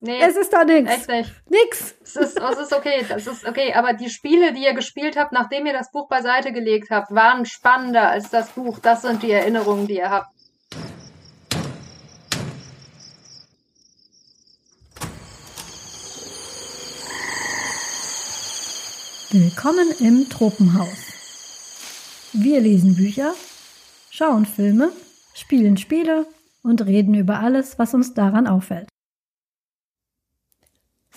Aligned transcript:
Nee, 0.00 0.20
Es 0.22 0.36
ist 0.36 0.52
da 0.52 0.64
nichts. 0.64 0.92
echt 0.92 1.08
nicht. 1.08 1.32
Nix. 1.50 1.94
Es 2.02 2.14
ist, 2.14 2.38
es 2.38 2.58
ist 2.58 2.72
okay, 2.72 3.04
das 3.08 3.26
ist 3.26 3.44
okay. 3.46 3.74
Aber 3.74 3.94
die 3.94 4.10
Spiele, 4.10 4.52
die 4.52 4.62
ihr 4.62 4.74
gespielt 4.74 5.16
habt, 5.16 5.32
nachdem 5.32 5.66
ihr 5.66 5.72
das 5.72 5.90
Buch 5.90 6.08
beiseite 6.08 6.52
gelegt 6.52 6.90
habt, 6.90 7.12
waren 7.12 7.44
spannender 7.46 8.08
als 8.08 8.30
das 8.30 8.50
Buch. 8.50 8.78
Das 8.78 9.02
sind 9.02 9.22
die 9.24 9.32
Erinnerungen, 9.32 9.88
die 9.88 9.96
ihr 9.96 10.10
habt. 10.10 10.30
Willkommen 19.30 19.88
im 20.00 20.28
Tropenhaus. 20.30 22.30
Wir 22.32 22.60
lesen 22.60 22.96
Bücher, 22.96 23.34
schauen 24.10 24.46
Filme, 24.46 24.90
spielen 25.34 25.76
Spiele 25.76 26.26
und 26.62 26.84
reden 26.86 27.14
über 27.14 27.40
alles, 27.40 27.78
was 27.78 27.94
uns 27.94 28.14
daran 28.14 28.46
auffällt. 28.46 28.88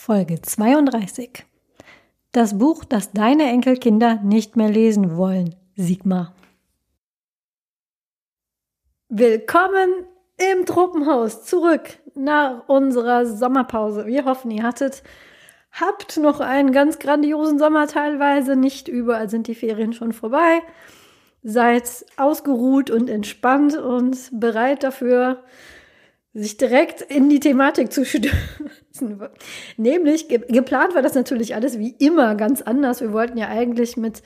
Folge 0.04 0.42
32. 0.42 1.46
Das 2.32 2.58
Buch, 2.58 2.84
das 2.86 3.12
deine 3.12 3.44
Enkelkinder 3.44 4.16
nicht 4.24 4.56
mehr 4.56 4.68
lesen 4.68 5.16
wollen. 5.16 5.54
Sigmar. 5.76 6.34
Willkommen 9.10 9.94
im 10.38 10.66
Tropenhaus 10.66 11.46
zurück 11.46 12.00
nach 12.16 12.68
unserer 12.68 13.28
Sommerpause. 13.28 14.08
Wir 14.08 14.26
hoffen, 14.26 14.50
ihr 14.50 14.64
hattet 14.64 15.04
habt 15.72 16.18
noch 16.18 16.40
einen 16.40 16.72
ganz 16.72 16.98
grandiosen 16.98 17.60
Sommer 17.60 17.86
teilweise. 17.86 18.56
Nicht 18.56 18.88
überall 18.88 19.30
sind 19.30 19.46
die 19.46 19.56
Ferien 19.56 19.94
schon 19.94 20.14
vorbei. 20.14 20.64
Seid 21.44 22.08
ausgeruht 22.18 22.90
und 22.90 23.08
entspannt 23.08 23.78
und 23.78 24.18
bereit 24.32 24.82
dafür, 24.82 25.44
sich 26.34 26.58
direkt 26.58 27.02
in 27.02 27.30
die 27.30 27.40
Thematik 27.40 27.94
zu 27.94 28.04
stürzen. 28.06 28.72
Nämlich, 29.78 30.28
ge 30.28 30.40
geplant 30.48 30.96
war 30.96 31.02
das 31.02 31.16
natürlich 31.16 31.56
alles 31.56 31.78
wie 31.80 31.96
immer 32.00 32.36
ganz 32.36 32.62
anders. 32.62 33.02
Wir 33.02 33.14
wollten 33.14 33.38
ja 33.38 33.48
eigentlich 33.48 33.98
mit 33.98 34.24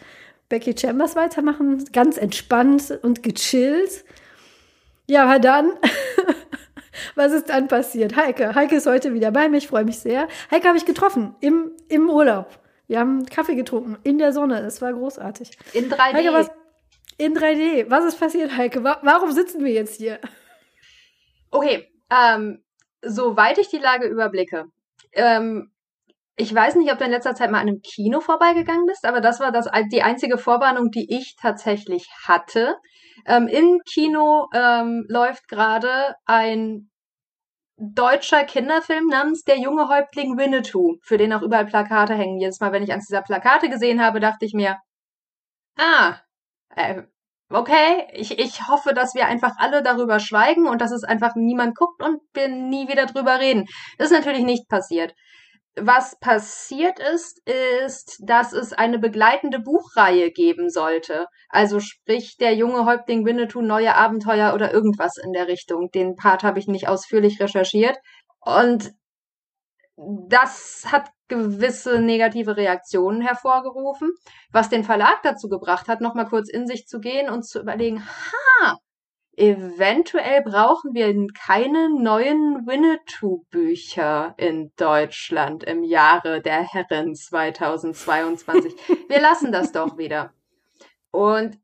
Becky 0.49 0.75
Chambers 0.77 1.15
weitermachen, 1.15 1.85
ganz 1.91 2.17
entspannt 2.17 2.99
und 3.01 3.23
gechillt. 3.23 4.05
Ja, 5.07 5.23
aber 5.23 5.39
dann 5.39 5.71
was 7.15 7.31
ist 7.31 7.49
dann 7.49 7.67
passiert? 7.67 8.15
Heike. 8.15 8.55
Heike 8.55 8.75
ist 8.75 8.87
heute 8.87 9.13
wieder 9.13 9.31
bei 9.31 9.49
mir. 9.49 9.57
Ich 9.57 9.67
freue 9.67 9.85
mich 9.85 9.99
sehr. 9.99 10.27
Heike 10.51 10.67
habe 10.67 10.77
ich 10.77 10.85
getroffen 10.85 11.35
im, 11.41 11.71
im 11.89 12.09
Urlaub. 12.09 12.59
Wir 12.87 12.99
haben 12.99 13.25
Kaffee 13.25 13.55
getrunken 13.55 13.97
in 14.03 14.17
der 14.17 14.31
Sonne. 14.31 14.59
Es 14.59 14.81
war 14.81 14.93
großartig. 14.93 15.51
In 15.73 15.89
3D. 15.89 16.13
Heike, 16.13 16.33
was, 16.33 16.51
in 17.17 17.35
3D. 17.35 17.89
Was 17.89 18.05
ist 18.05 18.19
passiert, 18.19 18.55
Heike? 18.55 18.83
Wa 18.83 18.99
warum 19.01 19.31
sitzen 19.31 19.63
wir 19.63 19.71
jetzt 19.71 19.97
hier? 19.97 20.19
Okay, 21.49 21.87
ähm, 22.11 22.61
soweit 23.05 23.57
ich 23.57 23.69
die 23.69 23.77
Lage 23.77 24.07
überblicke. 24.07 24.65
Ähm, 25.13 25.71
ich 26.37 26.53
weiß 26.53 26.75
nicht, 26.75 26.91
ob 26.91 26.97
du 26.97 27.05
in 27.05 27.11
letzter 27.11 27.33
Zeit 27.33 27.49
mal 27.49 27.59
an 27.59 27.69
einem 27.69 27.81
Kino 27.81 28.19
vorbeigegangen 28.19 28.85
bist, 28.85 29.05
aber 29.05 29.21
das 29.21 29.39
war 29.39 29.51
das, 29.51 29.69
die 29.91 30.03
einzige 30.03 30.37
Vorwarnung, 30.37 30.91
die 30.91 31.15
ich 31.15 31.35
tatsächlich 31.39 32.09
hatte. 32.27 32.75
Ähm, 33.25 33.47
Im 33.47 33.79
Kino 33.89 34.47
ähm, 34.53 35.05
läuft 35.07 35.47
gerade 35.47 36.15
ein 36.25 36.89
deutscher 37.77 38.43
Kinderfilm 38.43 39.07
namens 39.07 39.43
Der 39.43 39.57
junge 39.59 39.87
Häuptling 39.89 40.37
Winnetou, 40.37 40.97
für 41.03 41.17
den 41.17 41.33
auch 41.33 41.41
überall 41.41 41.65
Plakate 41.65 42.15
hängen. 42.15 42.39
Jedes 42.39 42.59
Mal, 42.59 42.71
wenn 42.71 42.83
ich 42.83 42.91
eins 42.91 43.07
dieser 43.07 43.21
Plakate 43.21 43.69
gesehen 43.69 44.03
habe, 44.03 44.19
dachte 44.19 44.45
ich 44.45 44.53
mir, 44.53 44.77
ah, 45.77 46.19
äh, 46.75 47.03
okay, 47.49 48.07
ich, 48.13 48.39
ich 48.39 48.67
hoffe, 48.67 48.93
dass 48.93 49.13
wir 49.13 49.27
einfach 49.27 49.53
alle 49.57 49.83
darüber 49.83 50.19
schweigen 50.19 50.67
und 50.67 50.81
dass 50.81 50.91
es 50.91 51.03
einfach 51.03 51.35
niemand 51.35 51.75
guckt 51.75 52.01
und 52.01 52.21
wir 52.33 52.47
nie 52.47 52.87
wieder 52.87 53.05
drüber 53.05 53.39
reden. 53.39 53.65
Das 53.97 54.11
ist 54.11 54.17
natürlich 54.17 54.43
nicht 54.43 54.67
passiert. 54.67 55.13
Was 55.77 56.17
passiert 56.19 56.99
ist, 56.99 57.41
ist, 57.83 58.21
dass 58.25 58.53
es 58.53 58.71
eine 58.71 58.97
begleitende 58.97 59.59
Buchreihe 59.59 60.31
geben 60.31 60.69
sollte. 60.69 61.27
Also 61.49 61.81
sprich, 61.81 62.37
der 62.37 62.55
junge 62.55 62.85
Häuptling 62.85 63.25
Winnetou, 63.25 63.61
neue 63.61 63.93
Abenteuer 63.93 64.53
oder 64.53 64.73
irgendwas 64.73 65.17
in 65.17 65.33
der 65.33 65.47
Richtung. 65.47 65.89
Den 65.93 66.15
Part 66.15 66.43
habe 66.43 66.59
ich 66.59 66.67
nicht 66.67 66.87
ausführlich 66.87 67.41
recherchiert. 67.41 67.97
Und 68.39 68.93
das 69.97 70.85
hat 70.87 71.09
gewisse 71.27 71.99
negative 71.99 72.57
Reaktionen 72.57 73.21
hervorgerufen, 73.21 74.11
was 74.51 74.69
den 74.69 74.83
Verlag 74.83 75.21
dazu 75.23 75.49
gebracht 75.49 75.87
hat, 75.87 76.01
nochmal 76.01 76.27
kurz 76.27 76.49
in 76.49 76.67
sich 76.67 76.87
zu 76.87 76.99
gehen 76.99 77.29
und 77.29 77.43
zu 77.43 77.59
überlegen, 77.59 78.03
ha, 78.05 78.77
eventuell 79.37 80.41
brauchen 80.43 80.93
wir 80.93 81.13
keine 81.33 81.89
neuen 81.89 82.65
Winnetou-Bücher 82.65 84.33
in 84.37 84.71
Deutschland 84.77 85.63
im 85.63 85.83
Jahre 85.83 86.41
der 86.41 86.61
Herren 86.61 87.15
2022. 87.15 88.73
Wir 89.09 89.19
lassen 89.19 89.51
das 89.51 89.71
doch 89.71 89.97
wieder. 89.97 90.33
Und 91.11 91.59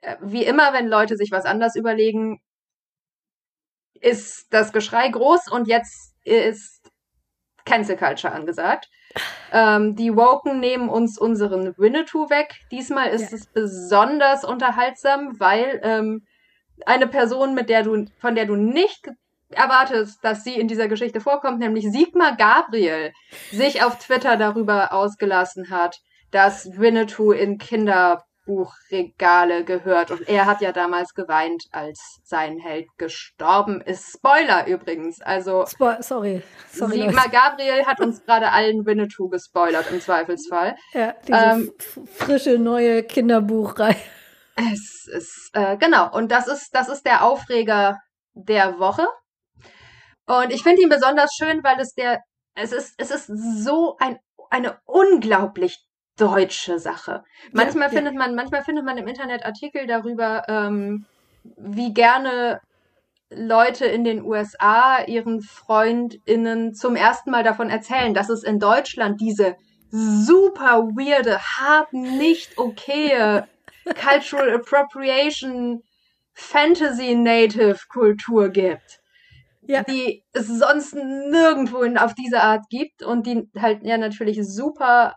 äh, 0.00 0.16
wie 0.20 0.44
immer, 0.44 0.72
wenn 0.72 0.88
Leute 0.88 1.16
sich 1.16 1.30
was 1.30 1.44
anders 1.44 1.76
überlegen, 1.76 2.40
ist 4.00 4.46
das 4.50 4.72
Geschrei 4.72 5.08
groß 5.08 5.50
und 5.50 5.66
jetzt 5.66 6.14
ist 6.24 6.77
Cancel 7.68 7.96
Culture 7.96 8.32
angesagt. 8.32 8.88
Ähm, 9.52 9.96
die 9.96 10.14
Woken 10.14 10.60
nehmen 10.60 10.88
uns 10.88 11.18
unseren 11.18 11.76
Winnetou 11.76 12.30
weg. 12.30 12.54
Diesmal 12.70 13.08
ist 13.08 13.30
ja. 13.30 13.36
es 13.38 13.46
besonders 13.46 14.44
unterhaltsam, 14.44 15.38
weil 15.38 15.80
ähm, 15.82 16.26
eine 16.86 17.06
Person, 17.06 17.54
mit 17.54 17.68
der 17.68 17.82
du, 17.82 18.06
von 18.18 18.34
der 18.34 18.46
du 18.46 18.56
nicht 18.56 19.08
erwartest, 19.50 20.22
dass 20.22 20.44
sie 20.44 20.54
in 20.54 20.68
dieser 20.68 20.88
Geschichte 20.88 21.20
vorkommt, 21.20 21.58
nämlich 21.58 21.90
Sigmar 21.90 22.36
Gabriel, 22.36 23.12
sich 23.50 23.82
auf 23.82 23.98
Twitter 23.98 24.36
darüber 24.36 24.92
ausgelassen 24.92 25.70
hat, 25.70 25.98
dass 26.30 26.78
Winnetou 26.78 27.32
in 27.32 27.58
Kinderbuchregale 28.48 29.64
gehört. 29.64 30.10
Und 30.10 30.28
er 30.28 30.46
hat 30.46 30.60
ja 30.60 30.72
damals 30.72 31.14
geweint, 31.14 31.64
als 31.70 32.20
sein 32.24 32.58
Held 32.58 32.86
gestorben 32.96 33.80
ist. 33.80 34.12
Spoiler 34.14 34.66
übrigens. 34.66 35.20
Also 35.20 35.66
Spo 35.66 36.00
sorry. 36.00 36.42
sorry. 36.70 36.92
Sigmar 36.92 37.24
Leute. 37.24 37.30
Gabriel 37.30 37.86
hat 37.86 38.00
uns 38.00 38.24
gerade 38.24 38.50
allen 38.50 38.86
Winnetou 38.86 39.28
gespoilert 39.28 39.90
im 39.90 40.00
Zweifelsfall. 40.00 40.76
Ja, 40.92 41.14
diese 41.26 41.38
ähm, 41.38 41.72
frische 42.06 42.58
neue 42.58 43.02
Kinderbuchreihe. 43.02 43.96
Es 44.56 45.06
ist, 45.06 45.50
äh, 45.52 45.76
genau, 45.76 46.12
und 46.12 46.32
das 46.32 46.48
ist, 46.48 46.74
das 46.74 46.88
ist 46.88 47.06
der 47.06 47.24
Aufreger 47.24 48.00
der 48.32 48.80
Woche. 48.80 49.06
Und 50.26 50.52
ich 50.52 50.62
finde 50.62 50.82
ihn 50.82 50.88
besonders 50.88 51.30
schön, 51.38 51.62
weil 51.62 51.78
es 51.78 51.94
der, 51.94 52.20
es 52.54 52.72
ist, 52.72 52.94
es 52.98 53.10
ist 53.12 53.26
so 53.62 53.96
ein, 54.00 54.18
eine 54.50 54.78
unglaublich 54.84 55.87
deutsche 56.18 56.78
Sache. 56.78 57.24
Manchmal 57.52 57.88
ja, 57.88 57.94
findet 57.94 58.14
ja. 58.14 58.18
man, 58.18 58.34
manchmal 58.34 58.62
findet 58.62 58.84
man 58.84 58.98
im 58.98 59.08
Internet 59.08 59.44
Artikel 59.44 59.86
darüber, 59.86 60.42
ähm, 60.48 61.06
wie 61.56 61.94
gerne 61.94 62.60
Leute 63.30 63.84
in 63.84 64.04
den 64.04 64.22
USA 64.22 65.02
ihren 65.06 65.42
FreundInnen 65.42 66.74
zum 66.74 66.96
ersten 66.96 67.30
Mal 67.30 67.44
davon 67.44 67.70
erzählen, 67.70 68.14
dass 68.14 68.30
es 68.30 68.42
in 68.42 68.58
Deutschland 68.58 69.20
diese 69.20 69.56
super 69.90 70.88
weirde, 70.94 71.38
hart 71.38 71.92
nicht 71.92 72.58
okaye 72.58 73.46
Cultural 73.94 74.54
Appropriation 74.54 75.82
Fantasy 76.34 77.14
Native 77.14 77.78
Kultur 77.88 78.48
gibt. 78.50 79.00
Ja. 79.62 79.82
Die 79.82 80.24
es 80.32 80.46
sonst 80.46 80.94
nirgendwo 80.94 81.84
auf 81.98 82.14
diese 82.14 82.40
Art 82.40 82.64
gibt 82.70 83.02
und 83.02 83.26
die 83.26 83.50
halt 83.58 83.82
ja 83.82 83.98
natürlich 83.98 84.38
super 84.42 85.16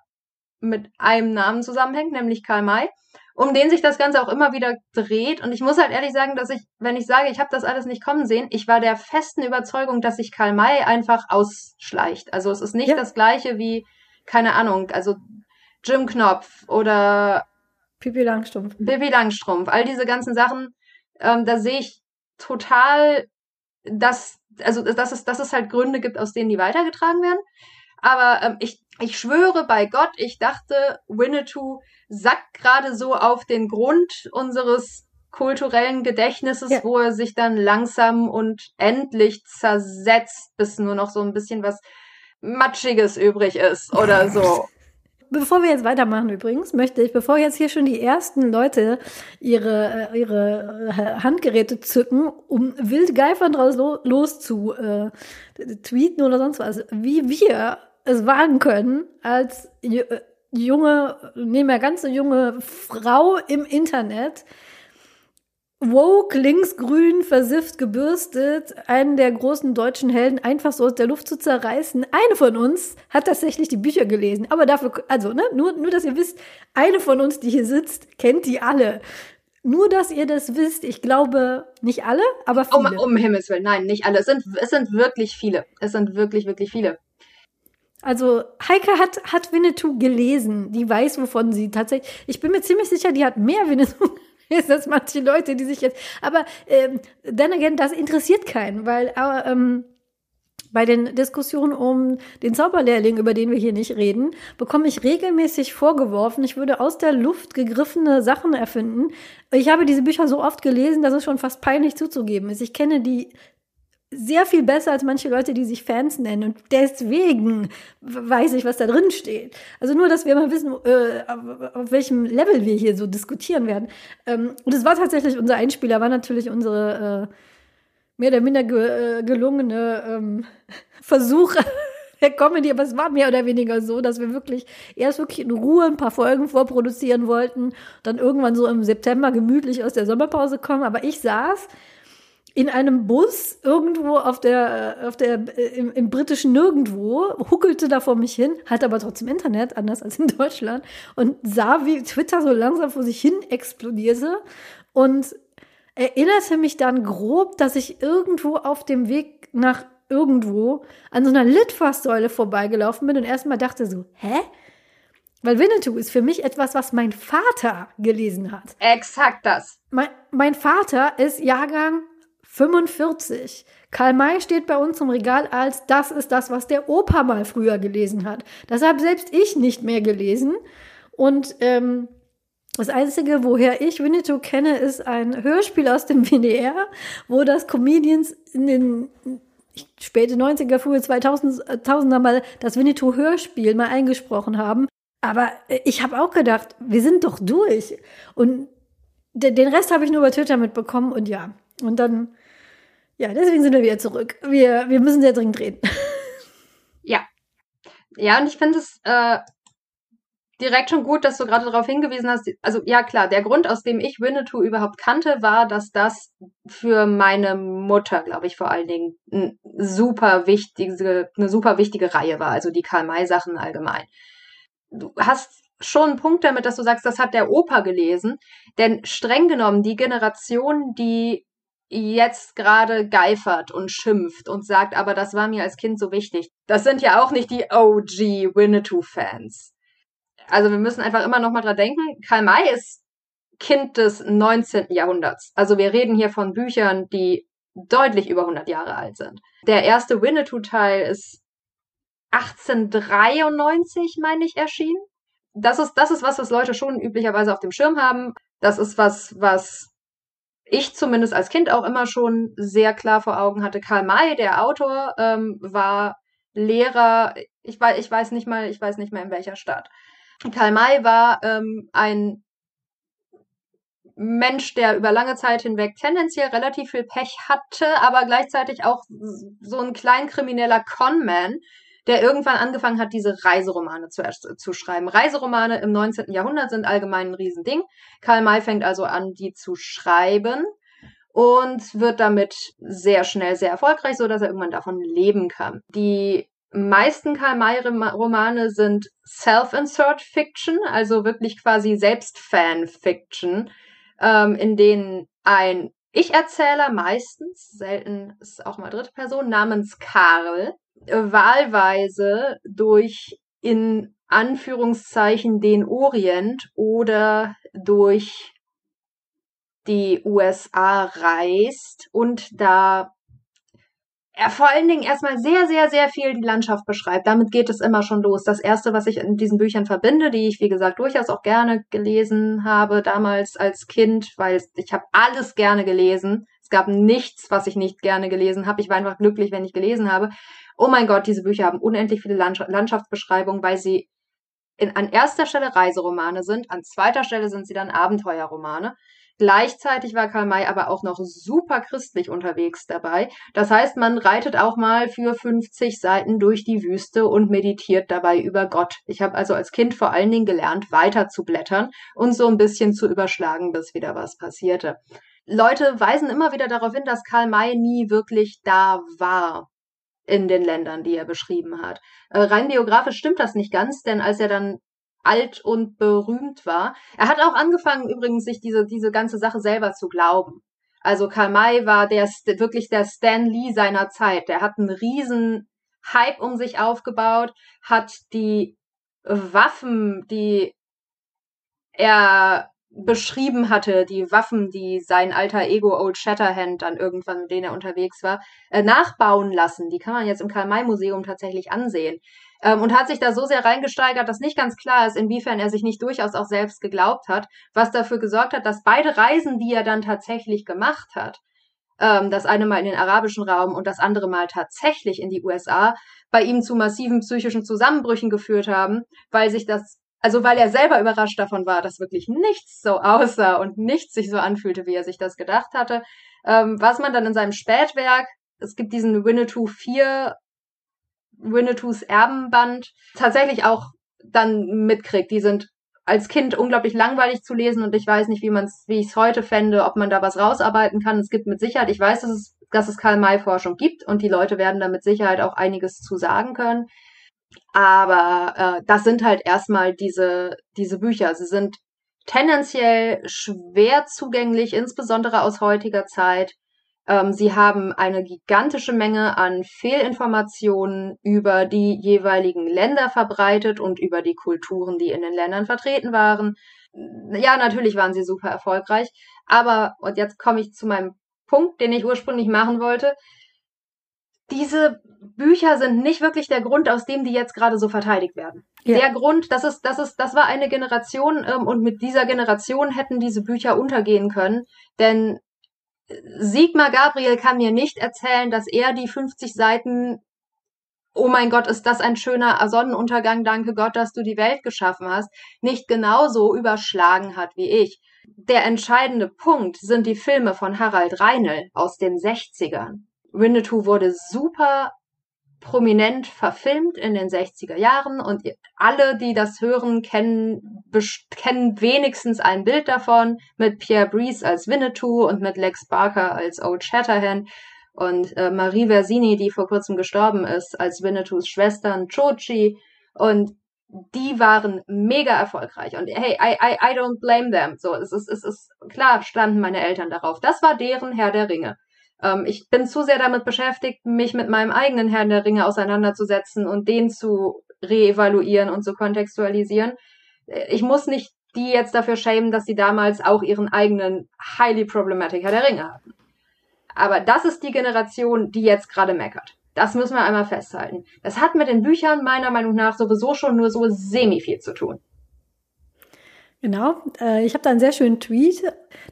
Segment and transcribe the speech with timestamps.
[0.61, 2.89] mit einem Namen zusammenhängt, nämlich Karl May,
[3.35, 5.41] um den sich das Ganze auch immer wieder dreht.
[5.41, 7.85] Und ich muss halt ehrlich sagen, dass ich, wenn ich sage, ich habe das alles
[7.85, 12.33] nicht kommen sehen, ich war der festen Überzeugung, dass sich Karl May einfach ausschleicht.
[12.33, 12.95] Also es ist nicht ja.
[12.95, 13.85] das gleiche wie,
[14.25, 15.15] keine Ahnung, also
[15.83, 17.45] Jim Knopf oder
[17.99, 18.77] Pippi Langstrumpf.
[18.77, 19.69] Pippi Langstrumpf.
[19.69, 20.75] All diese ganzen Sachen,
[21.19, 22.01] ähm, da sehe ich
[22.37, 23.25] total,
[23.83, 27.39] dass, also, dass es, dass es halt Gründe gibt, aus denen die weitergetragen werden.
[28.01, 33.67] Aber ähm, ich, ich schwöre bei Gott, ich dachte, Winnetou sackt gerade so auf den
[33.67, 36.83] Grund unseres kulturellen Gedächtnisses, ja.
[36.83, 41.79] wo er sich dann langsam und endlich zersetzt, bis nur noch so ein bisschen was
[42.41, 44.65] Matschiges übrig ist oder so.
[45.29, 48.99] bevor wir jetzt weitermachen übrigens, möchte ich, bevor jetzt hier schon die ersten Leute
[49.39, 55.11] ihre, äh, ihre äh, Handgeräte zücken, um wild geifern draus los zu äh,
[55.81, 60.03] tweeten oder sonst was, wie wir es wagen können, als äh,
[60.51, 64.45] junge, nehmen wir ganz junge Frau im Internet,
[65.79, 71.39] woke, linksgrün, versifft, gebürstet, einen der großen deutschen Helden einfach so aus der Luft zu
[71.39, 72.05] zerreißen.
[72.11, 76.05] Eine von uns hat tatsächlich die Bücher gelesen, aber dafür, also, ne, nur, nur, dass
[76.05, 76.37] ihr wisst,
[76.75, 79.01] eine von uns, die hier sitzt, kennt die alle.
[79.63, 82.91] Nur, dass ihr das wisst, ich glaube, nicht alle, aber viele.
[82.91, 84.19] Um, um Himmels Willen, nein, nicht alle.
[84.19, 85.65] Es sind, es sind wirklich viele.
[85.79, 86.99] Es sind wirklich, wirklich viele.
[88.01, 90.71] Also Heike hat, hat Winnetou gelesen.
[90.71, 92.09] Die weiß, wovon sie tatsächlich.
[92.27, 94.09] Ich bin mir ziemlich sicher, die hat mehr Winnetou
[94.49, 95.97] ist das manche Leute, die sich jetzt.
[96.21, 99.85] Aber ähm, dann again, das interessiert keinen, weil äh, ähm,
[100.71, 105.73] bei den Diskussionen um den Zauberlehrling, über den wir hier nicht reden, bekomme ich regelmäßig
[105.73, 109.09] vorgeworfen, ich würde aus der Luft gegriffene Sachen erfinden.
[109.51, 112.61] Ich habe diese Bücher so oft gelesen, dass es schon fast peinlich zuzugeben ist.
[112.61, 113.29] Ich kenne die
[114.13, 116.43] sehr viel besser als manche Leute, die sich Fans nennen.
[116.43, 117.69] Und deswegen
[118.01, 119.55] weiß ich, was da drin steht.
[119.79, 123.67] Also nur, dass wir mal wissen, äh, auf, auf, welchem Level wir hier so diskutieren
[123.67, 123.87] werden.
[124.25, 127.35] Ähm, und es war tatsächlich unser Einspieler, war natürlich unsere äh,
[128.17, 130.45] mehr oder minder ge äh, gelungene ähm,
[131.01, 131.55] Versuch
[132.21, 134.65] der Comedy, aber es war mehr oder weniger so, dass wir wirklich
[134.95, 137.73] erst wirklich in Ruhe ein paar Folgen vorproduzieren wollten,
[138.03, 140.83] dann irgendwann so im September gemütlich aus der Sommerpause kommen.
[140.83, 141.67] Aber ich saß
[142.53, 148.15] in einem Bus irgendwo auf der, auf der, im, im, britischen Nirgendwo, huckelte da vor
[148.15, 150.83] mich hin, hatte aber trotzdem Internet, anders als in Deutschland,
[151.15, 154.37] und sah, wie Twitter so langsam vor sich hin explodierte
[154.91, 155.33] und
[155.95, 161.45] erinnerte mich dann grob, dass ich irgendwo auf dem Weg nach irgendwo an so einer
[161.45, 164.39] Litfaßsäule vorbeigelaufen bin und erstmal dachte so, hä?
[165.41, 168.75] Weil Winnetou ist für mich etwas, was mein Vater gelesen hat.
[168.79, 169.79] Exakt das.
[169.89, 172.03] Mein, mein Vater ist Jahrgang
[172.53, 173.65] 45.
[173.91, 177.45] Karl May steht bei uns im Regal als das ist das, was der Opa mal
[177.45, 178.43] früher gelesen hat.
[178.67, 180.55] Das habe selbst ich nicht mehr gelesen.
[181.11, 182.09] Und ähm,
[182.75, 186.87] das Einzige, woher ich Winnetou kenne, ist ein Hörspiel aus dem WDR,
[187.29, 189.09] wo das Comedians in den
[190.01, 194.89] späte 90er, frühe 2000er mal das Winnetou-Hörspiel mal eingesprochen haben.
[195.21, 197.97] Aber äh, ich habe auch gedacht, wir sind doch durch.
[198.35, 198.67] Und
[199.33, 201.51] den Rest habe ich nur bei Twitter mitbekommen und ja.
[201.81, 202.35] Und dann
[203.21, 204.35] ja, deswegen sind wir wieder zurück.
[204.41, 205.79] Wir, wir müssen sehr dringend reden.
[207.03, 207.25] Ja.
[208.15, 209.39] Ja, und ich finde es äh,
[210.61, 212.47] direkt schon gut, dass du gerade darauf hingewiesen hast.
[212.61, 216.31] Also ja, klar, der Grund, aus dem ich Winnetou überhaupt kannte, war, dass das
[216.67, 222.39] für meine Mutter, glaube ich, vor allen Dingen eine super wichtige, eine super wichtige Reihe
[222.39, 222.51] war.
[222.51, 224.05] Also die Karl-May-Sachen allgemein.
[224.91, 228.37] Du hast schon einen Punkt damit, dass du sagst, das hat der Opa gelesen.
[228.77, 231.47] Denn streng genommen, die Generation, die
[231.91, 236.49] jetzt gerade geifert und schimpft und sagt, aber das war mir als Kind so wichtig.
[236.65, 239.73] Das sind ja auch nicht die OG Winnetou-Fans.
[240.47, 243.03] Also wir müssen einfach immer noch mal dran denken, Karl May ist
[243.59, 244.87] Kind des 19.
[244.89, 245.51] Jahrhunderts.
[245.53, 247.45] Also wir reden hier von Büchern, die
[247.75, 249.39] deutlich über 100 Jahre alt sind.
[249.67, 251.41] Der erste Winnetou-Teil ist
[252.31, 255.03] 1893, meine ich, erschienen.
[255.53, 258.33] Das ist, das ist was, was Leute schon üblicherweise auf dem Schirm haben.
[258.61, 259.90] Das ist was, was
[260.71, 263.81] ich zumindest als Kind auch immer schon sehr klar vor Augen hatte.
[263.81, 266.15] Karl May, der Autor, ähm, war
[266.53, 269.89] Lehrer, ich weiß, ich weiß nicht mal, ich weiß nicht mehr in welcher Stadt.
[270.53, 272.43] Karl May war ähm, ein
[274.15, 279.03] Mensch, der über lange Zeit hinweg tendenziell relativ viel Pech hatte, aber gleichzeitig auch
[279.59, 281.57] so ein kleinkrimineller Conman,
[282.07, 284.23] der irgendwann angefangen hat, diese Reiseromane zu,
[284.57, 285.07] zu schreiben.
[285.07, 286.31] Reiseromane im 19.
[286.31, 287.83] Jahrhundert sind allgemein ein Riesending.
[288.21, 290.65] Karl May fängt also an, die zu schreiben
[291.33, 295.81] und wird damit sehr schnell sehr erfolgreich, so dass er irgendwann davon leben kann.
[295.89, 303.69] Die meisten Karl May-Romane sind Self-Insert Fiction, also wirklich quasi Selbst-Fan-Fiction,
[304.19, 310.73] ähm, in denen ein Ich-Erzähler meistens, selten ist auch mal dritte Person, namens Karl,
[311.07, 318.53] wahlweise durch in Anführungszeichen den Orient oder durch
[319.87, 323.11] die USA reist und da
[324.33, 327.27] er vor allen Dingen erstmal sehr, sehr, sehr viel die Landschaft beschreibt.
[327.27, 328.43] Damit geht es immer schon los.
[328.43, 331.83] Das erste, was ich in diesen Büchern verbinde, die ich, wie gesagt, durchaus auch gerne
[331.91, 336.47] gelesen habe, damals als Kind, weil ich habe alles gerne gelesen.
[336.63, 338.81] Es gab nichts, was ich nicht gerne gelesen habe.
[338.81, 340.29] Ich war einfach glücklich, wenn ich gelesen habe
[340.77, 344.09] oh mein Gott, diese Bücher haben unendlich viele Landschaftsbeschreibungen, weil sie
[344.77, 348.95] in, an erster Stelle Reiseromane sind, an zweiter Stelle sind sie dann Abenteuerromane.
[349.37, 353.29] Gleichzeitig war Karl May aber auch noch super christlich unterwegs dabei.
[353.55, 358.39] Das heißt, man reitet auch mal für 50 Seiten durch die Wüste und meditiert dabei
[358.39, 358.97] über Gott.
[359.07, 362.57] Ich habe also als Kind vor allen Dingen gelernt, weiter zu blättern und so ein
[362.57, 364.97] bisschen zu überschlagen, bis wieder was passierte.
[365.47, 369.70] Leute weisen immer wieder darauf hin, dass Karl May nie wirklich da war
[370.31, 371.99] in den Ländern, die er beschrieben hat.
[372.29, 374.77] Äh, rein biografisch stimmt das nicht ganz, denn als er dann
[375.23, 376.95] alt und berühmt war.
[377.17, 380.61] Er hat auch angefangen, übrigens, sich diese, diese ganze Sache selber zu glauben.
[381.01, 384.47] Also Karl May war der, wirklich der Stan Lee seiner Zeit.
[384.47, 385.67] Der hat einen riesen
[386.13, 388.77] Hype um sich aufgebaut, hat die
[389.23, 390.73] Waffen, die
[391.91, 397.65] er beschrieben hatte, die Waffen, die sein alter Ego Old Shatterhand dann irgendwann, mit denen
[397.65, 399.89] er unterwegs war, äh, nachbauen lassen.
[399.89, 402.19] Die kann man jetzt im Karl-May-Museum tatsächlich ansehen.
[402.63, 405.69] Ähm, und hat sich da so sehr reingesteigert, dass nicht ganz klar ist, inwiefern er
[405.69, 409.73] sich nicht durchaus auch selbst geglaubt hat, was dafür gesorgt hat, dass beide Reisen, die
[409.73, 411.39] er dann tatsächlich gemacht hat,
[411.99, 415.43] ähm, das eine Mal in den arabischen Raum und das andere Mal tatsächlich in die
[415.43, 415.95] USA,
[416.29, 420.99] bei ihm zu massiven psychischen Zusammenbrüchen geführt haben, weil sich das also weil er selber
[421.01, 425.03] überrascht davon war, dass wirklich nichts so aussah und nichts sich so anfühlte, wie er
[425.03, 426.03] sich das gedacht hatte.
[426.45, 428.27] Ähm, was man dann in seinem Spätwerk,
[428.59, 430.35] es gibt diesen Winnetou 4,
[431.37, 433.87] Winnetous Erbenband, tatsächlich auch
[434.23, 435.31] dann mitkriegt.
[435.31, 435.67] Die sind
[436.05, 439.07] als Kind unglaublich langweilig zu lesen und ich weiß nicht, wie man es, wie ich
[439.07, 441.19] es heute fände, ob man da was rausarbeiten kann.
[441.19, 444.57] Es gibt mit Sicherheit, ich weiß, dass es, dass es Karl-May-Forschung gibt und die Leute
[444.57, 446.85] werden da mit Sicherheit auch einiges zu sagen können.
[447.73, 451.33] Aber äh, das sind halt erstmal diese, diese Bücher.
[451.35, 451.77] Sie sind
[452.25, 456.53] tendenziell schwer zugänglich, insbesondere aus heutiger Zeit.
[457.07, 464.21] Ähm, sie haben eine gigantische Menge an Fehlinformationen über die jeweiligen Länder verbreitet und über
[464.21, 466.55] die Kulturen, die in den Ländern vertreten waren.
[467.33, 469.09] Ja, natürlich waren sie super erfolgreich.
[469.45, 471.15] Aber, und jetzt komme ich zu meinem
[471.47, 473.15] Punkt, den ich ursprünglich machen wollte
[474.51, 475.01] diese
[475.37, 478.65] Bücher sind nicht wirklich der Grund, aus dem die jetzt gerade so verteidigt werden.
[478.83, 478.97] Ja.
[478.97, 482.91] Der Grund, das ist, das ist, das war eine Generation ähm, und mit dieser Generation
[482.91, 484.65] hätten diese Bücher untergehen können,
[484.99, 485.39] denn
[486.37, 490.19] Sigmar Gabriel kann mir nicht erzählen, dass er die 50 Seiten
[491.13, 495.09] Oh mein Gott, ist das ein schöner Sonnenuntergang, danke Gott, dass du die Welt geschaffen
[495.09, 495.29] hast,
[495.59, 497.99] nicht genauso überschlagen hat wie ich.
[498.37, 503.01] Der entscheidende Punkt sind die Filme von Harald Reinl aus den 60ern.
[503.31, 504.91] Winnetou wurde super
[505.61, 508.41] prominent verfilmt in den 60er Jahren und
[508.75, 510.83] alle, die das hören, kennen,
[511.29, 516.61] kennen wenigstens ein Bild davon mit Pierre Brice als Winnetou und mit Lex Barker als
[516.61, 517.47] Old Shatterhand
[517.93, 522.77] und äh, Marie Versini, die vor kurzem gestorben ist, als Winnetous Schwestern Chochi
[523.13, 523.51] und
[524.15, 527.75] die waren mega erfolgreich und hey, I, I, I don't blame them.
[527.77, 530.39] So, es ist, es ist, klar standen meine Eltern darauf.
[530.39, 531.77] Das war deren Herr der Ringe.
[532.21, 536.67] Ähm, ich bin zu sehr damit beschäftigt, mich mit meinem eigenen Herrn der Ringe auseinanderzusetzen
[536.67, 539.93] und den zu reevaluieren und zu kontextualisieren.
[540.47, 544.85] Äh, ich muss nicht die jetzt dafür schämen, dass sie damals auch ihren eigenen highly
[544.85, 546.13] problematic Herr der Ringe hatten.
[546.95, 549.55] Aber das ist die Generation, die jetzt gerade meckert.
[549.73, 551.03] Das müssen wir einmal festhalten.
[551.23, 554.73] Das hat mit den Büchern meiner Meinung nach sowieso schon nur so semi viel zu
[554.73, 554.99] tun.
[556.61, 557.01] Genau.
[557.19, 558.63] Äh, ich habe da einen sehr schönen Tweet.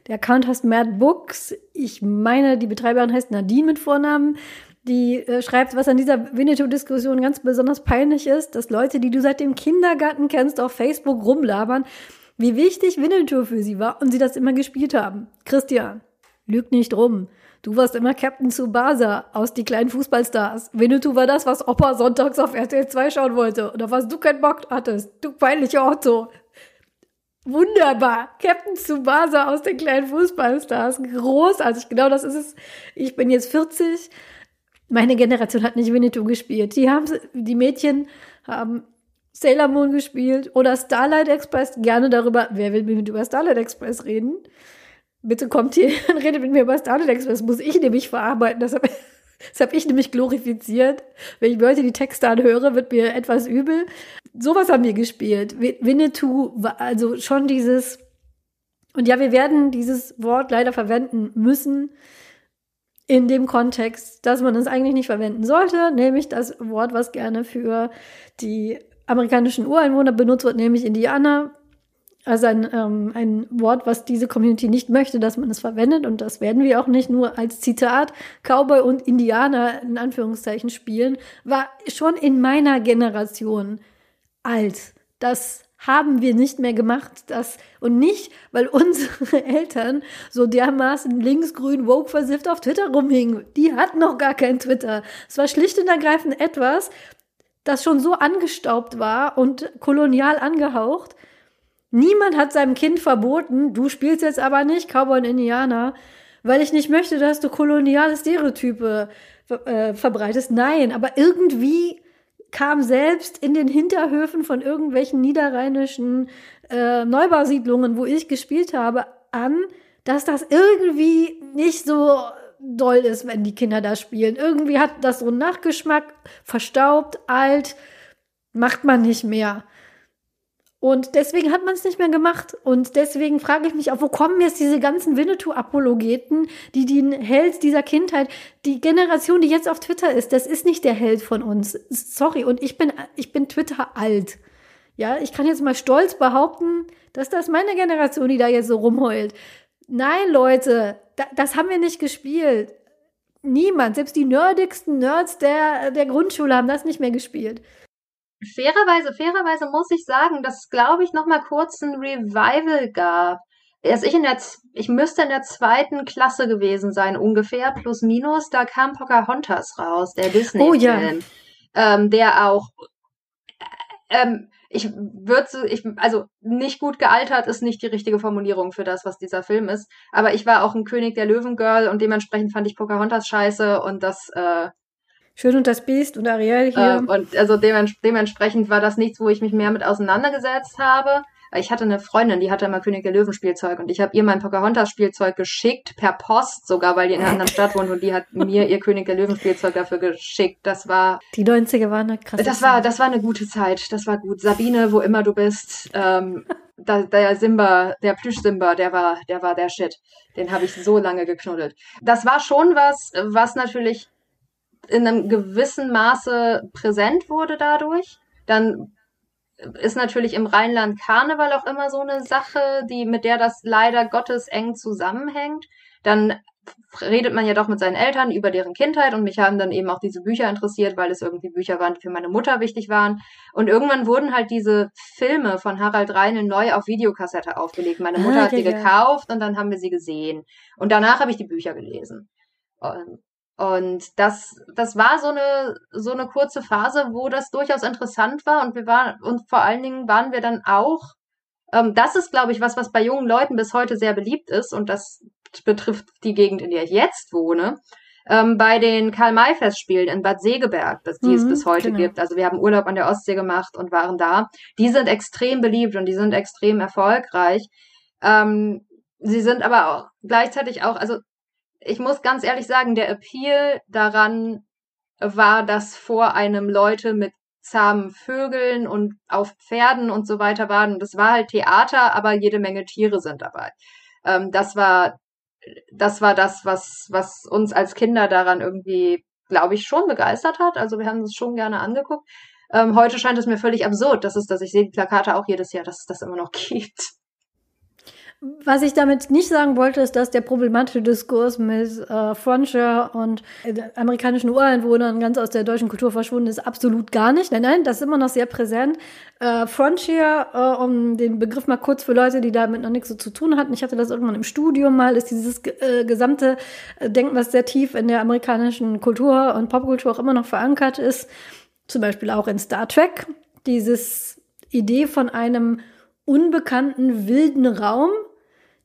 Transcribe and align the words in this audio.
Der 0.06 0.14
Account 0.14 0.46
heißt 0.46 0.64
Mad 0.64 0.92
Books. 0.98 1.54
Ich 1.72 2.00
meine, 2.00 2.56
die 2.56 2.68
Betreiberin 2.68 3.12
heißt 3.12 3.30
Nadine 3.30 3.66
mit 3.66 3.78
Vornamen. 3.78 4.38
Die 4.84 5.16
äh, 5.16 5.42
schreibt, 5.42 5.74
was 5.76 5.88
an 5.88 5.96
dieser 5.96 6.34
Winnetou-Diskussion 6.36 7.20
ganz 7.20 7.40
besonders 7.40 7.84
peinlich 7.84 8.26
ist, 8.26 8.54
dass 8.54 8.70
Leute, 8.70 9.00
die 9.00 9.10
du 9.10 9.20
seit 9.20 9.40
dem 9.40 9.54
Kindergarten 9.54 10.28
kennst, 10.28 10.60
auf 10.60 10.72
Facebook 10.72 11.24
rumlabern, 11.24 11.84
wie 12.38 12.56
wichtig 12.56 12.96
Winnetou 12.96 13.44
für 13.44 13.62
sie 13.62 13.78
war 13.78 14.00
und 14.00 14.12
sie 14.12 14.18
das 14.18 14.36
immer 14.36 14.52
gespielt 14.52 14.94
haben. 14.94 15.26
Christian, 15.44 16.00
lüg 16.46 16.70
nicht 16.70 16.94
rum. 16.94 17.28
Du 17.62 17.76
warst 17.76 17.94
immer 17.94 18.14
Captain 18.14 18.48
Tsubasa 18.48 19.26
aus 19.34 19.52
Die 19.52 19.64
kleinen 19.64 19.90
Fußballstars. 19.90 20.70
Winnetou 20.72 21.14
war 21.14 21.26
das, 21.26 21.44
was 21.44 21.66
Opa 21.68 21.92
sonntags 21.94 22.38
auf 22.38 22.54
RTL 22.54 22.88
2 22.88 23.10
schauen 23.10 23.36
wollte. 23.36 23.72
Oder 23.74 23.90
was 23.90 24.08
du 24.08 24.16
keinen 24.16 24.40
Bock 24.40 24.62
hattest. 24.70 25.10
Du 25.20 25.32
peinliche 25.32 25.82
Otto. 25.82 26.28
Wunderbar. 27.44 28.36
Captain 28.38 28.74
Tsubasa 28.74 29.52
aus 29.52 29.62
den 29.62 29.76
kleinen 29.76 30.06
Fußballstars. 30.06 31.00
Großartig. 31.02 31.88
Genau 31.88 32.08
das 32.08 32.24
ist 32.24 32.34
es. 32.34 32.54
Ich 32.94 33.16
bin 33.16 33.30
jetzt 33.30 33.50
40. 33.50 34.10
Meine 34.88 35.16
Generation 35.16 35.62
hat 35.62 35.76
nicht 35.76 35.92
Winnetou 35.92 36.24
gespielt. 36.24 36.76
Die 36.76 36.90
haben, 36.90 37.06
die 37.32 37.54
Mädchen 37.54 38.08
haben 38.46 38.82
Sailor 39.32 39.68
Moon 39.68 39.92
gespielt 39.92 40.50
oder 40.54 40.76
Starlight 40.76 41.28
Express. 41.28 41.72
Gerne 41.78 42.10
darüber. 42.10 42.48
Wer 42.50 42.72
will 42.72 42.82
mit 42.82 43.08
über 43.08 43.24
Starlight 43.24 43.56
Express 43.56 44.04
reden? 44.04 44.36
Bitte 45.22 45.48
kommt 45.48 45.74
hier 45.74 45.90
und 46.08 46.18
redet 46.18 46.42
mit 46.42 46.52
mir 46.52 46.62
über 46.62 46.76
Starlight 46.76 47.08
Express. 47.08 47.42
muss 47.42 47.60
ich 47.60 47.80
nämlich 47.80 48.10
verarbeiten. 48.10 48.60
Das 49.50 49.60
habe 49.60 49.70
hab 49.70 49.76
ich 49.76 49.86
nämlich 49.86 50.10
glorifiziert. 50.10 51.02
Wenn 51.38 51.52
ich 51.52 51.58
mir 51.58 51.68
heute 51.68 51.82
die 51.82 51.92
Texte 51.92 52.28
anhöre, 52.28 52.74
wird 52.74 52.92
mir 52.92 53.14
etwas 53.14 53.46
übel 53.46 53.86
sowas 54.38 54.68
haben 54.68 54.84
wir 54.84 54.92
gespielt. 54.92 55.60
Winnetou 55.60 56.52
war 56.56 56.80
also 56.80 57.16
schon 57.16 57.46
dieses, 57.46 57.98
und 58.94 59.08
ja, 59.08 59.18
wir 59.18 59.32
werden 59.32 59.70
dieses 59.70 60.14
Wort 60.18 60.50
leider 60.50 60.72
verwenden 60.72 61.30
müssen 61.34 61.90
in 63.06 63.26
dem 63.26 63.46
Kontext, 63.46 64.24
dass 64.24 64.40
man 64.40 64.54
es 64.54 64.66
eigentlich 64.66 64.94
nicht 64.94 65.06
verwenden 65.06 65.44
sollte, 65.44 65.92
nämlich 65.92 66.28
das 66.28 66.56
Wort, 66.60 66.92
was 66.92 67.12
gerne 67.12 67.44
für 67.44 67.90
die 68.40 68.78
amerikanischen 69.06 69.66
Ureinwohner 69.66 70.12
benutzt 70.12 70.44
wird, 70.44 70.56
nämlich 70.56 70.84
Indianer. 70.84 71.56
Also 72.26 72.46
ein, 72.46 72.68
ähm, 72.72 73.12
ein 73.14 73.46
Wort, 73.50 73.86
was 73.86 74.04
diese 74.04 74.28
Community 74.28 74.68
nicht 74.68 74.90
möchte, 74.90 75.20
dass 75.20 75.38
man 75.38 75.50
es 75.50 75.60
verwendet. 75.60 76.06
Und 76.06 76.20
das 76.20 76.40
werden 76.40 76.62
wir 76.62 76.80
auch 76.80 76.86
nicht 76.86 77.08
nur 77.08 77.38
als 77.38 77.60
Zitat 77.60 78.12
Cowboy 78.42 78.80
und 78.80 79.02
Indianer 79.02 79.82
in 79.82 79.96
Anführungszeichen 79.96 80.68
spielen, 80.68 81.16
war 81.44 81.68
schon 81.88 82.14
in 82.16 82.40
meiner 82.40 82.80
Generation 82.80 83.80
alt. 84.42 84.92
Das 85.18 85.62
haben 85.80 86.20
wir 86.20 86.34
nicht 86.34 86.58
mehr 86.58 86.74
gemacht. 86.74 87.24
Das, 87.28 87.56
und 87.80 87.98
nicht, 87.98 88.30
weil 88.52 88.68
unsere 88.68 89.44
Eltern 89.44 90.02
so 90.30 90.46
dermaßen 90.46 91.20
linksgrün 91.20 91.86
woke 91.86 92.10
versifft 92.10 92.48
auf 92.48 92.60
Twitter 92.60 92.90
rumhingen. 92.92 93.46
Die 93.56 93.74
hatten 93.74 93.98
noch 93.98 94.18
gar 94.18 94.34
kein 94.34 94.58
Twitter. 94.58 95.02
Es 95.28 95.38
war 95.38 95.48
schlicht 95.48 95.78
und 95.78 95.88
ergreifend 95.88 96.38
etwas, 96.38 96.90
das 97.64 97.82
schon 97.82 98.00
so 98.00 98.12
angestaubt 98.12 98.98
war 98.98 99.38
und 99.38 99.72
kolonial 99.80 100.38
angehaucht. 100.38 101.14
Niemand 101.90 102.36
hat 102.36 102.52
seinem 102.52 102.74
Kind 102.74 103.00
verboten, 103.00 103.74
du 103.74 103.88
spielst 103.88 104.22
jetzt 104.22 104.38
aber 104.38 104.64
nicht 104.64 104.88
Cowboy 104.88 105.18
und 105.18 105.24
Indianer, 105.24 105.94
weil 106.42 106.62
ich 106.62 106.72
nicht 106.72 106.88
möchte, 106.88 107.18
dass 107.18 107.40
du 107.40 107.48
koloniale 107.48 108.16
Stereotype 108.16 109.08
äh, 109.64 109.94
verbreitest. 109.94 110.50
Nein, 110.50 110.92
aber 110.92 111.16
irgendwie 111.16 112.00
kam 112.50 112.82
selbst 112.82 113.38
in 113.38 113.54
den 113.54 113.68
Hinterhöfen 113.68 114.44
von 114.44 114.60
irgendwelchen 114.60 115.20
niederrheinischen 115.20 116.28
äh, 116.68 117.04
Neubausiedlungen, 117.04 117.96
wo 117.96 118.06
ich 118.06 118.28
gespielt 118.28 118.74
habe, 118.74 119.06
an, 119.32 119.56
dass 120.04 120.24
das 120.24 120.46
irgendwie 120.48 121.40
nicht 121.54 121.84
so 121.84 122.20
doll 122.60 122.98
ist, 122.98 123.26
wenn 123.26 123.44
die 123.44 123.54
Kinder 123.54 123.80
da 123.80 123.96
spielen. 123.96 124.36
Irgendwie 124.36 124.78
hat 124.78 124.92
das 125.02 125.20
so 125.20 125.28
einen 125.28 125.38
Nachgeschmack, 125.38 126.04
verstaubt, 126.44 127.18
alt, 127.26 127.76
macht 128.52 128.84
man 128.84 129.02
nicht 129.02 129.24
mehr. 129.24 129.64
Und 130.80 131.14
deswegen 131.14 131.52
hat 131.52 131.64
man 131.64 131.74
es 131.74 131.84
nicht 131.84 131.98
mehr 131.98 132.08
gemacht. 132.08 132.56
Und 132.64 132.96
deswegen 132.96 133.38
frage 133.38 133.68
ich 133.68 133.74
mich 133.74 133.92
auch, 133.92 134.00
wo 134.00 134.08
kommen 134.08 134.40
jetzt 134.40 134.58
diese 134.58 134.80
ganzen 134.80 135.18
Winnetou-Apologeten, 135.18 136.48
die 136.74 136.86
den 136.86 137.12
Held 137.12 137.62
dieser 137.62 137.82
Kindheit, 137.82 138.28
die 138.64 138.80
Generation, 138.80 139.42
die 139.42 139.48
jetzt 139.48 139.68
auf 139.68 139.78
Twitter 139.78 140.10
ist, 140.10 140.32
das 140.32 140.46
ist 140.46 140.64
nicht 140.64 140.84
der 140.84 140.94
Held 140.94 141.20
von 141.20 141.42
uns. 141.42 141.78
Sorry. 141.90 142.44
Und 142.44 142.62
ich 142.62 142.78
bin, 142.78 142.94
ich 143.14 143.30
bin 143.30 143.46
Twitter 143.48 143.94
alt. 143.94 144.38
Ja, 144.96 145.18
ich 145.18 145.32
kann 145.32 145.46
jetzt 145.46 145.62
mal 145.62 145.74
stolz 145.74 146.18
behaupten, 146.18 146.86
dass 147.12 147.28
das 147.28 147.48
meine 147.48 147.74
Generation, 147.74 148.28
die 148.28 148.38
da 148.38 148.48
jetzt 148.48 148.68
so 148.68 148.78
rumheult. 148.78 149.34
Nein, 149.86 150.30
Leute, 150.30 150.98
da, 151.16 151.24
das 151.34 151.56
haben 151.56 151.68
wir 151.68 151.78
nicht 151.78 151.98
gespielt. 151.98 152.72
Niemand, 153.42 153.96
selbst 153.96 154.16
die 154.16 154.24
nerdigsten 154.24 154.98
Nerds 154.98 155.38
der, 155.38 155.90
der 155.90 156.06
Grundschule 156.06 156.54
haben 156.54 156.68
das 156.68 156.84
nicht 156.84 157.00
mehr 157.00 157.10
gespielt. 157.10 157.62
Fairerweise, 158.54 159.12
fairerweise 159.12 159.66
muss 159.70 159.90
ich 159.90 160.04
sagen, 160.04 160.42
dass 160.42 160.64
es, 160.64 160.68
glaube 160.70 161.04
ich, 161.04 161.12
noch 161.12 161.26
mal 161.26 161.42
kurz 161.42 161.82
ein 161.82 161.96
Revival 161.96 162.90
gab. 162.92 163.38
Erst 163.82 164.04
ich 164.04 164.14
in 164.14 164.22
der, 164.22 164.36
ich 164.74 164.88
müsste 164.88 165.22
in 165.22 165.28
der 165.28 165.42
zweiten 165.42 166.04
Klasse 166.04 166.48
gewesen 166.48 166.92
sein, 166.92 167.16
ungefähr, 167.16 167.72
plus 167.72 168.02
minus, 168.02 168.50
da 168.50 168.64
kam 168.64 168.92
Pocahontas 168.92 169.78
raus, 169.78 170.12
der 170.14 170.28
Disney-Film. 170.28 170.70
Oh, 170.70 170.74
ja. 170.74 171.12
ähm, 171.74 172.10
der 172.10 172.46
auch, 172.46 172.68
äh, 173.58 174.22
ähm, 174.22 174.50
ich 174.68 174.90
würde, 174.92 175.66
ich, 175.66 175.82
also 175.96 176.26
nicht 176.40 176.78
gut 176.78 176.98
gealtert 176.98 177.46
ist 177.46 177.62
nicht 177.62 177.82
die 177.82 177.88
richtige 177.88 178.18
Formulierung 178.18 178.72
für 178.72 178.84
das, 178.84 179.04
was 179.04 179.16
dieser 179.16 179.42
Film 179.42 179.68
ist. 179.68 179.90
Aber 180.12 180.32
ich 180.32 180.46
war 180.46 180.62
auch 180.62 180.74
ein 180.74 180.84
König 180.84 181.14
der 181.14 181.26
Löwen-Girl 181.26 181.88
und 181.88 182.00
dementsprechend 182.00 182.52
fand 182.52 182.66
ich 182.66 182.76
Pocahontas 182.76 183.26
scheiße 183.26 183.80
und 183.82 184.02
das, 184.02 184.28
äh, 184.34 184.68
Schön 185.40 185.56
und 185.56 185.66
das 185.66 185.86
Biest 185.86 186.18
und 186.18 186.28
Ariel 186.28 186.70
hier. 186.70 186.98
Ähm, 186.98 187.08
und 187.08 187.34
also 187.34 187.56
dements 187.56 187.94
dementsprechend 188.04 188.68
war 188.68 188.82
das 188.82 188.98
nichts, 188.98 189.20
wo 189.20 189.30
ich 189.30 189.40
mich 189.40 189.54
mehr 189.54 189.70
mit 189.70 189.82
auseinandergesetzt 189.82 190.78
habe. 190.78 191.22
Ich 191.56 191.70
hatte 191.70 191.84
eine 191.84 191.98
Freundin, 191.98 192.40
die 192.40 192.50
hatte 192.50 192.66
immer 192.66 192.80
König 192.80 193.04
der 193.04 193.12
Löwen 193.12 193.32
Spielzeug 193.32 193.78
und 193.78 193.90
ich 193.90 194.02
habe 194.02 194.14
ihr 194.14 194.22
mein 194.22 194.40
Pocahontas 194.40 194.90
Spielzeug 194.90 195.36
geschickt, 195.36 195.96
per 195.96 196.12
Post 196.12 196.66
sogar, 196.66 196.94
weil 196.94 197.08
die 197.08 197.14
in 197.14 197.22
einer 197.22 197.30
anderen 197.30 197.48
Stadt 197.48 197.74
wohnt 197.74 197.88
und 197.88 198.02
die 198.02 198.12
hat 198.12 198.30
mir 198.34 198.68
ihr 198.68 198.80
König 198.80 199.06
der 199.06 199.14
Löwen 199.14 199.34
Spielzeug 199.34 199.72
dafür 199.72 199.96
geschickt. 199.96 200.58
Das 200.62 200.86
war... 200.88 201.20
Die 201.34 201.46
90er 201.46 201.90
waren 201.90 202.10
eine 202.10 202.18
krasse 202.18 202.44
Das 202.44 202.60
war, 202.60 202.82
das 202.82 202.98
war 202.98 203.06
eine 203.06 203.22
gute 203.22 203.48
Zeit, 203.48 203.90
das 203.92 204.06
war 204.06 204.18
gut. 204.18 204.42
Sabine, 204.42 204.92
wo 204.92 205.00
immer 205.00 205.22
du 205.22 205.32
bist, 205.32 205.88
ähm, 205.94 206.44
da, 206.76 207.04
der 207.04 207.34
Simba, 207.36 207.94
der 208.02 208.12
Plüsch-Simba, 208.12 208.74
der 208.74 208.92
war, 208.92 209.16
der 209.26 209.40
war 209.40 209.54
der 209.54 209.70
Shit. 209.70 209.96
Den 210.36 210.52
habe 210.52 210.66
ich 210.66 210.74
so 210.74 210.98
lange 210.98 211.24
geknuddelt. 211.24 211.74
Das 212.02 212.26
war 212.26 212.40
schon 212.40 212.74
was, 212.74 213.12
was 213.14 213.54
natürlich 213.54 214.10
in 214.90 215.06
einem 215.06 215.28
gewissen 215.28 215.90
Maße 215.92 216.62
präsent 216.72 217.28
wurde 217.28 217.56
dadurch. 217.56 218.18
Dann 218.46 218.92
ist 219.80 219.96
natürlich 219.96 220.34
im 220.34 220.46
Rheinland 220.46 221.00
Karneval 221.00 221.52
auch 221.52 221.66
immer 221.66 221.90
so 221.90 222.00
eine 222.00 222.22
Sache, 222.22 222.82
die 222.88 223.04
mit 223.04 223.24
der 223.24 223.38
das 223.38 223.60
leider 223.62 224.06
Gottes 224.06 224.48
eng 224.48 224.74
zusammenhängt. 224.74 225.66
Dann 226.02 226.40
redet 227.00 227.32
man 227.32 227.46
ja 227.46 227.54
doch 227.54 227.68
mit 227.68 227.78
seinen 227.78 227.94
Eltern 227.94 228.30
über 228.30 228.50
deren 228.50 228.74
Kindheit 228.74 229.14
und 229.14 229.22
mich 229.22 229.38
haben 229.38 229.58
dann 229.58 229.72
eben 229.72 229.88
auch 229.90 229.98
diese 229.98 230.22
Bücher 230.22 230.48
interessiert, 230.48 230.96
weil 230.96 231.10
es 231.10 231.22
irgendwie 231.22 231.50
Bücher 231.50 231.78
waren, 231.78 231.94
die 231.94 232.00
für 232.00 232.10
meine 232.10 232.28
Mutter 232.28 232.60
wichtig 232.60 232.88
waren. 232.88 233.20
Und 233.52 233.68
irgendwann 233.68 234.06
wurden 234.06 234.34
halt 234.34 234.50
diese 234.50 234.90
Filme 234.94 235.58
von 235.58 235.78
Harald 235.78 236.14
Reinl 236.14 236.44
neu 236.44 236.72
auf 236.72 236.86
Videokassette 236.86 237.56
aufgelegt. 237.56 238.00
Meine 238.00 238.18
Mutter 238.18 238.40
ah, 238.40 238.44
hat 238.44 238.52
ja, 238.52 238.58
die 238.58 238.64
ja. 238.64 238.72
gekauft 238.72 239.30
und 239.32 239.40
dann 239.40 239.56
haben 239.56 239.70
wir 239.70 239.78
sie 239.78 239.90
gesehen. 239.90 240.42
Und 240.76 240.90
danach 240.92 241.20
habe 241.20 241.30
ich 241.30 241.36
die 241.36 241.46
Bücher 241.46 241.74
gelesen. 241.74 242.28
Und 242.78 243.20
und 243.60 244.18
das, 244.18 244.56
das 244.74 244.96
war 244.96 245.18
so 245.18 245.26
eine, 245.28 245.76
so 245.90 246.12
eine 246.12 246.26
kurze 246.28 246.62
Phase, 246.62 247.08
wo 247.12 247.28
das 247.28 247.50
durchaus 247.50 247.82
interessant 247.82 248.46
war 248.46 248.64
und 248.64 248.74
wir 248.74 248.86
waren, 248.86 249.20
und 249.22 249.46
vor 249.50 249.60
allen 249.60 249.82
Dingen 249.82 250.08
waren 250.08 250.32
wir 250.32 250.40
dann 250.40 250.62
auch, 250.64 251.00
ähm, 251.70 251.94
das 251.94 252.16
ist, 252.16 252.30
glaube 252.30 252.52
ich, 252.52 252.62
was, 252.62 252.78
was 252.78 252.90
bei 252.90 253.02
jungen 253.02 253.28
Leuten 253.28 253.56
bis 253.56 253.74
heute 253.74 253.98
sehr 253.98 254.14
beliebt 254.14 254.48
ist 254.48 254.72
und 254.72 254.88
das 254.88 255.22
betrifft 255.66 256.06
die 256.24 256.32
Gegend, 256.32 256.62
in 256.62 256.70
der 256.70 256.84
ich 256.84 256.90
jetzt 256.90 257.34
wohne, 257.34 257.76
ähm, 258.26 258.56
bei 258.56 258.78
den 258.78 259.10
Karl-May-Festspielen 259.10 260.08
in 260.08 260.22
Bad 260.22 260.40
Segeberg, 260.40 261.04
das, 261.04 261.18
die 261.18 261.28
mhm, 261.28 261.34
es 261.34 261.46
bis 261.46 261.66
heute 261.66 261.88
genau. 261.88 261.98
gibt. 261.98 262.18
Also 262.18 262.36
wir 262.36 262.46
haben 262.46 262.60
Urlaub 262.60 262.86
an 262.86 262.94
der 262.94 263.10
Ostsee 263.10 263.34
gemacht 263.34 263.76
und 263.76 263.92
waren 263.92 264.16
da. 264.16 264.48
Die 264.78 264.88
sind 264.88 265.06
extrem 265.06 265.60
beliebt 265.60 265.96
und 265.96 266.06
die 266.06 266.14
sind 266.14 266.32
extrem 266.32 266.80
erfolgreich. 266.80 267.66
Ähm, 268.22 268.86
sie 269.18 269.42
sind 269.42 269.62
aber 269.62 269.88
auch 269.88 270.06
gleichzeitig 270.22 270.82
auch, 270.82 270.96
also 270.96 271.18
ich 271.80 271.98
muss 271.98 272.22
ganz 272.22 272.44
ehrlich 272.44 272.66
sagen, 272.66 272.94
der 272.94 273.08
Appeal 273.08 273.80
daran 273.88 274.64
war, 275.18 275.64
dass 275.64 275.96
vor 275.96 276.34
einem 276.34 276.68
Leute 276.68 277.14
mit 277.14 277.32
zahmen 277.62 278.10
Vögeln 278.10 278.86
und 278.86 279.14
auf 279.28 279.54
Pferden 279.68 280.10
und 280.10 280.26
so 280.26 280.38
weiter 280.38 280.68
waren. 280.68 280.98
Das 280.98 281.14
war 281.14 281.32
halt 281.32 281.48
Theater, 281.48 282.14
aber 282.14 282.32
jede 282.32 282.58
Menge 282.58 282.84
Tiere 282.84 283.20
sind 283.20 283.42
dabei. 283.42 283.70
Ähm, 284.24 284.50
das 284.50 284.76
war, 284.76 285.18
das 285.92 286.20
war 286.20 286.34
das, 286.34 286.64
was, 286.64 287.06
was 287.10 287.44
uns 287.48 287.72
als 287.72 287.94
Kinder 287.94 288.28
daran 288.28 288.60
irgendwie, 288.60 289.24
glaube 289.48 289.74
ich, 289.74 289.84
schon 289.86 290.06
begeistert 290.06 290.58
hat. 290.58 290.76
Also 290.76 290.98
wir 290.98 291.06
haben 291.06 291.22
es 291.22 291.34
schon 291.34 291.54
gerne 291.54 291.80
angeguckt. 291.80 292.26
Ähm, 292.72 292.96
heute 292.96 293.18
scheint 293.18 293.38
es 293.38 293.46
mir 293.46 293.58
völlig 293.58 293.84
absurd, 293.84 294.24
dass 294.24 294.36
es, 294.36 294.46
dass 294.46 294.60
ich 294.62 294.70
sehe 294.70 294.84
die 294.84 294.90
Plakate 294.90 295.36
auch 295.36 295.44
jedes 295.46 295.72
Jahr, 295.72 295.84
dass 295.84 296.00
es 296.00 296.06
das 296.06 296.22
immer 296.22 296.36
noch 296.36 296.50
gibt. 296.68 297.19
Was 298.64 298.80
ich 298.80 298.94
damit 298.94 299.30
nicht 299.30 299.48
sagen 299.48 299.76
wollte, 299.76 300.00
ist, 300.00 300.16
dass 300.16 300.30
der 300.30 300.40
problematische 300.40 301.02
Diskurs 301.02 301.58
mit 301.58 301.90
äh, 302.08 302.34
Frontier 302.34 303.10
und 303.12 303.42
äh, 303.64 303.74
amerikanischen 303.96 304.48
Ureinwohnern 304.48 305.20
ganz 305.20 305.36
aus 305.36 305.50
der 305.50 305.62
deutschen 305.62 305.90
Kultur 305.90 306.10
verschwunden 306.10 306.46
ist, 306.46 306.58
absolut 306.58 307.12
gar 307.12 307.34
nicht. 307.34 307.52
Nein, 307.52 307.60
nein, 307.60 307.84
das 307.84 307.96
ist 307.96 308.02
immer 308.02 308.16
noch 308.16 308.30
sehr 308.30 308.46
präsent. 308.46 308.96
Äh, 309.40 309.66
Frontier, 309.66 310.46
äh, 310.54 310.82
um 310.82 311.18
den 311.18 311.38
Begriff 311.38 311.66
mal 311.66 311.76
kurz 311.76 312.02
für 312.02 312.14
Leute, 312.14 312.40
die 312.40 312.50
damit 312.50 312.80
noch 312.80 312.88
nichts 312.88 313.10
so 313.10 313.14
zu 313.14 313.28
tun 313.28 313.58
hatten, 313.58 313.74
ich 313.74 313.82
hatte 313.82 313.94
das 313.94 314.08
irgendwann 314.08 314.36
im 314.36 314.42
Studium 314.42 314.96
mal, 314.96 315.18
ist 315.18 315.30
dieses 315.30 315.60
äh, 315.66 316.06
gesamte 316.06 316.56
äh, 316.98 317.10
Denken, 317.10 317.36
was 317.36 317.52
sehr 317.52 317.66
tief 317.66 317.94
in 317.94 318.08
der 318.08 318.22
amerikanischen 318.22 319.02
Kultur 319.02 319.54
und 319.54 319.68
Popkultur 319.68 320.12
auch 320.12 320.18
immer 320.18 320.32
noch 320.32 320.46
verankert 320.46 320.98
ist, 320.98 321.28
zum 321.88 322.00
Beispiel 322.00 322.30
auch 322.30 322.48
in 322.48 322.58
Star 322.58 322.88
Trek, 322.88 323.26
dieses 323.66 324.40
Idee 324.70 325.06
von 325.06 325.28
einem 325.28 325.80
unbekannten 326.24 327.28
wilden 327.28 327.66
Raum, 327.66 328.10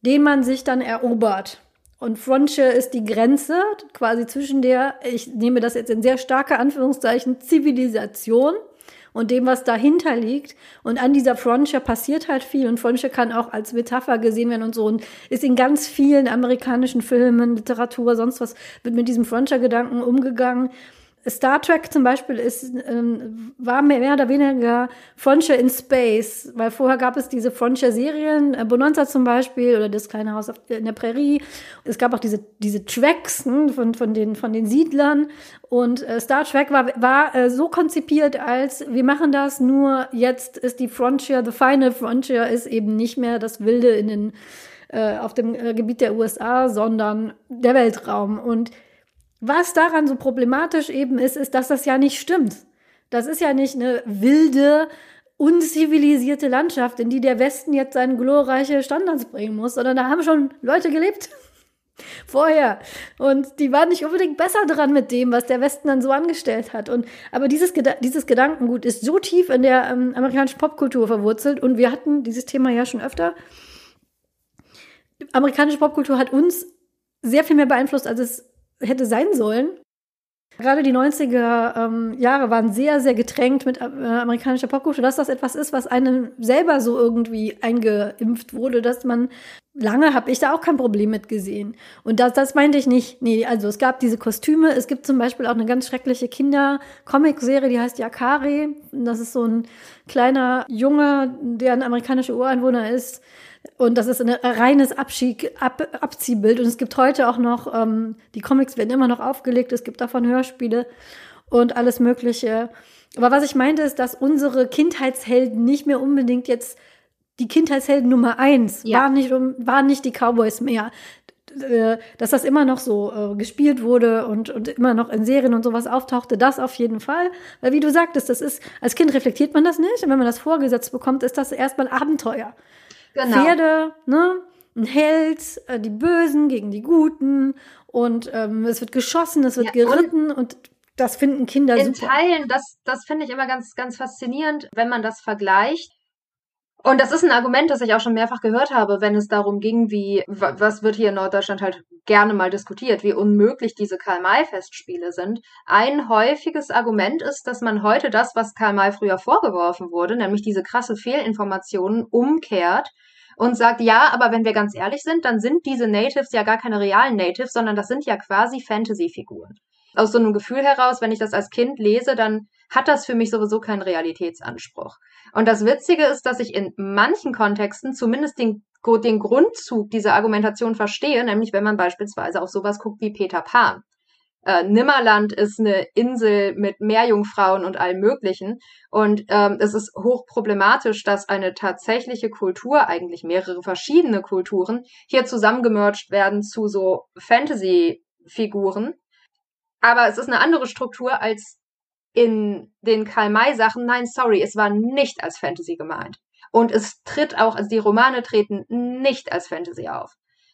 den 0.05 0.23
man 0.23 0.43
sich 0.43 0.63
dann 0.63 0.81
erobert. 0.81 1.59
Und 1.99 2.19
Frontier 2.19 2.71
ist 2.71 2.91
die 2.91 3.03
Grenze 3.03 3.61
quasi 3.93 4.25
zwischen 4.27 4.61
der, 4.61 4.95
ich 5.03 5.27
nehme 5.27 5.59
das 5.59 5.73
jetzt 5.73 5.89
in 5.89 6.03
sehr 6.03 6.17
starke 6.17 6.59
Anführungszeichen, 6.59 7.41
Zivilisation 7.41 8.53
und 9.15 9.31
dem, 9.31 9.45
was 9.45 9.63
dahinter 9.63 10.15
liegt. 10.17 10.55
Und 10.83 11.01
an 11.01 11.13
dieser 11.13 11.37
Frontier 11.37 11.79
passiert 11.79 12.27
halt 12.27 12.43
viel. 12.43 12.67
Und 12.67 12.81
Frontier 12.81 13.09
kann 13.09 13.31
auch 13.31 13.53
als 13.53 13.71
Metapher 13.71 14.17
gesehen 14.17 14.49
werden 14.49 14.63
und 14.63 14.75
so. 14.75 14.85
Und 14.85 15.05
ist 15.29 15.45
in 15.45 15.55
ganz 15.55 15.87
vielen 15.87 16.27
amerikanischen 16.27 17.01
Filmen, 17.01 17.55
Literatur, 17.55 18.17
sonst 18.17 18.41
was, 18.41 18.55
wird 18.83 18.93
mit 18.93 19.07
diesem 19.07 19.23
Frontier-Gedanken 19.23 20.03
umgegangen. 20.03 20.69
Star 21.27 21.59
Trek 21.61 21.91
zum 21.91 22.03
Beispiel 22.03 22.37
ist, 22.37 22.71
ähm, 22.87 23.53
war 23.57 23.81
mehr 23.81 24.13
oder 24.13 24.29
weniger 24.29 24.89
Frontier 25.15 25.57
in 25.57 25.69
Space, 25.69 26.51
weil 26.55 26.69
vorher 26.69 26.97
gab 26.97 27.17
es 27.17 27.29
diese 27.29 27.49
Frontier-Serien, 27.49 28.53
äh, 28.53 28.65
Bonanza 28.65 29.07
zum 29.07 29.23
Beispiel 29.23 29.75
oder 29.75 29.89
das 29.89 30.07
kleine 30.07 30.33
Haus 30.33 30.49
auf, 30.49 30.57
in 30.67 30.85
der 30.85 30.91
Prärie. 30.91 31.41
Es 31.83 31.97
gab 31.97 32.13
auch 32.13 32.19
diese, 32.19 32.45
diese 32.59 32.85
Tracks 32.85 33.45
hm, 33.45 33.69
von, 33.69 33.95
von, 33.95 34.13
den, 34.13 34.35
von 34.35 34.53
den 34.53 34.67
Siedlern 34.67 35.27
und 35.69 36.07
äh, 36.07 36.19
Star 36.19 36.43
Trek 36.43 36.69
war, 36.71 36.89
war 36.95 37.33
äh, 37.33 37.49
so 37.49 37.69
konzipiert 37.69 38.39
als, 38.39 38.85
wir 38.87 39.03
machen 39.03 39.31
das, 39.31 39.59
nur 39.59 40.07
jetzt 40.11 40.57
ist 40.57 40.79
die 40.79 40.87
Frontier, 40.87 41.43
the 41.43 41.51
final 41.51 41.91
Frontier 41.91 42.47
ist 42.47 42.67
eben 42.67 42.95
nicht 42.95 43.17
mehr 43.17 43.39
das 43.39 43.65
Wilde 43.65 43.89
in 43.89 44.07
den, 44.07 44.33
äh, 44.89 45.17
auf 45.17 45.33
dem 45.33 45.55
äh, 45.55 45.73
Gebiet 45.73 46.01
der 46.01 46.15
USA, 46.15 46.69
sondern 46.69 47.33
der 47.49 47.73
Weltraum 47.73 48.37
und 48.37 48.69
was 49.47 49.73
daran 49.73 50.07
so 50.07 50.15
problematisch 50.15 50.89
eben 50.89 51.19
ist, 51.19 51.37
ist, 51.37 51.53
dass 51.53 51.67
das 51.67 51.85
ja 51.85 51.97
nicht 51.97 52.19
stimmt. 52.19 52.55
Das 53.09 53.27
ist 53.27 53.41
ja 53.41 53.53
nicht 53.53 53.75
eine 53.75 54.01
wilde, 54.05 54.87
unzivilisierte 55.37 56.47
Landschaft, 56.47 56.99
in 56.99 57.09
die 57.09 57.21
der 57.21 57.39
Westen 57.39 57.73
jetzt 57.73 57.93
seine 57.93 58.15
glorreiche 58.15 58.81
Standards 58.83 59.25
bringen 59.25 59.55
muss, 59.55 59.75
sondern 59.75 59.97
da 59.97 60.09
haben 60.09 60.23
schon 60.23 60.53
Leute 60.61 60.89
gelebt 60.89 61.29
vorher 62.27 62.79
und 63.19 63.59
die 63.59 63.71
waren 63.71 63.89
nicht 63.89 64.05
unbedingt 64.05 64.37
besser 64.37 64.65
dran 64.67 64.93
mit 64.93 65.11
dem, 65.11 65.31
was 65.31 65.45
der 65.45 65.61
Westen 65.61 65.87
dann 65.87 66.01
so 66.01 66.11
angestellt 66.11 66.73
hat. 66.73 66.89
Und 66.89 67.05
aber 67.31 67.47
dieses, 67.47 67.73
Geda 67.73 67.95
dieses 68.01 68.25
Gedankengut 68.25 68.85
ist 68.85 69.03
so 69.03 69.19
tief 69.19 69.49
in 69.49 69.61
der 69.61 69.89
ähm, 69.89 70.13
amerikanischen 70.15 70.57
Popkultur 70.57 71.07
verwurzelt 71.07 71.61
und 71.61 71.77
wir 71.77 71.91
hatten 71.91 72.23
dieses 72.23 72.45
Thema 72.45 72.71
ja 72.71 72.85
schon 72.85 73.01
öfter. 73.01 73.35
Amerikanische 75.33 75.77
Popkultur 75.77 76.17
hat 76.17 76.33
uns 76.33 76.65
sehr 77.21 77.43
viel 77.43 77.55
mehr 77.55 77.65
beeinflusst, 77.65 78.07
als 78.07 78.19
es 78.19 78.54
hätte 78.81 79.05
sein 79.05 79.33
sollen. 79.33 79.69
Gerade 80.57 80.83
die 80.83 80.93
90er 80.93 81.75
ähm, 81.75 82.13
Jahre 82.17 82.49
waren 82.49 82.71
sehr, 82.71 83.01
sehr 83.01 83.13
getränkt 83.13 83.65
mit 83.65 83.81
äh, 83.81 83.83
amerikanischer 83.83 84.67
Popkultur, 84.67 85.01
dass 85.01 85.17
das 85.17 85.27
etwas 85.27 85.55
ist, 85.55 85.73
was 85.73 85.85
einem 85.85 86.31
selber 86.39 86.79
so 86.79 86.97
irgendwie 86.97 87.57
eingeimpft 87.61 88.53
wurde, 88.53 88.81
dass 88.81 89.03
man 89.03 89.29
lange 89.73 90.13
habe 90.13 90.31
ich 90.31 90.39
da 90.39 90.53
auch 90.53 90.61
kein 90.61 90.77
Problem 90.77 91.09
mit 91.09 91.27
gesehen. 91.27 91.75
Und 92.03 92.19
das, 92.19 92.33
das 92.33 92.55
meinte 92.55 92.77
ich 92.77 92.87
nicht. 92.87 93.21
Nee, 93.21 93.45
also 93.45 93.67
es 93.67 93.77
gab 93.77 93.99
diese 93.99 94.17
Kostüme. 94.17 94.71
Es 94.71 94.87
gibt 94.87 95.05
zum 95.05 95.17
Beispiel 95.17 95.45
auch 95.45 95.51
eine 95.51 95.65
ganz 95.65 95.87
schreckliche 95.87 96.29
Kinder-Comic-Serie, 96.29 97.69
die 97.69 97.79
heißt 97.79 97.99
Yakari. 97.99 98.69
Das 98.93 99.19
ist 99.19 99.33
so 99.33 99.43
ein 99.43 99.67
kleiner 100.07 100.65
Junge, 100.69 101.37
der 101.41 101.73
ein 101.73 101.83
amerikanischer 101.83 102.35
Ureinwohner 102.35 102.89
ist, 102.91 103.21
und 103.77 103.97
das 103.97 104.07
ist 104.07 104.21
ein 104.21 104.29
reines 104.29 104.91
Abschied, 104.97 105.51
Ab, 105.61 105.87
Abziehbild. 106.01 106.59
Und 106.59 106.65
es 106.65 106.77
gibt 106.77 106.95
heute 106.97 107.27
auch 107.29 107.37
noch, 107.37 107.73
ähm, 107.73 108.15
die 108.33 108.41
Comics 108.41 108.77
werden 108.77 108.91
immer 108.91 109.07
noch 109.07 109.19
aufgelegt, 109.19 109.71
es 109.71 109.83
gibt 109.83 110.01
davon 110.01 110.27
Hörspiele 110.27 110.85
und 111.49 111.75
alles 111.75 111.99
Mögliche. 111.99 112.69
Aber 113.17 113.31
was 113.31 113.43
ich 113.43 113.55
meinte, 113.55 113.81
ist, 113.81 113.99
dass 113.99 114.15
unsere 114.15 114.67
Kindheitshelden 114.67 115.63
nicht 115.63 115.87
mehr 115.87 116.01
unbedingt 116.01 116.47
jetzt 116.47 116.77
die 117.39 117.47
Kindheitshelden 117.47 118.09
Nummer 118.09 118.39
eins 118.39 118.81
ja. 118.83 118.99
waren, 118.99 119.13
nicht, 119.13 119.31
waren 119.31 119.87
nicht 119.87 120.05
die 120.05 120.11
Cowboys 120.11 120.61
mehr. 120.61 120.91
Äh, 121.61 121.97
dass 122.17 122.31
das 122.31 122.43
immer 122.43 122.65
noch 122.65 122.79
so 122.79 123.13
äh, 123.13 123.35
gespielt 123.35 123.81
wurde 123.81 124.27
und, 124.27 124.49
und 124.49 124.67
immer 124.67 124.93
noch 124.93 125.09
in 125.09 125.23
Serien 125.23 125.53
und 125.53 125.63
sowas 125.63 125.87
auftauchte, 125.87 126.37
das 126.37 126.59
auf 126.59 126.73
jeden 126.75 126.99
Fall. 126.99 127.29
Weil 127.61 127.71
wie 127.71 127.79
du 127.79 127.91
sagtest, 127.91 128.29
das 128.29 128.41
ist, 128.41 128.61
als 128.81 128.95
Kind 128.95 129.13
reflektiert 129.13 129.53
man 129.53 129.63
das 129.63 129.79
nicht 129.79 130.03
und 130.03 130.09
wenn 130.09 130.17
man 130.17 130.27
das 130.27 130.39
vorgesetzt 130.39 130.91
bekommt, 130.91 131.23
ist 131.23 131.37
das 131.37 131.51
erstmal 131.53 131.87
Abenteuer. 131.87 132.53
Genau. 133.15 133.43
Pferde, 133.43 133.95
ne? 134.05 134.41
Ein 134.75 134.85
Held, 134.85 135.39
äh, 135.67 135.79
die 135.79 135.89
Bösen 135.89 136.49
gegen 136.49 136.69
die 136.69 136.81
Guten 136.81 137.55
und 137.87 138.29
ähm, 138.33 138.65
es 138.65 138.81
wird 138.81 138.91
geschossen, 138.91 139.45
es 139.45 139.55
wird 139.55 139.67
ja, 139.67 139.71
geritten 139.71 140.31
und, 140.31 140.37
und 140.37 140.57
das 140.97 141.15
finden 141.15 141.45
Kinder 141.45 141.77
in 141.77 141.93
super. 141.93 142.05
In 142.05 142.09
Teilen, 142.09 142.47
das, 142.47 142.77
das 142.83 143.05
finde 143.05 143.25
ich 143.25 143.31
immer 143.31 143.47
ganz, 143.47 143.73
ganz 143.75 143.97
faszinierend, 143.97 144.69
wenn 144.73 144.89
man 144.89 145.01
das 145.01 145.21
vergleicht. 145.21 145.94
Und 146.85 147.01
das 147.01 147.11
ist 147.11 147.23
ein 147.23 147.31
Argument, 147.31 147.71
das 147.71 147.81
ich 147.81 147.95
auch 147.95 147.99
schon 147.99 148.13
mehrfach 148.13 148.41
gehört 148.41 148.69
habe, 148.69 149.01
wenn 149.01 149.15
es 149.15 149.27
darum 149.27 149.59
ging, 149.59 149.89
wie, 149.89 150.23
was 150.27 150.83
wird 150.83 150.95
hier 150.95 151.09
in 151.09 151.15
Norddeutschland 151.15 151.63
halt 151.63 151.83
gerne 152.05 152.35
mal 152.35 152.51
diskutiert, 152.51 153.01
wie 153.01 153.13
unmöglich 153.13 153.73
diese 153.73 153.97
Karl-May-Festspiele 153.97 155.11
sind. 155.11 155.39
Ein 155.65 156.09
häufiges 156.09 156.69
Argument 156.69 157.23
ist, 157.23 157.47
dass 157.47 157.61
man 157.61 157.81
heute 157.81 158.11
das, 158.11 158.35
was 158.35 158.53
Karl 158.53 158.73
May 158.73 158.91
früher 158.91 159.17
vorgeworfen 159.17 159.89
wurde, 159.89 160.15
nämlich 160.15 160.43
diese 160.43 160.61
krasse 160.61 160.95
Fehlinformationen, 160.95 162.03
umkehrt 162.03 162.91
und 163.35 163.57
sagt, 163.57 163.81
ja, 163.81 164.09
aber 164.13 164.31
wenn 164.31 164.45
wir 164.45 164.53
ganz 164.53 164.75
ehrlich 164.75 165.01
sind, 165.01 165.25
dann 165.25 165.39
sind 165.39 165.65
diese 165.65 165.87
Natives 165.87 166.33
ja 166.33 166.43
gar 166.43 166.59
keine 166.59 166.79
realen 166.79 167.15
Natives, 167.15 167.51
sondern 167.51 167.75
das 167.75 167.87
sind 167.87 168.05
ja 168.05 168.15
quasi 168.17 168.61
Fantasy-Figuren. 168.61 169.55
Aus 169.95 170.11
so 170.11 170.17
einem 170.17 170.33
Gefühl 170.33 170.63
heraus, 170.63 171.01
wenn 171.01 171.11
ich 171.11 171.19
das 171.19 171.33
als 171.33 171.49
Kind 171.49 171.79
lese, 171.79 172.15
dann 172.15 172.47
hat 172.69 172.87
das 172.87 173.05
für 173.05 173.15
mich 173.15 173.29
sowieso 173.29 173.59
keinen 173.59 173.81
Realitätsanspruch. 173.81 174.97
Und 175.33 175.47
das 175.47 175.65
Witzige 175.65 176.05
ist, 176.05 176.25
dass 176.25 176.39
ich 176.39 176.53
in 176.53 176.73
manchen 176.77 177.33
Kontexten 177.33 177.93
zumindest 177.93 178.37
den, 178.39 178.63
den 179.03 179.19
Grundzug 179.19 179.89
dieser 179.89 180.13
Argumentation 180.13 180.75
verstehe, 180.75 181.23
nämlich 181.23 181.53
wenn 181.53 181.63
man 181.63 181.77
beispielsweise 181.77 182.41
auf 182.41 182.49
sowas 182.49 182.79
guckt 182.79 183.01
wie 183.01 183.11
Peter 183.13 183.41
Pan. 183.41 183.83
Äh, 184.45 184.63
Nimmerland 184.63 185.33
ist 185.33 185.59
eine 185.59 185.87
Insel 185.95 186.53
mit 186.55 186.79
Meerjungfrauen 186.79 187.65
und 187.65 187.77
allem 187.77 187.99
Möglichen. 187.99 188.59
Und 188.91 189.23
ähm, 189.29 189.57
es 189.59 189.73
ist 189.73 189.91
hochproblematisch, 189.97 191.03
dass 191.03 191.27
eine 191.27 191.55
tatsächliche 191.55 192.29
Kultur, 192.29 192.87
eigentlich 192.87 193.23
mehrere 193.23 193.63
verschiedene 193.63 194.21
Kulturen, 194.21 194.83
hier 195.07 195.25
zusammengemerged 195.25 196.11
werden 196.11 196.43
zu 196.43 196.67
so 196.67 197.05
Fantasy-Figuren. 197.17 198.93
Aber 199.85 200.07
es 200.07 200.17
ist 200.17 200.27
eine 200.27 200.39
andere 200.39 200.65
Struktur 200.65 201.21
als 201.21 201.59
in 202.11 202.73
den 202.81 203.05
Karl-May-Sachen. 203.05 203.85
Nein, 203.85 204.07
sorry, 204.07 204.41
es 204.41 204.55
war 204.55 204.71
nicht 204.71 205.23
als 205.23 205.37
Fantasy 205.37 205.75
gemeint. 205.75 206.17
Und 206.51 206.71
es 206.71 207.03
tritt 207.03 207.37
auch, 207.37 207.55
also 207.55 207.69
die 207.69 207.77
Romane 207.77 208.23
treten 208.23 208.65
nicht 208.67 209.31
als 209.31 209.47
Fantasy 209.47 209.87
auf. 209.87 210.11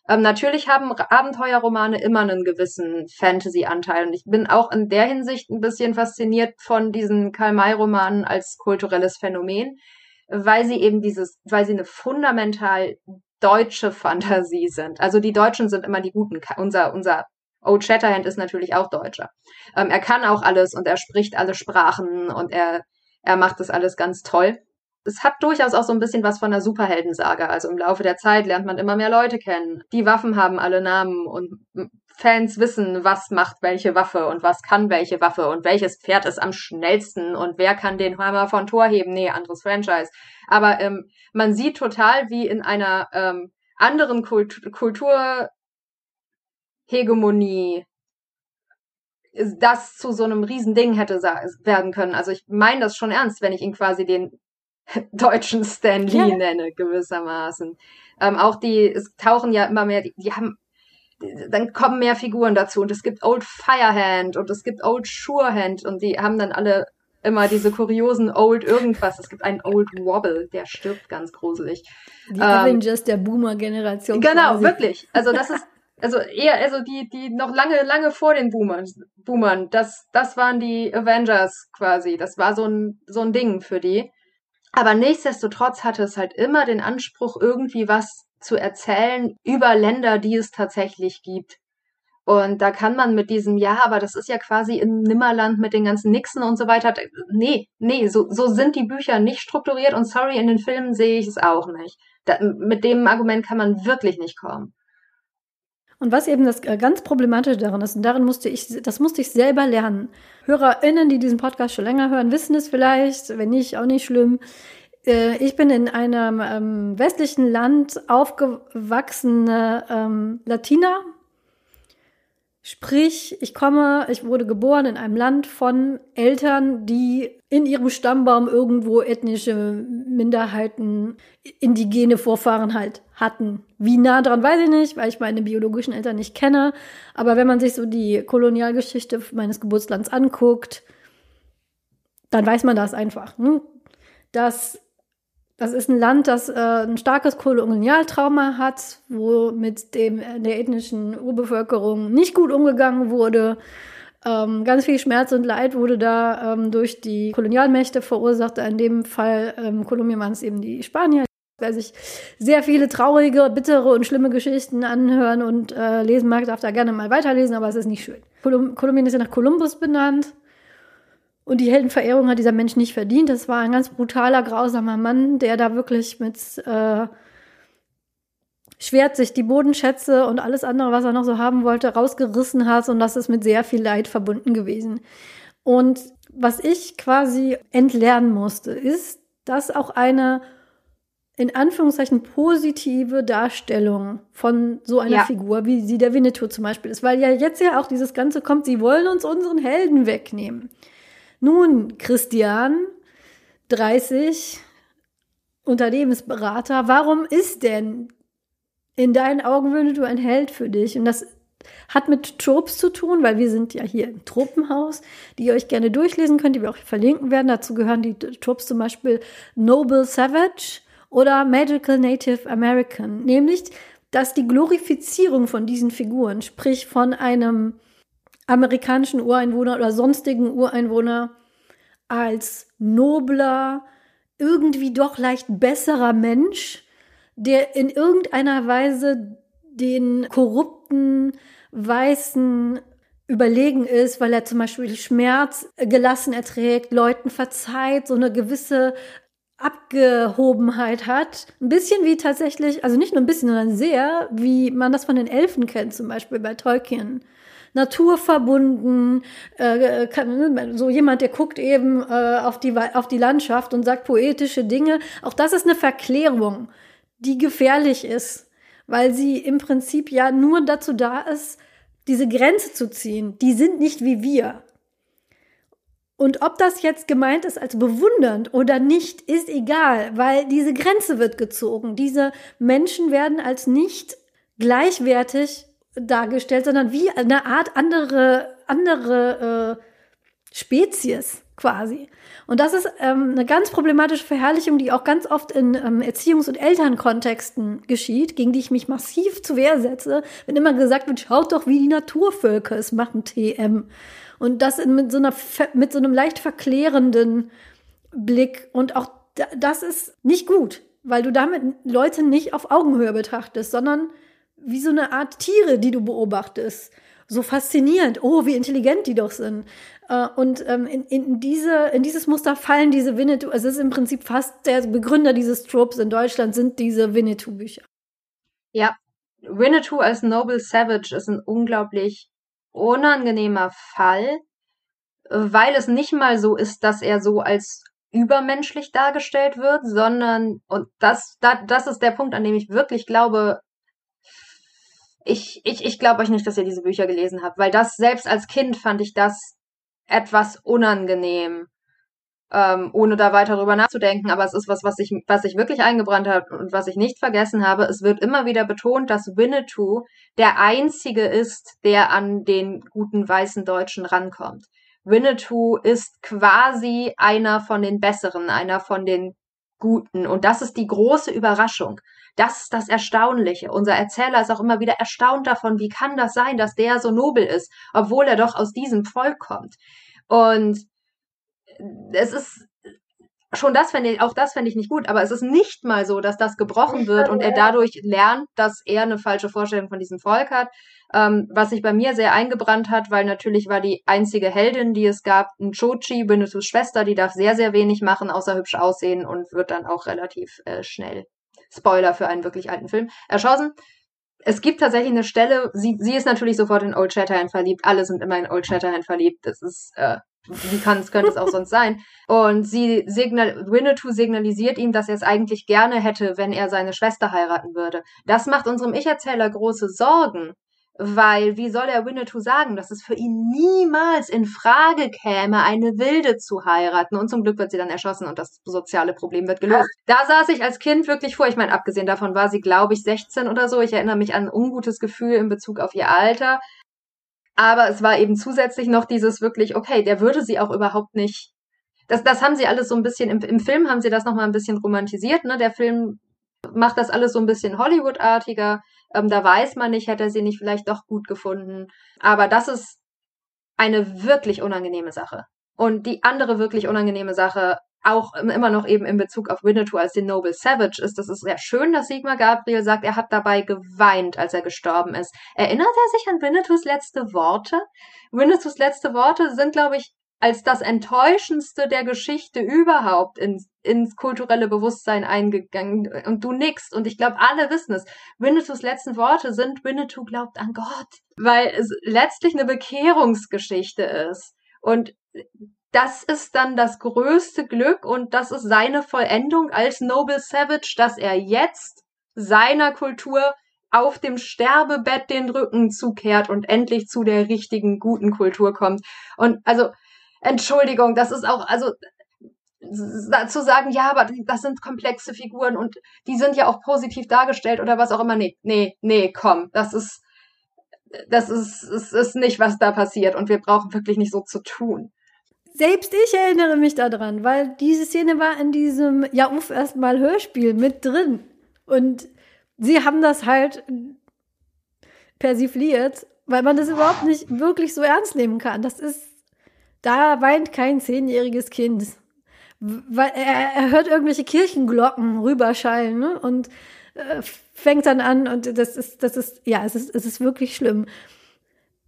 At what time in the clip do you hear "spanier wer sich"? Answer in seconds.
160.81-161.93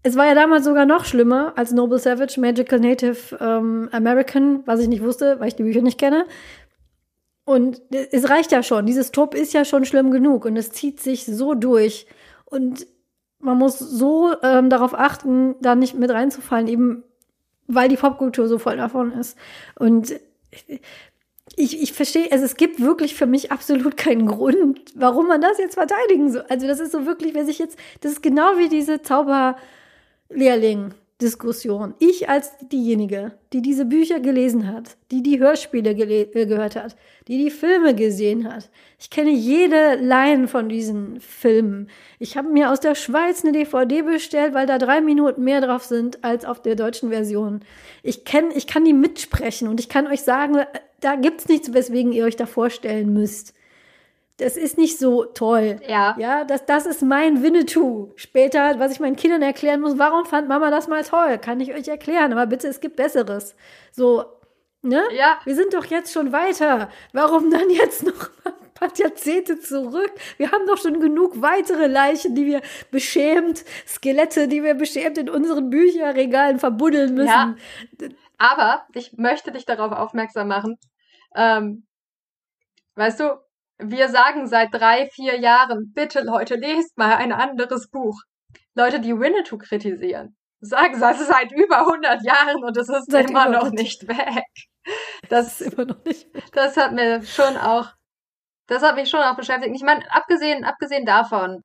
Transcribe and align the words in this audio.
Es 0.03 0.17
war 0.17 0.25
ja 0.25 0.35
damals 0.35 0.65
sogar 0.65 0.85
noch 0.85 1.05
schlimmer 1.05 1.53
als 1.55 1.71
Noble 1.71 1.97
Savage, 1.97 2.39
Magical 2.39 2.79
Native 2.79 3.37
ähm, 3.39 3.89
American, 3.91 4.61
was 4.65 4.81
ich 4.81 4.89
nicht 4.89 5.01
wusste, 5.01 5.39
weil 5.39 5.47
ich 5.47 5.55
die 5.55 5.63
Bücher 5.63 5.81
nicht 5.81 5.97
kenne. 5.97 6.25
Und 7.45 7.81
es 7.91 8.29
reicht 8.29 8.51
ja 8.51 8.63
schon. 8.63 8.85
Dieses 8.85 9.11
Top 9.11 9.33
ist 9.33 9.53
ja 9.53 9.65
schon 9.65 9.85
schlimm 9.85 10.11
genug 10.11 10.45
und 10.45 10.57
es 10.57 10.71
zieht 10.71 10.99
sich 10.99 11.25
so 11.25 11.53
durch. 11.53 12.05
Und 12.45 12.85
man 13.39 13.57
muss 13.57 13.79
so 13.79 14.33
ähm, 14.41 14.69
darauf 14.69 14.93
achten, 14.93 15.55
da 15.61 15.75
nicht 15.75 15.95
mit 15.95 16.11
reinzufallen, 16.11 16.67
eben 16.67 17.03
weil 17.67 17.89
die 17.89 17.97
Popkultur 17.97 18.47
so 18.47 18.59
voll 18.59 18.77
davon 18.77 19.11
ist. 19.13 19.37
Und 19.77 20.13
ich, 21.55 21.81
ich 21.81 21.93
verstehe, 21.93 22.31
also 22.31 22.45
es 22.45 22.55
gibt 22.55 22.79
wirklich 22.79 23.15
für 23.15 23.25
mich 23.25 23.51
absolut 23.51 23.97
keinen 23.97 24.25
Grund, 24.25 24.79
warum 24.95 25.27
man 25.27 25.41
das 25.41 25.57
jetzt 25.57 25.75
verteidigen 25.75 26.31
soll. 26.31 26.45
Also 26.49 26.67
das 26.67 26.79
ist 26.79 26.91
so 26.91 27.05
wirklich, 27.05 27.33
wer 27.33 27.45
sich 27.45 27.59
jetzt, 27.59 27.77
das 28.01 28.13
ist 28.13 28.23
genau 28.23 28.57
wie 28.57 28.69
diese 28.69 29.01
Zauberlehrling. 30.33 30.93
Diskussion. 31.21 31.93
Ich 31.99 32.27
als 32.27 32.51
diejenige, 32.69 33.33
die 33.53 33.61
diese 33.61 33.85
Bücher 33.85 34.19
gelesen 34.19 34.67
hat, 34.67 34.97
die 35.09 35.23
die 35.23 35.39
Hörspiele 35.39 35.91
äh, 35.91 36.45
gehört 36.45 36.75
hat, 36.75 36.97
die 37.29 37.37
die 37.37 37.51
Filme 37.51 37.95
gesehen 37.95 38.51
hat. 38.51 38.69
Ich 38.99 39.09
kenne 39.09 39.29
jede 39.29 39.95
Line 39.95 40.49
von 40.49 40.67
diesen 40.67 41.21
Filmen. 41.21 41.87
Ich 42.19 42.35
habe 42.35 42.49
mir 42.49 42.71
aus 42.71 42.81
der 42.81 42.95
Schweiz 42.95 43.43
eine 43.43 43.53
DVD 43.53 44.01
bestellt, 44.01 44.53
weil 44.53 44.65
da 44.65 44.79
drei 44.79 44.99
Minuten 44.99 45.43
mehr 45.43 45.61
drauf 45.61 45.83
sind 45.83 46.23
als 46.25 46.43
auf 46.43 46.61
der 46.61 46.75
deutschen 46.75 47.09
Version. 47.09 47.61
Ich 48.01 48.25
kenne, 48.25 48.49
ich 48.55 48.67
kann 48.67 48.83
die 48.83 48.91
mitsprechen 48.91 49.69
und 49.69 49.79
ich 49.79 49.87
kann 49.87 50.07
euch 50.07 50.23
sagen, 50.23 50.57
da 50.99 51.15
gibt's 51.15 51.47
nichts, 51.47 51.73
weswegen 51.73 52.11
ihr 52.11 52.25
euch 52.25 52.35
da 52.35 52.47
vorstellen 52.47 53.13
müsst 53.13 53.53
das 54.37 54.57
ist 54.57 54.77
nicht 54.77 54.97
so 54.97 55.25
toll. 55.25 55.79
Ja. 55.87 56.15
Ja, 56.17 56.43
das, 56.43 56.65
das 56.65 56.85
ist 56.85 57.03
mein 57.03 57.43
Winnetou. 57.43 58.11
Später, 58.15 58.79
was 58.79 58.91
ich 58.91 58.99
meinen 58.99 59.15
Kindern 59.15 59.43
erklären 59.43 59.81
muss, 59.81 59.99
warum 59.99 60.25
fand 60.25 60.47
Mama 60.47 60.71
das 60.71 60.87
mal 60.87 61.03
toll? 61.03 61.37
Kann 61.37 61.59
ich 61.59 61.73
euch 61.73 61.87
erklären, 61.87 62.31
aber 62.31 62.47
bitte, 62.47 62.67
es 62.67 62.81
gibt 62.81 62.95
Besseres. 62.95 63.55
So, 63.91 64.25
ne? 64.81 65.03
Ja. 65.15 65.39
Wir 65.45 65.55
sind 65.55 65.73
doch 65.73 65.85
jetzt 65.85 66.11
schon 66.11 66.31
weiter. 66.31 66.89
Warum 67.11 67.51
dann 67.51 67.69
jetzt 67.69 68.03
noch 68.03 68.29
ein 68.45 68.73
paar 68.73 68.89
Jahrzehnte 68.95 69.59
zurück? 69.59 70.11
Wir 70.37 70.51
haben 70.51 70.65
doch 70.65 70.77
schon 70.77 70.99
genug 70.99 71.39
weitere 71.39 71.85
Leichen, 71.85 72.33
die 72.33 72.47
wir 72.47 72.61
beschämt, 72.89 73.63
Skelette, 73.87 74.47
die 74.47 74.63
wir 74.63 74.73
beschämt 74.73 75.19
in 75.19 75.29
unseren 75.29 75.69
Bücherregalen 75.69 76.57
verbuddeln 76.57 77.13
müssen. 77.13 77.27
Ja. 77.27 77.55
Aber 78.39 78.87
ich 78.95 79.13
möchte 79.13 79.51
dich 79.51 79.65
darauf 79.65 79.91
aufmerksam 79.91 80.47
machen. 80.47 80.79
Ähm, 81.35 81.85
weißt 82.95 83.19
du, 83.19 83.42
wir 83.79 84.09
sagen 84.09 84.47
seit 84.47 84.73
drei, 84.73 85.07
vier 85.07 85.39
Jahren, 85.39 85.91
bitte 85.93 86.21
Leute, 86.21 86.55
lest 86.55 86.97
mal 86.97 87.15
ein 87.15 87.31
anderes 87.31 87.89
Buch. 87.89 88.21
Leute, 88.75 88.99
die 88.99 89.17
Winnetou 89.19 89.57
kritisieren, 89.57 90.35
sagen 90.59 90.99
das 90.99 91.27
seit 91.27 91.51
über 91.51 91.79
100 91.79 92.23
Jahren 92.23 92.63
und 92.63 92.77
es 92.77 92.89
ist 92.89 93.11
seit 93.11 93.29
immer 93.29 93.49
noch 93.49 93.71
nicht 93.71 94.07
weg. 94.07 94.45
Das, 95.29 95.61
ist 95.61 95.73
immer 95.73 95.85
noch 95.85 96.03
nicht 96.03 96.33
weg. 96.33 96.43
das 96.51 96.75
hat 96.75 96.91
mir 96.91 97.23
schon 97.23 97.55
auch, 97.55 97.93
das 98.67 98.83
hat 98.83 98.95
mich 98.95 99.09
schon 99.09 99.21
auch 99.21 99.37
beschäftigt. 99.37 99.73
Ich 99.73 99.81
meine, 99.81 100.03
abgesehen, 100.13 100.65
abgesehen 100.65 101.05
davon, 101.05 101.61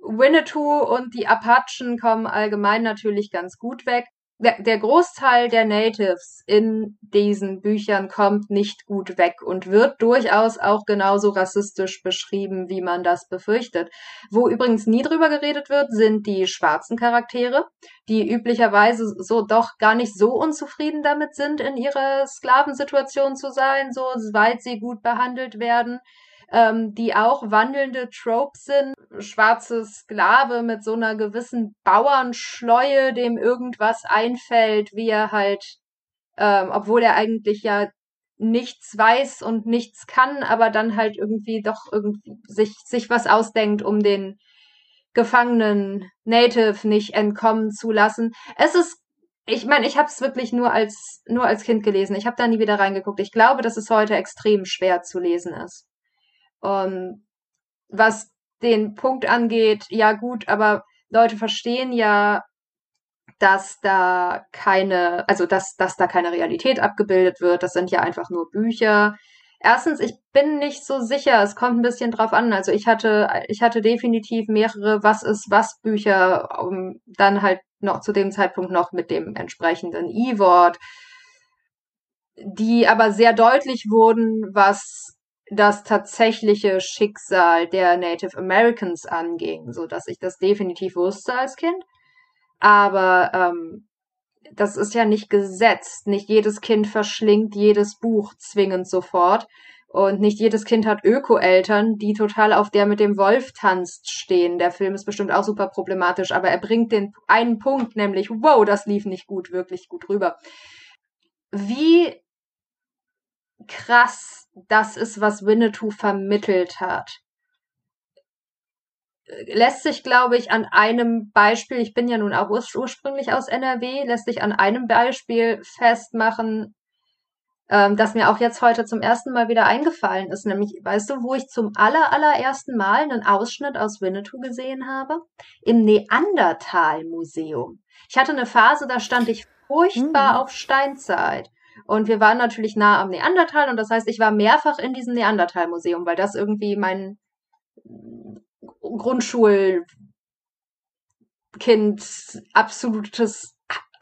Winnetou 0.00 0.78
und 0.80 1.12
die 1.14 1.26
Apachen 1.26 1.98
kommen 1.98 2.26
allgemein 2.26 2.82
natürlich 2.82 3.30
ganz 3.30 3.58
gut 3.58 3.84
weg 3.84 4.06
der, 4.38 4.60
der 4.60 4.78
Großteil 4.78 5.48
der 5.48 5.64
Natives 5.64 6.42
in 6.46 6.98
diesen 7.00 7.60
Büchern 7.60 8.08
kommt 8.08 8.50
nicht 8.50 8.84
gut 8.86 9.16
weg 9.16 9.34
und 9.44 9.68
wird 9.68 10.02
durchaus 10.02 10.58
auch 10.58 10.84
genauso 10.86 11.30
rassistisch 11.30 12.02
beschrieben, 12.02 12.68
wie 12.68 12.82
man 12.82 13.04
das 13.04 13.28
befürchtet. 13.28 13.90
Wo 14.30 14.48
übrigens 14.48 14.86
nie 14.86 15.02
drüber 15.02 15.28
geredet 15.28 15.70
wird, 15.70 15.90
sind 15.90 16.26
die 16.26 16.46
schwarzen 16.46 16.96
Charaktere, 16.96 17.64
die 18.08 18.28
üblicherweise 18.28 19.14
so 19.18 19.42
doch 19.42 19.70
gar 19.78 19.94
nicht 19.94 20.16
so 20.16 20.32
unzufrieden 20.32 21.02
damit 21.02 21.34
sind, 21.34 21.60
in 21.60 21.76
ihrer 21.76 22.26
Sklavensituation 22.26 23.36
zu 23.36 23.50
sein, 23.50 23.92
so 23.92 24.02
weit 24.32 24.62
sie 24.62 24.80
gut 24.80 25.02
behandelt 25.02 25.58
werden 25.60 26.00
ähm, 26.50 26.94
die 26.94 27.14
auch 27.14 27.50
wandelnde 27.50 28.08
Tropes 28.10 28.64
sind. 28.64 28.94
Schwarze 29.18 29.84
Sklave 29.84 30.62
mit 30.62 30.84
so 30.84 30.94
einer 30.94 31.16
gewissen 31.16 31.74
Bauernschleue, 31.84 33.12
dem 33.12 33.38
irgendwas 33.38 34.02
einfällt, 34.04 34.92
wie 34.92 35.08
er 35.08 35.32
halt, 35.32 35.64
ähm, 36.36 36.70
obwohl 36.72 37.02
er 37.02 37.14
eigentlich 37.14 37.62
ja 37.62 37.88
nichts 38.36 38.96
weiß 38.98 39.42
und 39.42 39.66
nichts 39.66 40.06
kann, 40.06 40.42
aber 40.42 40.70
dann 40.70 40.96
halt 40.96 41.16
irgendwie 41.16 41.62
doch 41.62 41.80
irgendwie 41.92 42.36
sich, 42.48 42.74
sich 42.84 43.08
was 43.08 43.26
ausdenkt, 43.26 43.82
um 43.82 44.00
den 44.00 44.38
gefangenen 45.14 46.10
Native 46.24 46.86
nicht 46.88 47.14
entkommen 47.14 47.70
zu 47.70 47.92
lassen. 47.92 48.32
Es 48.56 48.74
ist 48.74 48.98
ich 49.46 49.66
meine, 49.66 49.86
ich 49.86 49.98
habe 49.98 50.08
es 50.08 50.20
wirklich 50.20 50.52
nur 50.52 50.72
als 50.72 51.22
nur 51.26 51.44
als 51.44 51.64
Kind 51.64 51.82
gelesen. 51.82 52.16
Ich 52.16 52.26
habe 52.26 52.36
da 52.36 52.48
nie 52.48 52.58
wieder 52.58 52.78
reingeguckt. 52.78 53.20
Ich 53.20 53.30
glaube, 53.30 53.62
dass 53.62 53.76
es 53.76 53.90
heute 53.90 54.14
extrem 54.14 54.64
schwer 54.64 55.02
zu 55.02 55.20
lesen 55.20 55.52
ist. 55.52 55.86
Und 56.64 57.26
was 57.90 58.30
den 58.62 58.94
Punkt 58.94 59.28
angeht, 59.28 59.84
ja 59.90 60.12
gut, 60.12 60.48
aber 60.48 60.84
Leute 61.10 61.36
verstehen 61.36 61.92
ja, 61.92 62.42
dass 63.38 63.78
da 63.82 64.46
keine, 64.52 65.28
also 65.28 65.44
dass, 65.44 65.76
dass 65.76 65.96
da 65.96 66.06
keine 66.06 66.32
Realität 66.32 66.80
abgebildet 66.80 67.40
wird. 67.40 67.62
Das 67.62 67.72
sind 67.72 67.90
ja 67.90 68.00
einfach 68.00 68.30
nur 68.30 68.48
Bücher. 68.50 69.16
Erstens, 69.60 70.00
ich 70.00 70.14
bin 70.32 70.58
nicht 70.58 70.86
so 70.86 71.00
sicher. 71.00 71.42
Es 71.42 71.54
kommt 71.54 71.78
ein 71.78 71.82
bisschen 71.82 72.10
drauf 72.10 72.32
an. 72.32 72.54
Also 72.54 72.72
ich 72.72 72.86
hatte, 72.86 73.28
ich 73.48 73.60
hatte 73.60 73.82
definitiv 73.82 74.48
mehrere 74.48 75.02
Was 75.02 75.22
ist 75.22 75.46
was 75.50 75.78
Bücher, 75.82 76.62
um 76.62 77.00
dann 77.06 77.42
halt 77.42 77.60
noch 77.80 78.00
zu 78.00 78.12
dem 78.12 78.32
Zeitpunkt 78.32 78.70
noch 78.70 78.92
mit 78.92 79.10
dem 79.10 79.36
entsprechenden 79.36 80.08
E-Wort, 80.08 80.78
die 82.36 82.88
aber 82.88 83.12
sehr 83.12 83.34
deutlich 83.34 83.84
wurden, 83.90 84.54
was 84.54 85.13
das 85.50 85.84
tatsächliche 85.84 86.80
Schicksal 86.80 87.66
der 87.68 87.96
Native 87.96 88.36
Americans 88.38 89.06
anging, 89.06 89.72
so 89.72 89.86
dass 89.86 90.06
ich 90.08 90.18
das 90.18 90.38
definitiv 90.38 90.96
wusste 90.96 91.34
als 91.34 91.56
Kind. 91.56 91.84
Aber 92.60 93.30
ähm, 93.34 93.86
das 94.52 94.76
ist 94.76 94.94
ja 94.94 95.04
nicht 95.04 95.28
gesetzt. 95.28 96.06
Nicht 96.06 96.28
jedes 96.28 96.60
Kind 96.60 96.86
verschlingt 96.86 97.54
jedes 97.54 97.98
Buch 97.98 98.34
zwingend 98.38 98.88
sofort. 98.88 99.46
Und 99.88 100.20
nicht 100.20 100.40
jedes 100.40 100.64
Kind 100.64 100.86
hat 100.86 101.04
Öko-Eltern, 101.04 101.98
die 101.98 102.14
total 102.14 102.52
auf 102.52 102.68
der 102.70 102.84
mit 102.84 102.98
dem 102.98 103.16
Wolf 103.16 103.52
tanzt 103.52 104.10
stehen. 104.10 104.58
Der 104.58 104.72
Film 104.72 104.94
ist 104.94 105.04
bestimmt 105.04 105.30
auch 105.30 105.44
super 105.44 105.68
problematisch, 105.68 106.32
aber 106.32 106.48
er 106.48 106.58
bringt 106.58 106.90
den 106.90 107.12
einen 107.28 107.60
Punkt, 107.60 107.94
nämlich, 107.94 108.28
wow, 108.28 108.64
das 108.64 108.86
lief 108.86 109.06
nicht 109.06 109.28
gut, 109.28 109.52
wirklich 109.52 109.88
gut 109.88 110.08
rüber. 110.08 110.36
Wie 111.52 112.12
krass 113.66 114.48
das 114.68 114.96
ist, 114.96 115.20
was 115.20 115.44
Winnetou 115.44 115.90
vermittelt 115.90 116.80
hat 116.80 117.24
lässt 119.46 119.82
sich, 119.82 120.02
glaube 120.02 120.36
ich, 120.36 120.50
an 120.50 120.66
einem 120.70 121.30
Beispiel, 121.32 121.78
ich 121.78 121.94
bin 121.94 122.08
ja 122.08 122.18
nun 122.18 122.34
auch 122.34 122.50
ursprünglich 122.50 123.32
aus 123.32 123.48
NRW, 123.48 124.04
lässt 124.04 124.26
sich 124.26 124.42
an 124.42 124.52
einem 124.52 124.86
Beispiel 124.86 125.62
festmachen, 125.78 126.74
ähm, 127.70 127.96
das 127.96 128.12
mir 128.14 128.30
auch 128.30 128.38
jetzt 128.38 128.60
heute 128.60 128.84
zum 128.84 129.00
ersten 129.00 129.32
Mal 129.32 129.48
wieder 129.48 129.64
eingefallen 129.64 130.30
ist. 130.30 130.44
Nämlich, 130.46 130.78
weißt 130.82 131.08
du, 131.08 131.22
wo 131.22 131.34
ich 131.34 131.46
zum 131.46 131.72
aller, 131.74 132.12
allerersten 132.12 132.76
Mal 132.76 133.02
einen 133.02 133.24
Ausschnitt 133.24 133.78
aus 133.78 134.02
Winnetou 134.02 134.38
gesehen 134.40 134.86
habe? 134.86 135.20
Im 135.62 135.84
Neandertal-Museum. 135.84 137.80
Ich 138.10 138.18
hatte 138.18 138.32
eine 138.32 138.46
Phase, 138.46 138.86
da 138.86 139.00
stand 139.00 139.28
ich 139.28 139.46
furchtbar 139.66 140.34
mhm. 140.34 140.38
auf 140.40 140.50
Steinzeit. 140.50 141.48
Und 141.86 142.08
wir 142.08 142.20
waren 142.20 142.38
natürlich 142.38 142.76
nah 142.76 143.00
am 143.00 143.10
Neandertal 143.10 143.68
und 143.68 143.76
das 143.76 143.90
heißt, 143.90 144.08
ich 144.08 144.18
war 144.18 144.30
mehrfach 144.30 144.78
in 144.78 144.94
diesem 144.94 145.14
Neandertal-Museum, 145.14 146.06
weil 146.06 146.16
das 146.16 146.34
irgendwie 146.34 146.76
mein 146.76 147.18
Grundschulkind 148.80 149.84
absolutes 152.52 153.54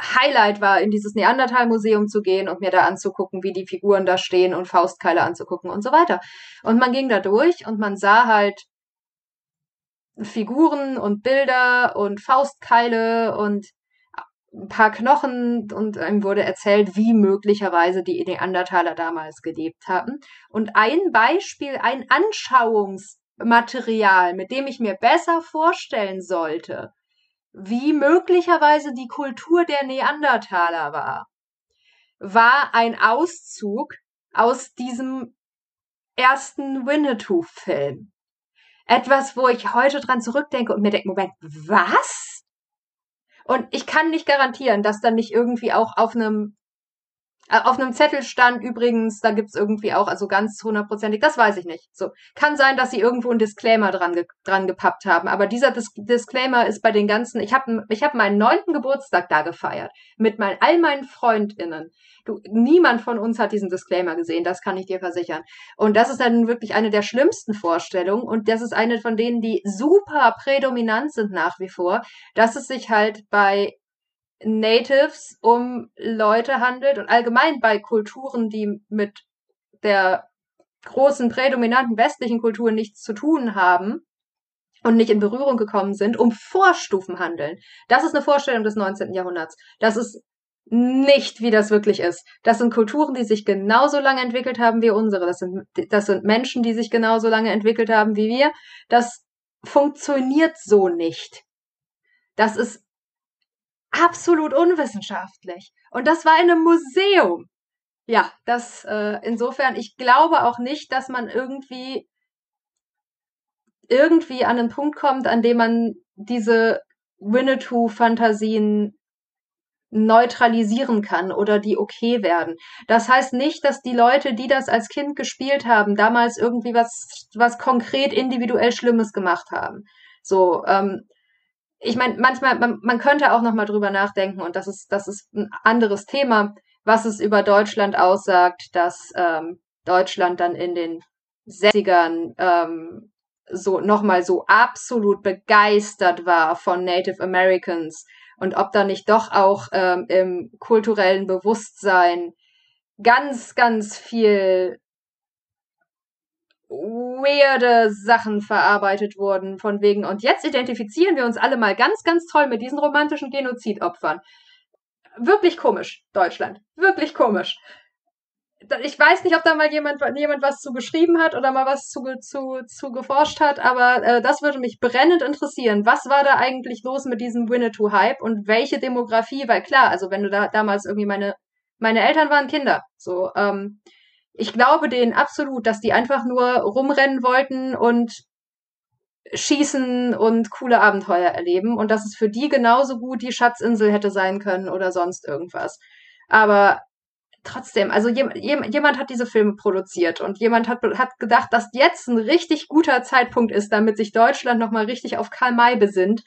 Highlight 0.03 0.61
war, 0.61 0.81
in 0.81 0.91
dieses 0.91 1.15
Neandertal-Museum 1.15 2.09
zu 2.09 2.23
gehen 2.23 2.49
und 2.49 2.61
mir 2.61 2.71
da 2.71 2.81
anzugucken, 2.81 3.43
wie 3.43 3.53
die 3.53 3.67
Figuren 3.67 4.05
da 4.05 4.19
stehen 4.19 4.55
und 4.55 4.67
Faustkeile 4.67 5.23
anzugucken 5.23 5.71
und 5.71 5.83
so 5.83 5.93
weiter. 5.93 6.21
Und 6.63 6.79
man 6.79 6.93
ging 6.93 7.09
da 7.09 7.21
durch 7.21 7.67
und 7.67 7.79
man 7.79 7.97
sah 7.97 8.27
halt 8.27 8.61
Figuren 10.21 10.99
und 10.99 11.23
Bilder 11.23 11.97
und 11.97 12.21
Faustkeile 12.21 13.37
und 13.37 13.69
ein 14.55 14.69
paar 14.69 14.91
Knochen 14.91 15.73
und 15.73 15.97
ihm 15.97 16.23
wurde 16.23 16.43
erzählt, 16.43 16.97
wie 16.97 17.15
möglicherweise 17.15 18.03
die 18.03 18.23
Neandertaler 18.25 18.95
damals 18.95 19.41
gelebt 19.41 19.87
haben. 19.89 20.21
Und 20.51 20.77
ein 20.77 21.11
Beispiel, 21.11 21.79
ein 21.81 22.05
Anschauungs 22.11 23.19
Material, 23.37 24.35
mit 24.35 24.51
dem 24.51 24.67
ich 24.67 24.79
mir 24.79 24.95
besser 24.95 25.41
vorstellen 25.43 26.21
sollte, 26.21 26.93
wie 27.53 27.93
möglicherweise 27.93 28.93
die 28.95 29.09
Kultur 29.09 29.65
der 29.65 29.85
Neandertaler 29.85 30.93
war, 30.93 31.27
war 32.19 32.75
ein 32.75 32.99
Auszug 32.99 33.95
aus 34.33 34.73
diesem 34.75 35.35
ersten 36.17 36.87
Winnetou-Film. 36.87 38.13
Etwas, 38.87 39.37
wo 39.37 39.49
ich 39.49 39.75
heute 39.75 40.01
dran 40.01 40.21
zurückdenke 40.21 40.75
und 40.75 40.83
mir 40.83 40.91
denke, 40.91 41.09
Moment, 41.09 41.33
was? 41.41 42.32
Und 43.45 43.67
ich 43.71 43.87
kann 43.87 44.11
nicht 44.11 44.27
garantieren, 44.27 44.83
dass 44.83 45.01
dann 45.01 45.15
nicht 45.15 45.33
irgendwie 45.33 45.73
auch 45.73 45.97
auf 45.97 46.15
einem 46.15 46.57
auf 47.49 47.79
einem 47.79 47.93
Zettel 47.93 48.23
stand 48.23 48.63
übrigens, 48.63 49.21
da 49.21 49.33
gibt's 49.33 49.55
irgendwie 49.55 49.93
auch, 49.93 50.07
also 50.07 50.29
ganz 50.29 50.63
hundertprozentig, 50.63 51.21
das 51.21 51.37
weiß 51.37 51.57
ich 51.59 51.65
nicht. 51.65 51.89
So 51.93 52.11
kann 52.35 52.57
sein, 52.57 52.77
dass 52.77 52.91
sie 52.91 53.01
irgendwo 53.01 53.31
einen 53.31 53.39
Disclaimer 53.39 53.91
dran, 53.91 54.15
ge 54.15 54.25
dran 54.45 54.67
gepappt 54.67 55.05
haben, 55.05 55.29
aber 55.29 55.47
dieser 55.47 55.71
Dis 55.71 55.91
Disclaimer 55.97 56.67
ist 56.67 56.83
bei 56.83 56.93
den 56.93 57.07
ganzen. 57.07 57.41
Ich 57.41 57.53
habe 57.53 57.85
ich 57.89 58.03
hab 58.03 58.15
meinen 58.15 58.39
neunten 58.39 58.73
Geburtstag 58.73 59.29
da 59.29 59.43
gefeiert 59.43 59.91
mit 60.17 60.39
mein, 60.39 60.57
all 60.61 60.79
meinen 60.79 61.05
Freundinnen. 61.05 61.91
Du, 62.25 62.41
niemand 62.49 63.01
von 63.01 63.19
uns 63.19 63.39
hat 63.39 63.51
diesen 63.51 63.69
Disclaimer 63.69 64.15
gesehen, 64.15 64.45
das 64.45 64.61
kann 64.61 64.77
ich 64.77 64.87
dir 64.87 65.01
versichern. 65.01 65.43
Und 65.77 65.97
das 65.97 66.09
ist 66.11 66.21
dann 66.21 66.47
wirklich 66.47 66.75
eine 66.75 66.91
der 66.91 67.03
schlimmsten 67.03 67.53
Vorstellungen 67.55 68.23
und 68.23 68.49
das 68.49 68.63
ist 68.63 68.73
eine 68.73 69.01
von 69.01 69.17
denen, 69.17 69.41
die 69.41 69.61
super 69.65 70.35
prädominant 70.43 71.13
sind 71.13 71.33
nach 71.33 71.59
wie 71.59 71.69
vor, 71.69 72.03
dass 72.35 72.55
es 72.55 72.69
sich 72.69 72.91
halt 72.91 73.29
bei 73.31 73.73
Natives 74.45 75.39
um 75.41 75.91
Leute 75.97 76.61
handelt 76.61 76.99
und 76.99 77.09
allgemein 77.09 77.61
bei 77.61 77.79
Kulturen, 77.79 78.49
die 78.49 78.81
mit 78.89 79.21
der 79.83 80.29
großen, 80.85 81.29
prädominanten 81.29 81.97
westlichen 81.97 82.41
Kultur 82.41 82.73
nichts 82.73 83.03
zu 83.03 83.13
tun 83.13 83.55
haben 83.55 84.07
und 84.83 84.97
nicht 84.97 85.11
in 85.11 85.21
Berührung 85.21 85.57
gekommen 85.57 85.95
sind, 85.95 86.17
um 86.17 86.33
Vorstufen 86.33 87.19
handeln. 87.19 87.59
Das 87.89 88.05
ist 88.05 88.15
eine 88.15 88.25
Vorstellung 88.25 88.65
des 88.65 88.75
19. 88.75 89.15
Jahrhunderts. 89.15 89.57
Das 89.79 89.97
ist 89.97 90.23
nicht, 90.67 91.41
wie 91.41 91.51
das 91.51 91.71
wirklich 91.71 92.01
ist. 92.01 92.27
Das 92.43 92.59
sind 92.59 92.73
Kulturen, 92.73 93.15
die 93.15 93.25
sich 93.25 93.45
genauso 93.45 94.01
lange 94.01 94.23
entwickelt 94.23 94.59
haben 94.59 94.81
wie 94.83 94.91
unsere. 94.91 95.27
Das 95.27 95.39
sind, 95.39 95.67
das 95.91 96.07
sind 96.07 96.25
Menschen, 96.25 96.63
die 96.63 96.73
sich 96.73 96.91
genauso 96.91 97.29
lange 97.29 97.51
entwickelt 97.51 97.91
haben 97.91 98.17
wie 98.17 98.29
wir. 98.29 98.53
Das 98.89 99.25
funktioniert 99.65 100.57
so 100.59 100.89
nicht. 100.89 101.45
Das 102.37 102.57
ist 102.57 102.85
absolut 103.93 104.53
unwissenschaftlich. 104.53 105.73
Und 105.91 106.07
das 106.07 106.25
war 106.25 106.41
in 106.43 106.51
einem 106.51 106.65
Museum. 106.65 107.47
Ja, 108.07 108.33
das 108.45 108.85
äh, 108.85 109.21
insofern, 109.23 109.77
ich 109.77 109.97
glaube 109.97 110.43
auch 110.45 110.59
nicht, 110.59 110.91
dass 110.91 111.09
man 111.09 111.29
irgendwie 111.29 112.09
irgendwie 113.89 114.45
an 114.45 114.59
einen 114.59 114.71
Punkt 114.71 114.97
kommt, 114.97 115.27
an 115.27 115.43
dem 115.43 115.59
man 115.59 115.95
diese 116.17 116.81
Winnetou-Fantasien 117.19 118.99
neutralisieren 119.91 121.03
kann 121.03 121.31
oder 121.31 121.59
die 121.59 121.77
okay 121.77 122.23
werden. 122.23 122.57
Das 122.89 123.09
heißt 123.09 123.35
nicht, 123.35 123.63
dass 123.65 123.83
die 123.83 123.95
Leute, 123.95 124.35
die 124.35 124.49
das 124.49 124.69
als 124.69 124.89
Kind 124.89 125.17
gespielt 125.17 125.67
haben, 125.67 125.97
damals 125.97 126.39
irgendwie 126.39 126.73
was, 126.73 127.29
was 127.35 127.59
konkret 127.59 128.13
individuell 128.13 128.73
Schlimmes 128.73 129.13
gemacht 129.13 129.51
haben. 129.53 129.85
So, 130.23 130.65
ähm, 130.67 131.03
ich 131.83 131.97
meine, 131.97 132.15
manchmal, 132.19 132.59
man, 132.59 132.79
man 132.83 132.99
könnte 132.99 133.33
auch 133.33 133.43
noch 133.43 133.55
mal 133.55 133.65
drüber 133.65 133.91
nachdenken 133.91 134.41
und 134.41 134.57
das 134.57 134.69
ist, 134.69 134.91
das 134.93 135.09
ist 135.09 135.33
ein 135.35 135.51
anderes 135.65 136.07
Thema, 136.07 136.55
was 136.85 137.05
es 137.05 137.21
über 137.21 137.43
Deutschland 137.43 137.99
aussagt, 137.99 138.69
dass 138.73 139.11
ähm, 139.17 139.61
Deutschland 139.85 140.41
dann 140.41 140.55
in 140.55 140.75
den 140.75 141.01
60ern 141.49 142.35
ähm, 142.39 143.13
so 143.51 143.81
nochmal 143.81 144.25
so 144.25 144.45
absolut 144.47 145.23
begeistert 145.23 146.25
war 146.25 146.55
von 146.57 146.85
Native 146.85 147.21
Americans 147.21 148.07
und 148.39 148.57
ob 148.57 148.73
da 148.73 148.85
nicht 148.85 149.09
doch 149.09 149.33
auch 149.33 149.67
ähm, 149.73 150.07
im 150.09 150.51
kulturellen 150.61 151.27
Bewusstsein 151.27 152.33
ganz, 153.03 153.55
ganz 153.55 153.99
viel 153.99 154.79
weirde 156.73 157.93
Sachen 157.93 158.41
verarbeitet 158.41 159.17
wurden, 159.17 159.59
von 159.59 159.81
wegen, 159.81 160.05
und 160.05 160.23
jetzt 160.23 160.45
identifizieren 160.45 161.17
wir 161.17 161.25
uns 161.25 161.37
alle 161.37 161.57
mal 161.57 161.77
ganz, 161.77 162.03
ganz 162.03 162.27
toll 162.27 162.47
mit 162.47 162.63
diesen 162.63 162.79
romantischen 162.79 163.31
Genozidopfern. 163.31 164.21
Wirklich 165.19 165.57
komisch, 165.57 166.03
Deutschland. 166.13 166.59
Wirklich 166.77 167.15
komisch. 167.15 167.59
Ich 168.83 168.97
weiß 168.97 169.25
nicht, 169.25 169.35
ob 169.37 169.43
da 169.43 169.55
mal 169.57 169.73
jemand, 169.73 170.01
jemand 170.17 170.41
was 170.41 170.61
zu 170.61 170.73
geschrieben 170.73 171.21
hat 171.21 171.35
oder 171.35 171.51
mal 171.51 171.67
was 171.67 171.89
zu, 171.89 172.05
zu, 172.21 172.61
zu 172.67 172.93
geforscht 172.93 173.41
hat, 173.41 173.59
aber 173.59 174.03
äh, 174.05 174.23
das 174.23 174.41
würde 174.41 174.61
mich 174.61 174.79
brennend 174.81 175.21
interessieren. 175.21 175.85
Was 175.85 176.07
war 176.09 176.23
da 176.23 176.37
eigentlich 176.37 176.83
los 176.85 177.05
mit 177.05 177.21
diesem 177.21 177.49
Winnetou-Hype 177.49 178.23
und 178.23 178.47
welche 178.47 178.79
Demografie? 178.79 179.49
Weil 179.49 179.63
klar, 179.63 179.91
also 179.91 180.11
wenn 180.11 180.23
du 180.23 180.31
da 180.31 180.47
damals 180.47 180.87
irgendwie 180.87 181.07
meine, 181.07 181.35
meine 181.79 182.07
Eltern 182.07 182.31
waren 182.31 182.47
Kinder, 182.47 182.83
so, 182.97 183.31
ähm, 183.35 183.81
ich 184.35 184.53
glaube 184.53 184.89
denen 184.89 185.13
absolut, 185.13 185.67
dass 185.67 185.81
die 185.81 185.93
einfach 185.93 186.25
nur 186.25 186.45
rumrennen 186.61 187.23
wollten 187.23 187.75
und 187.77 188.13
schießen 189.35 190.15
und 190.15 190.51
coole 190.51 190.81
Abenteuer 190.81 191.31
erleben 191.31 191.79
und 191.79 191.91
dass 191.91 192.05
es 192.05 192.17
für 192.17 192.29
die 192.29 192.49
genauso 192.49 192.99
gut 192.99 193.23
die 193.23 193.33
Schatzinsel 193.33 193.93
hätte 193.93 194.11
sein 194.11 194.41
können 194.41 194.69
oder 194.69 194.93
sonst 194.93 195.27
irgendwas. 195.27 195.79
Aber 196.29 196.83
trotzdem, 197.45 197.91
also 197.91 198.09
jemand 198.09 198.99
hat 198.99 199.11
diese 199.11 199.27
Filme 199.27 199.55
produziert 199.57 200.21
und 200.21 200.39
jemand 200.39 200.69
hat, 200.69 200.83
hat 200.99 201.19
gedacht, 201.19 201.49
dass 201.53 201.69
jetzt 201.73 202.09
ein 202.09 202.19
richtig 202.19 202.69
guter 202.69 203.03
Zeitpunkt 203.03 203.53
ist, 203.53 203.71
damit 203.71 203.97
sich 203.97 204.13
Deutschland 204.13 204.61
nochmal 204.61 204.87
richtig 204.87 205.19
auf 205.19 205.31
Karl 205.31 205.53
May 205.53 205.77
besinnt 205.77 206.25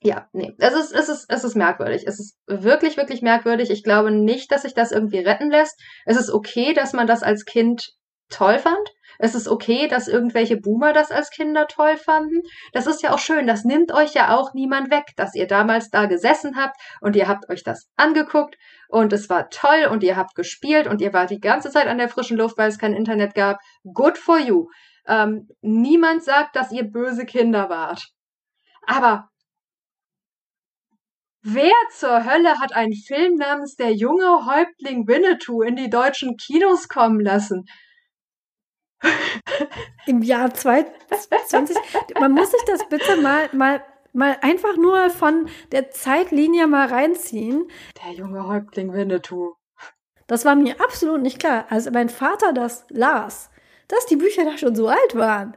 ja, 0.00 0.28
nee, 0.32 0.52
es 0.58 0.74
ist, 0.74 0.92
es 0.92 1.08
ist, 1.08 1.26
es 1.30 1.44
ist 1.44 1.56
merkwürdig. 1.56 2.04
Es 2.06 2.20
ist 2.20 2.36
wirklich, 2.46 2.98
wirklich 2.98 3.22
merkwürdig. 3.22 3.70
Ich 3.70 3.82
glaube 3.82 4.10
nicht, 4.10 4.52
dass 4.52 4.62
sich 4.62 4.74
das 4.74 4.92
irgendwie 4.92 5.20
retten 5.20 5.50
lässt. 5.50 5.80
Es 6.04 6.18
ist 6.18 6.30
okay, 6.30 6.74
dass 6.74 6.92
man 6.92 7.06
das 7.06 7.22
als 7.22 7.46
Kind 7.46 7.94
toll 8.28 8.58
fand. 8.58 8.90
Es 9.18 9.34
ist 9.34 9.48
okay, 9.48 9.88
dass 9.88 10.08
irgendwelche 10.08 10.56
Boomer 10.58 10.92
das 10.92 11.10
als 11.10 11.30
Kinder 11.30 11.66
toll 11.68 11.96
fanden. 11.96 12.42
Das 12.72 12.86
ist 12.86 13.02
ja 13.02 13.14
auch 13.14 13.18
schön. 13.18 13.46
Das 13.46 13.64
nimmt 13.64 13.92
euch 13.92 14.12
ja 14.12 14.36
auch 14.36 14.52
niemand 14.54 14.90
weg, 14.90 15.04
dass 15.16 15.34
ihr 15.34 15.46
damals 15.46 15.88
da 15.88 16.06
gesessen 16.06 16.56
habt 16.56 16.76
und 17.00 17.16
ihr 17.16 17.28
habt 17.28 17.48
euch 17.48 17.62
das 17.62 17.88
angeguckt 17.96 18.56
und 18.88 19.12
es 19.12 19.30
war 19.30 19.48
toll 19.50 19.88
und 19.90 20.02
ihr 20.02 20.16
habt 20.16 20.34
gespielt 20.34 20.86
und 20.86 21.00
ihr 21.00 21.12
wart 21.12 21.30
die 21.30 21.40
ganze 21.40 21.70
Zeit 21.70 21.86
an 21.86 21.98
der 21.98 22.08
frischen 22.08 22.36
Luft, 22.36 22.58
weil 22.58 22.68
es 22.68 22.78
kein 22.78 22.92
Internet 22.92 23.34
gab. 23.34 23.58
Good 23.84 24.18
for 24.18 24.38
you. 24.38 24.66
Ähm, 25.06 25.48
niemand 25.60 26.24
sagt, 26.24 26.56
dass 26.56 26.72
ihr 26.72 26.84
böse 26.84 27.24
Kinder 27.24 27.68
wart. 27.70 28.02
Aber 28.86 29.30
Wer 31.46 31.74
zur 31.90 32.24
Hölle 32.24 32.58
hat 32.58 32.72
einen 32.74 32.94
Film 32.94 33.34
namens 33.34 33.76
Der 33.76 33.92
junge 33.92 34.46
Häuptling 34.46 35.06
Winnetou 35.06 35.60
in 35.60 35.76
die 35.76 35.90
deutschen 35.90 36.38
Kinos 36.38 36.88
kommen 36.88 37.20
lassen? 37.20 37.66
Im 40.06 40.22
Jahr 40.22 40.54
2020. 40.54 41.76
Man 42.18 42.32
muss 42.32 42.50
sich 42.50 42.62
das 42.66 42.88
bitte 42.88 43.20
mal, 43.20 43.50
mal, 43.52 43.84
mal 44.14 44.38
einfach 44.40 44.78
nur 44.78 45.10
von 45.10 45.50
der 45.70 45.90
Zeitlinie 45.90 46.66
mal 46.66 46.88
reinziehen. 46.88 47.68
Der 48.02 48.14
junge 48.14 48.46
Häuptling 48.48 48.94
Winnetou. 48.94 49.52
Das 50.26 50.46
war 50.46 50.54
mir 50.54 50.80
absolut 50.80 51.20
nicht 51.20 51.40
klar. 51.40 51.66
Als 51.68 51.90
mein 51.90 52.08
Vater 52.08 52.54
das 52.54 52.86
las, 52.88 53.50
dass 53.88 54.06
die 54.06 54.16
Bücher 54.16 54.46
da 54.46 54.56
schon 54.56 54.74
so 54.74 54.88
alt 54.88 55.14
waren. 55.14 55.54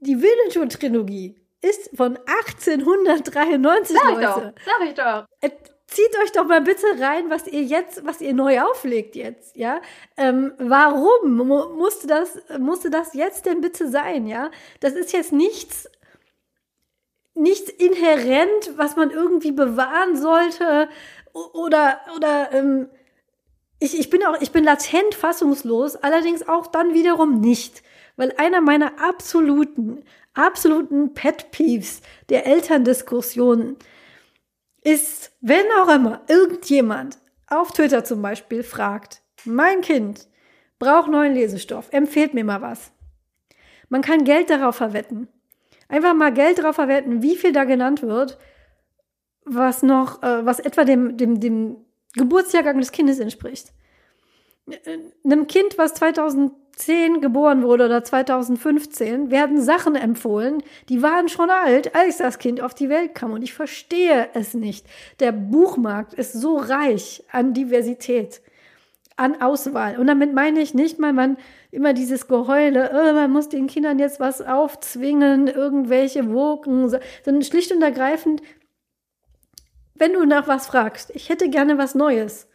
Die 0.00 0.20
Winnetou-Trilogie 0.20 1.39
ist 1.62 1.90
von 1.94 2.16
1893, 2.16 3.96
Sag 3.96 4.10
ich 4.10 4.16
Leute. 4.16 4.54
doch, 4.56 4.64
sag 4.64 4.88
ich 4.88 4.94
doch. 4.94 5.26
Äh, 5.40 5.50
Zieht 5.90 6.16
euch 6.22 6.30
doch 6.30 6.44
mal 6.44 6.60
bitte 6.60 6.86
rein, 7.00 7.30
was 7.30 7.48
ihr 7.48 7.64
jetzt, 7.64 8.06
was 8.06 8.20
ihr 8.20 8.32
neu 8.32 8.60
auflegt 8.60 9.16
jetzt, 9.16 9.56
ja? 9.56 9.80
Ähm, 10.16 10.52
warum 10.58 11.36
mu 11.36 11.66
musste 11.70 12.06
das, 12.06 12.38
musste 12.60 12.90
das 12.90 13.12
jetzt 13.14 13.44
denn 13.44 13.60
bitte 13.60 13.88
sein, 13.88 14.28
ja? 14.28 14.52
Das 14.78 14.92
ist 14.92 15.12
jetzt 15.12 15.32
nichts, 15.32 15.90
nichts 17.34 17.68
inhärent, 17.72 18.70
was 18.76 18.94
man 18.94 19.10
irgendwie 19.10 19.50
bewahren 19.50 20.16
sollte 20.16 20.88
oder, 21.32 22.00
oder, 22.16 22.52
ähm, 22.52 22.88
ich, 23.80 23.98
ich 23.98 24.10
bin 24.10 24.24
auch, 24.24 24.40
ich 24.40 24.52
bin 24.52 24.62
latent 24.62 25.16
fassungslos, 25.16 25.96
allerdings 25.96 26.46
auch 26.48 26.68
dann 26.68 26.94
wiederum 26.94 27.40
nicht. 27.40 27.82
Weil 28.20 28.34
einer 28.36 28.60
meiner 28.60 29.02
absoluten, 29.02 30.04
absoluten 30.34 31.14
Pet 31.14 31.52
Peeves 31.52 32.02
der 32.28 32.44
Elterndiskussionen 32.46 33.78
ist, 34.82 35.32
wenn 35.40 35.64
auch 35.80 35.88
immer 35.88 36.20
irgendjemand 36.28 37.16
auf 37.46 37.72
Twitter 37.72 38.04
zum 38.04 38.20
Beispiel 38.20 38.62
fragt, 38.62 39.22
mein 39.46 39.80
Kind 39.80 40.28
braucht 40.78 41.10
neuen 41.10 41.32
Lesestoff, 41.32 41.88
empfehlt 41.92 42.34
mir 42.34 42.44
mal 42.44 42.60
was. 42.60 42.92
Man 43.88 44.02
kann 44.02 44.24
Geld 44.24 44.50
darauf 44.50 44.76
verwetten. 44.76 45.28
Einfach 45.88 46.12
mal 46.12 46.30
Geld 46.30 46.58
darauf 46.58 46.74
verwetten, 46.74 47.22
wie 47.22 47.36
viel 47.36 47.54
da 47.54 47.64
genannt 47.64 48.02
wird, 48.02 48.36
was 49.46 49.82
noch, 49.82 50.22
äh, 50.22 50.44
was 50.44 50.60
etwa 50.60 50.84
dem, 50.84 51.16
dem, 51.16 51.40
dem 51.40 51.78
Geburtsjahrgang 52.16 52.80
des 52.80 52.92
Kindes 52.92 53.18
entspricht. 53.18 53.72
Einem 55.24 55.46
Kind, 55.46 55.78
was 55.78 55.94
2010 56.80 57.20
geboren 57.20 57.62
wurde 57.62 57.84
oder 57.84 58.02
2015, 58.02 59.30
werden 59.30 59.60
Sachen 59.60 59.94
empfohlen, 59.96 60.62
die 60.88 61.02
waren 61.02 61.28
schon 61.28 61.50
alt, 61.50 61.94
als 61.94 62.18
das 62.18 62.38
Kind 62.38 62.60
auf 62.60 62.74
die 62.74 62.88
Welt 62.88 63.14
kam. 63.14 63.32
Und 63.32 63.42
ich 63.42 63.52
verstehe 63.52 64.28
es 64.34 64.54
nicht. 64.54 64.86
Der 65.20 65.32
Buchmarkt 65.32 66.14
ist 66.14 66.32
so 66.32 66.56
reich 66.56 67.22
an 67.30 67.52
Diversität, 67.52 68.40
an 69.16 69.40
Auswahl. 69.42 69.98
Und 69.98 70.06
damit 70.06 70.32
meine 70.32 70.60
ich 70.60 70.72
nicht 70.72 70.98
mal, 70.98 71.12
man 71.12 71.36
immer 71.70 71.92
dieses 71.92 72.26
Geheule, 72.28 72.90
äh, 72.90 73.12
man 73.12 73.30
muss 73.30 73.48
den 73.50 73.66
Kindern 73.66 73.98
jetzt 73.98 74.18
was 74.18 74.40
aufzwingen, 74.40 75.48
irgendwelche 75.48 76.32
Woken, 76.32 76.88
so- 76.88 76.98
sondern 77.24 77.44
schlicht 77.44 77.72
und 77.72 77.82
ergreifend, 77.82 78.42
wenn 79.94 80.14
du 80.14 80.24
nach 80.24 80.48
was 80.48 80.66
fragst, 80.66 81.10
ich 81.14 81.28
hätte 81.28 81.50
gerne 81.50 81.76
was 81.76 81.94
Neues. 81.94 82.48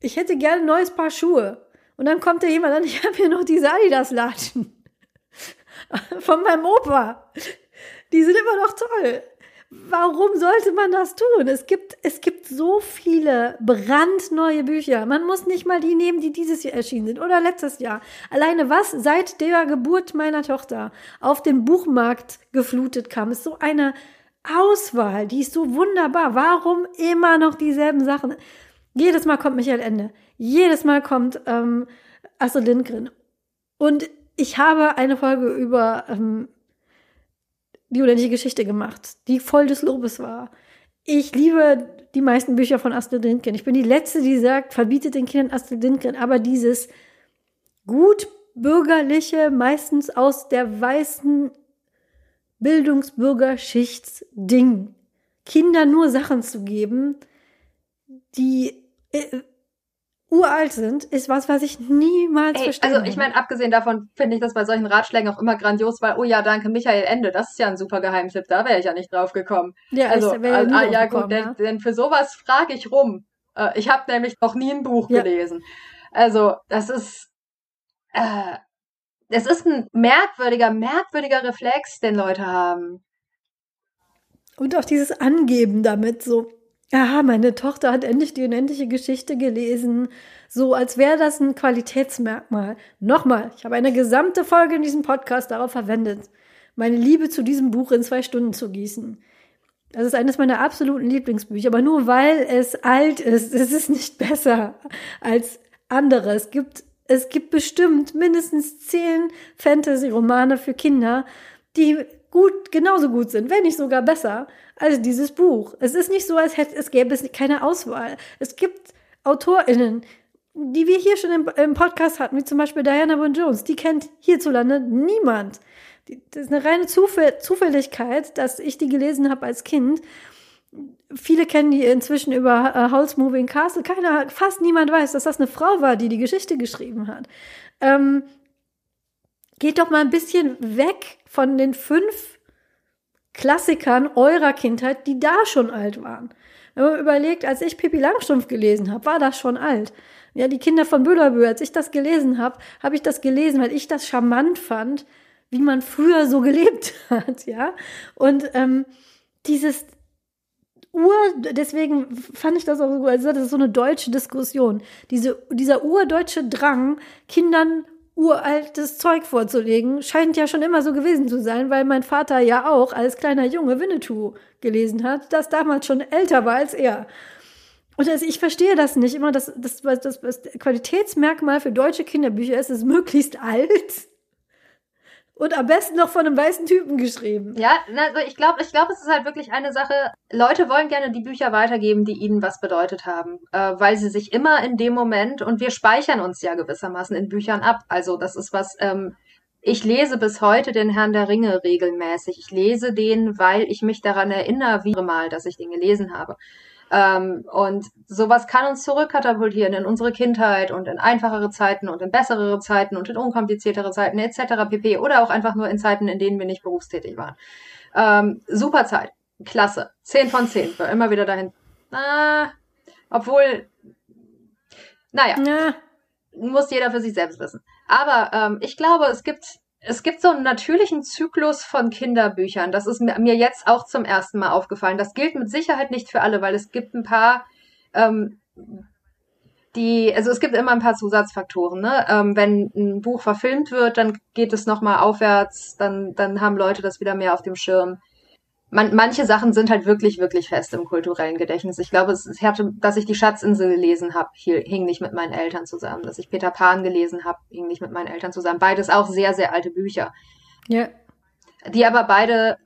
Ich 0.00 0.16
hätte 0.16 0.38
gerne 0.38 0.62
ein 0.62 0.66
neues 0.66 0.90
Paar 0.92 1.10
Schuhe. 1.10 1.67
Und 1.98 2.06
dann 2.06 2.20
kommt 2.20 2.42
da 2.42 2.46
jemand 2.46 2.74
an, 2.74 2.84
ich 2.84 3.04
habe 3.04 3.14
hier 3.16 3.28
noch 3.28 3.44
diese 3.44 3.70
Adidas-Latschen. 3.70 4.72
Von 6.20 6.42
meinem 6.42 6.64
Opa. 6.64 7.30
Die 8.12 8.22
sind 8.22 8.36
immer 8.36 8.56
noch 8.64 8.72
toll. 8.72 9.22
Warum 9.70 10.34
sollte 10.36 10.72
man 10.72 10.92
das 10.92 11.14
tun? 11.14 11.46
Es 11.46 11.66
gibt, 11.66 11.98
es 12.02 12.22
gibt 12.22 12.46
so 12.46 12.80
viele 12.80 13.58
brandneue 13.60 14.64
Bücher. 14.64 15.04
Man 15.04 15.26
muss 15.26 15.44
nicht 15.44 15.66
mal 15.66 15.80
die 15.80 15.94
nehmen, 15.94 16.20
die 16.20 16.32
dieses 16.32 16.62
Jahr 16.62 16.72
erschienen 16.72 17.08
sind 17.08 17.18
oder 17.18 17.40
letztes 17.40 17.78
Jahr. 17.78 18.00
Alleine 18.30 18.70
was 18.70 18.92
seit 18.92 19.42
der 19.42 19.66
Geburt 19.66 20.14
meiner 20.14 20.42
Tochter 20.42 20.90
auf 21.20 21.42
den 21.42 21.66
Buchmarkt 21.66 22.38
geflutet 22.52 23.10
kam, 23.10 23.30
ist 23.30 23.44
so 23.44 23.58
eine 23.58 23.92
Auswahl, 24.42 25.26
die 25.26 25.40
ist 25.40 25.52
so 25.52 25.74
wunderbar. 25.74 26.34
Warum 26.34 26.86
immer 26.96 27.36
noch 27.36 27.54
dieselben 27.54 28.04
Sachen? 28.04 28.36
Jedes 28.94 29.26
Mal 29.26 29.36
kommt 29.36 29.56
Michael 29.56 29.80
Ende. 29.80 30.12
Jedes 30.38 30.84
Mal 30.84 31.02
kommt 31.02 31.40
ähm, 31.46 31.86
Astrid 32.38 32.66
Lindgren. 32.66 33.10
Und 33.76 34.08
ich 34.36 34.56
habe 34.56 34.96
eine 34.96 35.16
Folge 35.16 35.52
über 35.52 36.04
ähm, 36.08 36.48
die 37.90 38.00
unendliche 38.00 38.30
Geschichte 38.30 38.64
gemacht, 38.64 39.18
die 39.26 39.40
voll 39.40 39.66
des 39.66 39.82
Lobes 39.82 40.20
war. 40.20 40.52
Ich 41.04 41.34
liebe 41.34 41.88
die 42.14 42.20
meisten 42.20 42.54
Bücher 42.56 42.78
von 42.78 42.92
Astrid 42.92 43.24
Lindgren. 43.24 43.56
Ich 43.56 43.64
bin 43.64 43.74
die 43.74 43.82
Letzte, 43.82 44.22
die 44.22 44.38
sagt, 44.38 44.74
verbietet 44.74 45.14
den 45.14 45.26
Kindern 45.26 45.54
Astrid 45.54 45.82
Lindgren. 45.82 46.16
Aber 46.16 46.38
dieses 46.38 46.88
gut 47.86 48.28
bürgerliche, 48.54 49.50
meistens 49.50 50.10
aus 50.10 50.48
der 50.48 50.80
weißen 50.80 51.50
Bildungsbürgerschichtsding, 52.60 54.94
Kindern 55.44 55.90
nur 55.90 56.08
Sachen 56.10 56.42
zu 56.42 56.64
geben, 56.64 57.16
die 58.36 58.74
äh, 59.12 59.40
uralt 60.30 60.72
sind, 60.72 61.04
ist 61.04 61.28
was, 61.28 61.48
was 61.48 61.62
ich 61.62 61.80
niemals 61.80 62.58
Ey, 62.58 62.64
verstehen 62.64 62.94
also 62.94 63.06
ich 63.06 63.16
meine, 63.16 63.34
abgesehen 63.34 63.70
davon 63.70 64.10
finde 64.14 64.36
ich 64.36 64.42
das 64.42 64.52
bei 64.54 64.64
solchen 64.64 64.86
Ratschlägen 64.86 65.28
auch 65.28 65.38
immer 65.40 65.56
grandios, 65.56 66.02
weil, 66.02 66.16
oh 66.18 66.24
ja, 66.24 66.42
danke, 66.42 66.68
Michael 66.68 67.04
Ende, 67.04 67.30
das 67.30 67.50
ist 67.50 67.58
ja 67.58 67.68
ein 67.68 67.76
super 67.76 68.00
Geheimtipp, 68.00 68.44
da 68.48 68.64
wäre 68.66 68.78
ich 68.78 68.84
ja 68.84 68.92
nicht 68.92 69.12
drauf 69.12 69.32
gekommen. 69.32 69.74
ja, 69.90 70.08
Also, 70.08 70.34
ich 70.34 70.42
wäre 70.42 70.68
ah, 70.70 70.78
ah, 70.80 70.84
ja 70.84 71.04
gekommen, 71.06 71.22
gut, 71.24 71.32
denn, 71.32 71.44
ja. 71.44 71.54
denn 71.54 71.80
für 71.80 71.94
sowas 71.94 72.34
frage 72.34 72.74
ich 72.74 72.90
rum. 72.90 73.24
Äh, 73.56 73.78
ich 73.78 73.88
habe 73.88 74.10
nämlich 74.10 74.34
noch 74.40 74.54
nie 74.54 74.70
ein 74.70 74.82
Buch 74.82 75.08
Ja. 75.08 75.22
gelesen. 75.22 75.62
Also, 76.12 76.56
das 76.68 76.90
ist, 76.90 77.28
äh, 78.12 78.56
es 79.30 79.46
ist 79.46 79.66
ein 79.66 79.88
merkwürdiger, 79.92 80.70
merkwürdiger 80.70 81.42
Reflex, 81.42 82.00
den 82.00 82.14
Leute 82.14 82.46
haben. 82.46 83.04
Und 84.56 84.74
auch 84.76 84.84
dieses 84.84 85.12
Angeben 85.20 85.82
damit, 85.82 86.22
so, 86.22 86.50
aha, 86.92 87.22
meine 87.22 87.54
Tochter 87.54 87.92
hat 87.92 88.04
endlich 88.04 88.34
die 88.34 88.44
unendliche 88.44 88.86
Geschichte 88.86 89.36
gelesen, 89.36 90.08
so 90.48 90.74
als 90.74 90.96
wäre 90.96 91.18
das 91.18 91.40
ein 91.40 91.54
Qualitätsmerkmal. 91.54 92.76
Nochmal, 93.00 93.50
ich 93.56 93.64
habe 93.64 93.74
eine 93.74 93.92
gesamte 93.92 94.44
Folge 94.44 94.76
in 94.76 94.82
diesem 94.82 95.02
Podcast 95.02 95.50
darauf 95.50 95.72
verwendet, 95.72 96.30
meine 96.76 96.96
Liebe 96.96 97.28
zu 97.28 97.42
diesem 97.42 97.70
Buch 97.70 97.92
in 97.92 98.02
zwei 98.02 98.22
Stunden 98.22 98.52
zu 98.52 98.70
gießen. 98.70 99.22
Das 99.92 100.06
ist 100.06 100.14
eines 100.14 100.38
meiner 100.38 100.60
absoluten 100.60 101.08
Lieblingsbücher, 101.08 101.68
aber 101.68 101.82
nur 101.82 102.06
weil 102.06 102.46
es 102.48 102.74
alt 102.82 103.20
ist, 103.20 103.52
ist 103.54 103.72
es 103.72 103.88
nicht 103.88 104.18
besser 104.18 104.74
als 105.20 105.60
andere. 105.88 106.34
Es 106.34 106.50
gibt, 106.50 106.84
es 107.06 107.28
gibt 107.28 107.50
bestimmt 107.50 108.14
mindestens 108.14 108.80
zehn 108.86 109.28
Fantasy-Romane 109.56 110.56
für 110.56 110.74
Kinder, 110.74 111.26
die 111.76 111.98
gut, 112.30 112.70
genauso 112.70 113.08
gut 113.08 113.30
sind, 113.30 113.50
wenn 113.50 113.62
nicht 113.62 113.76
sogar 113.76 114.02
besser 114.02 114.46
als 114.76 115.00
dieses 115.02 115.32
Buch. 115.32 115.74
Es 115.80 115.94
ist 115.94 116.10
nicht 116.10 116.26
so, 116.26 116.36
als 116.36 116.56
hätte 116.56 116.76
es 116.76 116.90
gäbe 116.90 117.14
es 117.14 117.30
keine 117.32 117.62
Auswahl. 117.62 118.16
Es 118.38 118.56
gibt 118.56 118.94
AutorInnen, 119.24 120.02
die 120.54 120.86
wir 120.86 120.98
hier 120.98 121.16
schon 121.16 121.30
im, 121.30 121.50
im 121.56 121.74
Podcast 121.74 122.20
hatten, 122.20 122.36
wie 122.36 122.44
zum 122.44 122.58
Beispiel 122.58 122.82
Diana 122.82 123.16
Boone 123.16 123.34
Jones. 123.34 123.64
Die 123.64 123.76
kennt 123.76 124.08
hierzulande 124.20 124.80
niemand. 124.80 125.60
Das 126.30 126.44
ist 126.44 126.52
eine 126.52 126.64
reine 126.64 126.86
Zufall, 126.86 127.38
Zufälligkeit, 127.38 128.36
dass 128.38 128.58
ich 128.58 128.78
die 128.78 128.88
gelesen 128.88 129.30
habe 129.30 129.46
als 129.46 129.62
Kind. 129.64 130.00
Viele 131.14 131.46
kennen 131.46 131.70
die 131.70 131.84
inzwischen 131.84 132.32
über 132.32 132.72
äh, 132.74 132.90
Howl's 132.90 133.16
Moving 133.16 133.46
Castle. 133.46 133.82
Keiner, 133.82 134.28
fast 134.28 134.60
niemand 134.60 134.90
weiß, 134.90 135.12
dass 135.12 135.24
das 135.24 135.38
eine 135.38 135.46
Frau 135.46 135.80
war, 135.80 135.96
die 135.96 136.08
die 136.08 136.18
Geschichte 136.18 136.56
geschrieben 136.56 137.06
hat. 137.06 137.28
Ähm, 137.80 138.24
geht 139.58 139.78
doch 139.78 139.90
mal 139.90 140.00
ein 140.00 140.10
bisschen 140.10 140.56
weg 140.60 141.17
von 141.28 141.58
den 141.58 141.74
fünf 141.74 142.38
Klassikern 143.34 144.08
eurer 144.16 144.52
Kindheit, 144.52 145.06
die 145.06 145.20
da 145.20 145.46
schon 145.46 145.70
alt 145.70 146.02
waren. 146.02 146.30
Wenn 146.74 146.84
man 146.84 147.00
überlegt, 147.00 147.44
als 147.44 147.60
ich 147.60 147.76
Pippi 147.76 147.98
Langstrumpf 147.98 148.48
gelesen 148.48 148.90
habe, 148.92 149.06
war 149.06 149.18
das 149.18 149.38
schon 149.38 149.56
alt. 149.56 149.92
Ja, 150.34 150.48
die 150.48 150.58
Kinder 150.58 150.84
von 150.84 151.02
Büllerbü, 151.02 151.44
als 151.46 151.60
ich 151.60 151.72
das 151.72 151.90
gelesen 151.90 152.38
habe, 152.38 152.58
habe 152.82 152.94
ich 152.94 153.02
das 153.02 153.20
gelesen, 153.20 153.60
weil 153.60 153.72
ich 153.72 153.88
das 153.88 154.06
charmant 154.06 154.58
fand, 154.58 155.06
wie 155.50 155.60
man 155.60 155.82
früher 155.82 156.26
so 156.26 156.40
gelebt 156.40 156.94
hat, 157.10 157.46
ja. 157.46 157.74
Und 158.14 158.50
ähm, 158.54 158.84
dieses 159.46 159.86
Ur, 160.92 161.14
deswegen 161.38 162.16
fand 162.16 162.56
ich 162.56 162.64
das 162.64 162.80
auch 162.80 162.90
so 162.90 162.98
gut, 162.98 163.08
also 163.08 163.32
das 163.32 163.44
ist 163.44 163.50
so 163.50 163.56
eine 163.56 163.68
deutsche 163.68 164.10
Diskussion. 164.10 164.82
Diese, 165.10 165.42
dieser 165.50 165.84
urdeutsche 165.84 166.44
Drang, 166.44 166.98
Kindern 167.28 167.84
uraltes 168.18 168.98
Zeug 168.98 169.24
vorzulegen, 169.24 170.02
scheint 170.02 170.36
ja 170.36 170.48
schon 170.48 170.62
immer 170.62 170.82
so 170.82 170.92
gewesen 170.92 171.28
zu 171.28 171.40
sein, 171.40 171.70
weil 171.70 171.84
mein 171.84 172.02
Vater 172.02 172.40
ja 172.40 172.68
auch 172.68 172.92
als 172.92 173.16
kleiner 173.16 173.46
Junge 173.46 173.78
Winnetou 173.78 174.34
gelesen 174.60 175.04
hat, 175.04 175.32
das 175.32 175.48
damals 175.48 175.86
schon 175.86 176.00
älter 176.00 176.44
war 176.44 176.56
als 176.56 176.74
er. 176.74 177.06
Und 177.96 178.08
das, 178.08 178.22
ich 178.22 178.40
verstehe 178.40 178.74
das 178.74 178.96
nicht 178.96 179.14
immer, 179.14 179.30
dass 179.30 179.52
das, 179.56 179.82
das, 179.82 180.20
das 180.20 180.40
Qualitätsmerkmal 180.58 181.60
für 181.60 181.70
deutsche 181.70 182.02
Kinderbücher 182.02 182.58
ist, 182.58 182.70
es 182.70 182.78
ist 182.78 182.84
möglichst 182.84 183.40
alt 183.40 184.07
Und 185.38 185.56
am 185.56 185.66
besten 185.66 185.96
noch 185.96 186.08
von 186.08 186.26
einem 186.26 186.36
weißen 186.36 186.66
Typen 186.66 186.96
geschrieben. 186.96 187.54
Ja, 187.56 187.70
also 187.88 188.26
ich 188.26 188.34
glaube, 188.34 188.60
ich 188.60 188.70
glaube, 188.70 188.92
es 188.92 189.00
ist 189.00 189.08
halt 189.08 189.24
wirklich 189.24 189.52
eine 189.52 189.72
Sache. 189.72 189.94
Leute 190.32 190.68
wollen 190.68 190.88
gerne 190.88 191.12
die 191.12 191.20
Bücher 191.20 191.52
weitergeben, 191.52 192.04
die 192.04 192.18
ihnen 192.18 192.42
was 192.42 192.60
bedeutet 192.60 193.06
haben, 193.06 193.38
äh, 193.52 193.74
weil 193.78 193.96
sie 193.96 194.10
sich 194.10 194.32
immer 194.32 194.64
in 194.64 194.76
dem 194.76 194.94
Moment 194.94 195.40
und 195.40 195.60
wir 195.60 195.70
speichern 195.70 196.18
uns 196.18 196.42
ja 196.42 196.56
gewissermaßen 196.56 197.16
in 197.16 197.28
Büchern 197.28 197.60
ab. 197.60 197.78
Also 197.88 198.16
das 198.16 198.34
ist 198.34 198.52
was. 198.52 198.74
Ähm, 198.80 199.16
ich 199.60 199.84
lese 199.84 200.18
bis 200.18 200.40
heute 200.40 200.72
den 200.72 200.90
Herrn 200.90 201.12
der 201.12 201.28
Ringe 201.28 201.62
regelmäßig. 201.62 202.38
Ich 202.38 202.50
lese 202.50 202.92
den, 202.92 203.38
weil 203.38 203.62
ich 203.62 203.82
mich 203.82 204.00
daran 204.00 204.30
erinnere, 204.30 204.82
wie 204.84 204.94
mal, 204.94 205.28
dass 205.28 205.46
ich 205.46 205.56
den 205.56 205.70
gelesen 205.70 206.14
habe. 206.14 206.36
Ähm, 206.90 207.44
und 207.50 207.86
sowas 208.06 208.46
kann 208.46 208.66
uns 208.66 208.82
zurückkatapultieren 208.82 209.74
in 209.74 209.84
unsere 209.84 210.12
Kindheit 210.12 210.70
und 210.70 210.88
in 210.88 210.98
einfachere 210.98 211.50
Zeiten 211.50 211.88
und 211.88 212.00
in 212.00 212.10
bessere 212.10 212.58
Zeiten 212.60 212.96
und 212.96 213.08
in 213.08 213.16
unkompliziertere 213.16 213.90
Zeiten 213.90 214.18
etc. 214.18 214.68
pp. 214.70 214.98
Oder 214.98 215.22
auch 215.22 215.30
einfach 215.30 215.54
nur 215.54 215.68
in 215.68 215.78
Zeiten, 215.78 216.08
in 216.08 216.18
denen 216.18 216.38
wir 216.38 216.46
nicht 216.46 216.62
berufstätig 216.62 217.16
waren. 217.16 217.36
Ähm, 217.94 218.42
super 218.46 218.86
Zeit. 218.86 219.12
Klasse. 219.44 219.90
Zehn 220.02 220.28
von 220.28 220.48
zehn. 220.48 220.76
War 220.78 220.88
immer 220.88 221.10
wieder 221.10 221.24
dahin. 221.24 221.52
Ah, 221.90 222.50
obwohl, 223.10 223.68
naja, 225.12 225.36
ja. 225.44 225.74
muss 226.32 226.70
jeder 226.70 226.90
für 226.90 227.00
sich 227.00 227.14
selbst 227.14 227.38
wissen. 227.38 227.62
Aber 227.86 228.30
ähm, 228.32 228.58
ich 228.60 228.76
glaube, 228.76 229.06
es 229.06 229.22
gibt 229.22 229.58
es 229.88 230.02
gibt 230.02 230.20
so 230.20 230.28
einen 230.28 230.42
natürlichen 230.42 231.02
Zyklus 231.02 231.64
von 231.64 231.88
Kinderbüchern. 231.88 232.72
Das 232.72 232.86
ist 232.86 233.00
mir 233.00 233.34
jetzt 233.36 233.66
auch 233.66 233.86
zum 233.86 234.04
ersten 234.04 234.38
Mal 234.38 234.50
aufgefallen. 234.50 234.98
Das 234.98 235.14
gilt 235.14 235.34
mit 235.34 235.50
Sicherheit 235.50 235.90
nicht 235.90 236.10
für 236.10 236.20
alle, 236.20 236.42
weil 236.42 236.54
es 236.54 236.70
gibt 236.70 236.94
ein 236.94 237.04
paar, 237.04 237.46
ähm, 237.94 238.38
die, 239.76 240.12
also 240.14 240.30
es 240.30 240.40
gibt 240.40 240.54
immer 240.54 240.72
ein 240.72 240.80
paar 240.80 240.94
Zusatzfaktoren. 240.94 241.80
Ne? 241.80 242.04
Ähm, 242.06 242.36
wenn 242.36 242.70
ein 242.76 243.00
Buch 243.00 243.22
verfilmt 243.22 243.70
wird, 243.70 243.96
dann 243.96 244.18
geht 244.34 244.52
es 244.52 244.66
nochmal 244.66 244.98
aufwärts, 244.98 245.76
dann, 245.78 246.14
dann 246.14 246.42
haben 246.42 246.58
Leute 246.58 246.82
das 246.82 247.00
wieder 247.00 247.14
mehr 247.14 247.32
auf 247.32 247.40
dem 247.40 247.56
Schirm 247.56 247.98
man, 248.70 248.94
manche 248.94 249.24
Sachen 249.24 249.52
sind 249.52 249.70
halt 249.70 249.86
wirklich, 249.86 250.18
wirklich 250.18 250.48
fest 250.48 250.74
im 250.74 250.84
kulturellen 250.84 251.38
Gedächtnis. 251.38 251.78
Ich 251.78 251.90
glaube, 251.90 252.12
es, 252.12 252.26
es 252.26 252.42
hatte, 252.42 252.72
dass 252.80 252.96
ich 252.96 253.06
die 253.06 253.14
Schatzinsel 253.14 253.70
gelesen 253.70 254.14
habe, 254.14 254.28
hing 254.34 254.84
nicht 254.84 255.00
mit 255.00 255.12
meinen 255.12 255.32
Eltern 255.32 255.66
zusammen. 255.66 256.02
Dass 256.02 256.18
ich 256.18 256.30
Peter 256.30 256.50
Pan 256.50 256.82
gelesen 256.82 257.24
habe, 257.24 257.38
hing 257.50 257.66
nicht 257.66 257.80
mit 257.80 257.92
meinen 257.92 258.08
Eltern 258.08 258.32
zusammen. 258.32 258.58
Beides 258.58 258.90
auch 258.90 259.06
sehr, 259.06 259.32
sehr 259.34 259.54
alte 259.54 259.70
Bücher. 259.70 260.12
Ja. 260.68 260.88
Die 261.72 261.86
aber 261.86 262.04
beide 262.04 262.58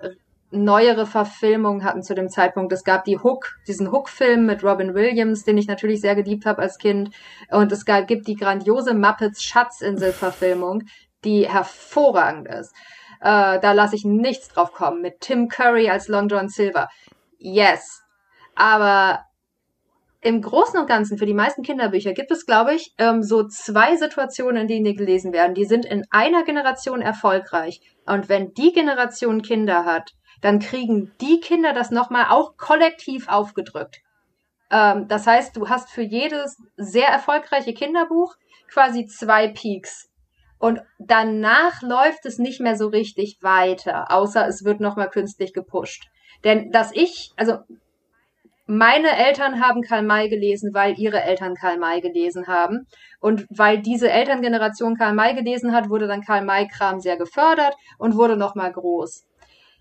neuere 0.51 1.07
Verfilmungen 1.07 1.85
hatten 1.85 2.03
zu 2.03 2.15
dem 2.15 2.29
Zeitpunkt. 2.29 2.73
Es 2.73 2.85
gab 2.85 3.05
die 3.05 3.19
Hook, 3.19 3.57
diesen 3.67 3.91
Hook-Film 3.91 4.45
mit 4.45 4.63
Robin 4.63 4.95
Williams, 4.95 5.45
den 5.45 5.57
ich 5.57 5.67
natürlich 5.67 6.01
sehr 6.01 6.15
geliebt 6.15 6.47
habe 6.47 6.63
als 6.63 6.79
Kind. 6.79 7.11
Und 7.51 7.73
es 7.73 7.85
gab, 7.85 8.07
gibt 8.07 8.27
die 8.27 8.37
grandiose 8.37 8.93
Muppets 8.95 9.43
Schatzinsel-Verfilmung, 9.43 10.83
die 11.25 11.49
hervorragend 11.49 12.49
ist. 12.49 12.75
Äh, 13.23 13.61
da 13.61 13.73
lasse 13.73 13.95
ich 13.95 14.05
nichts 14.05 14.49
drauf 14.49 14.73
kommen. 14.73 15.01
Mit 15.01 15.21
Tim 15.21 15.49
Curry 15.49 15.89
als 15.89 16.09
Long 16.09 16.29
John 16.29 16.49
Silver. 16.49 16.89
Yes. 17.39 18.03
Aber 18.57 19.25
im 20.21 20.43
Großen 20.43 20.79
und 20.79 20.87
Ganzen 20.87 21.19
für 21.19 21.27
die 21.27 21.35
meisten 21.35 21.63
Kinderbücher 21.63 22.13
gibt 22.13 22.33
es, 22.33 22.47
glaube 22.47 22.75
ich, 22.75 22.95
ähm, 22.99 23.23
so 23.23 23.47
zwei 23.47 23.97
Situationen, 23.97 24.63
in 24.63 24.69
denen 24.69 24.85
die 24.85 24.95
gelesen 24.95 25.33
werden. 25.33 25.55
Die 25.55 25.65
sind 25.65 25.85
in 25.85 26.05
einer 26.11 26.45
Generation 26.45 27.01
erfolgreich. 27.01 27.81
Und 28.07 28.29
wenn 28.29 28.55
die 28.55 28.73
Generation 28.73 29.43
Kinder 29.43 29.85
hat, 29.85 30.13
dann 30.41 30.59
kriegen 30.59 31.13
die 31.21 31.39
Kinder 31.41 31.73
das 31.73 31.91
nochmal 31.93 32.27
auch 32.29 32.57
kollektiv 32.57 33.29
aufgedrückt. 33.29 34.01
Ähm, 34.71 35.07
das 35.07 35.29
heißt, 35.29 35.57
du 35.57 35.69
hast 35.69 35.91
für 35.91 36.03
jedes 36.03 36.57
sehr 36.77 37.09
erfolgreiche 37.09 37.73
Kinderbuch 37.73 38.35
quasi 38.69 39.07
zwei 39.07 39.47
Peaks. 39.49 40.09
Und 40.63 40.81
danach 41.01 41.83
läuft 41.83 42.25
es 42.25 42.39
nicht 42.39 42.61
mehr 42.61 42.77
so 42.77 42.87
richtig 42.87 43.39
weiter, 43.41 44.13
außer 44.13 44.47
es 44.47 44.65
wird 44.65 44.79
nochmal 44.79 45.11
künstlich 45.11 45.53
gepusht. 45.53 46.05
Denn 46.45 46.71
dass 46.71 46.93
ich, 46.93 47.33
also 47.37 47.57
meine 48.67 49.17
Eltern 49.17 49.61
haben 49.61 49.83
Karl 49.83 50.05
May 50.05 50.29
gelesen, 50.29 50.73
weil 50.73 50.97
ihre 51.01 51.21
Eltern 51.21 51.57
Karl 51.57 51.79
May 51.79 52.01
gelesen 52.01 52.47
haben. 52.47 52.87
Und 53.19 53.45
weil 53.51 53.83
diese 53.83 54.09
Elterngeneration 54.09 54.97
Karl 54.97 55.15
May 55.15 55.35
gelesen 55.35 55.73
hat, 55.73 55.91
wurde 55.91 56.07
dann 56.07 56.23
Karl 56.23 56.45
May-Kram 56.45 57.01
sehr 57.01 57.17
gefördert 57.17 57.75
und 57.99 58.15
wurde 58.15 58.37
nochmal 58.37 58.71
groß. 58.71 59.27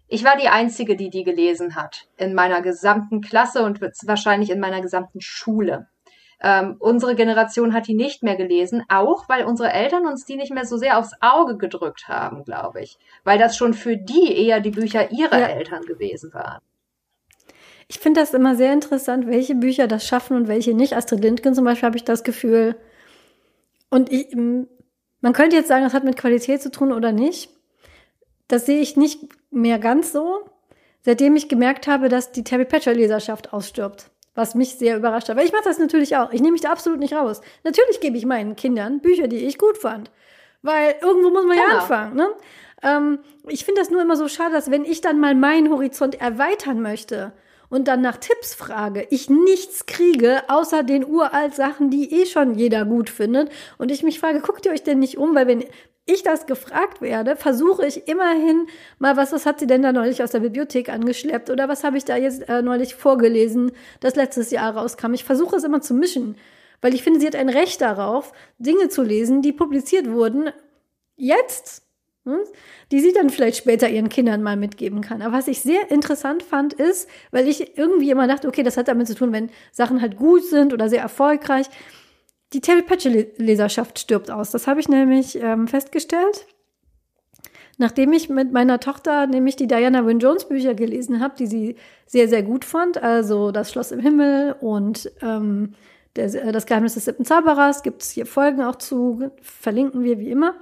Ich 0.07 0.23
war 0.23 0.35
die 0.35 0.49
Einzige, 0.49 0.95
die 0.95 1.11
die 1.11 1.23
gelesen 1.23 1.75
hat. 1.75 2.07
In 2.17 2.33
meiner 2.33 2.63
gesamten 2.63 3.21
Klasse 3.21 3.61
und 3.61 3.81
wahrscheinlich 3.81 4.49
in 4.49 4.59
meiner 4.59 4.81
gesamten 4.81 5.21
Schule. 5.21 5.90
Ähm, 6.43 6.75
unsere 6.79 7.15
Generation 7.15 7.73
hat 7.73 7.87
die 7.87 7.93
nicht 7.93 8.23
mehr 8.23 8.35
gelesen, 8.35 8.83
auch 8.89 9.29
weil 9.29 9.45
unsere 9.45 9.71
Eltern 9.71 10.07
uns 10.07 10.25
die 10.25 10.35
nicht 10.35 10.51
mehr 10.51 10.65
so 10.65 10.75
sehr 10.75 10.97
aufs 10.97 11.13
Auge 11.21 11.55
gedrückt 11.57 12.07
haben, 12.07 12.43
glaube 12.43 12.81
ich. 12.81 12.97
Weil 13.23 13.37
das 13.37 13.55
schon 13.55 13.75
für 13.75 13.95
die 13.95 14.35
eher 14.35 14.59
die 14.59 14.71
Bücher 14.71 15.11
ihrer 15.11 15.39
ja. 15.39 15.47
Eltern 15.47 15.83
gewesen 15.83 16.33
waren. 16.33 16.61
Ich 17.87 17.99
finde 17.99 18.21
das 18.21 18.33
immer 18.33 18.55
sehr 18.55 18.73
interessant, 18.73 19.27
welche 19.27 19.53
Bücher 19.53 19.87
das 19.87 20.07
schaffen 20.07 20.35
und 20.35 20.47
welche 20.47 20.73
nicht. 20.73 20.95
Astrid 20.95 21.21
Lindgren 21.21 21.53
zum 21.53 21.65
Beispiel 21.65 21.87
habe 21.87 21.97
ich 21.97 22.05
das 22.05 22.23
Gefühl. 22.23 22.75
Und 23.89 24.11
ich, 24.11 24.33
man 24.33 25.33
könnte 25.33 25.57
jetzt 25.57 25.67
sagen, 25.67 25.83
das 25.83 25.93
hat 25.93 26.05
mit 26.05 26.17
Qualität 26.17 26.61
zu 26.61 26.71
tun 26.71 26.91
oder 26.91 27.11
nicht. 27.11 27.49
Das 28.47 28.65
sehe 28.65 28.79
ich 28.79 28.97
nicht 28.97 29.19
mehr 29.51 29.77
ganz 29.77 30.11
so, 30.11 30.39
seitdem 31.01 31.35
ich 31.35 31.49
gemerkt 31.49 31.87
habe, 31.87 32.09
dass 32.09 32.31
die 32.31 32.43
Terry 32.43 32.65
Pratchett 32.65 32.97
Leserschaft 32.97 33.53
ausstirbt 33.53 34.10
was 34.35 34.55
mich 34.55 34.75
sehr 34.75 34.97
überrascht 34.97 35.29
hat. 35.29 35.37
Weil 35.37 35.45
ich 35.45 35.51
mache 35.51 35.63
das 35.65 35.79
natürlich 35.79 36.15
auch. 36.15 36.31
Ich 36.31 36.41
nehme 36.41 36.53
mich 36.53 36.61
da 36.61 36.71
absolut 36.71 36.99
nicht 36.99 37.13
raus. 37.13 37.41
Natürlich 37.63 37.99
gebe 37.99 38.17
ich 38.17 38.25
meinen 38.25 38.55
Kindern 38.55 38.99
Bücher, 39.01 39.27
die 39.27 39.45
ich 39.45 39.57
gut 39.57 39.77
fand. 39.77 40.11
Weil 40.61 40.95
irgendwo 41.01 41.29
muss 41.29 41.45
man 41.45 41.57
genau. 41.57 41.69
ja 41.69 41.79
anfangen. 41.79 42.15
Ne? 42.15 42.27
Ähm, 42.83 43.19
ich 43.47 43.65
finde 43.65 43.81
das 43.81 43.89
nur 43.89 44.01
immer 44.01 44.15
so 44.15 44.27
schade, 44.27 44.53
dass 44.53 44.71
wenn 44.71 44.85
ich 44.85 45.01
dann 45.01 45.19
mal 45.19 45.35
meinen 45.35 45.69
Horizont 45.69 46.19
erweitern 46.19 46.81
möchte 46.81 47.33
und 47.69 47.87
dann 47.87 48.01
nach 48.01 48.17
Tipps 48.17 48.53
frage, 48.53 49.07
ich 49.09 49.29
nichts 49.29 49.85
kriege, 49.85 50.43
außer 50.49 50.83
den 50.83 51.05
uralt 51.05 51.55
Sachen, 51.55 51.89
die 51.89 52.21
eh 52.21 52.25
schon 52.25 52.55
jeder 52.55 52.85
gut 52.85 53.09
findet. 53.09 53.49
Und 53.77 53.91
ich 53.91 54.03
mich 54.03 54.19
frage, 54.19 54.41
guckt 54.41 54.65
ihr 54.65 54.71
euch 54.71 54.83
denn 54.83 54.99
nicht 54.99 55.17
um? 55.17 55.35
Weil 55.35 55.47
wenn 55.47 55.63
ich 56.13 56.23
das 56.23 56.45
gefragt 56.45 57.01
werde, 57.01 57.35
versuche 57.35 57.85
ich 57.85 58.07
immerhin 58.07 58.67
mal, 58.99 59.17
was, 59.17 59.31
was 59.31 59.45
hat 59.45 59.59
sie 59.59 59.67
denn 59.67 59.81
da 59.81 59.91
neulich 59.91 60.23
aus 60.23 60.31
der 60.31 60.39
Bibliothek 60.39 60.89
angeschleppt 60.89 61.49
oder 61.49 61.67
was 61.67 61.83
habe 61.83 61.97
ich 61.97 62.05
da 62.05 62.15
jetzt 62.17 62.47
äh, 62.49 62.61
neulich 62.61 62.95
vorgelesen, 62.95 63.71
das 63.99 64.15
letztes 64.15 64.51
Jahr 64.51 64.75
rauskam. 64.75 65.13
Ich 65.13 65.23
versuche 65.23 65.55
es 65.55 65.63
immer 65.63 65.81
zu 65.81 65.93
mischen, 65.93 66.35
weil 66.81 66.93
ich 66.93 67.03
finde, 67.03 67.19
sie 67.19 67.27
hat 67.27 67.35
ein 67.35 67.49
Recht 67.49 67.81
darauf, 67.81 68.33
Dinge 68.57 68.89
zu 68.89 69.03
lesen, 69.03 69.41
die 69.41 69.53
publiziert 69.53 70.09
wurden, 70.09 70.49
jetzt, 71.15 71.83
hm, 72.25 72.39
die 72.91 72.99
sie 72.99 73.13
dann 73.13 73.29
vielleicht 73.29 73.57
später 73.57 73.89
ihren 73.89 74.09
Kindern 74.09 74.43
mal 74.43 74.57
mitgeben 74.57 75.01
kann. 75.01 75.21
Aber 75.21 75.37
was 75.37 75.47
ich 75.47 75.61
sehr 75.61 75.91
interessant 75.91 76.43
fand, 76.43 76.73
ist, 76.73 77.09
weil 77.31 77.47
ich 77.47 77.77
irgendwie 77.77 78.11
immer 78.11 78.27
dachte, 78.27 78.47
okay, 78.47 78.63
das 78.63 78.77
hat 78.77 78.87
damit 78.87 79.07
zu 79.07 79.15
tun, 79.15 79.31
wenn 79.31 79.49
Sachen 79.71 80.01
halt 80.01 80.17
gut 80.17 80.43
sind 80.43 80.73
oder 80.73 80.89
sehr 80.89 81.01
erfolgreich, 81.01 81.67
die 82.53 82.61
Terry 82.61 82.81
Pratchett-Leserschaft 82.81 83.99
stirbt 83.99 84.29
aus. 84.29 84.51
Das 84.51 84.67
habe 84.67 84.79
ich 84.79 84.89
nämlich 84.89 85.37
ähm, 85.41 85.67
festgestellt. 85.67 86.45
Nachdem 87.77 88.13
ich 88.13 88.29
mit 88.29 88.51
meiner 88.51 88.79
Tochter 88.79 89.25
nämlich 89.25 89.55
die 89.55 89.67
Diana 89.67 90.05
Wynne 90.05 90.19
Jones 90.19 90.47
Bücher 90.47 90.75
gelesen 90.75 91.19
habe, 91.19 91.33
die 91.37 91.47
sie 91.47 91.75
sehr, 92.05 92.27
sehr 92.27 92.43
gut 92.43 92.65
fand, 92.65 93.01
also 93.01 93.51
Das 93.51 93.71
Schloss 93.71 93.91
im 93.91 93.99
Himmel 93.99 94.55
und 94.59 95.11
ähm, 95.21 95.73
der, 96.15 96.25
äh, 96.25 96.51
Das 96.51 96.65
Geheimnis 96.65 96.93
des 96.93 97.05
siebten 97.05 97.25
Zauberers, 97.25 97.81
gibt 97.81 98.03
es 98.03 98.11
hier 98.11 98.25
Folgen 98.25 98.61
auch 98.61 98.75
zu, 98.75 99.31
verlinken 99.41 100.03
wir 100.03 100.19
wie 100.19 100.29
immer. 100.29 100.55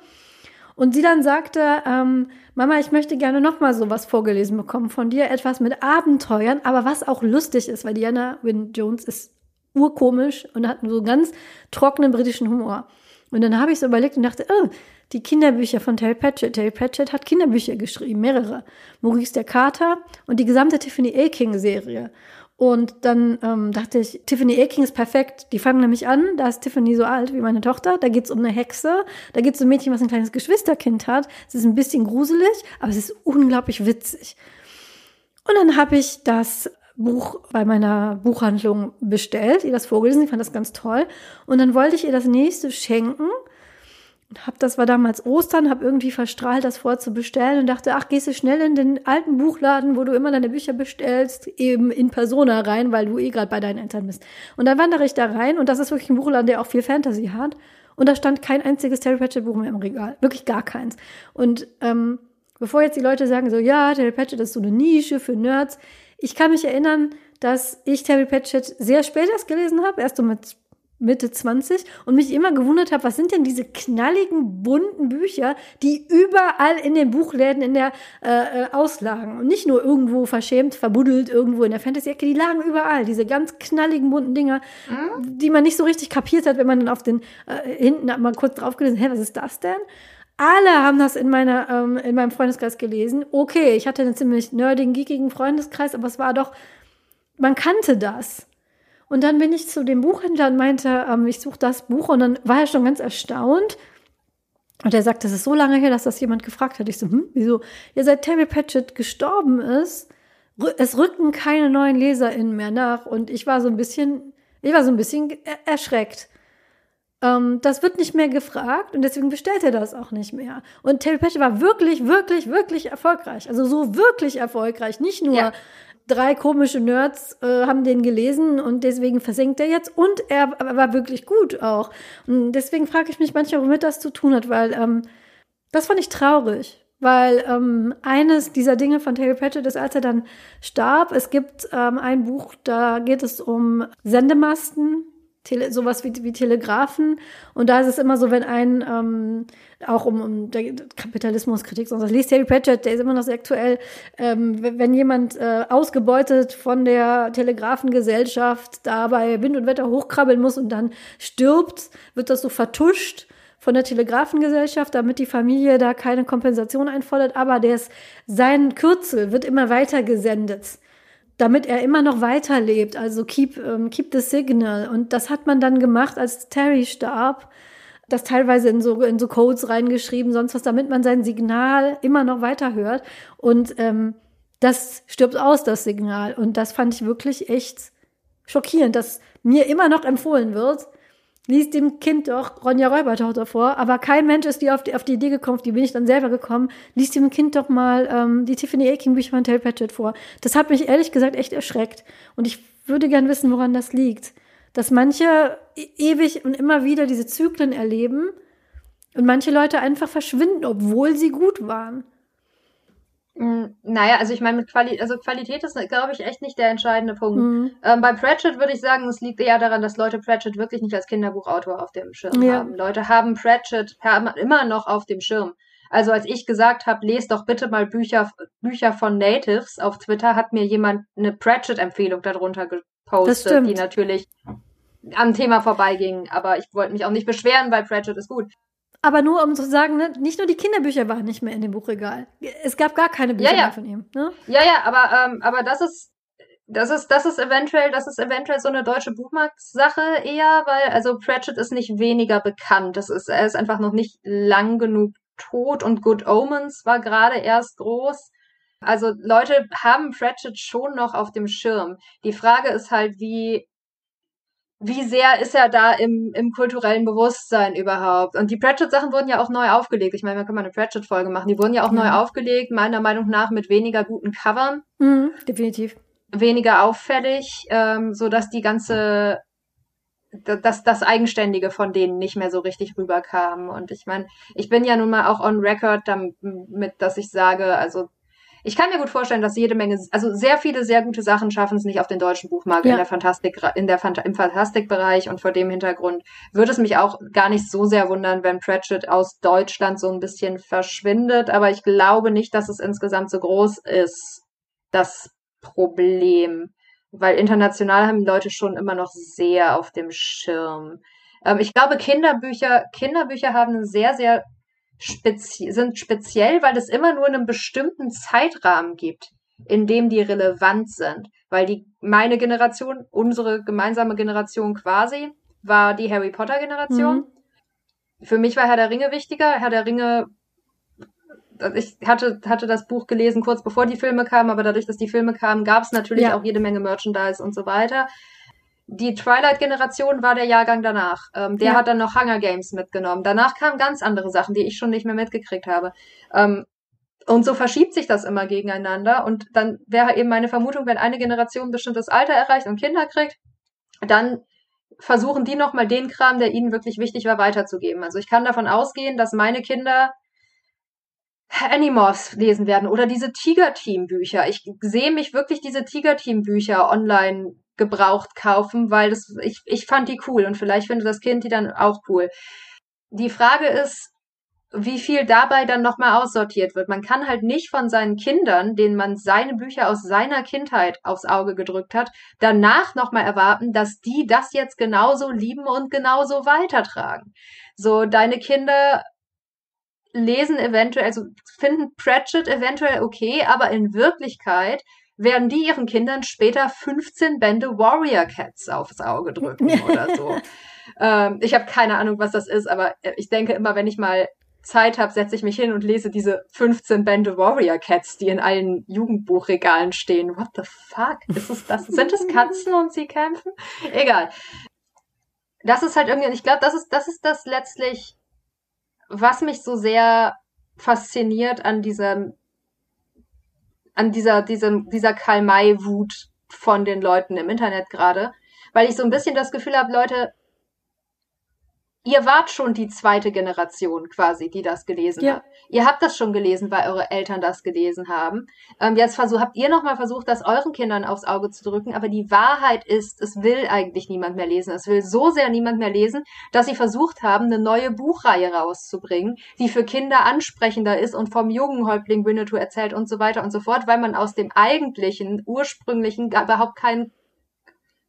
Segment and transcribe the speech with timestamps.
[0.75, 5.29] Und sie dann sagte, ähm, Mama, ich möchte gerne nochmal sowas vorgelesen bekommen von dir,
[5.29, 9.33] etwas mit Abenteuern, aber was auch lustig ist, weil Diana Wynne Jones ist
[9.79, 11.31] urkomisch und hat so ganz
[11.71, 12.87] trockenen britischen Humor.
[13.31, 14.69] Und dann habe ich so überlegt und dachte, oh,
[15.11, 16.53] die Kinderbücher von Terry Pratchett.
[16.53, 18.63] Terry Pratchett hat Kinderbücher geschrieben, mehrere.
[19.01, 22.11] Maurice der Kater und die gesamte Tiffany Aking-Serie.
[22.59, 25.47] Und dann ähm, dachte ich, Tiffany Aking ist perfekt.
[25.53, 27.97] Die fangen nämlich an, da ist Tiffany so alt wie meine Tochter.
[27.97, 29.05] Da geht's um eine Hexe.
[29.31, 31.29] Da geht's um ein Mädchen, was ein kleines Geschwisterkind hat.
[31.47, 32.49] Es ist ein bisschen gruselig,
[32.81, 34.35] aber es ist unglaublich witzig.
[35.47, 36.69] Und dann habe ich das
[36.99, 41.05] Buch bei meiner Buchhandlung bestellt, ihr das vorgelesen, ich fand das ganz toll.
[41.45, 43.29] Und dann wollte ich ihr das nächste schenken.
[44.45, 48.33] Hab, das war damals Ostern, habe irgendwie verstrahlt, das vorzubestellen und dachte, ach, gehst du
[48.33, 52.91] schnell in den alten Buchladen, wo du immer deine Bücher bestellst, eben in Persona rein,
[52.91, 54.23] weil du eh gerade bei deinen Eltern bist.
[54.55, 56.83] Und dann wandere ich da rein und das ist wirklich ein Buchladen, der auch viel
[56.83, 57.55] Fantasy hat.
[57.95, 60.17] Und da stand kein einziges Terry Pratchett Buch mehr im Regal.
[60.21, 60.95] Wirklich gar keins.
[61.33, 62.19] Und ähm,
[62.59, 65.79] bevor jetzt die Leute sagen so, ja, Terry Pratchett ist so eine Nische für Nerds.
[66.19, 70.23] Ich kann mich erinnern, dass ich Terry Pratchett sehr spät erst gelesen habe, erst so
[70.23, 70.57] mit
[70.99, 76.05] Mitte 20 und mich immer gewundert habe, was sind denn diese knalligen, bunten Bücher, die
[76.09, 81.29] überall in den Buchläden in der äh, äh, auslagen und nicht nur irgendwo verschämt, verbuddelt
[81.29, 85.37] irgendwo in der Fantasy-Ecke, die lagen überall, diese ganz knalligen, bunten Dinger, mhm.
[85.37, 88.33] die man nicht so richtig kapiert hat, wenn man dann auf den äh, hinten mal
[88.33, 89.79] kurz drauf gelesen, hä, was ist das denn?
[90.41, 93.25] Alle haben das in meiner ähm, in meinem Freundeskreis gelesen.
[93.31, 96.53] Okay, ich hatte einen ziemlich nerdigen, geekigen Freundeskreis, aber es war doch
[97.39, 98.45] man kannte das.
[99.07, 102.09] Und dann bin ich zu dem Buchhändler und meinte, ähm, ich suche das Buch.
[102.09, 103.77] Und dann war er schon ganz erstaunt.
[104.83, 106.87] Und er sagt, das ist so lange her, dass das jemand gefragt hat.
[106.87, 107.61] Ich so, hm, wieso?
[107.95, 110.09] Ja, seit Terry Pratchett gestorben ist,
[110.77, 113.05] es rücken keine neuen LeserInnen mehr nach.
[113.05, 115.33] Und ich war so ein bisschen, ich war so ein bisschen
[115.65, 116.28] erschreckt.
[117.21, 120.61] Ähm, das wird nicht mehr gefragt und deswegen bestellt er das auch nicht mehr.
[120.83, 123.49] Und Terry Pratchett war wirklich, wirklich, wirklich erfolgreich.
[123.49, 124.99] Also so wirklich erfolgreich.
[124.99, 125.51] Nicht nur ja
[126.09, 129.95] drei komische Nerds äh, haben den gelesen und deswegen versenkt er jetzt.
[129.97, 131.91] Und er war wirklich gut auch.
[132.27, 135.03] Und deswegen frage ich mich manchmal, womit das zu tun hat, weil ähm,
[135.71, 136.83] das fand ich traurig.
[136.99, 140.23] Weil ähm, eines dieser Dinge von Terry Pratchett ist, als er dann
[140.59, 145.05] starb, es gibt ähm, ein Buch, da geht es um Sendemasten,
[145.43, 147.19] Tele, sowas wie, wie Telegrafen.
[147.53, 149.47] Und da ist es immer so, wenn ein, ähm,
[149.85, 153.79] auch um, um der Kapitalismuskritik, sonst liest Terry Pratchett, der ist immer noch sehr aktuell,
[154.17, 160.57] ähm, wenn jemand äh, ausgebeutet von der Telegrafengesellschaft da bei Wind und Wetter hochkrabbeln muss
[160.57, 163.27] und dann stirbt, wird das so vertuscht
[163.59, 167.91] von der Telegrafengesellschaft, damit die Familie da keine Kompensation einfordert, aber der ist,
[168.25, 170.79] sein Kürzel wird immer weiter gesendet
[171.39, 172.97] damit er immer noch weiterlebt.
[172.97, 174.89] Also keep, ähm, keep the signal.
[174.89, 177.49] Und das hat man dann gemacht, als Terry starb.
[178.09, 182.25] Das teilweise in so, in so Codes reingeschrieben, sonst was, damit man sein Signal immer
[182.25, 183.03] noch weiter hört.
[183.37, 184.15] Und ähm,
[184.59, 186.33] das stirbt aus, das Signal.
[186.33, 187.93] Und das fand ich wirklich echt
[188.45, 190.87] schockierend, dass mir immer noch empfohlen wird,
[191.49, 195.03] liest dem Kind doch Ronja Räubertochter vor, aber kein Mensch ist die auf, die auf
[195.03, 198.45] die Idee gekommen, die bin ich dann selber gekommen, liest dem Kind doch mal ähm,
[198.45, 200.13] die Tiffany Aking Bücher von Terry Pratchett vor.
[200.41, 202.03] Das hat mich ehrlich gesagt echt erschreckt
[202.35, 204.33] und ich würde gern wissen, woran das liegt.
[204.73, 208.29] Dass manche e ewig und immer wieder diese Zyklen erleben
[209.15, 212.03] und manche Leute einfach verschwinden, obwohl sie gut waren.
[213.39, 216.69] Mm, naja, also ich meine, mit Quali also Qualität ist, glaube ich, echt nicht der
[216.69, 217.39] entscheidende Punkt.
[217.39, 217.71] Mhm.
[217.83, 220.93] Ähm, bei Pratchett würde ich sagen, es liegt eher daran, dass Leute Pratchett wirklich nicht
[220.93, 222.55] als Kinderbuchautor auf dem Schirm ja.
[222.55, 222.75] haben.
[222.75, 223.95] Leute haben Pratchett
[224.35, 225.53] immer noch auf dem Schirm.
[225.89, 228.29] Also als ich gesagt habe, lest doch bitte mal Bücher,
[228.59, 234.27] Bücher von Natives auf Twitter, hat mir jemand eine Pratchett-Empfehlung darunter gepostet, die natürlich
[235.15, 236.27] am Thema vorbeiging.
[236.29, 238.51] Aber ich wollte mich auch nicht beschweren, weil Pratchett ist gut.
[239.01, 241.71] Aber nur um zu sagen, ne, nicht nur die Kinderbücher waren nicht mehr in dem
[241.71, 242.27] Buchregal.
[242.63, 243.63] Es gab gar keine Bücher ja, ja.
[243.63, 244.09] mehr von ihm.
[244.13, 244.31] Ne?
[244.47, 246.11] Ja, ja, aber, ähm, aber das ist,
[246.67, 251.17] das ist, das ist eventuell, das ist eventuell so eine deutsche Buchmarktsache eher, weil, also
[251.17, 252.97] Pratchett ist nicht weniger bekannt.
[252.97, 257.37] Das ist, er ist einfach noch nicht lang genug tot und Good Omens war gerade
[257.37, 258.31] erst groß.
[258.81, 261.95] Also Leute haben Pratchett schon noch auf dem Schirm.
[262.23, 263.68] Die Frage ist halt, wie
[264.81, 268.37] wie sehr ist er da im, im kulturellen Bewusstsein überhaupt?
[268.37, 270.13] Und die Pratchett-Sachen wurden ja auch neu aufgelegt.
[270.13, 271.49] Ich meine, man kann mal eine Pratchett-Folge machen.
[271.49, 272.03] Die wurden ja auch ja.
[272.03, 274.83] neu aufgelegt, meiner Meinung nach mit weniger guten Covern.
[274.99, 275.97] Mhm, definitiv.
[276.31, 279.39] Weniger auffällig, ähm, so dass die ganze,
[280.31, 283.67] dass das Eigenständige von denen nicht mehr so richtig rüberkam.
[283.67, 287.75] Und ich meine, ich bin ja nun mal auch on record damit, dass ich sage,
[287.75, 288.07] also
[288.63, 291.77] ich kann mir gut vorstellen, dass jede Menge, also sehr viele sehr gute Sachen schaffen
[291.77, 292.91] es nicht auf den deutschen Buchmarkt ja.
[292.91, 296.97] in der Fantastik, in der Fant im Fantastikbereich und vor dem Hintergrund würde es mich
[296.97, 301.69] auch gar nicht so sehr wundern, wenn Pratchett aus Deutschland so ein bisschen verschwindet, aber
[301.69, 304.43] ich glaube nicht, dass es insgesamt so groß ist,
[304.91, 305.29] das
[305.61, 306.73] Problem,
[307.11, 310.99] weil international haben die Leute schon immer noch sehr auf dem Schirm.
[311.45, 314.43] Ähm, ich glaube, Kinderbücher, Kinderbücher haben sehr, sehr
[314.99, 319.29] spezi sind speziell, weil es immer nur einen bestimmten Zeitrahmen gibt,
[319.65, 321.29] in dem die relevant sind.
[321.49, 325.31] Weil die, meine Generation, unsere gemeinsame Generation quasi,
[325.63, 327.17] war die Harry Potter Generation.
[327.17, 328.25] Mhm.
[328.25, 329.53] Für mich war Herr der Ringe wichtiger.
[329.59, 330.27] Herr der Ringe,
[331.73, 335.09] ich hatte, hatte das Buch gelesen kurz bevor die Filme kamen, aber dadurch, dass die
[335.09, 336.37] Filme kamen, gab es natürlich ja.
[336.37, 338.07] auch jede Menge Merchandise und so weiter
[338.91, 341.27] die Twilight-Generation war der Jahrgang danach.
[341.35, 341.73] Ähm, der ja.
[341.75, 343.23] hat dann noch Hunger Games mitgenommen.
[343.23, 345.93] Danach kamen ganz andere Sachen, die ich schon nicht mehr mitgekriegt habe.
[346.33, 346.65] Ähm,
[347.27, 349.25] und so verschiebt sich das immer gegeneinander.
[349.25, 353.05] Und dann wäre eben meine Vermutung, wenn eine Generation ein bestimmtes Alter erreicht und Kinder
[353.05, 353.35] kriegt,
[354.01, 354.39] dann
[354.99, 358.03] versuchen die nochmal den Kram, der ihnen wirklich wichtig war, weiterzugeben.
[358.03, 360.11] Also ich kann davon ausgehen, dass meine Kinder
[361.49, 364.47] Animorphs lesen werden oder diese Tiger-Team-Bücher.
[364.47, 370.21] Ich sehe mich wirklich diese Tiger-Team-Bücher online gebraucht kaufen, weil das, ich, ich fand die
[370.27, 372.29] cool und vielleicht findet das Kind die dann auch cool.
[373.09, 374.11] Die Frage ist,
[374.71, 376.89] wie viel dabei dann nochmal aussortiert wird.
[376.89, 381.25] Man kann halt nicht von seinen Kindern, denen man seine Bücher aus seiner Kindheit aufs
[381.25, 387.33] Auge gedrückt hat, danach nochmal erwarten, dass die das jetzt genauso lieben und genauso weitertragen.
[387.75, 389.01] So, deine Kinder
[390.13, 391.23] lesen eventuell, also
[391.59, 394.83] finden Pratchett eventuell okay, aber in Wirklichkeit
[395.19, 400.37] werden die ihren Kindern später 15 Bände Warrior Cats aufs Auge drücken oder so.
[400.99, 404.27] ähm, ich habe keine Ahnung, was das ist, aber ich denke immer, wenn ich mal
[404.61, 408.39] Zeit habe, setze ich mich hin und lese diese 15 Bände Warrior Cats, die in
[408.39, 410.37] allen Jugendbuchregalen stehen.
[410.37, 411.17] What the fuck?
[411.27, 411.85] Ist es das?
[411.87, 413.51] Sind es Katzen und sie kämpfen?
[413.91, 414.29] Egal.
[415.63, 418.15] Das ist halt irgendwie, ich glaube, das ist, das ist das letztlich,
[419.09, 420.35] was mich so sehr
[420.77, 422.33] fasziniert an diesem,
[423.99, 428.31] an dieser, diesem, dieser Karl-May-Wut von den Leuten im Internet gerade,
[428.71, 430.31] weil ich so ein bisschen das Gefühl habe, Leute,
[432.05, 435.35] ihr wart schon die zweite Generation quasi, die das gelesen ja.
[435.35, 435.43] hat.
[435.69, 438.47] Ihr habt das schon gelesen, weil eure Eltern das gelesen haben.
[438.79, 442.09] Ähm, jetzt versuch, habt ihr nochmal versucht, das euren Kindern aufs Auge zu drücken, aber
[442.09, 444.73] die Wahrheit ist, es will eigentlich niemand mehr lesen.
[444.73, 449.35] Es will so sehr niemand mehr lesen, dass sie versucht haben, eine neue Buchreihe rauszubringen,
[449.59, 453.51] die für Kinder ansprechender ist und vom jungen Häuptling Winnetou erzählt und so weiter und
[453.51, 457.11] so fort, weil man aus dem eigentlichen, ursprünglichen überhaupt kein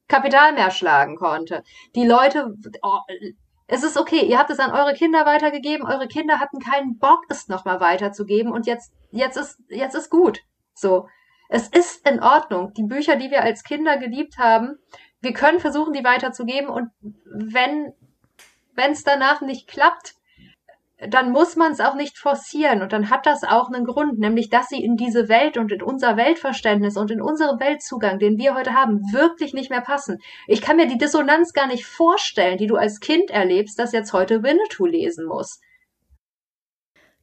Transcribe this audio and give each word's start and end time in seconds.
Kapital 0.09 0.53
mehr 0.53 0.70
schlagen 0.70 1.16
konnte. 1.16 1.62
Die 1.95 2.07
Leute, 2.07 2.55
oh, 2.82 2.99
es 3.70 3.84
ist 3.84 3.96
okay, 3.96 4.22
ihr 4.26 4.38
habt 4.38 4.50
es 4.50 4.58
an 4.58 4.72
eure 4.72 4.94
Kinder 4.94 5.24
weitergegeben, 5.24 5.86
eure 5.86 6.08
Kinder 6.08 6.40
hatten 6.40 6.58
keinen 6.58 6.98
Bock, 6.98 7.24
es 7.28 7.46
nochmal 7.46 7.80
weiterzugeben 7.80 8.50
und 8.50 8.66
jetzt, 8.66 8.92
jetzt 9.12 9.36
ist, 9.36 9.60
jetzt 9.68 9.94
ist 9.94 10.10
gut. 10.10 10.40
So. 10.74 11.08
Es 11.48 11.68
ist 11.68 12.08
in 12.08 12.20
Ordnung. 12.20 12.74
Die 12.74 12.82
Bücher, 12.82 13.16
die 13.16 13.30
wir 13.30 13.42
als 13.42 13.62
Kinder 13.62 13.96
geliebt 13.96 14.38
haben, 14.38 14.78
wir 15.20 15.32
können 15.32 15.60
versuchen, 15.60 15.92
die 15.92 16.04
weiterzugeben 16.04 16.68
und 16.68 16.90
wenn, 17.24 17.92
wenn 18.74 18.92
es 18.92 19.04
danach 19.04 19.40
nicht 19.40 19.68
klappt, 19.68 20.14
dann 21.09 21.32
muss 21.32 21.57
man 21.57 21.72
es 21.72 21.80
auch 21.80 21.94
nicht 21.94 22.18
forcieren 22.18 22.82
und 22.82 22.92
dann 22.92 23.09
hat 23.09 23.24
das 23.24 23.42
auch 23.42 23.68
einen 23.70 23.86
Grund, 23.86 24.18
nämlich 24.18 24.51
dass 24.51 24.68
sie 24.68 24.82
in 24.82 24.96
diese 24.96 25.28
Welt 25.28 25.57
und 25.57 25.72
in 25.72 25.82
unser 25.82 26.16
Weltverständnis 26.16 26.96
und 26.96 27.11
in 27.11 27.22
unseren 27.22 27.59
Weltzugang, 27.59 28.18
den 28.18 28.36
wir 28.36 28.55
heute 28.55 28.74
haben, 28.74 29.01
wirklich 29.12 29.55
nicht 29.55 29.70
mehr 29.70 29.80
passen. 29.80 30.18
Ich 30.46 30.61
kann 30.61 30.76
mir 30.76 30.86
die 30.86 30.98
Dissonanz 30.98 31.53
gar 31.55 31.68
nicht 31.68 31.86
vorstellen, 31.86 32.59
die 32.59 32.66
du 32.66 32.76
als 32.76 33.01
Kind 33.01 33.30
erlebst, 33.30 33.78
das 33.78 33.92
jetzt 33.92 34.12
heute 34.12 34.42
Winnetou 34.42 34.86
lesen 34.86 35.26
muss. 35.26 35.61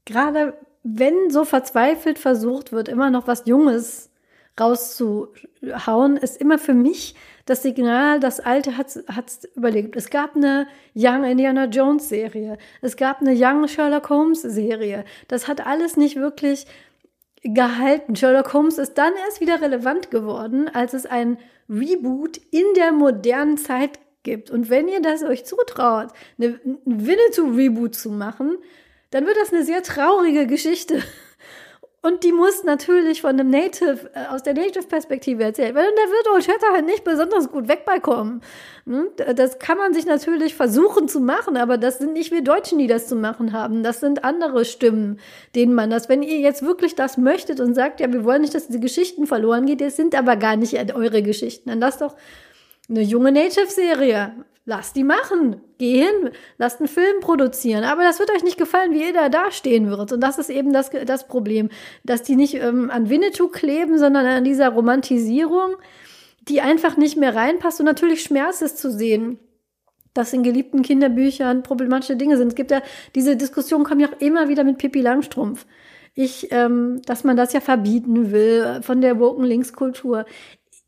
Gerade 0.05 0.57
wenn 0.83 1.29
so 1.29 1.45
verzweifelt 1.45 2.17
versucht 2.17 2.71
wird, 2.71 2.87
immer 2.87 3.11
noch 3.11 3.27
was 3.27 3.43
Junges 3.45 4.11
rauszuhauen, 4.59 6.17
ist 6.17 6.41
immer 6.41 6.57
für 6.57 6.73
mich 6.73 7.15
das 7.47 7.63
Signal, 7.63 8.19
das 8.19 8.39
Alte 8.39 8.77
hat 8.77 8.87
es 8.89 9.45
überlegt. 9.55 9.95
Es 9.95 10.09
gab 10.09 10.35
eine 10.35 10.67
Young 10.93 11.23
Indiana 11.23 11.65
Jones 11.65 12.09
Serie, 12.09 12.57
es 12.81 12.97
gab 12.97 13.21
eine 13.21 13.33
Young 13.35 13.67
Sherlock 13.67 14.09
Holmes 14.09 14.41
Serie. 14.41 15.05
Das 15.27 15.47
hat 15.47 15.65
alles 15.65 15.97
nicht 15.97 16.17
wirklich 16.17 16.67
gehalten. 17.43 18.15
Sherlock 18.15 18.53
Holmes 18.53 18.77
ist 18.77 18.97
dann 18.97 19.13
erst 19.25 19.39
wieder 19.39 19.61
relevant 19.61 20.11
geworden, 20.11 20.69
als 20.71 20.93
es 20.93 21.05
ein 21.05 21.37
Reboot 21.69 22.37
in 22.51 22.65
der 22.75 22.91
modernen 22.91 23.57
Zeit 23.57 23.99
gibt. 24.23 24.51
Und 24.51 24.69
wenn 24.69 24.89
ihr 24.89 25.01
das 25.01 25.23
euch 25.23 25.45
zutraut, 25.45 26.09
eine 26.37 26.59
Winnetou-Reboot 26.83 27.95
zu 27.95 28.09
machen, 28.09 28.57
dann 29.11 29.25
wird 29.25 29.37
das 29.37 29.53
eine 29.53 29.63
sehr 29.63 29.83
traurige 29.83 30.47
Geschichte. 30.47 31.01
Und 32.07 32.23
die 32.23 32.31
muss 32.31 32.63
natürlich 32.63 33.19
von 33.19 33.31
einem 33.31 33.49
Native, 33.49 34.09
äh, 34.13 34.33
aus 34.33 34.41
der 34.41 34.53
Native-Perspektive 34.53 35.43
erzählt 35.43 35.75
werden. 35.75 35.89
Und 35.89 35.97
da 35.97 36.09
wird 36.09 36.29
Old 36.33 36.43
Shatterhand 36.45 36.85
nicht 36.85 37.03
besonders 37.03 37.51
gut 37.51 37.67
wegbekommen. 37.67 38.41
Hm? 38.85 39.07
Das 39.35 39.59
kann 39.59 39.77
man 39.77 39.93
sich 39.93 40.05
natürlich 40.05 40.55
versuchen 40.55 41.09
zu 41.09 41.19
machen, 41.19 41.57
aber 41.57 41.77
das 41.77 41.97
sind 41.97 42.13
nicht 42.13 42.31
wir 42.31 42.41
Deutschen, 42.41 42.77
die 42.77 42.87
das 42.87 43.09
zu 43.09 43.17
machen 43.17 43.51
haben. 43.51 43.83
Das 43.83 43.99
sind 43.99 44.23
andere 44.23 44.63
Stimmen, 44.63 45.19
denen 45.53 45.73
man 45.73 45.89
das, 45.89 46.07
wenn 46.07 46.23
ihr 46.23 46.39
jetzt 46.39 46.63
wirklich 46.63 46.95
das 46.95 47.17
möchtet 47.17 47.59
und 47.59 47.73
sagt, 47.73 47.99
ja, 47.99 48.09
wir 48.13 48.23
wollen 48.23 48.39
nicht, 48.41 48.55
dass 48.55 48.67
diese 48.67 48.79
Geschichten 48.79 49.27
verloren 49.27 49.65
geht, 49.65 49.81
das 49.81 49.97
sind 49.97 50.15
aber 50.15 50.37
gar 50.37 50.55
nicht 50.55 50.75
eure 50.95 51.21
Geschichten, 51.21 51.69
dann 51.69 51.81
lasst 51.81 51.99
doch 51.99 52.15
eine 52.87 53.01
junge 53.01 53.33
Native-Serie 53.33 54.31
Lasst 54.69 54.97
die 54.97 55.05
machen. 55.05 55.61
Geh 55.77 56.01
hin, 56.03 56.31
lasst 56.57 56.81
einen 56.81 56.89
Film 56.89 57.21
produzieren. 57.21 57.85
Aber 57.85 58.03
das 58.03 58.19
wird 58.19 58.29
euch 58.31 58.43
nicht 58.43 58.57
gefallen, 58.57 58.91
wie 58.91 59.01
ihr 59.01 59.13
da 59.13 59.29
dastehen 59.29 59.89
wird. 59.89 60.11
Und 60.11 60.19
das 60.19 60.37
ist 60.39 60.49
eben 60.49 60.73
das, 60.73 60.89
das 61.05 61.25
Problem, 61.29 61.69
dass 62.03 62.21
die 62.21 62.35
nicht 62.35 62.55
ähm, 62.55 62.89
an 62.91 63.09
Winnetou 63.09 63.47
kleben, 63.47 63.97
sondern 63.97 64.25
an 64.25 64.43
dieser 64.43 64.67
Romantisierung, 64.67 65.77
die 66.49 66.59
einfach 66.59 66.97
nicht 66.97 67.15
mehr 67.15 67.33
reinpasst. 67.33 67.79
Und 67.79 67.85
natürlich 67.85 68.21
schmerzt 68.21 68.61
es 68.61 68.75
zu 68.75 68.91
sehen, 68.91 69.39
dass 70.13 70.33
in 70.33 70.43
geliebten 70.43 70.81
Kinderbüchern 70.81 71.63
problematische 71.63 72.17
Dinge 72.17 72.35
sind. 72.35 72.49
Es 72.49 72.55
gibt 72.55 72.71
ja, 72.71 72.81
diese 73.15 73.37
Diskussion 73.37 73.85
kommt 73.85 74.01
ja 74.01 74.09
auch 74.09 74.19
immer 74.19 74.49
wieder 74.49 74.65
mit 74.65 74.79
Pippi 74.79 74.99
Langstrumpf. 74.99 75.65
Ich, 76.13 76.51
ähm, 76.51 77.01
dass 77.05 77.23
man 77.23 77.37
das 77.37 77.53
ja 77.53 77.61
verbieten 77.61 78.33
will 78.33 78.81
von 78.81 78.99
der 78.99 79.17
Woken 79.17 79.45
Linkskultur. 79.45 80.25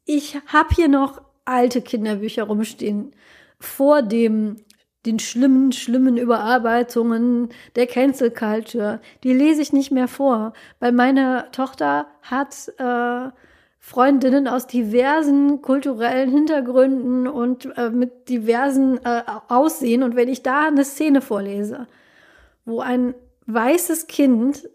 Ich 0.03 0.37
habe 0.47 0.75
hier 0.75 0.89
noch 0.89 1.21
alte 1.45 1.81
Kinderbücher 1.81 2.43
rumstehen 2.43 3.13
vor 3.59 4.01
dem 4.01 4.57
den 5.05 5.19
schlimmen, 5.19 5.71
schlimmen 5.71 6.17
Überarbeitungen 6.17 7.49
der 7.75 7.87
Cancel 7.87 8.31
Culture. 8.31 8.99
Die 9.23 9.33
lese 9.33 9.61
ich 9.61 9.71
nicht 9.71 9.91
mehr 9.91 10.07
vor, 10.07 10.53
weil 10.79 10.91
meine 10.91 11.47
Tochter 11.51 12.07
hat 12.21 12.71
äh, 12.77 13.29
Freundinnen 13.79 14.47
aus 14.47 14.67
diversen 14.67 15.61
kulturellen 15.61 16.29
Hintergründen 16.29 17.27
und 17.27 17.75
äh, 17.77 17.89
mit 17.89 18.27
diversen 18.27 19.03
äh, 19.05 19.23
Aussehen. 19.47 20.03
Und 20.03 20.17
wenn 20.17 20.27
ich 20.27 20.43
da 20.43 20.67
eine 20.67 20.83
Szene 20.83 21.21
vorlese, 21.21 21.87
wo 22.65 22.81
ein 22.81 23.15
weißes 23.45 24.07
Kind 24.07 24.69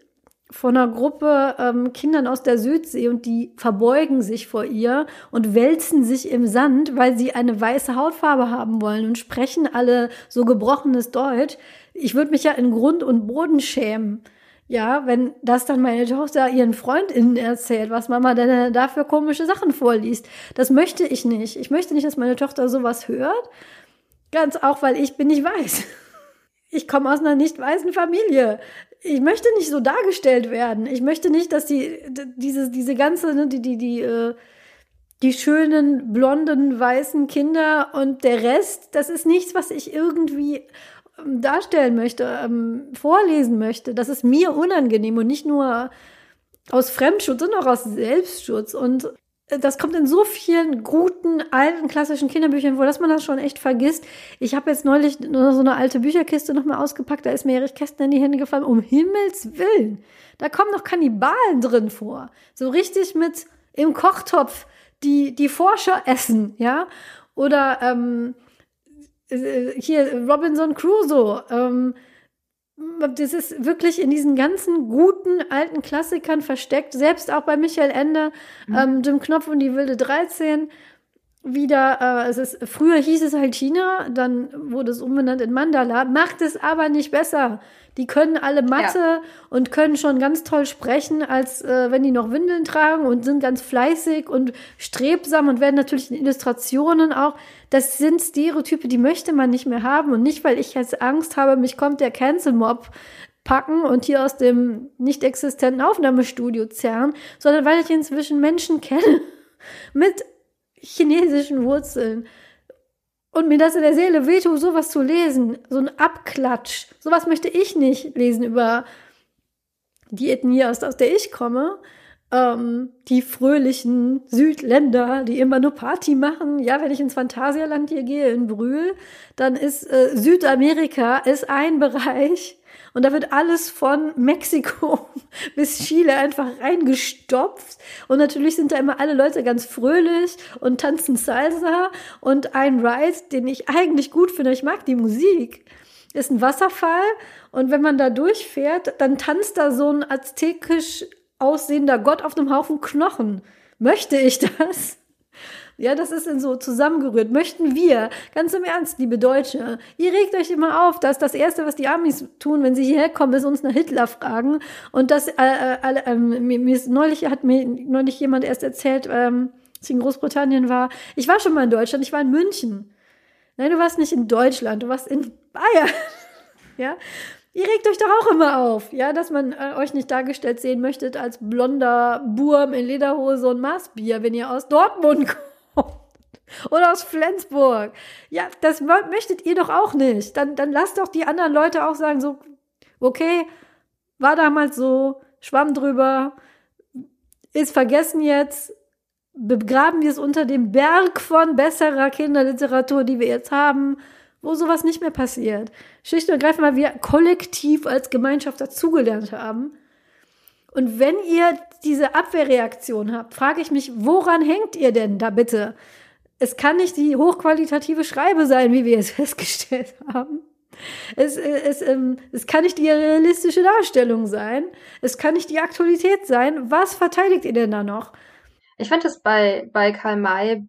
von 0.51 0.77
einer 0.77 0.91
Gruppe 0.91 1.55
ähm, 1.57 1.91
Kindern 1.93 2.27
aus 2.27 2.43
der 2.43 2.57
Südsee 2.57 3.09
und 3.09 3.25
die 3.25 3.53
verbeugen 3.57 4.21
sich 4.21 4.47
vor 4.47 4.63
ihr 4.63 5.07
und 5.31 5.55
wälzen 5.55 6.03
sich 6.03 6.29
im 6.29 6.45
Sand, 6.45 6.95
weil 6.95 7.17
sie 7.17 7.33
eine 7.33 7.59
weiße 7.59 7.95
Hautfarbe 7.95 8.51
haben 8.51 8.81
wollen 8.81 9.05
und 9.05 9.17
sprechen 9.17 9.67
alle 9.73 10.09
so 10.29 10.45
gebrochenes 10.45 11.11
Deutsch. 11.11 11.57
Ich 11.93 12.13
würde 12.13 12.31
mich 12.31 12.43
ja 12.43 12.51
in 12.51 12.71
Grund 12.71 13.01
und 13.01 13.25
Boden 13.25 13.59
schämen. 13.59 14.23
Ja, 14.67 15.03
wenn 15.05 15.33
das 15.43 15.65
dann 15.65 15.81
meine 15.81 16.05
Tochter 16.05 16.49
ihren 16.49 16.73
FreundInnen 16.73 17.37
erzählt, 17.37 17.91
was 17.91 18.09
Mama 18.09 18.33
denn 18.33 18.73
da 18.73 18.87
für 18.87 19.05
komische 19.05 19.45
Sachen 19.45 19.71
vorliest. 19.71 20.27
Das 20.55 20.71
möchte 20.71 21.05
ich 21.05 21.23
nicht. 21.23 21.55
Ich 21.57 21.69
möchte 21.69 21.93
nicht, 21.93 22.05
dass 22.05 22.17
meine 22.17 22.35
Tochter 22.35 22.67
sowas 22.67 23.07
hört. 23.07 23.49
Ganz 24.31 24.55
auch, 24.57 24.81
weil 24.81 24.97
ich 24.97 25.17
bin 25.17 25.27
nicht 25.27 25.43
weiß. 25.43 25.83
Ich 26.71 26.89
komme 26.89 27.13
aus 27.13 27.19
einer 27.19 27.35
nicht 27.35 27.57
weißen 27.57 27.93
Familie 27.93 28.59
ich 29.01 29.21
möchte 29.21 29.47
nicht 29.57 29.69
so 29.69 29.79
dargestellt 29.79 30.49
werden. 30.49 30.85
Ich 30.85 31.01
möchte 31.01 31.29
nicht, 31.29 31.51
dass 31.51 31.65
die 31.65 31.99
diese 32.35 32.69
diese 32.71 32.95
ganze 32.95 33.33
ne, 33.33 33.47
die 33.47 33.61
die 33.61 33.77
die 33.77 34.01
äh, 34.01 34.35
die 35.21 35.33
schönen 35.33 36.13
blonden 36.13 36.79
weißen 36.79 37.27
Kinder 37.27 37.89
und 37.93 38.23
der 38.23 38.43
Rest, 38.43 38.89
das 38.93 39.09
ist 39.09 39.25
nichts, 39.25 39.55
was 39.55 39.71
ich 39.71 39.93
irgendwie 39.93 40.67
ähm, 41.17 41.41
darstellen 41.41 41.95
möchte, 41.95 42.39
ähm, 42.43 42.89
vorlesen 42.93 43.57
möchte. 43.57 43.95
Das 43.95 44.09
ist 44.09 44.23
mir 44.23 44.55
unangenehm 44.55 45.17
und 45.17 45.27
nicht 45.27 45.45
nur 45.45 45.89
aus 46.71 46.89
Fremdschutz, 46.89 47.39
sondern 47.39 47.63
auch 47.63 47.67
aus 47.67 47.83
Selbstschutz. 47.83 48.73
Und 48.73 49.09
das 49.47 49.77
kommt 49.77 49.95
in 49.95 50.07
so 50.07 50.23
vielen 50.23 50.83
guten, 50.83 51.43
alten, 51.51 51.87
klassischen 51.87 52.29
Kinderbüchern 52.29 52.77
vor, 52.77 52.85
dass 52.85 52.99
man 52.99 53.09
das 53.09 53.23
schon 53.23 53.37
echt 53.37 53.59
vergisst. 53.59 54.03
Ich 54.39 54.55
habe 54.55 54.71
jetzt 54.71 54.85
neulich 54.85 55.19
nur 55.19 55.53
so 55.53 55.59
eine 55.59 55.75
alte 55.75 55.99
Bücherkiste 55.99 56.53
nochmal 56.53 56.81
ausgepackt, 56.83 57.25
da 57.25 57.31
ist 57.31 57.45
mir 57.45 57.57
Erich 57.57 57.75
Kästner 57.75 58.05
in 58.05 58.11
die 58.11 58.21
Hände 58.21 58.37
gefallen. 58.37 58.63
Um 58.63 58.79
Himmels 58.79 59.49
Willen! 59.57 60.03
Da 60.39 60.49
kommen 60.49 60.71
noch 60.71 60.83
Kannibalen 60.83 61.61
drin 61.61 61.89
vor. 61.89 62.31
So 62.55 62.69
richtig 62.69 63.13
mit 63.13 63.45
im 63.73 63.93
Kochtopf 63.93 64.65
die, 65.03 65.35
die 65.35 65.49
Forscher 65.49 66.03
essen, 66.05 66.55
ja? 66.57 66.87
Oder 67.35 67.79
ähm, 67.81 68.33
äh, 69.29 69.79
hier 69.79 70.25
Robinson 70.27 70.73
Crusoe. 70.73 71.43
Ähm, 71.49 71.93
das 73.15 73.33
ist 73.33 73.63
wirklich 73.63 74.01
in 74.01 74.09
diesen 74.09 74.35
ganzen 74.35 74.89
guten 74.89 75.39
alten 75.49 75.81
Klassikern 75.81 76.41
versteckt, 76.41 76.93
selbst 76.93 77.31
auch 77.31 77.41
bei 77.41 77.55
Michael 77.55 77.91
Ende, 77.91 78.31
mhm. 78.67 78.75
ähm, 78.75 79.01
Jim 79.01 79.19
Knopf 79.19 79.47
und 79.47 79.59
die 79.59 79.73
wilde 79.73 79.95
13 79.95 80.69
wieder, 81.45 81.99
äh, 82.01 82.29
es 82.29 82.37
ist, 82.37 82.57
früher 82.67 82.97
hieß 82.97 83.21
es 83.21 83.33
halt 83.33 83.53
China, 83.53 84.09
dann 84.09 84.49
wurde 84.71 84.91
es 84.91 85.01
umbenannt 85.01 85.41
in 85.41 85.53
Mandala, 85.53 86.03
macht 86.03 86.41
es 86.41 86.57
aber 86.57 86.89
nicht 86.89 87.11
besser. 87.11 87.59
Die 87.97 88.07
können 88.07 88.35
alle 88.35 88.61
Mathe 88.61 88.97
ja. 88.97 89.21
und 89.49 89.71
können 89.71 89.95
schon 89.95 90.19
ganz 90.19 90.43
toll 90.43 90.65
sprechen, 90.65 91.21
als 91.23 91.61
äh, 91.61 91.91
wenn 91.91 92.03
die 92.03 92.11
noch 92.11 92.31
Windeln 92.31 92.65
tragen 92.65 93.05
und 93.05 93.23
sind 93.23 93.39
ganz 93.39 93.61
fleißig 93.61 94.27
und 94.27 94.51
strebsam 94.77 95.47
und 95.47 95.61
werden 95.61 95.75
natürlich 95.75 96.11
in 96.11 96.17
Illustrationen 96.17 97.13
auch. 97.13 97.35
Das 97.75 97.97
sind 97.97 98.21
Stereotype, 98.21 98.87
die 98.87 98.97
möchte 98.97 99.33
man 99.33 99.49
nicht 99.49 99.65
mehr 99.65 99.83
haben. 99.83 100.13
Und 100.13 100.23
nicht, 100.23 100.45
weil 100.45 100.57
ich 100.57 100.75
jetzt 100.75 101.01
Angst 101.01 101.35
habe, 101.35 101.57
mich 101.57 101.75
kommt 101.75 101.99
der 101.99 102.09
Cancel 102.09 102.53
Mob 102.53 102.89
packen 103.43 103.81
und 103.81 104.05
hier 104.05 104.23
aus 104.23 104.37
dem 104.37 104.91
nicht 104.97 105.25
existenten 105.25 105.81
Aufnahmestudio 105.81 106.67
zerren, 106.67 107.13
sondern 107.37 107.65
weil 107.65 107.81
ich 107.81 107.89
inzwischen 107.89 108.39
Menschen 108.39 108.79
kenne 108.79 109.19
mit 109.93 110.23
chinesischen 110.75 111.65
Wurzeln. 111.65 112.27
Und 113.31 113.49
mir 113.49 113.57
das 113.57 113.75
in 113.75 113.81
der 113.81 113.93
Seele 113.93 114.25
wehtut, 114.25 114.61
sowas 114.61 114.87
zu 114.87 115.01
lesen, 115.01 115.57
so 115.69 115.79
ein 115.79 115.99
Abklatsch, 115.99 116.87
sowas 117.01 117.27
möchte 117.27 117.49
ich 117.49 117.75
nicht 117.75 118.15
lesen 118.15 118.43
über 118.43 118.85
die 120.11 120.29
Ethnie, 120.29 120.63
aus, 120.63 120.81
aus 120.81 120.95
der 120.95 121.13
ich 121.13 121.29
komme. 121.29 121.77
Ähm, 122.35 122.89
die 123.07 123.21
fröhlichen 123.21 124.21
Südländer, 124.25 125.23
die 125.23 125.39
immer 125.39 125.61
nur 125.61 125.71
Party 125.71 126.15
machen. 126.15 126.59
Ja, 126.59 126.81
wenn 126.81 126.91
ich 126.91 126.99
ins 126.99 127.13
Phantasialand 127.13 127.89
hier 127.89 128.03
gehe, 128.03 128.27
in 128.29 128.47
Brühl, 128.47 128.93
dann 129.37 129.55
ist 129.55 129.89
äh, 129.89 130.17
Südamerika 130.17 131.19
ist 131.19 131.49
ein 131.49 131.79
Bereich, 131.79 132.57
und 132.93 133.03
da 133.05 133.13
wird 133.13 133.31
alles 133.31 133.69
von 133.69 134.11
Mexiko 134.15 135.07
bis 135.55 135.79
Chile 135.79 136.17
einfach 136.17 136.47
reingestopft. 136.59 137.77
Und 138.09 138.17
natürlich 138.19 138.57
sind 138.57 138.73
da 138.73 138.77
immer 138.77 138.99
alle 138.99 139.13
Leute 139.13 139.43
ganz 139.43 139.65
fröhlich 139.65 140.35
und 140.59 140.81
tanzen 140.81 141.15
Salsa. 141.15 141.91
Und 142.19 142.53
ein 142.55 142.85
Ride, 142.85 143.17
den 143.31 143.47
ich 143.47 143.69
eigentlich 143.69 144.11
gut 144.11 144.31
finde, 144.31 144.51
ich 144.51 144.63
mag 144.63 144.85
die 144.85 144.95
Musik, 144.95 145.65
ist 146.13 146.31
ein 146.31 146.41
Wasserfall. 146.41 147.03
Und 147.51 147.71
wenn 147.71 147.81
man 147.81 147.97
da 147.97 148.09
durchfährt, 148.09 148.95
dann 148.99 149.17
tanzt 149.17 149.57
da 149.57 149.71
so 149.71 149.89
ein 149.89 150.09
aztekisch 150.09 151.05
aussehender 151.45 151.99
Gott 151.99 152.21
auf 152.21 152.37
einem 152.37 152.53
Haufen 152.53 152.81
Knochen. 152.81 153.41
Möchte 153.79 154.17
ich 154.17 154.39
das? 154.39 154.97
Ja, 155.77 155.93
das 155.93 156.11
ist 156.11 156.25
dann 156.25 156.39
so 156.39 156.55
zusammengerührt. 156.55 157.31
Möchten 157.31 157.75
wir, 157.75 158.09
ganz 158.33 158.53
im 158.53 158.63
Ernst, 158.63 158.97
liebe 158.97 159.17
Deutsche, 159.17 159.77
ihr 159.97 160.13
regt 160.13 160.33
euch 160.33 160.49
immer 160.49 160.87
auf, 160.87 161.01
dass 161.01 161.17
das 161.17 161.33
Erste, 161.33 161.65
was 161.65 161.75
die 161.75 161.87
Amis 161.87 162.25
tun, 162.39 162.63
wenn 162.63 162.75
sie 162.75 162.85
hierher 162.85 163.09
kommen, 163.09 163.33
ist 163.33 163.43
uns 163.43 163.61
nach 163.61 163.73
Hitler 163.73 164.07
fragen. 164.07 164.59
Und 164.93 165.11
das, 165.11 165.27
äh, 165.27 165.33
äh, 165.37 165.99
äh, 166.05 166.15
mir, 166.15 166.79
neulich 166.87 167.25
hat 167.25 167.43
mir 167.43 167.65
neulich 167.65 168.19
jemand 168.21 168.45
erst 168.45 168.63
erzählt, 168.63 169.09
ähm, 169.11 169.49
als 169.77 169.89
ich 169.89 169.91
in 169.91 169.99
Großbritannien 169.99 170.69
war. 170.69 170.89
Ich 171.17 171.27
war 171.27 171.41
schon 171.41 171.53
mal 171.53 171.65
in 171.65 171.69
Deutschland, 171.69 172.05
ich 172.05 172.13
war 172.13 172.21
in 172.21 172.31
München. 172.31 172.93
Nein, 173.57 173.71
du 173.71 173.77
warst 173.77 173.99
nicht 173.99 174.13
in 174.13 174.29
Deutschland, 174.29 174.83
du 174.83 174.87
warst 174.87 175.07
in 175.07 175.33
Bayern. 175.51 175.89
ja, 176.77 176.95
Ihr 177.55 177.63
regt 177.63 177.87
euch 177.87 177.97
doch 177.97 178.09
auch 178.19 178.31
immer 178.31 178.57
auf, 178.57 178.91
ja, 178.91 179.13
dass 179.13 179.29
man 179.29 179.53
äh, 179.53 179.75
euch 179.77 179.93
nicht 179.93 180.11
dargestellt 180.11 180.59
sehen 180.59 180.81
möchtet 180.81 181.15
als 181.15 181.37
blonder 181.39 182.21
Burm 182.27 182.73
in 182.73 182.85
Lederhose 182.85 183.47
und 183.47 183.61
Maßbier, 183.61 184.21
wenn 184.23 184.33
ihr 184.33 184.51
aus 184.51 184.67
Dortmund 184.67 185.37
kommt. 185.73 185.95
Oder 186.69 186.91
aus 186.91 187.01
Flensburg. 187.01 187.93
Ja, 188.29 188.49
das 188.59 188.81
möchtet 188.81 189.45
ihr 189.45 189.55
doch 189.55 189.69
auch 189.69 189.93
nicht. 189.93 190.35
Dann, 190.35 190.57
dann 190.57 190.73
lasst 190.73 190.97
doch 190.97 191.07
die 191.07 191.25
anderen 191.25 191.53
Leute 191.53 191.87
auch 191.87 191.95
sagen, 191.95 192.19
so, 192.19 192.39
okay, 192.99 193.47
war 194.19 194.35
damals 194.35 194.75
so, 194.75 195.21
schwamm 195.39 195.73
drüber, 195.73 196.35
ist 197.53 197.71
vergessen 197.71 198.19
jetzt, 198.19 198.73
begraben 199.33 200.01
wir 200.01 200.11
es 200.11 200.19
unter 200.19 200.43
dem 200.43 200.73
Berg 200.73 201.21
von 201.21 201.55
besserer 201.55 202.09
Kinderliteratur, 202.09 203.05
die 203.05 203.19
wir 203.19 203.27
jetzt 203.27 203.51
haben, 203.51 203.95
wo 204.45 204.55
sowas 204.55 204.83
nicht 204.83 205.01
mehr 205.01 205.11
passiert. 205.11 205.71
Schlicht 206.03 206.29
und 206.29 206.33
ergreifend, 206.33 206.65
weil 206.65 206.75
wir 206.75 206.89
kollektiv 206.91 207.85
als 207.85 208.09
Gemeinschaft 208.09 208.61
dazugelernt 208.61 209.31
haben. 209.31 209.77
Und 210.71 210.99
wenn 210.99 211.15
ihr 211.27 211.57
diese 211.83 212.15
Abwehrreaktion 212.15 213.15
habt, 213.15 213.33
frage 213.33 213.61
ich 213.61 213.71
mich, 213.71 213.91
woran 213.95 214.41
hängt 214.41 214.75
ihr 214.75 214.91
denn 214.91 215.17
da 215.17 215.29
bitte? 215.29 215.75
Es 216.37 216.57
kann 216.57 216.77
nicht 216.77 216.97
die 216.97 217.15
hochqualitative 217.15 218.03
Schreibe 218.03 218.45
sein, 218.45 218.73
wie 218.73 218.85
wir 218.85 218.99
es 218.99 219.11
festgestellt 219.19 219.95
haben. 220.13 220.41
Es, 221.15 221.37
es, 221.37 221.81
ähm, 221.81 222.17
es 222.33 222.47
kann 222.47 222.63
nicht 222.63 222.77
die 222.77 222.89
realistische 222.89 223.63
Darstellung 223.63 224.27
sein. 224.27 224.65
Es 225.01 225.17
kann 225.17 225.33
nicht 225.33 225.49
die 225.49 225.59
Aktualität 225.59 226.27
sein. 226.27 226.69
Was 226.69 226.95
verteidigt 226.95 227.45
ihr 227.45 227.53
denn 227.53 227.71
da 227.71 227.83
noch? 227.83 228.11
Ich 228.77 228.89
fand 228.89 229.05
es 229.05 229.21
bei, 229.21 229.69
bei 229.71 229.93
Karl 229.93 230.17
May 230.17 230.67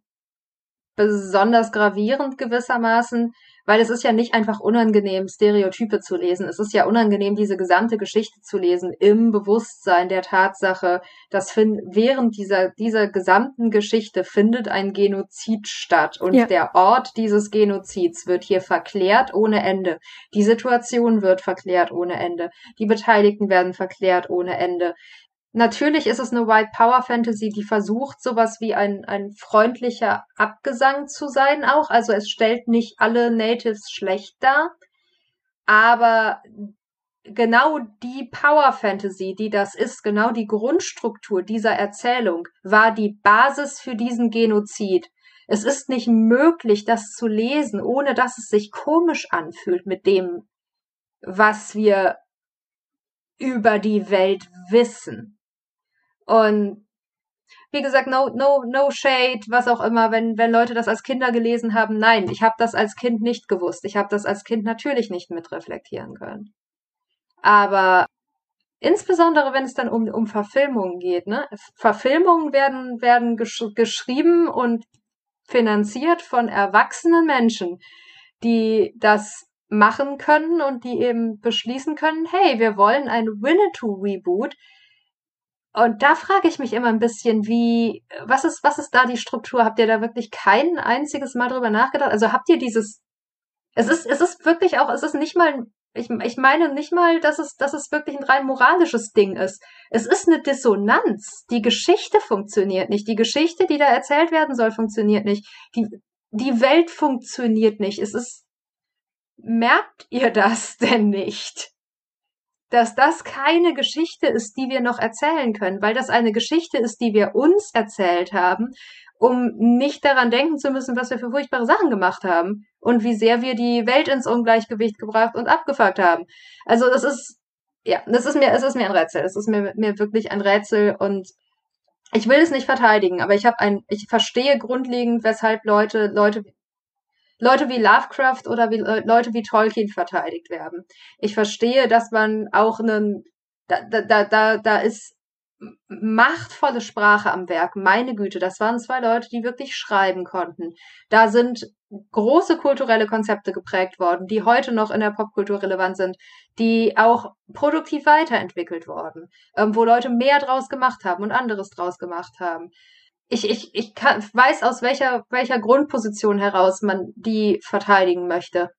besonders 0.94 1.72
gravierend 1.72 2.38
gewissermaßen, 2.38 3.34
weil 3.66 3.80
es 3.80 3.90
ist 3.90 4.04
ja 4.04 4.12
nicht 4.12 4.32
einfach 4.32 4.60
unangenehm, 4.60 5.28
Stereotype 5.28 6.00
zu 6.00 6.16
lesen. 6.16 6.48
Es 6.48 6.58
ist 6.58 6.72
ja 6.72 6.86
unangenehm, 6.86 7.34
diese 7.34 7.56
gesamte 7.56 7.98
Geschichte 7.98 8.40
zu 8.40 8.58
lesen 8.58 8.94
im 8.98 9.32
Bewusstsein 9.32 10.08
der 10.08 10.22
Tatsache, 10.22 11.02
dass 11.30 11.50
fin 11.50 11.80
während 11.92 12.36
dieser, 12.36 12.70
dieser 12.70 13.08
gesamten 13.08 13.70
Geschichte 13.70 14.24
findet 14.24 14.68
ein 14.68 14.92
Genozid 14.92 15.66
statt 15.68 16.20
und 16.20 16.34
ja. 16.34 16.46
der 16.46 16.74
Ort 16.74 17.16
dieses 17.16 17.50
Genozids 17.50 18.26
wird 18.26 18.44
hier 18.44 18.60
verklärt 18.60 19.34
ohne 19.34 19.62
Ende. 19.62 19.98
Die 20.32 20.44
Situation 20.44 21.20
wird 21.20 21.40
verklärt 21.40 21.90
ohne 21.90 22.14
Ende. 22.14 22.50
Die 22.78 22.86
Beteiligten 22.86 23.48
werden 23.50 23.74
verklärt 23.74 24.30
ohne 24.30 24.56
Ende. 24.56 24.94
Natürlich 25.52 26.06
ist 26.06 26.18
es 26.18 26.32
eine 26.32 26.46
White 26.46 26.70
Power 26.76 27.02
Fantasy, 27.02 27.48
die 27.48 27.62
versucht, 27.62 28.22
sowas 28.22 28.58
wie 28.60 28.74
ein, 28.74 29.04
ein 29.06 29.30
freundlicher 29.38 30.24
Abgesang 30.36 31.08
zu 31.08 31.28
sein 31.28 31.64
auch. 31.64 31.88
Also 31.88 32.12
es 32.12 32.28
stellt 32.28 32.68
nicht 32.68 32.96
alle 32.98 33.30
Natives 33.30 33.90
schlecht 33.90 34.36
dar. 34.40 34.72
Aber 35.64 36.42
genau 37.24 37.78
die 38.02 38.28
Power 38.30 38.72
Fantasy, 38.72 39.34
die 39.36 39.50
das 39.50 39.74
ist, 39.74 40.02
genau 40.02 40.30
die 40.30 40.46
Grundstruktur 40.46 41.42
dieser 41.42 41.72
Erzählung, 41.72 42.46
war 42.62 42.92
die 42.92 43.18
Basis 43.22 43.80
für 43.80 43.96
diesen 43.96 44.30
Genozid. 44.30 45.08
Es 45.48 45.64
ist 45.64 45.88
nicht 45.88 46.08
möglich, 46.08 46.84
das 46.84 47.12
zu 47.12 47.26
lesen, 47.26 47.80
ohne 47.80 48.14
dass 48.14 48.38
es 48.38 48.48
sich 48.48 48.70
komisch 48.70 49.28
anfühlt 49.30 49.86
mit 49.86 50.06
dem, 50.06 50.48
was 51.20 51.74
wir 51.74 52.16
über 53.38 53.78
die 53.78 54.10
Welt 54.10 54.48
wissen. 54.70 55.35
Und 56.26 56.86
wie 57.72 57.82
gesagt, 57.82 58.08
no, 58.08 58.28
no, 58.28 58.64
no 58.66 58.90
shade, 58.90 59.40
was 59.48 59.68
auch 59.68 59.80
immer, 59.80 60.10
wenn, 60.10 60.36
wenn 60.38 60.50
Leute 60.50 60.74
das 60.74 60.88
als 60.88 61.02
Kinder 61.02 61.32
gelesen 61.32 61.74
haben. 61.74 61.98
Nein, 61.98 62.28
ich 62.30 62.42
habe 62.42 62.54
das 62.58 62.74
als 62.74 62.94
Kind 62.96 63.20
nicht 63.22 63.48
gewusst. 63.48 63.84
Ich 63.84 63.96
habe 63.96 64.08
das 64.10 64.26
als 64.26 64.44
Kind 64.44 64.64
natürlich 64.64 65.10
nicht 65.10 65.30
mitreflektieren 65.30 66.14
können. 66.14 66.54
Aber 67.42 68.06
insbesondere 68.80 69.52
wenn 69.52 69.64
es 69.64 69.74
dann 69.74 69.88
um, 69.88 70.08
um 70.08 70.26
Verfilmungen 70.26 70.98
geht, 70.98 71.26
ne? 71.26 71.46
Verfilmungen 71.76 72.52
werden, 72.52 73.00
werden 73.00 73.36
gesch 73.36 73.62
geschrieben 73.74 74.48
und 74.48 74.84
finanziert 75.48 76.22
von 76.22 76.48
erwachsenen 76.48 77.26
Menschen, 77.26 77.78
die 78.42 78.94
das 78.96 79.46
machen 79.68 80.18
können 80.18 80.60
und 80.60 80.84
die 80.84 81.00
eben 81.00 81.40
beschließen 81.40 81.96
können, 81.96 82.26
hey, 82.30 82.58
wir 82.58 82.76
wollen 82.76 83.08
ein 83.08 83.26
Winnetou-Reboot 83.26 84.54
und 85.76 86.02
da 86.02 86.14
frage 86.14 86.48
ich 86.48 86.58
mich 86.58 86.72
immer 86.72 86.88
ein 86.88 86.98
bisschen, 86.98 87.46
wie, 87.46 88.02
was 88.24 88.44
ist, 88.44 88.64
was 88.64 88.78
ist 88.78 88.94
da 88.94 89.04
die 89.04 89.18
Struktur? 89.18 89.62
Habt 89.62 89.78
ihr 89.78 89.86
da 89.86 90.00
wirklich 90.00 90.30
kein 90.30 90.78
einziges 90.78 91.34
Mal 91.34 91.50
drüber 91.50 91.68
nachgedacht? 91.68 92.10
Also 92.10 92.32
habt 92.32 92.48
ihr 92.48 92.56
dieses, 92.56 93.02
es 93.74 93.88
ist, 93.88 94.06
es 94.06 94.22
ist 94.22 94.46
wirklich 94.46 94.78
auch, 94.78 94.88
es 94.88 95.02
ist 95.02 95.14
nicht 95.14 95.36
mal, 95.36 95.66
ich, 95.92 96.08
ich 96.08 96.38
meine 96.38 96.72
nicht 96.72 96.92
mal, 96.92 97.20
dass 97.20 97.38
es, 97.38 97.56
dass 97.56 97.74
es 97.74 97.92
wirklich 97.92 98.16
ein 98.16 98.24
rein 98.24 98.46
moralisches 98.46 99.12
Ding 99.12 99.36
ist. 99.36 99.62
Es 99.90 100.06
ist 100.06 100.26
eine 100.26 100.40
Dissonanz. 100.40 101.44
Die 101.50 101.60
Geschichte 101.60 102.20
funktioniert 102.20 102.88
nicht. 102.88 103.06
Die 103.06 103.14
Geschichte, 103.14 103.66
die 103.66 103.76
da 103.76 103.84
erzählt 103.84 104.32
werden 104.32 104.54
soll, 104.54 104.70
funktioniert 104.70 105.26
nicht. 105.26 105.46
Die, 105.74 105.86
die 106.30 106.60
Welt 106.62 106.90
funktioniert 106.90 107.80
nicht. 107.80 107.98
Es 107.98 108.14
ist, 108.14 108.46
merkt 109.36 110.06
ihr 110.08 110.30
das 110.30 110.78
denn 110.78 111.10
nicht? 111.10 111.75
Dass 112.76 112.94
das 112.94 113.24
keine 113.24 113.72
Geschichte 113.72 114.26
ist, 114.26 114.58
die 114.58 114.68
wir 114.68 114.82
noch 114.82 114.98
erzählen 114.98 115.54
können, 115.54 115.80
weil 115.80 115.94
das 115.94 116.10
eine 116.10 116.30
Geschichte 116.30 116.76
ist, 116.76 117.00
die 117.00 117.14
wir 117.14 117.34
uns 117.34 117.70
erzählt 117.72 118.34
haben, 118.34 118.74
um 119.18 119.52
nicht 119.56 120.04
daran 120.04 120.30
denken 120.30 120.58
zu 120.58 120.70
müssen, 120.70 120.94
was 120.94 121.08
wir 121.08 121.18
für 121.18 121.30
furchtbare 121.30 121.64
Sachen 121.64 121.88
gemacht 121.88 122.22
haben 122.22 122.66
und 122.78 123.02
wie 123.02 123.14
sehr 123.14 123.40
wir 123.40 123.54
die 123.54 123.86
Welt 123.86 124.08
ins 124.08 124.26
Ungleichgewicht 124.26 124.98
gebracht 124.98 125.36
und 125.36 125.48
abgefuckt 125.48 125.98
haben. 125.98 126.24
Also 126.66 126.90
das 126.90 127.02
ist, 127.02 127.38
ja, 127.82 128.02
das 128.06 128.26
ist 128.26 128.36
mir, 128.36 128.52
es 128.52 128.62
ist 128.62 128.76
mir 128.76 128.84
ein 128.84 128.96
Rätsel. 128.96 129.22
Es 129.22 129.36
ist 129.36 129.48
mir, 129.48 129.72
mir 129.74 129.98
wirklich 129.98 130.30
ein 130.30 130.42
Rätsel 130.42 130.96
und 130.98 131.30
ich 132.12 132.28
will 132.28 132.40
es 132.40 132.50
nicht 132.50 132.66
verteidigen, 132.66 133.22
aber 133.22 133.34
ich 133.34 133.46
habe 133.46 133.58
ein, 133.58 133.84
ich 133.88 134.04
verstehe 134.06 134.58
grundlegend, 134.58 135.24
weshalb 135.24 135.64
Leute, 135.64 136.08
Leute, 136.08 136.44
Leute 137.38 137.68
wie 137.68 137.78
Lovecraft 137.78 138.46
oder 138.46 138.70
wie, 138.70 138.78
Leute 138.78 139.32
wie 139.34 139.42
Tolkien 139.42 139.88
verteidigt 139.88 140.50
werden. 140.50 140.84
Ich 141.18 141.34
verstehe, 141.34 141.88
dass 141.88 142.10
man 142.10 142.46
auch 142.52 142.80
einen, 142.80 143.24
da, 143.68 143.82
da, 143.82 144.24
da, 144.24 144.56
da 144.58 144.78
ist 144.78 145.16
machtvolle 145.88 146.80
Sprache 146.80 147.32
am 147.32 147.48
Werk. 147.48 147.76
Meine 147.76 148.14
Güte, 148.14 148.38
das 148.38 148.60
waren 148.60 148.78
zwei 148.78 149.00
Leute, 149.00 149.28
die 149.30 149.42
wirklich 149.42 149.74
schreiben 149.74 150.24
konnten. 150.24 150.74
Da 151.08 151.28
sind 151.28 151.66
große 152.12 152.58
kulturelle 152.58 153.06
Konzepte 153.06 153.52
geprägt 153.52 153.98
worden, 153.98 154.26
die 154.26 154.42
heute 154.42 154.72
noch 154.72 154.90
in 154.90 155.00
der 155.00 155.12
Popkultur 155.12 155.62
relevant 155.62 155.96
sind, 155.96 156.16
die 156.58 156.96
auch 156.96 157.32
produktiv 157.54 158.06
weiterentwickelt 158.06 158.86
worden, 158.86 159.28
ähm, 159.56 159.74
wo 159.74 159.84
Leute 159.84 160.10
mehr 160.10 160.40
draus 160.40 160.68
gemacht 160.68 161.04
haben 161.04 161.22
und 161.22 161.32
anderes 161.32 161.70
draus 161.70 161.96
gemacht 161.98 162.34
haben. 162.40 162.70
Ich, 163.28 163.48
ich, 163.48 163.74
ich 163.74 163.94
kann, 163.94 164.24
weiß, 164.32 164.62
aus 164.62 164.82
welcher, 164.82 165.24
welcher 165.30 165.58
Grundposition 165.58 166.38
heraus 166.38 166.82
man 166.82 167.12
die 167.16 167.60
verteidigen 167.64 168.28
möchte 168.28 168.70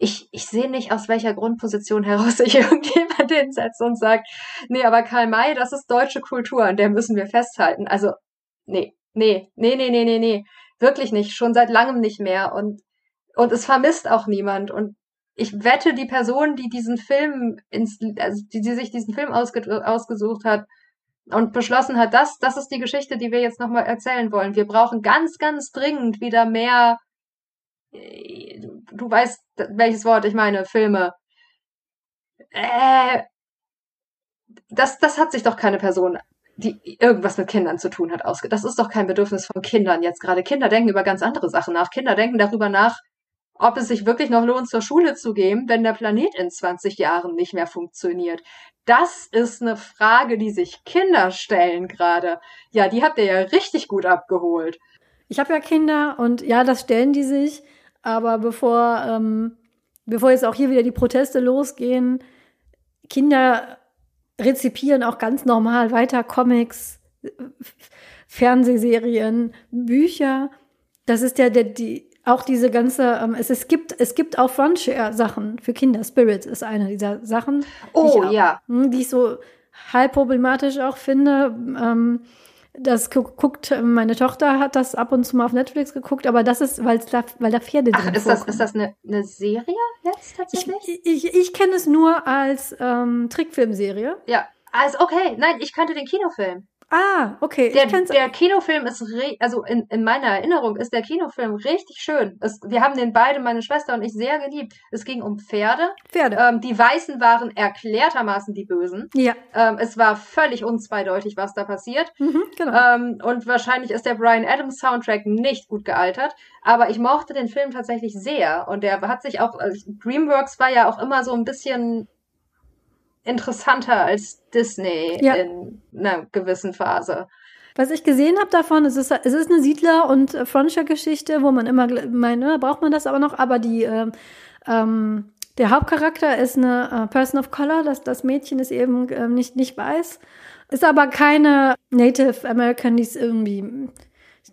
ich, 0.00 0.28
ich 0.32 0.46
sehe 0.46 0.70
nicht, 0.70 0.92
aus 0.92 1.08
welcher 1.08 1.34
Grundposition 1.34 2.02
heraus 2.02 2.36
sich 2.38 2.56
irgendjemand 2.56 3.30
hinsetzt 3.30 3.80
und 3.80 3.98
sagt, 3.98 4.26
nee, 4.68 4.82
aber 4.82 5.02
Karl 5.02 5.28
May, 5.28 5.54
das 5.54 5.72
ist 5.72 5.90
deutsche 5.90 6.20
Kultur, 6.20 6.64
an 6.64 6.76
der 6.76 6.88
müssen 6.88 7.16
wir 7.16 7.26
festhalten. 7.26 7.86
Also, 7.86 8.12
nee, 8.64 8.94
nee, 9.12 9.52
nee, 9.54 9.76
nee, 9.76 9.90
nee, 9.90 10.04
nee, 10.04 10.18
nee. 10.18 10.44
Wirklich 10.78 11.12
nicht. 11.12 11.32
Schon 11.32 11.52
seit 11.52 11.68
langem 11.68 12.00
nicht 12.00 12.18
mehr. 12.18 12.54
Und, 12.54 12.80
und 13.36 13.52
es 13.52 13.66
vermisst 13.66 14.10
auch 14.10 14.26
niemand. 14.26 14.70
Und 14.70 14.96
ich 15.34 15.52
wette, 15.62 15.92
die 15.92 16.06
Person, 16.06 16.56
die 16.56 16.70
diesen 16.70 16.96
Film 16.96 17.58
ins, 17.68 17.98
also 18.18 18.42
die, 18.52 18.62
die 18.62 18.72
sich 18.72 18.90
diesen 18.90 19.12
Film 19.12 19.32
ausge, 19.32 19.86
ausgesucht 19.86 20.44
hat 20.44 20.64
und 21.32 21.52
beschlossen 21.52 21.98
hat, 21.98 22.14
das, 22.14 22.38
das 22.38 22.56
ist 22.56 22.68
die 22.68 22.78
Geschichte, 22.78 23.18
die 23.18 23.30
wir 23.30 23.40
jetzt 23.40 23.60
nochmal 23.60 23.86
erzählen 23.86 24.30
wollen. 24.32 24.54
Wir 24.54 24.66
brauchen 24.66 25.02
ganz, 25.02 25.38
ganz 25.38 25.70
dringend 25.70 26.20
wieder 26.20 26.44
mehr 26.44 26.98
du 27.92 29.10
weißt, 29.10 29.40
welches 29.70 30.04
Wort 30.04 30.24
ich 30.24 30.34
meine, 30.34 30.64
Filme. 30.64 31.12
Äh, 32.50 33.22
das, 34.68 34.98
das 34.98 35.18
hat 35.18 35.32
sich 35.32 35.42
doch 35.42 35.56
keine 35.56 35.78
Person, 35.78 36.18
die 36.56 36.78
irgendwas 37.00 37.38
mit 37.38 37.48
Kindern 37.48 37.78
zu 37.78 37.90
tun 37.90 38.12
hat, 38.12 38.24
ausge. 38.24 38.48
Das 38.48 38.64
ist 38.64 38.78
doch 38.78 38.88
kein 38.88 39.06
Bedürfnis 39.06 39.46
von 39.46 39.62
Kindern 39.62 40.02
jetzt 40.02 40.20
gerade. 40.20 40.42
Kinder 40.42 40.68
denken 40.68 40.90
über 40.90 41.02
ganz 41.02 41.22
andere 41.22 41.48
Sachen 41.48 41.74
nach. 41.74 41.90
Kinder 41.90 42.14
denken 42.14 42.38
darüber 42.38 42.68
nach, 42.68 42.98
ob 43.60 43.76
es 43.76 43.88
sich 43.88 44.06
wirklich 44.06 44.30
noch 44.30 44.44
lohnt, 44.44 44.68
zur 44.68 44.80
Schule 44.80 45.14
zu 45.14 45.34
gehen, 45.34 45.68
wenn 45.68 45.84
der 45.84 45.92
Planet 45.92 46.34
in 46.36 46.50
20 46.50 46.96
Jahren 46.96 47.34
nicht 47.34 47.52
mehr 47.52 47.66
funktioniert. 47.66 48.42
Das 48.86 49.28
ist 49.30 49.60
eine 49.60 49.76
Frage, 49.76 50.38
die 50.38 50.50
sich 50.50 50.82
Kinder 50.84 51.30
stellen 51.30 51.86
gerade. 51.86 52.40
Ja, 52.70 52.88
die 52.88 53.02
habt 53.02 53.18
ihr 53.18 53.24
ja 53.24 53.38
richtig 53.40 53.86
gut 53.86 54.06
abgeholt. 54.06 54.78
Ich 55.28 55.38
habe 55.38 55.52
ja 55.52 55.60
Kinder 55.60 56.16
und 56.18 56.40
ja, 56.40 56.64
das 56.64 56.80
stellen 56.80 57.12
die 57.12 57.22
sich. 57.22 57.62
Aber 58.02 58.38
bevor, 58.38 59.04
ähm, 59.06 59.58
bevor 60.06 60.30
jetzt 60.30 60.46
auch 60.46 60.54
hier 60.54 60.70
wieder 60.70 60.82
die 60.82 60.90
Proteste 60.90 61.38
losgehen, 61.38 62.24
Kinder 63.10 63.78
rezipieren 64.40 65.02
auch 65.02 65.18
ganz 65.18 65.44
normal 65.44 65.90
weiter 65.90 66.24
Comics, 66.24 66.98
Fernsehserien, 68.26 69.52
Bücher. 69.70 70.50
Das 71.04 71.20
ist 71.20 71.36
ja 71.36 71.50
der, 71.50 71.64
die, 71.64 72.09
auch 72.24 72.42
diese 72.42 72.70
ganze, 72.70 73.20
ähm, 73.22 73.34
es, 73.38 73.50
es 73.50 73.68
gibt, 73.68 73.98
es 73.98 74.14
gibt 74.14 74.38
auch 74.38 74.50
Frontier-Sachen 74.50 75.58
für 75.58 75.72
Kinder. 75.72 76.04
Spirit 76.04 76.46
ist 76.46 76.62
eine 76.62 76.88
dieser 76.88 77.24
Sachen. 77.24 77.64
Oh, 77.92 78.20
die 78.20 78.26
ich, 78.26 78.32
ja. 78.32 78.60
Hm, 78.68 78.90
die 78.90 79.00
ich 79.00 79.08
so 79.08 79.38
halb 79.92 80.12
problematisch 80.12 80.78
auch 80.78 80.96
finde. 80.96 81.54
Ähm, 81.78 82.20
das 82.74 83.10
guckt, 83.10 83.74
meine 83.82 84.14
Tochter 84.14 84.60
hat 84.60 84.76
das 84.76 84.94
ab 84.94 85.12
und 85.12 85.24
zu 85.24 85.36
mal 85.36 85.46
auf 85.46 85.52
Netflix 85.52 85.92
geguckt, 85.92 86.26
aber 86.26 86.44
das 86.44 86.60
ist, 86.60 86.84
weil 86.84 86.98
da, 86.98 87.24
weil 87.40 87.50
da 87.50 87.58
Pferde 87.58 87.90
Ach, 87.94 88.12
ist 88.12 88.26
das, 88.26 88.44
ist 88.44 88.60
das 88.60 88.74
eine, 88.74 88.94
eine 89.06 89.24
Serie 89.24 89.74
jetzt 90.04 90.36
tatsächlich? 90.36 90.76
Ich, 90.86 91.24
ich, 91.24 91.34
ich 91.34 91.52
kenne 91.52 91.74
es 91.74 91.86
nur 91.86 92.26
als 92.28 92.74
ähm, 92.78 93.28
Trickfilmserie. 93.28 94.16
Ja, 94.26 94.46
also 94.70 95.00
okay, 95.00 95.36
nein, 95.36 95.56
ich 95.58 95.72
kannte 95.72 95.94
den 95.94 96.06
Kinofilm. 96.06 96.68
Ah, 96.90 97.36
okay. 97.40 97.70
Der, 97.72 97.86
der 97.86 98.28
Kinofilm 98.30 98.84
ist, 98.84 99.04
also 99.38 99.62
in, 99.62 99.86
in 99.90 100.02
meiner 100.02 100.26
Erinnerung 100.26 100.76
ist 100.76 100.92
der 100.92 101.02
Kinofilm 101.02 101.54
richtig 101.54 101.98
schön. 102.00 102.36
Es, 102.40 102.58
wir 102.66 102.82
haben 102.82 102.96
den 102.96 103.12
beide, 103.12 103.38
meine 103.38 103.62
Schwester 103.62 103.94
und 103.94 104.02
ich, 104.02 104.12
sehr 104.12 104.40
geliebt. 104.40 104.74
Es 104.90 105.04
ging 105.04 105.22
um 105.22 105.38
Pferde. 105.38 105.90
Pferde. 106.08 106.36
Ähm, 106.36 106.60
die 106.60 106.76
Weißen 106.76 107.20
waren 107.20 107.56
erklärtermaßen 107.56 108.54
die 108.54 108.64
Bösen. 108.64 109.08
Ja. 109.14 109.34
Ähm, 109.54 109.78
es 109.78 109.98
war 109.98 110.16
völlig 110.16 110.64
unzweideutig, 110.64 111.36
was 111.36 111.54
da 111.54 111.62
passiert. 111.62 112.12
Mhm, 112.18 112.42
genau. 112.56 112.94
Ähm, 112.94 113.18
und 113.22 113.46
wahrscheinlich 113.46 113.92
ist 113.92 114.04
der 114.04 114.14
Brian 114.14 114.44
Adams 114.44 114.78
Soundtrack 114.78 115.26
nicht 115.26 115.68
gut 115.68 115.84
gealtert. 115.84 116.34
Aber 116.62 116.90
ich 116.90 116.98
mochte 116.98 117.34
den 117.34 117.46
Film 117.46 117.70
tatsächlich 117.70 118.14
sehr. 118.14 118.66
Und 118.68 118.82
der 118.82 119.00
hat 119.02 119.22
sich 119.22 119.40
auch, 119.40 119.60
also 119.60 119.92
Dreamworks 120.02 120.58
war 120.58 120.70
ja 120.70 120.88
auch 120.88 120.98
immer 120.98 121.22
so 121.22 121.34
ein 121.34 121.44
bisschen 121.44 122.08
interessanter 123.24 124.04
als 124.04 124.42
Disney 124.50 125.18
ja. 125.20 125.34
in 125.34 125.82
einer 125.96 126.26
gewissen 126.32 126.72
Phase. 126.72 127.28
Was 127.76 127.90
ich 127.90 128.04
gesehen 128.04 128.38
habe 128.38 128.50
davon, 128.50 128.84
es 128.84 128.96
ist, 128.96 129.10
es 129.10 129.32
ist 129.32 129.50
eine 129.50 129.62
Siedler- 129.62 130.08
und 130.08 130.36
Frontier-Geschichte, 130.44 131.42
wo 131.42 131.52
man 131.52 131.66
immer 131.66 131.86
meint, 132.08 132.40
ne, 132.40 132.58
braucht 132.58 132.82
man 132.82 132.90
das 132.92 133.06
aber 133.06 133.18
noch, 133.18 133.38
aber 133.38 133.58
die, 133.58 133.84
äh, 133.84 134.10
ähm, 134.66 135.32
der 135.58 135.70
Hauptcharakter 135.70 136.36
ist 136.38 136.56
eine 136.56 137.04
äh, 137.04 137.06
Person 137.06 137.38
of 137.38 137.50
Color, 137.50 137.84
das, 137.84 138.02
das 138.02 138.24
Mädchen 138.24 138.58
ist 138.58 138.72
eben 138.72 139.08
äh, 139.08 139.28
nicht, 139.28 139.56
nicht 139.56 139.76
weiß, 139.76 140.18
ist 140.70 140.84
aber 140.84 141.06
keine 141.06 141.74
Native 141.90 142.48
American, 142.48 142.96
die 142.96 143.02
ist 143.02 143.16
irgendwie, 143.16 143.88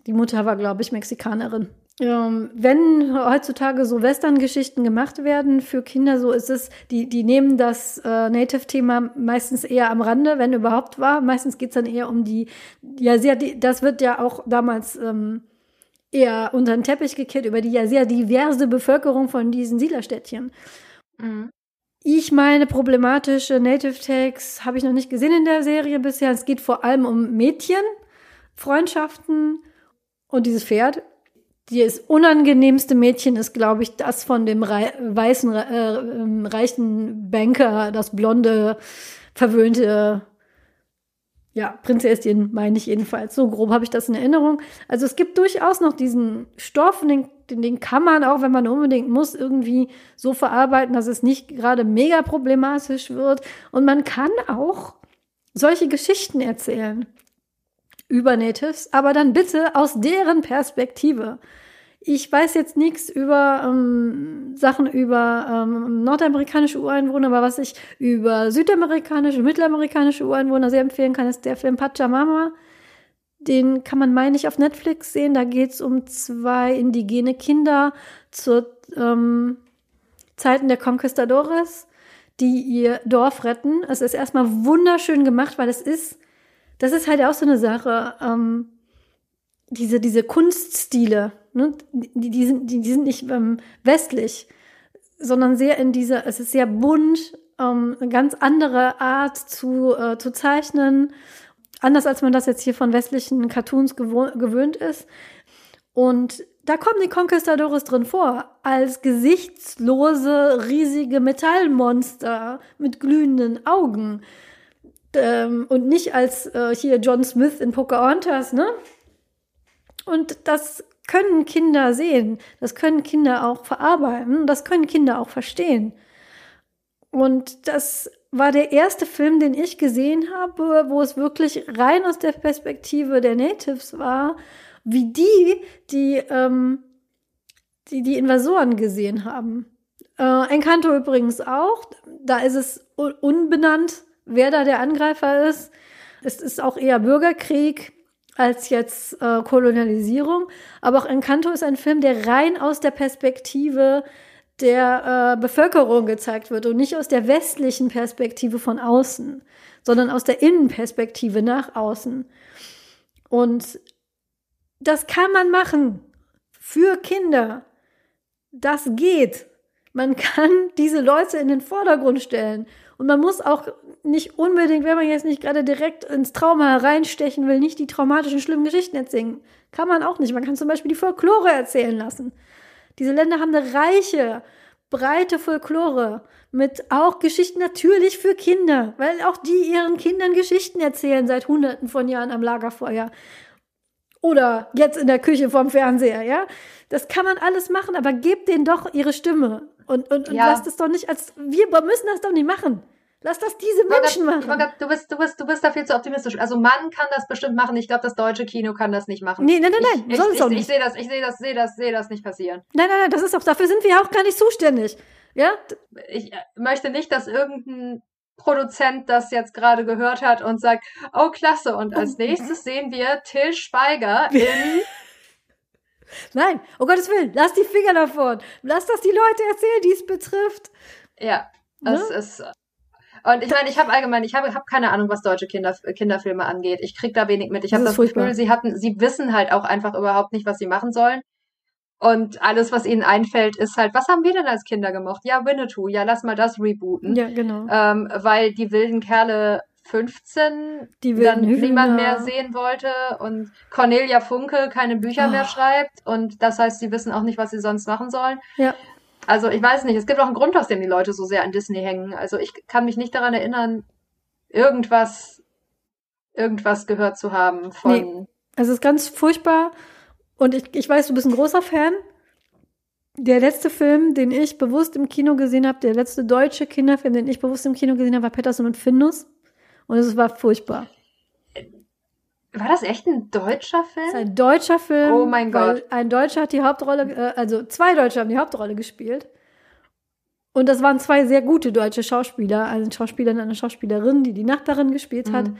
die 0.06 0.12
Mutter 0.12 0.44
war, 0.44 0.56
glaube 0.56 0.82
ich, 0.82 0.92
Mexikanerin. 0.92 1.68
Ähm, 2.00 2.50
wenn 2.54 3.12
heutzutage 3.12 3.84
so 3.84 4.02
Western-Geschichten 4.02 4.84
gemacht 4.84 5.24
werden 5.24 5.60
für 5.60 5.82
Kinder, 5.82 6.20
so 6.20 6.30
ist 6.30 6.48
es, 6.48 6.70
die, 6.92 7.08
die 7.08 7.24
nehmen 7.24 7.56
das 7.56 7.98
äh, 7.98 8.30
Native-Thema 8.30 9.10
meistens 9.16 9.64
eher 9.64 9.90
am 9.90 10.00
Rande, 10.00 10.38
wenn 10.38 10.52
überhaupt 10.52 11.00
war. 11.00 11.20
Meistens 11.20 11.58
geht's 11.58 11.74
dann 11.74 11.86
eher 11.86 12.08
um 12.08 12.22
die, 12.24 12.46
ja, 13.00 13.18
sehr, 13.18 13.34
das 13.34 13.82
wird 13.82 14.00
ja 14.00 14.20
auch 14.20 14.44
damals 14.46 14.94
ähm, 14.94 15.42
eher 16.12 16.50
unter 16.52 16.76
den 16.76 16.84
Teppich 16.84 17.16
gekehrt, 17.16 17.46
über 17.46 17.60
die 17.60 17.72
ja 17.72 17.86
sehr 17.86 18.06
diverse 18.06 18.68
Bevölkerung 18.68 19.28
von 19.28 19.50
diesen 19.50 19.80
Siedlerstädtchen. 19.80 20.52
Mhm. 21.18 21.50
Ich 22.04 22.30
meine, 22.30 22.66
problematische 22.66 23.58
Native 23.58 24.00
Tags 24.00 24.64
habe 24.64 24.78
ich 24.78 24.84
noch 24.84 24.92
nicht 24.92 25.10
gesehen 25.10 25.32
in 25.32 25.44
der 25.44 25.64
Serie 25.64 25.98
bisher. 25.98 26.30
Es 26.30 26.44
geht 26.44 26.60
vor 26.60 26.84
allem 26.84 27.04
um 27.04 27.36
Mädchen, 27.36 27.82
Freundschaften 28.54 29.58
und 30.28 30.46
dieses 30.46 30.62
Pferd 30.64 31.02
das 31.70 31.98
unangenehmste 31.98 32.94
Mädchen 32.94 33.36
ist, 33.36 33.52
glaube 33.52 33.82
ich, 33.82 33.96
das 33.96 34.24
von 34.24 34.46
dem 34.46 34.62
rei 34.62 34.92
weißen, 35.00 35.52
äh, 35.52 35.94
ähm, 35.96 36.46
reichen 36.46 37.30
Banker, 37.30 37.92
das 37.92 38.14
blonde, 38.14 38.78
verwöhnte, 39.34 40.22
ja, 41.52 41.78
Prinzessin, 41.82 42.50
meine 42.52 42.76
ich 42.76 42.86
jedenfalls. 42.86 43.34
So 43.34 43.48
grob 43.48 43.70
habe 43.70 43.84
ich 43.84 43.90
das 43.90 44.08
in 44.08 44.14
Erinnerung. 44.14 44.60
Also 44.86 45.06
es 45.06 45.16
gibt 45.16 45.38
durchaus 45.38 45.80
noch 45.80 45.92
diesen 45.92 46.46
Stoff, 46.56 47.00
den, 47.00 47.28
den 47.50 47.80
kann 47.80 48.04
man 48.04 48.22
auch, 48.22 48.42
wenn 48.42 48.52
man 48.52 48.68
unbedingt 48.68 49.08
muss, 49.08 49.34
irgendwie 49.34 49.88
so 50.14 50.34
verarbeiten, 50.34 50.94
dass 50.94 51.08
es 51.08 51.22
nicht 51.22 51.48
gerade 51.48 51.84
mega 51.84 52.22
problematisch 52.22 53.10
wird. 53.10 53.40
Und 53.72 53.84
man 53.84 54.04
kann 54.04 54.30
auch 54.46 54.94
solche 55.52 55.88
Geschichten 55.88 56.40
erzählen 56.40 57.06
über 58.08 58.36
Natives, 58.36 58.92
aber 58.92 59.12
dann 59.12 59.32
bitte 59.32 59.74
aus 59.74 60.00
deren 60.00 60.40
Perspektive. 60.40 61.38
Ich 62.00 62.30
weiß 62.30 62.54
jetzt 62.54 62.76
nichts 62.76 63.10
über 63.10 63.62
ähm, 63.64 64.56
Sachen 64.56 64.86
über 64.86 65.46
ähm, 65.50 66.04
nordamerikanische 66.04 66.80
Ureinwohner, 66.80 67.26
aber 67.26 67.42
was 67.42 67.58
ich 67.58 67.74
über 67.98 68.50
südamerikanische, 68.50 69.42
mittelamerikanische 69.42 70.24
Ureinwohner 70.24 70.70
sehr 70.70 70.80
empfehlen 70.80 71.12
kann, 71.12 71.26
ist 71.26 71.44
der 71.44 71.56
Film 71.56 71.76
Pachamama. 71.76 72.52
Den 73.40 73.84
kann 73.84 73.98
man, 73.98 74.14
meine 74.14 74.36
ich, 74.36 74.48
auf 74.48 74.58
Netflix 74.58 75.12
sehen. 75.12 75.34
Da 75.34 75.44
geht 75.44 75.72
es 75.72 75.80
um 75.80 76.06
zwei 76.06 76.74
indigene 76.74 77.34
Kinder 77.34 77.92
zur 78.30 78.76
ähm, 78.96 79.58
Zeiten 80.36 80.68
der 80.68 80.76
Conquistadores, 80.76 81.86
die 82.40 82.62
ihr 82.62 83.00
Dorf 83.04 83.44
retten. 83.44 83.82
Es 83.88 84.00
ist 84.00 84.14
erstmal 84.14 84.46
wunderschön 84.64 85.24
gemacht, 85.24 85.58
weil 85.58 85.68
es 85.68 85.80
ist 85.80 86.18
das 86.78 86.92
ist 86.92 87.08
halt 87.08 87.20
auch 87.22 87.34
so 87.34 87.44
eine 87.44 87.58
Sache. 87.58 88.14
Ähm, 88.20 88.78
diese, 89.70 90.00
diese 90.00 90.22
Kunststile, 90.22 91.32
ne? 91.52 91.74
die, 91.92 92.30
die, 92.30 92.46
sind, 92.46 92.70
die, 92.70 92.80
die 92.80 92.92
sind 92.92 93.04
nicht 93.04 93.28
ähm, 93.30 93.58
westlich. 93.84 94.48
sondern 95.18 95.56
sehr 95.56 95.78
in 95.78 95.92
dieser, 95.92 96.26
es 96.26 96.40
ist 96.40 96.52
sehr 96.52 96.66
bunt, 96.66 97.36
ähm, 97.58 97.96
eine 98.00 98.08
ganz 98.08 98.34
andere 98.34 99.00
Art 99.00 99.36
zu, 99.36 99.94
äh, 99.94 100.16
zu 100.18 100.32
zeichnen. 100.32 101.12
Anders 101.80 102.06
als 102.06 102.22
man 102.22 102.32
das 102.32 102.46
jetzt 102.46 102.62
hier 102.62 102.74
von 102.74 102.92
westlichen 102.92 103.48
Cartoons 103.48 103.94
gewöhnt 103.94 104.76
ist. 104.76 105.06
Und 105.92 106.44
da 106.64 106.76
kommen 106.76 107.00
die 107.02 107.08
Conquistadores 107.08 107.84
drin 107.84 108.04
vor, 108.04 108.44
als 108.62 109.00
gesichtslose, 109.00 110.68
riesige 110.68 111.20
Metallmonster 111.20 112.60
mit 112.78 113.00
glühenden 113.00 113.64
Augen. 113.66 114.22
Ähm, 115.14 115.66
und 115.68 115.88
nicht 115.88 116.14
als 116.14 116.46
äh, 116.46 116.74
hier 116.74 116.96
John 116.96 117.24
Smith 117.24 117.60
in 117.60 117.72
Pocahontas, 117.72 118.52
ne? 118.52 118.66
Und 120.04 120.46
das 120.48 120.84
können 121.06 121.44
Kinder 121.44 121.94
sehen, 121.94 122.38
das 122.60 122.74
können 122.74 123.02
Kinder 123.02 123.46
auch 123.46 123.64
verarbeiten, 123.64 124.46
das 124.46 124.64
können 124.64 124.86
Kinder 124.86 125.18
auch 125.18 125.28
verstehen. 125.28 125.92
Und 127.10 127.66
das 127.66 128.10
war 128.30 128.52
der 128.52 128.72
erste 128.72 129.06
Film, 129.06 129.40
den 129.40 129.54
ich 129.54 129.78
gesehen 129.78 130.26
habe, 130.34 130.86
wo 130.88 131.00
es 131.00 131.16
wirklich 131.16 131.64
rein 131.66 132.04
aus 132.04 132.18
der 132.18 132.32
Perspektive 132.32 133.20
der 133.20 133.34
Natives 133.34 133.98
war, 133.98 134.36
wie 134.84 135.12
die, 135.12 135.62
die, 135.90 136.22
ähm, 136.28 136.84
die, 137.90 138.02
die 138.02 138.18
Invasoren 138.18 138.76
gesehen 138.76 139.24
haben. 139.24 139.66
Äh, 140.18 140.52
Encanto 140.52 140.94
übrigens 140.94 141.40
auch. 141.40 141.82
Da 142.20 142.40
ist 142.40 142.54
es 142.54 142.86
unbenannt, 142.96 144.02
wer 144.28 144.50
da 144.50 144.64
der 144.64 144.80
Angreifer 144.80 145.48
ist. 145.48 145.72
Es 146.22 146.40
ist 146.40 146.60
auch 146.60 146.76
eher 146.76 146.98
Bürgerkrieg 146.98 147.92
als 148.36 148.68
jetzt 148.68 149.20
äh, 149.20 149.42
Kolonialisierung. 149.42 150.48
Aber 150.80 150.98
auch 150.98 151.06
Encanto 151.06 151.50
ist 151.50 151.64
ein 151.64 151.76
Film, 151.76 152.00
der 152.00 152.26
rein 152.26 152.60
aus 152.60 152.80
der 152.80 152.92
Perspektive 152.92 154.04
der 154.60 155.36
äh, 155.36 155.40
Bevölkerung 155.40 156.06
gezeigt 156.06 156.50
wird 156.50 156.66
und 156.66 156.76
nicht 156.76 156.96
aus 156.96 157.08
der 157.08 157.28
westlichen 157.28 157.88
Perspektive 157.88 158.58
von 158.58 158.78
außen, 158.78 159.42
sondern 159.82 160.10
aus 160.10 160.24
der 160.24 160.42
Innenperspektive 160.42 161.42
nach 161.42 161.76
außen. 161.76 162.28
Und 163.28 163.80
das 164.80 165.06
kann 165.06 165.30
man 165.32 165.50
machen 165.50 166.00
für 166.60 166.96
Kinder. 166.96 167.64
Das 168.52 168.88
geht. 168.96 169.46
Man 169.92 170.16
kann 170.16 170.50
diese 170.76 171.00
Leute 171.00 171.38
in 171.38 171.48
den 171.48 171.60
Vordergrund 171.60 172.22
stellen. 172.22 172.66
Und 172.98 173.06
man 173.06 173.20
muss 173.20 173.40
auch 173.40 173.68
nicht 174.02 174.38
unbedingt, 174.38 174.84
wenn 174.84 174.96
man 174.96 175.08
jetzt 175.08 175.24
nicht 175.24 175.40
gerade 175.40 175.64
direkt 175.64 176.04
ins 176.04 176.32
Trauma 176.32 176.70
hereinstechen 176.70 177.46
will, 177.48 177.58
nicht 177.58 177.78
die 177.78 177.86
traumatischen, 177.86 178.40
schlimmen 178.40 178.64
Geschichten 178.64 178.96
erzählen. 178.96 179.40
Kann 179.72 179.88
man 179.88 180.02
auch 180.02 180.18
nicht. 180.18 180.32
Man 180.32 180.44
kann 180.44 180.56
zum 180.56 180.68
Beispiel 180.68 180.88
die 180.88 180.94
Folklore 180.94 181.50
erzählen 181.50 181.96
lassen. 181.96 182.32
Diese 182.98 183.12
Länder 183.12 183.38
haben 183.38 183.54
eine 183.54 183.74
reiche, 183.74 184.42
breite 184.90 185.38
Folklore 185.38 186.22
mit 186.50 186.90
auch 186.90 187.18
Geschichten 187.18 187.58
natürlich 187.58 188.18
für 188.18 188.34
Kinder, 188.34 188.94
weil 188.96 189.20
auch 189.22 189.36
die 189.36 189.70
ihren 189.70 189.98
Kindern 189.98 190.32
Geschichten 190.32 190.80
erzählen 190.80 191.26
seit 191.26 191.48
hunderten 191.48 191.88
von 191.88 192.08
Jahren 192.08 192.30
am 192.30 192.42
Lagerfeuer. 192.42 193.10
Oder 194.20 194.70
jetzt 194.74 194.96
in 194.96 195.06
der 195.06 195.18
Küche 195.18 195.50
vorm 195.50 195.70
Fernseher, 195.70 196.22
ja? 196.22 196.46
Das 196.88 197.06
kann 197.06 197.24
man 197.24 197.38
alles 197.38 197.70
machen, 197.70 197.94
aber 197.94 198.12
gebt 198.12 198.48
denen 198.48 198.64
doch 198.64 198.92
ihre 198.94 199.12
Stimme. 199.12 199.68
Und, 199.86 200.10
und, 200.10 200.28
und 200.28 200.34
ja. 200.34 200.46
lasst 200.46 200.66
es 200.66 200.76
doch 200.76 200.88
nicht 200.88 201.08
als, 201.08 201.34
wir 201.36 201.66
müssen 201.82 202.06
das 202.06 202.20
doch 202.20 202.32
nicht 202.32 202.46
machen. 202.46 202.82
Lass 203.20 203.40
das 203.40 203.56
diese 203.58 203.84
Menschen 203.86 204.24
machen. 204.24 204.46
Margaret, 204.46 204.80
du 204.80 204.86
bist, 204.86 205.10
du 205.10 205.18
bist, 205.18 205.40
du 205.40 205.44
bist 205.44 205.64
da 205.64 205.72
viel 205.72 205.84
zu 205.84 205.94
optimistisch. 205.94 206.38
Also 206.38 206.56
man 206.56 206.90
kann 206.90 207.06
das 207.14 207.26
bestimmt 207.26 207.56
machen. 207.56 207.76
Ich 207.76 207.88
glaube, 207.88 208.02
das 208.02 208.14
deutsche 208.14 208.46
Kino 208.46 208.74
kann 208.74 208.92
das 208.92 209.08
nicht 209.08 209.22
machen. 209.22 209.44
Nee, 209.44 209.58
nein, 209.58 209.72
nein, 209.72 209.82
nein. 209.82 210.04
Ich, 210.08 210.16
soll 210.16 210.32
ich, 210.32 210.40
nicht. 210.40 210.60
Ich 210.60 210.66
sehe 210.66 210.78
das, 210.78 210.94
ich 210.94 211.08
sehe 211.08 211.20
das, 211.20 211.38
sehe 211.38 211.54
das, 211.54 211.74
sehe 211.74 211.92
das 211.92 212.10
nicht 212.10 212.22
passieren. 212.22 212.62
Nein, 212.74 212.88
nein, 212.88 213.00
nein. 213.00 213.10
Das 213.10 213.22
ist 213.22 213.34
auch, 213.34 213.42
dafür 213.42 213.66
sind 213.66 213.82
wir 213.82 214.00
auch 214.00 214.10
gar 214.10 214.22
nicht 214.22 214.38
zuständig. 214.38 214.96
Ja? 215.34 215.50
Ich 216.08 216.32
äh, 216.32 216.36
möchte 216.54 216.90
nicht, 216.90 217.10
dass 217.10 217.26
irgendein 217.26 218.02
Produzent 218.36 219.08
das 219.08 219.32
jetzt 219.32 219.52
gerade 219.52 219.84
gehört 219.84 220.22
hat 220.22 220.40
und 220.40 220.60
sagt, 220.60 220.86
oh 221.12 221.30
klasse. 221.30 221.76
Und 221.76 221.96
als 221.96 222.18
nächstes 222.18 222.62
sehen 222.62 222.92
wir 222.92 223.22
Till 223.24 223.52
Schweiger 223.52 224.28
in 224.32 224.80
Nein, 226.32 226.60
um 226.78 226.86
Gottes 226.86 227.10
Willen, 227.10 227.32
lass 227.34 227.52
die 227.52 227.64
Finger 227.64 227.92
davon. 227.94 228.40
Lass 228.62 228.86
das 228.86 229.00
die 229.00 229.08
Leute 229.10 229.42
erzählen, 229.50 229.82
die 229.84 229.92
es 229.92 230.06
betrifft. 230.06 230.70
Ja, 231.18 231.50
es 231.84 232.08
ne? 232.08 232.16
ist 232.16 232.44
und 233.24 233.42
ich 233.42 233.50
meine, 233.50 233.68
ich 233.68 233.78
habe 233.78 233.92
allgemein, 233.92 234.24
ich 234.24 234.34
habe 234.34 234.54
hab 234.54 234.66
keine 234.66 234.90
Ahnung, 234.90 235.08
was 235.08 235.22
deutsche 235.22 235.46
Kinder, 235.46 235.74
Kinderfilme 235.96 236.44
angeht. 236.44 236.80
Ich 236.82 236.96
krieg 236.96 237.14
da 237.14 237.28
wenig 237.28 237.50
mit. 237.50 237.64
Ich 237.64 237.74
habe 237.74 237.84
das, 237.84 237.96
das 237.96 238.12
Gefühl, 238.12 238.34
sie 238.34 238.50
hatten, 238.50 238.76
sie 238.76 238.96
wissen 238.98 239.32
halt 239.32 239.52
auch 239.52 239.64
einfach 239.64 239.94
überhaupt 239.94 240.32
nicht, 240.32 240.46
was 240.46 240.58
sie 240.58 240.66
machen 240.66 240.92
sollen. 240.92 241.20
Und 242.00 242.40
alles, 242.42 242.70
was 242.70 242.86
ihnen 242.86 243.02
einfällt, 243.02 243.56
ist 243.56 243.76
halt, 243.76 243.92
was 243.92 244.06
haben 244.06 244.22
wir 244.22 244.32
denn 244.32 244.46
als 244.46 244.62
Kinder 244.62 244.92
gemocht? 244.92 245.22
Ja, 245.24 245.44
Winnetou, 245.44 245.88
ja, 245.88 246.04
lass 246.04 246.22
mal 246.22 246.36
das 246.36 246.60
rebooten. 246.60 247.16
Ja, 247.16 247.28
genau. 247.28 247.66
Ähm, 247.68 248.08
weil 248.14 248.54
die 248.54 248.70
wilden 248.70 249.00
Kerle 249.00 249.62
15 249.88 250.88
die 251.02 251.14
dann 251.14 251.44
Hühner. 251.44 251.60
niemand 251.60 251.96
mehr 251.96 252.20
sehen 252.20 252.54
wollte 252.54 252.92
und 253.20 253.50
Cornelia 253.70 254.20
Funke 254.20 254.68
keine 254.70 254.96
Bücher 254.96 255.26
oh. 255.28 255.30
mehr 255.30 255.44
schreibt 255.44 256.04
und 256.04 256.42
das 256.42 256.58
heißt, 256.58 256.78
sie 256.78 256.92
wissen 256.92 257.10
auch 257.10 257.22
nicht, 257.22 257.38
was 257.38 257.50
sie 257.50 257.58
sonst 257.58 257.88
machen 257.88 258.10
sollen. 258.10 258.38
Ja. 258.56 258.74
Also 259.28 259.50
ich 259.50 259.62
weiß 259.62 259.84
nicht, 259.84 259.94
es 259.94 260.06
gibt 260.06 260.20
auch 260.20 260.24
einen 260.24 260.34
Grund, 260.34 260.56
aus 260.56 260.68
dem 260.68 260.80
die 260.80 260.86
Leute 260.86 261.12
so 261.12 261.26
sehr 261.26 261.44
an 261.44 261.52
Disney 261.52 261.82
hängen. 261.82 262.14
Also 262.14 262.38
ich 262.38 262.66
kann 262.66 262.86
mich 262.86 262.96
nicht 262.96 263.14
daran 263.14 263.34
erinnern, 263.34 263.84
irgendwas, 264.48 265.42
irgendwas 266.32 266.86
gehört 266.86 267.18
zu 267.18 267.30
haben 267.30 267.70
von. 267.70 267.90
Nee. 267.92 268.26
Es 268.56 268.68
ist 268.68 268.80
ganz 268.80 269.08
furchtbar. 269.08 269.72
Und 270.38 270.54
ich, 270.54 270.74
ich 270.74 270.88
weiß, 270.88 271.08
du 271.08 271.14
bist 271.14 271.26
ein 271.26 271.34
großer 271.34 271.60
Fan. 271.60 271.92
Der 273.18 273.38
letzte 273.38 273.68
Film, 273.68 274.14
den 274.14 274.30
ich 274.30 274.56
bewusst 274.56 274.96
im 274.96 275.10
Kino 275.10 275.36
gesehen 275.36 275.66
habe, 275.66 275.78
der 275.80 275.92
letzte 275.92 276.24
deutsche 276.24 276.66
Kinderfilm, 276.66 277.12
den 277.12 277.28
ich 277.28 277.38
bewusst 277.38 277.66
im 277.66 277.74
Kino 277.74 277.96
gesehen 277.96 278.14
habe, 278.14 278.22
war 278.22 278.30
Peterson 278.30 278.64
und 278.64 278.78
Findus. 278.78 279.26
Und 279.88 279.98
es 279.98 280.16
war 280.16 280.34
furchtbar. 280.34 280.86
War 282.60 282.68
das 282.68 282.82
echt 282.82 283.06
ein 283.06 283.30
deutscher 283.30 283.84
Film? 283.84 284.06
Das 284.06 284.20
ist 284.20 284.26
ein 284.28 284.34
deutscher 284.34 284.78
Film. 284.78 285.12
Oh 285.12 285.26
mein 285.26 285.52
Gott. 285.52 285.84
Ein 285.90 286.08
Deutscher 286.10 286.42
hat 286.42 286.52
die 286.52 286.62
Hauptrolle, 286.62 287.02
äh, 287.12 287.38
also 287.38 287.64
zwei 287.64 287.94
Deutsche 287.94 288.20
haben 288.20 288.28
die 288.28 288.38
Hauptrolle 288.38 288.74
gespielt. 288.74 289.28
Und 290.52 290.68
das 290.68 290.82
waren 290.82 290.98
zwei 290.98 291.26
sehr 291.26 291.42
gute 291.42 291.72
deutsche 291.72 292.02
Schauspieler, 292.02 292.66
also 292.66 292.84
ein 292.84 292.92
Schauspieler 292.92 293.32
und 293.32 293.40
eine 293.40 293.54
Schauspielerin, 293.54 294.24
die 294.24 294.32
die 294.32 294.44
Nachbarin 294.44 294.90
gespielt 294.90 295.32
hat. 295.32 295.48
Mhm. 295.48 295.58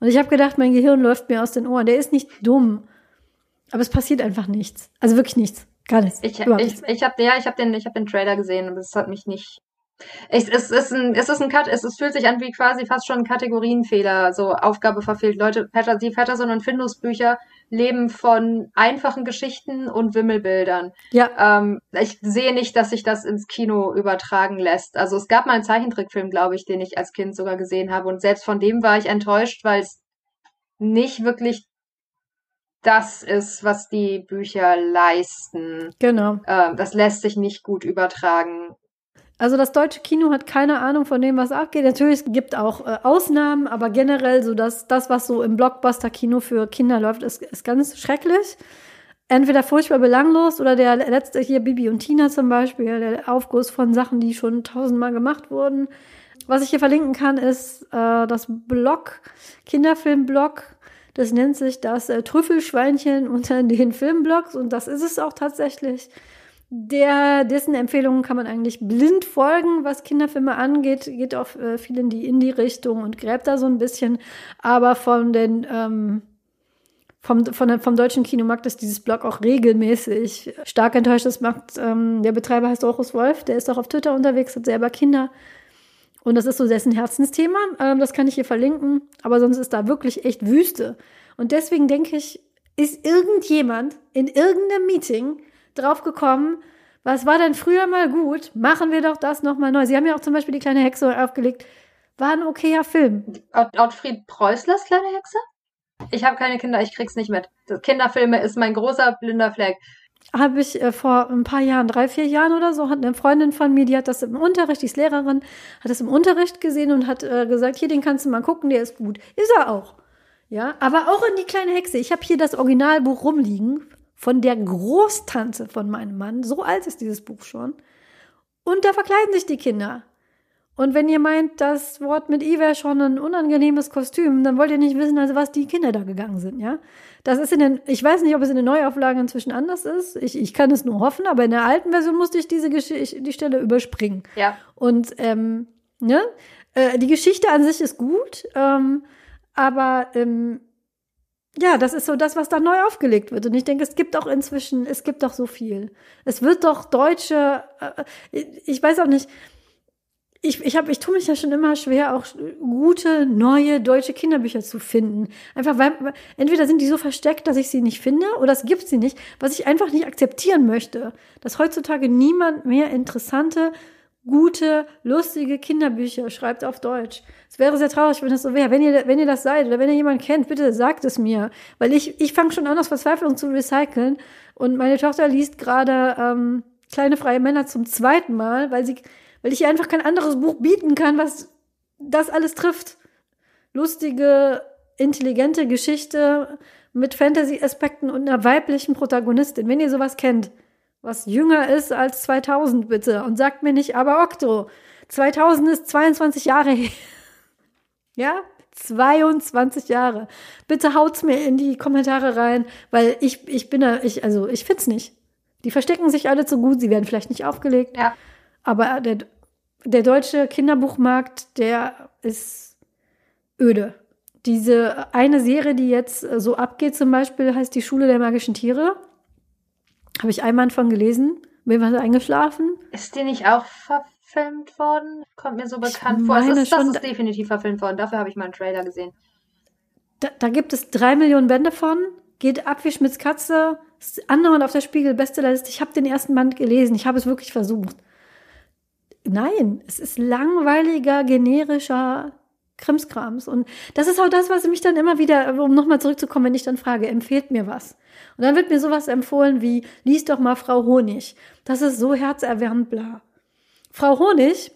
Und 0.00 0.08
ich 0.08 0.18
habe 0.18 0.28
gedacht, 0.28 0.58
mein 0.58 0.72
Gehirn 0.72 1.00
läuft 1.00 1.28
mir 1.28 1.42
aus 1.42 1.52
den 1.52 1.66
Ohren. 1.66 1.86
Der 1.86 1.96
ist 1.96 2.12
nicht 2.12 2.28
dumm, 2.42 2.88
aber 3.70 3.82
es 3.82 3.90
passiert 3.90 4.20
einfach 4.22 4.48
nichts. 4.48 4.90
Also 4.98 5.16
wirklich 5.16 5.36
nichts. 5.36 5.66
Gar 5.86 6.02
nichts. 6.02 6.20
Ich, 6.22 6.40
ich, 6.40 6.82
ich 6.86 7.02
habe 7.02 7.22
ja, 7.22 7.32
ich 7.38 7.46
habe 7.46 7.56
den, 7.56 7.74
ich 7.74 7.84
habe 7.84 7.94
den 7.94 8.06
Trailer 8.06 8.36
gesehen 8.36 8.68
und 8.68 8.76
es 8.76 8.94
hat 8.94 9.08
mich 9.08 9.26
nicht 9.26 9.60
es, 10.28 10.48
es, 10.48 10.70
ist 10.70 10.92
ein, 10.92 11.14
es 11.14 11.28
ist 11.28 11.42
ein 11.42 11.48
Cut, 11.48 11.68
es, 11.68 11.84
es 11.84 11.96
fühlt 11.96 12.12
sich 12.12 12.26
an 12.26 12.40
wie 12.40 12.52
quasi 12.52 12.86
fast 12.86 13.06
schon 13.06 13.18
ein 13.18 13.24
Kategorienfehler, 13.24 14.32
so 14.32 14.52
Aufgabe 14.52 15.02
verfehlt. 15.02 15.38
Leute, 15.38 15.68
die 16.00 16.10
Patterson 16.10 16.50
und 16.50 16.62
Findus 16.62 16.98
Bücher 16.98 17.38
leben 17.70 18.08
von 18.08 18.70
einfachen 18.74 19.24
Geschichten 19.24 19.88
und 19.88 20.14
Wimmelbildern. 20.14 20.92
Ja. 21.12 21.58
Ähm, 21.58 21.80
ich 21.92 22.18
sehe 22.20 22.52
nicht, 22.52 22.76
dass 22.76 22.90
sich 22.90 23.02
das 23.02 23.24
ins 23.24 23.46
Kino 23.46 23.94
übertragen 23.94 24.58
lässt. 24.58 24.96
Also 24.96 25.16
es 25.16 25.28
gab 25.28 25.46
mal 25.46 25.54
einen 25.54 25.64
Zeichentrickfilm, 25.64 26.30
glaube 26.30 26.56
ich, 26.56 26.64
den 26.64 26.80
ich 26.80 26.98
als 26.98 27.12
Kind 27.12 27.36
sogar 27.36 27.56
gesehen 27.56 27.92
habe 27.92 28.08
und 28.08 28.20
selbst 28.20 28.44
von 28.44 28.60
dem 28.60 28.82
war 28.82 28.98
ich 28.98 29.06
enttäuscht, 29.06 29.64
weil 29.64 29.80
es 29.80 30.00
nicht 30.78 31.22
wirklich 31.24 31.66
das 32.82 33.22
ist, 33.22 33.62
was 33.62 33.88
die 33.88 34.20
Bücher 34.20 34.76
leisten. 34.76 35.94
Genau. 35.98 36.38
Ähm, 36.46 36.76
das 36.76 36.94
lässt 36.94 37.22
sich 37.22 37.36
nicht 37.36 37.62
gut 37.62 37.84
übertragen. 37.84 38.74
Also 39.40 39.56
das 39.56 39.72
deutsche 39.72 40.00
Kino 40.00 40.30
hat 40.32 40.46
keine 40.46 40.80
Ahnung 40.80 41.06
von 41.06 41.22
dem, 41.22 41.38
was 41.38 41.50
abgeht. 41.50 41.84
Natürlich 41.84 42.24
gibt 42.26 42.54
auch 42.54 42.86
äh, 42.86 42.98
Ausnahmen, 43.02 43.66
aber 43.68 43.88
generell 43.88 44.42
so 44.42 44.52
dass 44.52 44.86
das, 44.86 45.08
was 45.08 45.26
so 45.26 45.42
im 45.42 45.56
Blockbuster-Kino 45.56 46.40
für 46.40 46.66
Kinder 46.66 47.00
läuft, 47.00 47.22
ist, 47.22 47.40
ist 47.40 47.64
ganz 47.64 47.98
schrecklich. 47.98 48.58
Entweder 49.28 49.62
furchtbar 49.62 49.98
belanglos 49.98 50.60
oder 50.60 50.76
der 50.76 50.94
letzte 50.96 51.40
hier 51.40 51.60
Bibi 51.60 51.88
und 51.88 52.00
Tina 52.00 52.28
zum 52.28 52.50
Beispiel, 52.50 53.00
der 53.00 53.30
Aufguss 53.30 53.70
von 53.70 53.94
Sachen, 53.94 54.20
die 54.20 54.34
schon 54.34 54.62
tausendmal 54.62 55.10
gemacht 55.10 55.50
wurden. 55.50 55.88
Was 56.46 56.60
ich 56.62 56.68
hier 56.68 56.78
verlinken 56.78 57.14
kann, 57.14 57.38
ist 57.38 57.84
äh, 57.94 58.26
das 58.26 58.44
Blog, 58.46 59.22
Kinderfilm-Blog. 59.64 60.64
Das 61.14 61.32
nennt 61.32 61.56
sich 61.56 61.80
das 61.80 62.10
äh, 62.10 62.22
Trüffelschweinchen 62.22 63.26
unter 63.26 63.62
den 63.62 63.92
Filmblogs 63.92 64.54
und 64.54 64.70
das 64.74 64.86
ist 64.86 65.02
es 65.02 65.18
auch 65.18 65.32
tatsächlich 65.32 66.10
der, 66.72 67.44
dessen 67.44 67.74
Empfehlungen 67.74 68.22
kann 68.22 68.36
man 68.36 68.46
eigentlich 68.46 68.78
blind 68.80 69.24
folgen, 69.24 69.82
was 69.82 70.04
Kinderfilme 70.04 70.54
angeht. 70.54 71.04
Geht 71.04 71.34
auch 71.34 71.56
äh, 71.56 71.78
viel 71.78 71.98
in 71.98 72.10
die 72.10 72.26
Indie-Richtung 72.26 73.02
und 73.02 73.18
gräbt 73.18 73.48
da 73.48 73.58
so 73.58 73.66
ein 73.66 73.78
bisschen. 73.78 74.18
Aber 74.60 74.94
von 74.94 75.32
den, 75.32 75.66
ähm, 75.68 76.22
vom, 77.18 77.44
von 77.44 77.80
vom 77.80 77.96
deutschen 77.96 78.22
Kinomarkt 78.22 78.66
ist 78.66 78.82
dieses 78.82 79.00
Blog 79.00 79.24
auch 79.24 79.42
regelmäßig 79.42 80.54
stark 80.62 80.94
enttäuscht. 80.94 81.26
Das 81.26 81.40
macht, 81.40 81.76
ähm, 81.76 82.22
der 82.22 82.32
Betreiber 82.32 82.68
heißt 82.68 82.84
Orchus 82.84 83.14
Wolf, 83.14 83.42
der 83.42 83.56
ist 83.56 83.68
auch 83.68 83.76
auf 83.76 83.88
Twitter 83.88 84.14
unterwegs, 84.14 84.54
hat 84.54 84.64
selber 84.64 84.90
Kinder. 84.90 85.30
Und 86.22 86.36
das 86.36 86.46
ist 86.46 86.58
so 86.58 86.68
dessen 86.68 86.92
Herzensthema. 86.92 87.58
Ähm, 87.80 87.98
das 87.98 88.12
kann 88.12 88.28
ich 88.28 88.36
hier 88.36 88.44
verlinken. 88.44 89.02
Aber 89.22 89.40
sonst 89.40 89.58
ist 89.58 89.72
da 89.72 89.88
wirklich 89.88 90.24
echt 90.24 90.46
Wüste. 90.46 90.96
Und 91.36 91.50
deswegen 91.50 91.88
denke 91.88 92.16
ich, 92.16 92.40
ist 92.76 93.04
irgendjemand 93.04 93.96
in 94.12 94.28
irgendeinem 94.28 94.86
Meeting 94.86 95.36
drauf 95.74 96.02
gekommen, 96.02 96.62
Was 97.02 97.24
war 97.24 97.38
denn 97.38 97.54
früher 97.54 97.86
mal 97.86 98.10
gut? 98.10 98.50
Machen 98.54 98.92
wir 98.92 99.00
doch 99.00 99.16
das 99.16 99.42
nochmal 99.42 99.72
neu. 99.72 99.86
Sie 99.86 99.96
haben 99.96 100.06
ja 100.06 100.14
auch 100.14 100.20
zum 100.20 100.34
Beispiel 100.34 100.52
die 100.52 100.58
kleine 100.58 100.80
Hexe 100.80 101.22
aufgelegt. 101.22 101.64
War 102.18 102.32
ein 102.32 102.42
okayer 102.42 102.84
Film. 102.84 103.24
Ott 103.54 103.78
Ottfried 103.78 104.26
Preußlers 104.26 104.84
kleine 104.84 105.06
Hexe? 105.16 105.38
Ich 106.10 106.24
habe 106.24 106.36
keine 106.36 106.58
Kinder, 106.58 106.80
ich 106.82 106.94
krieg's 106.94 107.16
nicht 107.16 107.30
mit. 107.30 107.48
Kinderfilme 107.82 108.42
ist 108.42 108.56
mein 108.58 108.74
großer 108.74 109.16
blinder 109.20 109.52
Fleck. 109.52 109.76
Habe 110.34 110.60
ich 110.60 110.80
äh, 110.80 110.92
vor 110.92 111.30
ein 111.30 111.44
paar 111.44 111.60
Jahren, 111.60 111.88
drei, 111.88 112.06
vier 112.08 112.26
Jahren 112.26 112.52
oder 112.52 112.74
so, 112.74 112.90
hat 112.90 112.98
eine 112.98 113.14
Freundin 113.14 113.52
von 113.52 113.72
mir, 113.72 113.86
die 113.86 113.96
hat 113.96 114.06
das 114.06 114.22
im 114.22 114.36
Unterricht, 114.36 114.82
die 114.82 114.86
ist 114.86 114.96
Lehrerin, 114.98 115.40
hat 115.80 115.90
das 115.90 116.00
im 116.00 116.08
Unterricht 116.08 116.60
gesehen 116.60 116.92
und 116.92 117.06
hat 117.06 117.22
äh, 117.22 117.46
gesagt, 117.46 117.76
hier, 117.76 117.88
den 117.88 118.02
kannst 118.02 118.26
du 118.26 118.30
mal 118.30 118.42
gucken, 118.42 118.68
der 118.70 118.82
ist 118.82 118.96
gut. 118.96 119.18
Ist 119.36 119.50
er 119.56 119.70
auch. 119.70 119.94
Ja, 120.50 120.74
aber 120.80 121.08
auch 121.08 121.22
in 121.26 121.36
die 121.36 121.44
kleine 121.44 121.72
Hexe. 121.72 121.96
Ich 121.96 122.12
habe 122.12 122.22
hier 122.22 122.36
das 122.36 122.54
Originalbuch 122.54 123.24
rumliegen 123.24 123.86
von 124.20 124.42
der 124.42 124.54
Großtante 124.54 125.66
von 125.66 125.88
meinem 125.88 126.18
Mann. 126.18 126.42
So 126.42 126.62
alt 126.62 126.86
ist 126.86 127.00
dieses 127.00 127.22
Buch 127.22 127.40
schon. 127.40 127.72
Und 128.64 128.84
da 128.84 128.92
verkleiden 128.92 129.32
sich 129.32 129.46
die 129.46 129.56
Kinder. 129.56 130.02
Und 130.76 130.92
wenn 130.92 131.08
ihr 131.08 131.18
meint, 131.18 131.58
das 131.58 132.02
Wort 132.02 132.28
mit 132.28 132.42
I 132.42 132.58
wäre 132.58 132.74
schon 132.74 133.00
ein 133.00 133.18
unangenehmes 133.18 133.88
Kostüm, 133.88 134.44
dann 134.44 134.58
wollt 134.58 134.70
ihr 134.72 134.76
nicht 134.76 134.98
wissen, 134.98 135.16
also 135.16 135.34
was 135.34 135.52
die 135.52 135.66
Kinder 135.66 135.90
da 135.90 136.02
gegangen 136.02 136.38
sind, 136.38 136.60
ja? 136.60 136.78
Das 137.24 137.38
ist 137.38 137.50
in 137.50 137.60
den, 137.60 137.80
ich 137.86 138.04
weiß 138.04 138.22
nicht, 138.22 138.36
ob 138.36 138.42
es 138.42 138.50
in 138.50 138.56
den 138.56 138.66
Neuauflagen 138.66 139.22
inzwischen 139.22 139.52
anders 139.52 139.86
ist. 139.86 140.16
Ich, 140.16 140.38
ich 140.38 140.52
kann 140.52 140.70
es 140.70 140.84
nur 140.84 141.00
hoffen, 141.00 141.26
aber 141.26 141.44
in 141.44 141.50
der 141.50 141.64
alten 141.64 141.90
Version 141.90 142.16
musste 142.16 142.36
ich 142.36 142.46
diese 142.46 142.68
Geschichte, 142.68 143.22
die 143.22 143.32
Stelle 143.32 143.58
überspringen. 143.58 144.22
Ja. 144.36 144.58
Und, 144.74 145.14
ähm, 145.16 145.66
ne? 145.98 146.20
Äh, 146.74 146.98
die 146.98 147.06
Geschichte 147.06 147.48
an 147.50 147.64
sich 147.64 147.80
ist 147.80 147.96
gut, 147.96 148.46
ähm, 148.54 149.04
aber, 149.54 150.08
ähm, 150.12 150.60
ja, 151.58 151.78
das 151.78 151.94
ist 151.94 152.06
so 152.06 152.16
das, 152.16 152.36
was 152.36 152.48
da 152.48 152.60
neu 152.60 152.80
aufgelegt 152.86 153.32
wird. 153.32 153.46
Und 153.46 153.54
ich 153.54 153.64
denke, 153.64 153.82
es 153.82 153.96
gibt 153.96 154.16
auch 154.16 154.26
inzwischen, 154.26 154.86
es 154.86 155.02
gibt 155.02 155.22
doch 155.22 155.32
so 155.32 155.46
viel. 155.46 155.90
Es 156.24 156.42
wird 156.42 156.64
doch 156.64 156.84
deutsche, 156.84 157.64
äh, 157.80 158.44
ich 158.64 158.82
weiß 158.82 159.00
auch 159.00 159.06
nicht, 159.06 159.28
ich, 160.42 160.64
ich, 160.64 160.76
hab, 160.76 160.88
ich 160.88 161.00
tue 161.00 161.14
mich 161.14 161.26
ja 161.26 161.36
schon 161.36 161.52
immer 161.52 161.76
schwer, 161.76 162.16
auch 162.16 162.24
gute, 162.60 163.26
neue 163.26 163.80
deutsche 163.80 164.14
Kinderbücher 164.14 164.60
zu 164.60 164.78
finden. 164.78 165.28
Einfach 165.54 165.76
weil, 165.76 165.92
entweder 166.38 166.66
sind 166.66 166.80
die 166.80 166.86
so 166.86 166.96
versteckt, 166.96 167.46
dass 167.46 167.58
ich 167.58 167.68
sie 167.68 167.82
nicht 167.82 168.00
finde, 168.00 168.26
oder 168.40 168.52
es 168.52 168.64
gibt 168.64 168.88
sie 168.88 168.96
nicht, 168.96 169.18
was 169.38 169.58
ich 169.58 169.66
einfach 169.66 169.92
nicht 169.92 170.06
akzeptieren 170.06 170.66
möchte. 170.66 171.12
Dass 171.42 171.58
heutzutage 171.58 172.08
niemand 172.08 172.64
mehr 172.64 172.90
interessante, 172.90 173.72
gute, 174.26 174.86
lustige 175.02 175.58
Kinderbücher 175.58 176.30
schreibt 176.30 176.64
auf 176.64 176.80
Deutsch. 176.80 177.22
Es 177.50 177.58
wäre 177.58 177.78
sehr 177.78 177.88
traurig, 177.88 178.22
wenn 178.22 178.30
das 178.30 178.42
so 178.42 178.54
wäre. 178.54 178.70
Wenn 178.70 178.82
ihr, 178.82 179.06
wenn 179.06 179.18
ihr 179.18 179.26
das 179.26 179.42
seid 179.42 179.66
oder 179.66 179.78
wenn 179.78 179.88
ihr 179.88 179.94
jemanden 179.94 180.22
kennt, 180.22 180.48
bitte 180.48 180.72
sagt 180.72 181.04
es 181.04 181.18
mir. 181.18 181.50
Weil 181.78 181.92
ich, 181.92 182.20
ich 182.20 182.32
fange 182.32 182.52
schon 182.52 182.66
an, 182.66 182.78
aus 182.78 182.88
Verzweiflung 182.88 183.36
zu 183.36 183.48
recyceln. 183.48 184.18
Und 184.54 184.76
meine 184.76 184.98
Tochter 184.98 185.26
liest 185.26 185.58
gerade 185.58 186.16
ähm, 186.18 186.62
Kleine 186.92 187.16
freie 187.16 187.38
Männer 187.38 187.66
zum 187.66 187.86
zweiten 187.86 188.34
Mal, 188.34 188.70
weil 188.70 188.84
sie 188.84 188.96
weil 189.42 189.52
ich 189.52 189.62
ihr 189.62 189.68
einfach 189.68 189.88
kein 189.88 190.02
anderes 190.02 190.38
Buch 190.38 190.56
bieten 190.60 190.94
kann, 190.94 191.16
was 191.16 191.50
das 191.98 192.28
alles 192.28 192.54
trifft. 192.54 192.98
Lustige, 193.72 194.62
intelligente 194.98 195.66
Geschichte 195.66 196.58
mit 196.92 197.14
Fantasy-Aspekten 197.14 198.10
und 198.10 198.28
einer 198.28 198.44
weiblichen 198.44 198.94
Protagonistin. 198.94 199.68
Wenn 199.68 199.80
ihr 199.80 199.88
sowas 199.88 200.16
kennt, 200.16 200.50
was 201.02 201.26
jünger 201.26 201.68
ist 201.68 201.92
als 201.92 202.22
2000, 202.22 202.88
bitte. 202.88 203.24
Und 203.24 203.36
sagt 203.36 203.62
mir 203.62 203.72
nicht, 203.72 203.96
aber 203.96 204.22
Okto. 204.22 204.68
2000 205.08 205.68
ist 205.68 205.88
22 205.88 206.44
Jahre 206.44 206.70
her. 206.70 206.90
ja? 208.16 208.40
22 208.72 209.88
Jahre. 209.88 210.28
Bitte 210.68 210.94
haut's 210.94 211.22
mir 211.22 211.44
in 211.44 211.56
die 211.56 211.76
Kommentare 211.76 212.36
rein, 212.36 212.64
weil 212.90 213.16
ich, 213.20 213.48
ich 213.48 213.68
bin 213.68 213.80
da, 213.80 214.00
ich, 214.02 214.24
also 214.24 214.48
ich 214.48 214.64
find's 214.64 214.86
nicht. 214.86 215.12
Die 215.64 215.70
verstecken 215.70 216.10
sich 216.10 216.28
alle 216.28 216.46
zu 216.46 216.58
gut, 216.58 216.80
sie 216.80 216.90
werden 216.90 217.04
vielleicht 217.04 217.30
nicht 217.30 217.44
aufgelegt. 217.44 217.96
Ja. 217.96 218.14
Aber 218.62 219.00
der, 219.00 219.18
der 219.84 220.02
deutsche 220.02 220.46
Kinderbuchmarkt, 220.46 221.58
der 221.58 222.10
ist 222.22 222.76
öde. 223.60 223.94
Diese 224.46 225.12
eine 225.12 225.40
Serie, 225.40 225.74
die 225.74 225.90
jetzt 225.90 226.20
so 226.20 226.56
abgeht, 226.56 226.96
zum 226.96 227.10
Beispiel, 227.10 227.54
heißt 227.54 227.74
Die 227.74 227.82
Schule 227.82 228.06
der 228.06 228.18
magischen 228.18 228.54
Tiere. 228.54 228.96
Habe 230.20 230.30
ich 230.30 230.42
einmal 230.42 230.70
von 230.70 230.90
gelesen. 230.90 231.40
Bin 231.64 231.80
was 231.80 231.94
eingeschlafen. 231.94 232.76
Ist 232.92 233.14
die 233.14 233.22
nicht 233.22 233.46
auch 233.46 233.64
verfilmt 233.64 234.78
worden? 234.78 235.24
Kommt 235.36 235.56
mir 235.56 235.68
so 235.68 235.78
bekannt 235.78 236.26
vor. 236.26 236.38
Es 236.38 236.48
ist, 236.48 236.72
das 236.72 236.86
ist 236.86 237.02
definitiv 237.02 237.48
verfilmt 237.48 237.80
worden. 237.80 237.96
Dafür 237.96 238.18
habe 238.18 238.28
ich 238.28 238.36
mal 238.36 238.44
einen 238.44 238.52
Trailer 238.52 238.84
gesehen. 238.84 239.12
Da, 240.20 240.28
da 240.38 240.48
gibt 240.48 240.72
es 240.72 240.90
drei 240.90 241.16
Millionen 241.16 241.46
Bände 241.46 241.70
von. 241.70 241.98
Geht 242.38 242.66
ab 242.66 242.84
wie 242.84 242.92
Schmitz 242.92 243.18
Katze. 243.18 243.78
Ist 243.98 244.28
andauernd 244.28 244.64
auf 244.64 244.72
der 244.72 244.80
Spiegel 244.80 245.14
Bestsellerliste. 245.14 245.68
Ich 245.68 245.80
habe 245.80 245.92
den 245.92 246.06
ersten 246.06 246.34
Band 246.34 246.56
gelesen. 246.56 246.94
Ich 246.94 247.06
habe 247.06 247.18
es 247.18 247.26
wirklich 247.26 247.52
versucht. 247.52 247.96
Nein, 249.24 249.82
es 249.86 250.00
ist 250.00 250.18
langweiliger, 250.18 251.24
generischer 251.24 252.32
Krimskrams. 252.80 253.46
Und 253.46 253.68
das 253.94 254.08
ist 254.08 254.20
auch 254.20 254.28
das, 254.28 254.50
was 254.50 254.66
mich 254.66 254.80
dann 254.80 254.96
immer 254.96 255.18
wieder, 255.18 255.54
um 255.62 255.74
nochmal 255.74 256.00
zurückzukommen, 256.00 256.46
wenn 256.46 256.54
ich 256.54 256.64
dann 256.64 256.76
frage, 256.76 257.06
empfehlt 257.06 257.50
mir 257.50 257.66
was? 257.66 257.96
Und 258.36 258.44
dann 258.44 258.56
wird 258.56 258.70
mir 258.70 258.80
sowas 258.80 259.08
empfohlen 259.08 259.60
wie, 259.60 259.86
lies 260.04 260.24
doch 260.24 260.38
mal 260.38 260.56
Frau 260.56 260.84
Honig. 260.84 261.36
Das 261.64 261.82
ist 261.82 261.98
so 261.98 262.14
herzerwärmend, 262.14 262.90
bla. 262.90 263.22
Frau 263.92 264.18
Honig, 264.18 264.72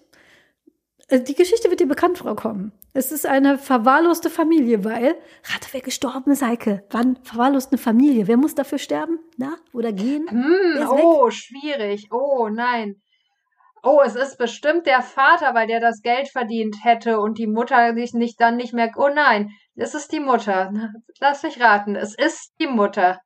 äh, 1.08 1.20
die 1.20 1.34
Geschichte 1.34 1.70
wird 1.70 1.80
dir 1.80 1.88
bekannt 1.88 2.18
vorkommen. 2.18 2.72
Es 2.92 3.10
ist 3.10 3.26
eine 3.26 3.58
verwahrloste 3.58 4.30
Familie, 4.30 4.84
weil, 4.84 5.16
rate, 5.52 5.68
wer 5.72 5.80
gestorben 5.80 6.30
ist, 6.30 6.42
Heike. 6.42 6.84
Wann 6.90 7.18
verwahrlost 7.24 7.72
eine 7.72 7.78
Familie? 7.78 8.28
Wer 8.28 8.36
muss 8.36 8.54
dafür 8.54 8.78
sterben? 8.78 9.18
Na? 9.36 9.56
Oder 9.72 9.92
gehen? 9.92 10.28
Hm, 10.30 10.88
oh, 10.88 11.26
weg? 11.26 11.32
schwierig. 11.32 12.08
Oh, 12.12 12.48
nein 12.48 13.00
oh, 13.84 14.00
es 14.04 14.16
ist 14.16 14.38
bestimmt 14.38 14.86
der 14.86 15.02
Vater, 15.02 15.54
weil 15.54 15.66
der 15.66 15.80
das 15.80 16.00
Geld 16.02 16.28
verdient 16.28 16.76
hätte 16.82 17.20
und 17.20 17.38
die 17.38 17.46
Mutter 17.46 17.94
sich 17.94 18.14
nicht 18.14 18.40
dann 18.40 18.56
nicht 18.56 18.72
mehr. 18.72 18.90
Oh 18.96 19.08
nein, 19.08 19.50
es 19.76 19.94
ist 19.94 20.12
die 20.12 20.20
Mutter. 20.20 20.72
Lass 21.20 21.42
mich 21.42 21.60
raten, 21.60 21.94
es 21.94 22.14
ist 22.14 22.54
die 22.60 22.66
Mutter. 22.66 23.20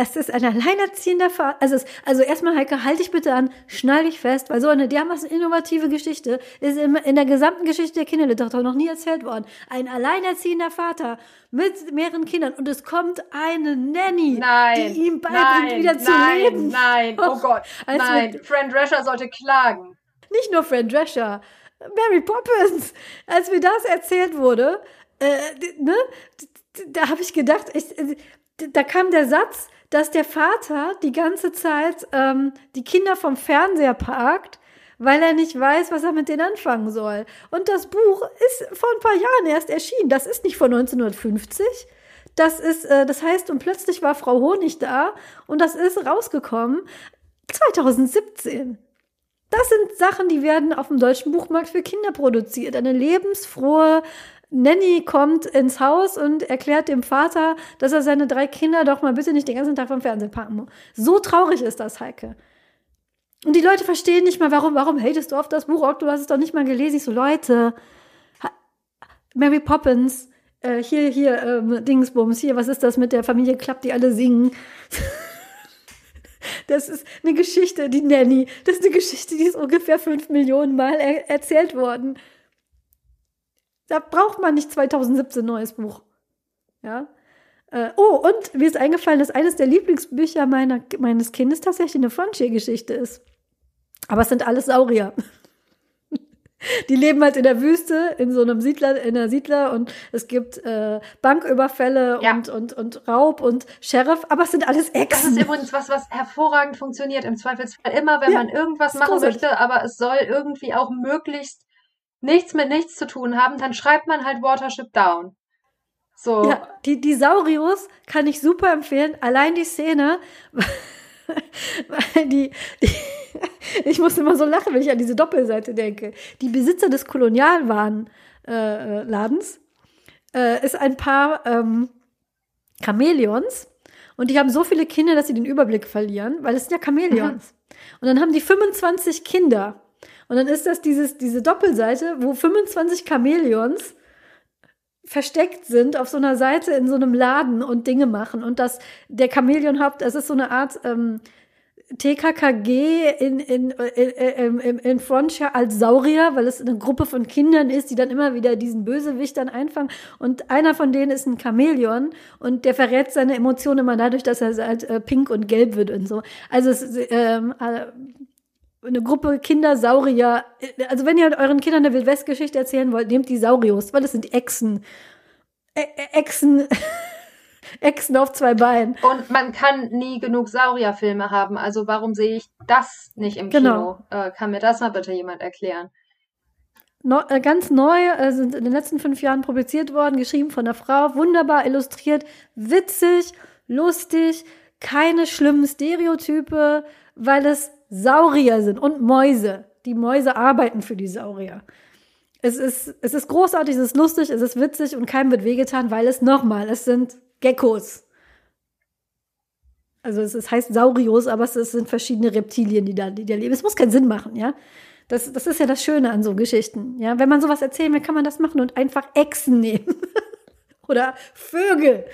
Es 0.00 0.14
ist 0.14 0.32
ein 0.32 0.44
alleinerziehender 0.44 1.28
Vater. 1.28 1.60
Also, 1.60 1.74
es, 1.74 1.84
also 2.04 2.22
erstmal, 2.22 2.56
Heike, 2.56 2.84
halt 2.84 3.00
dich 3.00 3.10
bitte 3.10 3.34
an, 3.34 3.50
schnall 3.66 4.04
dich 4.04 4.20
fest, 4.20 4.48
weil 4.48 4.60
so 4.60 4.68
eine 4.68 4.86
dermaßen 4.86 5.28
innovative 5.28 5.88
Geschichte 5.88 6.38
ist 6.60 6.78
in, 6.78 6.94
in 6.94 7.16
der 7.16 7.24
gesamten 7.24 7.64
Geschichte 7.64 7.94
der 7.94 8.04
Kinderliteratur 8.04 8.62
noch 8.62 8.74
nie 8.74 8.86
erzählt 8.86 9.24
worden. 9.24 9.44
Ein 9.68 9.88
alleinerziehender 9.88 10.70
Vater 10.70 11.18
mit 11.50 11.92
mehreren 11.92 12.24
Kindern 12.26 12.52
und 12.52 12.68
es 12.68 12.84
kommt 12.84 13.24
eine 13.32 13.74
Nanny, 13.74 14.36
nein, 14.38 14.94
die 14.94 15.06
ihm 15.08 15.20
beibringt, 15.20 15.42
nein, 15.42 15.78
wieder 15.80 15.94
nein, 15.94 16.04
zu 16.04 16.12
leben. 16.12 16.68
Nein, 16.68 17.18
oh 17.20 17.36
Gott, 17.40 17.62
also 17.84 18.04
nein. 18.04 18.40
Fran 18.44 18.70
Drescher 18.70 19.02
sollte 19.02 19.28
klagen. 19.28 19.98
Nicht 20.30 20.52
nur 20.52 20.62
Fran 20.62 20.88
Drescher, 20.88 21.40
Mary 21.80 22.20
Poppins. 22.20 22.94
Als 23.26 23.50
mir 23.50 23.58
das 23.58 23.84
erzählt 23.84 24.36
wurde, 24.36 24.80
äh, 25.18 25.38
ne, 25.80 25.96
da 26.86 27.08
habe 27.08 27.20
ich 27.20 27.32
gedacht, 27.32 27.66
ich, 27.74 27.86
da 28.72 28.84
kam 28.84 29.10
der 29.10 29.26
Satz, 29.26 29.68
dass 29.90 30.10
der 30.10 30.24
Vater 30.24 30.94
die 31.02 31.12
ganze 31.12 31.52
Zeit 31.52 32.06
ähm, 32.12 32.52
die 32.74 32.84
Kinder 32.84 33.16
vom 33.16 33.36
Fernseher 33.36 33.94
parkt, 33.94 34.58
weil 34.98 35.22
er 35.22 35.32
nicht 35.32 35.58
weiß, 35.58 35.90
was 35.90 36.02
er 36.02 36.12
mit 36.12 36.28
denen 36.28 36.42
anfangen 36.42 36.90
soll. 36.90 37.24
Und 37.50 37.68
das 37.68 37.86
Buch 37.86 38.22
ist 38.46 38.78
vor 38.78 38.88
ein 38.94 39.00
paar 39.00 39.14
Jahren 39.14 39.46
erst 39.46 39.70
erschienen. 39.70 40.08
Das 40.08 40.26
ist 40.26 40.44
nicht 40.44 40.56
von 40.56 40.72
1950. 40.72 41.64
Das 42.34 42.60
ist, 42.60 42.84
äh, 42.84 43.06
das 43.06 43.22
heißt, 43.22 43.50
und 43.50 43.60
plötzlich 43.60 44.02
war 44.02 44.14
Frau 44.14 44.40
Honig 44.40 44.78
da 44.78 45.14
und 45.46 45.60
das 45.60 45.74
ist 45.74 46.04
rausgekommen 46.04 46.82
2017. 47.50 48.78
Das 49.50 49.68
sind 49.68 49.96
Sachen, 49.96 50.28
die 50.28 50.42
werden 50.42 50.74
auf 50.74 50.88
dem 50.88 50.98
deutschen 50.98 51.32
Buchmarkt 51.32 51.70
für 51.70 51.82
Kinder 51.82 52.12
produziert. 52.12 52.76
Eine 52.76 52.92
lebensfrohe, 52.92 54.02
Nanny 54.50 55.04
kommt 55.04 55.44
ins 55.44 55.78
Haus 55.78 56.16
und 56.16 56.42
erklärt 56.42 56.88
dem 56.88 57.02
Vater, 57.02 57.56
dass 57.78 57.92
er 57.92 58.02
seine 58.02 58.26
drei 58.26 58.46
Kinder 58.46 58.84
doch 58.84 59.02
mal 59.02 59.12
bitte 59.12 59.32
nicht 59.32 59.46
den 59.46 59.56
ganzen 59.56 59.76
Tag 59.76 59.88
vom 59.88 60.00
Fernsehen 60.00 60.30
packen 60.30 60.56
muss. 60.56 60.68
So 60.94 61.18
traurig 61.18 61.60
ist 61.60 61.80
das, 61.80 62.00
Heike. 62.00 62.34
Und 63.44 63.54
die 63.54 63.60
Leute 63.60 63.84
verstehen 63.84 64.24
nicht 64.24 64.40
mal, 64.40 64.50
warum, 64.50 64.74
warum 64.74 65.00
hatest 65.00 65.32
du 65.32 65.36
auf 65.36 65.48
das 65.48 65.66
Buch, 65.66 65.92
du 65.98 66.06
hast 66.06 66.20
es 66.20 66.26
doch 66.26 66.38
nicht 66.38 66.54
mal 66.54 66.64
gelesen. 66.64 66.96
Ich 66.96 67.04
so, 67.04 67.12
Leute, 67.12 67.74
Mary 69.34 69.60
Poppins, 69.60 70.28
äh, 70.60 70.82
hier, 70.82 71.08
hier, 71.08 71.42
äh, 71.42 71.82
Dingsbums, 71.82 72.40
hier, 72.40 72.56
was 72.56 72.68
ist 72.68 72.82
das 72.82 72.96
mit 72.96 73.12
der 73.12 73.22
Familie 73.22 73.56
Klapp, 73.56 73.82
die 73.82 73.92
alle 73.92 74.12
singen? 74.12 74.52
Das 76.66 76.88
ist 76.88 77.06
eine 77.22 77.34
Geschichte, 77.34 77.88
die 77.88 78.02
Nanny. 78.02 78.46
Das 78.64 78.76
ist 78.76 78.84
eine 78.84 78.94
Geschichte, 78.94 79.36
die 79.36 79.44
ist 79.44 79.56
ungefähr 79.56 79.98
fünf 79.98 80.28
Millionen 80.28 80.76
Mal 80.76 80.94
er 80.94 81.28
erzählt 81.28 81.74
worden. 81.74 82.18
Da 83.88 83.98
braucht 83.98 84.38
man 84.40 84.54
nicht 84.54 84.70
2017 84.72 85.44
neues 85.44 85.72
Buch. 85.72 86.02
Ja. 86.82 87.08
Äh, 87.70 87.90
oh, 87.96 88.16
und 88.16 88.54
mir 88.54 88.66
ist 88.66 88.76
eingefallen, 88.76 89.18
dass 89.18 89.30
eines 89.30 89.56
der 89.56 89.66
Lieblingsbücher 89.66 90.46
meiner, 90.46 90.80
meines 90.98 91.32
Kindes 91.32 91.60
tatsächlich 91.60 91.96
eine 91.96 92.10
Frontier-Geschichte 92.10 92.94
ist. 92.94 93.22
Aber 94.08 94.22
es 94.22 94.28
sind 94.30 94.46
alles 94.46 94.66
Saurier. 94.66 95.12
Die 96.88 96.96
leben 96.96 97.22
halt 97.22 97.36
in 97.36 97.44
der 97.44 97.60
Wüste, 97.60 98.16
in 98.18 98.32
so 98.32 98.42
einem 98.42 98.60
Siedler, 98.60 99.00
in 99.00 99.14
der 99.14 99.28
Siedler 99.28 99.72
und 99.72 99.94
es 100.10 100.26
gibt 100.26 100.58
äh, 100.64 100.98
Banküberfälle 101.22 102.18
Ja. 102.20 102.32
und, 102.32 102.48
und, 102.48 102.72
und 102.72 103.06
Raub 103.06 103.40
und 103.40 103.64
Sheriff, 103.80 104.24
aber 104.28 104.42
es 104.42 104.50
sind 104.50 104.66
alles 104.66 104.90
Das 104.90 105.00
Echsen. 105.02 105.36
ist 105.36 105.44
übrigens 105.44 105.72
was, 105.72 105.88
was 105.88 106.10
hervorragend 106.10 106.76
funktioniert. 106.76 107.24
Im 107.24 107.36
Zweifelsfall 107.36 107.92
immer, 107.92 108.20
wenn 108.20 108.32
Ja, 108.32 108.38
man 108.38 108.48
irgendwas 108.48 108.94
machen 108.94 109.12
großartig. 109.12 109.40
möchte, 109.40 109.56
aber 109.60 109.84
es 109.84 109.96
soll 109.96 110.16
irgendwie 110.28 110.74
auch 110.74 110.90
möglichst 110.90 111.62
nichts 112.20 112.54
mit 112.54 112.68
nichts 112.68 112.96
zu 112.96 113.06
tun 113.06 113.36
haben, 113.36 113.58
dann 113.58 113.74
schreibt 113.74 114.06
man 114.06 114.24
halt 114.24 114.42
Watership 114.42 114.92
Down. 114.92 115.36
So. 116.16 116.50
Ja, 116.50 116.68
die, 116.84 117.00
die 117.00 117.14
Saurios 117.14 117.86
kann 118.06 118.26
ich 118.26 118.40
super 118.40 118.72
empfehlen. 118.72 119.16
Allein 119.20 119.54
die 119.54 119.64
Szene, 119.64 120.18
weil 120.52 122.26
die, 122.26 122.50
die 122.82 122.88
ich 123.84 123.98
muss 123.98 124.16
immer 124.18 124.36
so 124.36 124.44
lachen, 124.44 124.74
wenn 124.74 124.82
ich 124.82 124.90
an 124.90 124.98
diese 124.98 125.16
Doppelseite 125.16 125.74
denke. 125.74 126.12
Die 126.40 126.48
Besitzer 126.48 126.88
des 126.88 127.04
Kolonialwarenladens 127.06 129.60
äh, 130.34 130.56
äh, 130.56 130.64
ist 130.64 130.76
ein 130.76 130.96
paar 130.96 131.44
ähm, 131.46 131.90
Chamäleons 132.84 133.68
und 134.16 134.30
die 134.30 134.38
haben 134.38 134.50
so 134.50 134.62
viele 134.64 134.86
Kinder, 134.86 135.14
dass 135.14 135.26
sie 135.26 135.34
den 135.34 135.44
Überblick 135.44 135.86
verlieren, 135.86 136.38
weil 136.40 136.56
es 136.56 136.64
sind 136.64 136.72
ja 136.72 136.78
Chamäleons. 136.84 137.54
Und 138.00 138.08
dann 138.08 138.20
haben 138.20 138.32
die 138.32 138.40
25 138.40 139.24
Kinder. 139.24 139.82
Und 140.28 140.36
dann 140.36 140.46
ist 140.46 140.66
das 140.66 140.80
dieses, 140.80 141.18
diese 141.18 141.42
Doppelseite, 141.42 142.16
wo 142.18 142.34
25 142.34 143.04
Chamäleons 143.08 143.94
versteckt 145.04 145.64
sind 145.64 145.96
auf 145.96 146.08
so 146.08 146.18
einer 146.18 146.36
Seite 146.36 146.72
in 146.72 146.86
so 146.86 146.94
einem 146.94 147.14
Laden 147.14 147.62
und 147.62 147.86
Dinge 147.86 148.06
machen. 148.06 148.44
Und 148.44 148.58
das, 148.58 148.78
der 149.08 149.30
Chamäleon-Haupt, 149.30 150.02
das 150.02 150.14
ist 150.14 150.26
so 150.26 150.34
eine 150.34 150.50
Art 150.50 150.80
ähm, 150.84 151.20
TKKG 151.96 153.14
in, 153.18 153.40
in, 153.40 153.70
in, 153.70 153.94
in, 153.96 154.58
in, 154.58 154.78
in 154.78 154.98
Frontier 154.98 155.56
als 155.56 155.78
Saurier, 155.78 156.32
weil 156.34 156.46
es 156.46 156.60
eine 156.60 156.76
Gruppe 156.76 157.06
von 157.06 157.26
Kindern 157.26 157.70
ist, 157.70 157.90
die 157.90 157.94
dann 157.94 158.10
immer 158.10 158.34
wieder 158.34 158.56
diesen 158.56 158.84
Bösewicht 158.84 159.38
dann 159.38 159.48
einfangen. 159.48 159.90
Und 160.18 160.50
einer 160.50 160.74
von 160.74 160.92
denen 160.92 161.10
ist 161.10 161.26
ein 161.26 161.38
Chamäleon 161.38 162.10
und 162.38 162.66
der 162.66 162.74
verrät 162.74 163.10
seine 163.12 163.34
Emotionen 163.34 163.78
immer 163.78 163.96
dadurch, 163.96 164.22
dass 164.22 164.42
er 164.42 164.54
halt 164.66 164.84
äh, 164.84 165.00
pink 165.00 165.30
und 165.30 165.48
gelb 165.48 165.76
wird 165.76 165.90
und 165.90 166.06
so. 166.06 166.22
Also 166.50 166.68
es 166.68 166.94
ähm, 167.08 167.54
äh, 167.58 167.86
eine 168.86 169.02
Gruppe 169.02 169.38
Kindersaurier. 169.38 170.44
Also 170.88 171.04
wenn 171.04 171.18
ihr 171.18 171.36
euren 171.38 171.60
Kindern 171.60 171.84
eine 171.84 171.94
Wildwest-Geschichte 171.94 172.58
erzählen 172.58 172.92
wollt, 172.92 173.08
nehmt 173.08 173.28
die 173.28 173.38
Saurios, 173.38 173.92
weil 173.92 174.04
es 174.04 174.12
sind 174.12 174.32
Echsen. 174.32 174.84
Echsen. 175.74 176.68
Echsen 177.80 178.16
auf 178.16 178.32
zwei 178.32 178.54
Beinen. 178.54 178.96
Und 179.02 179.30
man 179.30 179.52
kann 179.52 179.88
nie 179.90 180.20
genug 180.20 180.48
Saurierfilme 180.48 181.30
haben. 181.30 181.58
Also 181.58 181.86
warum 181.86 182.14
sehe 182.14 182.36
ich 182.36 182.46
das 182.66 183.12
nicht 183.14 183.36
im 183.36 183.50
Genau. 183.50 184.04
Kino? 184.08 184.22
Äh, 184.26 184.30
kann 184.30 184.50
mir 184.50 184.60
das 184.60 184.80
mal 184.80 184.90
bitte 184.90 185.12
jemand 185.12 185.42
erklären? 185.42 185.90
Neu, 187.02 187.22
äh, 187.28 187.40
ganz 187.40 187.70
neu, 187.70 187.98
äh, 187.98 188.32
sind 188.32 188.54
in 188.54 188.64
den 188.64 188.72
letzten 188.72 188.98
fünf 188.98 189.22
Jahren 189.22 189.42
publiziert 189.42 189.92
worden, 189.92 190.16
geschrieben 190.16 190.50
von 190.50 190.66
einer 190.66 190.74
Frau, 190.74 191.14
wunderbar 191.14 191.64
illustriert, 191.66 192.24
witzig, 192.54 193.32
lustig, 193.66 194.44
keine 194.80 195.26
schlimmen 195.26 195.66
Stereotype, 195.66 196.84
weil 197.14 197.46
es 197.46 197.70
Saurier 197.88 198.62
sind 198.62 198.78
und 198.78 199.00
Mäuse. 199.00 199.64
Die 199.84 199.94
Mäuse 199.94 200.36
arbeiten 200.36 200.82
für 200.82 200.96
die 200.96 201.08
Saurier. 201.08 201.62
Es 202.40 202.56
ist, 202.56 202.94
es 203.00 203.14
ist 203.14 203.28
großartig, 203.28 203.74
es 203.74 203.82
ist 203.82 203.96
lustig, 203.96 204.30
es 204.30 204.42
ist 204.42 204.60
witzig 204.60 204.96
und 204.96 205.06
keinem 205.06 205.30
wird 205.30 205.44
wehgetan, 205.44 205.90
weil 205.90 206.06
es 206.06 206.22
nochmal, 206.22 206.68
es 206.68 206.84
sind 206.84 207.16
Geckos. 207.40 208.04
Also 210.02 210.22
es, 210.22 210.34
es 210.34 210.50
heißt 210.50 210.72
Saurios, 210.72 211.26
aber 211.26 211.44
es, 211.44 211.56
es 211.56 211.72
sind 211.72 211.88
verschiedene 211.88 212.32
Reptilien, 212.32 212.84
die 212.84 212.94
da, 212.94 213.10
die 213.10 213.26
da 213.26 213.34
leben. 213.34 213.52
Es 213.52 213.62
muss 213.62 213.74
keinen 213.74 213.90
Sinn 213.90 214.06
machen, 214.06 214.36
ja. 214.36 214.54
Das, 215.08 215.32
das 215.32 215.46
ist 215.46 215.58
ja 215.58 215.66
das 215.66 215.82
Schöne 215.82 216.10
an 216.10 216.22
so 216.22 216.34
Geschichten. 216.34 216.96
Ja, 216.98 217.18
wenn 217.18 217.28
man 217.28 217.40
sowas 217.40 217.62
erzählen 217.62 217.92
will, 217.92 218.02
kann 218.02 218.14
man 218.14 218.24
das 218.24 218.38
machen 218.38 218.60
und 218.60 218.76
einfach 218.76 219.08
Echsen 219.14 219.58
nehmen. 219.60 219.86
oder 220.88 221.14
Vögel. 221.34 222.04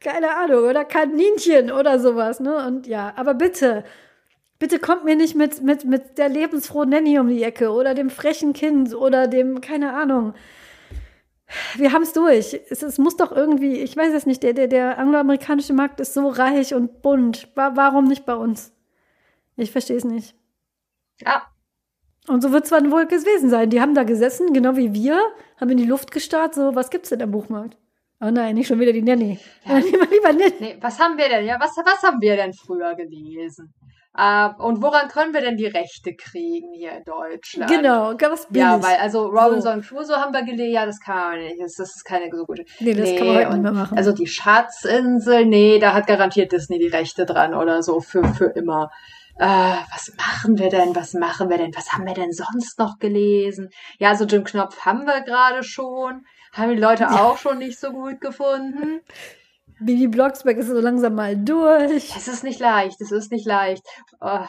Keine 0.00 0.34
Ahnung. 0.36 0.64
Oder 0.64 0.86
Kaninchen 0.86 1.70
oder 1.70 1.98
sowas, 1.98 2.40
ne? 2.40 2.66
Und 2.66 2.86
ja, 2.86 3.12
aber 3.16 3.34
bitte, 3.34 3.84
bitte 4.60 4.78
kommt 4.78 5.04
mir 5.04 5.16
nicht 5.16 5.34
mit, 5.34 5.62
mit, 5.62 5.84
mit 5.84 6.18
der 6.18 6.28
lebensfrohen 6.28 6.90
Nanny 6.90 7.18
um 7.18 7.26
die 7.28 7.42
Ecke 7.42 7.72
oder 7.72 7.94
dem 7.94 8.10
frechen 8.10 8.52
Kind 8.52 8.94
oder 8.94 9.26
dem, 9.26 9.60
keine 9.60 9.94
Ahnung. 9.94 10.34
Wir 11.74 11.92
haben 11.92 12.02
es 12.02 12.12
durch. 12.12 12.60
Es, 12.70 12.84
es 12.84 12.98
muss 12.98 13.16
doch 13.16 13.32
irgendwie, 13.32 13.78
ich 13.78 13.96
weiß 13.96 14.14
es 14.14 14.26
nicht, 14.26 14.44
der, 14.44 14.52
der, 14.52 14.68
der 14.68 14.98
angloamerikanische 14.98 15.72
Markt 15.72 15.98
ist 15.98 16.14
so 16.14 16.28
reich 16.28 16.74
und 16.74 17.02
bunt. 17.02 17.48
Wa 17.56 17.72
warum 17.74 18.04
nicht 18.04 18.24
bei 18.24 18.36
uns? 18.36 18.72
Ich 19.56 19.72
verstehe 19.72 19.96
es 19.96 20.04
nicht. 20.04 20.36
Ja, 21.20 21.42
Und 22.28 22.42
so 22.42 22.52
wird 22.52 22.64
es 22.64 22.70
dann 22.70 22.92
wohl 22.92 23.06
gewesen 23.06 23.50
sein. 23.50 23.68
Die 23.70 23.80
haben 23.80 23.94
da 23.94 24.04
gesessen, 24.04 24.52
genau 24.52 24.76
wie 24.76 24.94
wir, 24.94 25.20
haben 25.56 25.70
in 25.70 25.76
die 25.76 25.84
Luft 25.86 26.12
gestarrt, 26.12 26.54
so, 26.54 26.74
was 26.74 26.90
gibt's 26.90 27.08
denn 27.08 27.20
am 27.20 27.32
Buchmarkt? 27.32 27.76
Oh 28.20 28.30
nein, 28.30 28.54
nicht 28.54 28.68
schon 28.68 28.78
wieder 28.78 28.92
die 28.92 29.02
Nanny. 29.02 29.38
Ja. 29.64 29.78
Ja. 29.78 29.78
Lieber, 29.84 30.06
lieber 30.06 30.32
Nanny. 30.32 30.54
nee, 30.60 30.78
was 30.80 30.98
haben 31.00 31.18
wir 31.18 31.28
denn? 31.28 31.44
Ja, 31.46 31.58
was, 31.58 31.76
was 31.76 32.02
haben 32.02 32.20
wir 32.20 32.36
denn 32.36 32.52
früher 32.52 32.94
gelesen? 32.94 33.74
Äh, 34.16 34.48
und 34.58 34.82
woran 34.82 35.08
können 35.08 35.32
wir 35.32 35.40
denn 35.40 35.56
die 35.56 35.66
Rechte 35.66 36.14
kriegen 36.14 36.72
hier 36.74 36.92
in 36.92 37.04
Deutschland? 37.04 37.70
Genau, 37.70 38.12
was 38.12 38.46
billig. 38.46 38.62
Ja, 38.62 38.82
weil 38.82 38.96
also 38.96 39.26
Robinson 39.26 39.82
Crusoe 39.82 40.16
haben 40.16 40.32
wir 40.32 40.42
gelesen, 40.42 40.72
ja, 40.72 40.84
das 40.86 41.00
kann 41.00 41.16
man 41.16 41.38
nicht. 41.38 41.60
Das, 41.60 41.78
ist 41.78 42.04
keine 42.04 42.28
so 42.32 42.44
gute. 42.44 42.64
nee, 42.80 42.94
das 42.94 43.16
kann 43.16 43.26
man 43.28 43.36
heute 43.36 43.50
nicht 43.50 43.62
mehr 43.62 43.72
machen. 43.72 43.96
Also 43.96 44.12
die 44.12 44.26
Schatzinsel, 44.26 45.46
nee, 45.46 45.78
da 45.78 45.94
hat 45.94 46.08
garantiert 46.08 46.50
Disney 46.50 46.78
die 46.78 46.88
Rechte 46.88 47.24
dran 47.24 47.54
oder 47.54 47.82
so 47.82 48.00
für, 48.00 48.24
für 48.34 48.46
immer. 48.46 48.90
Äh, 49.38 49.44
was 49.46 50.12
machen 50.16 50.58
wir 50.58 50.70
denn? 50.70 50.94
Was 50.96 51.14
machen 51.14 51.48
wir 51.48 51.58
denn? 51.58 51.74
Was 51.76 51.92
haben 51.92 52.04
wir 52.04 52.14
denn 52.14 52.32
sonst 52.32 52.78
noch 52.80 52.98
gelesen? 52.98 53.70
Ja, 53.98 54.16
so 54.16 54.24
Jim 54.24 54.42
Knopf 54.42 54.84
haben 54.84 55.06
wir 55.06 55.20
gerade 55.20 55.62
schon. 55.62 56.26
Haben 56.52 56.70
die 56.70 56.82
Leute 56.82 57.08
auch 57.10 57.38
schon 57.38 57.58
nicht 57.58 57.78
so 57.78 57.92
gut 57.92 58.20
gefunden. 58.20 59.00
Bibi 59.80 60.08
Blocksberg 60.08 60.58
ist 60.58 60.68
so 60.68 60.78
langsam 60.78 61.14
mal 61.14 61.36
durch. 61.36 62.14
Es 62.16 62.28
ist 62.28 62.44
nicht 62.44 62.60
leicht, 62.60 63.00
es 63.00 63.12
ist 63.12 63.32
nicht 63.32 63.46
leicht. 63.46 63.82
Oh. 64.20 64.44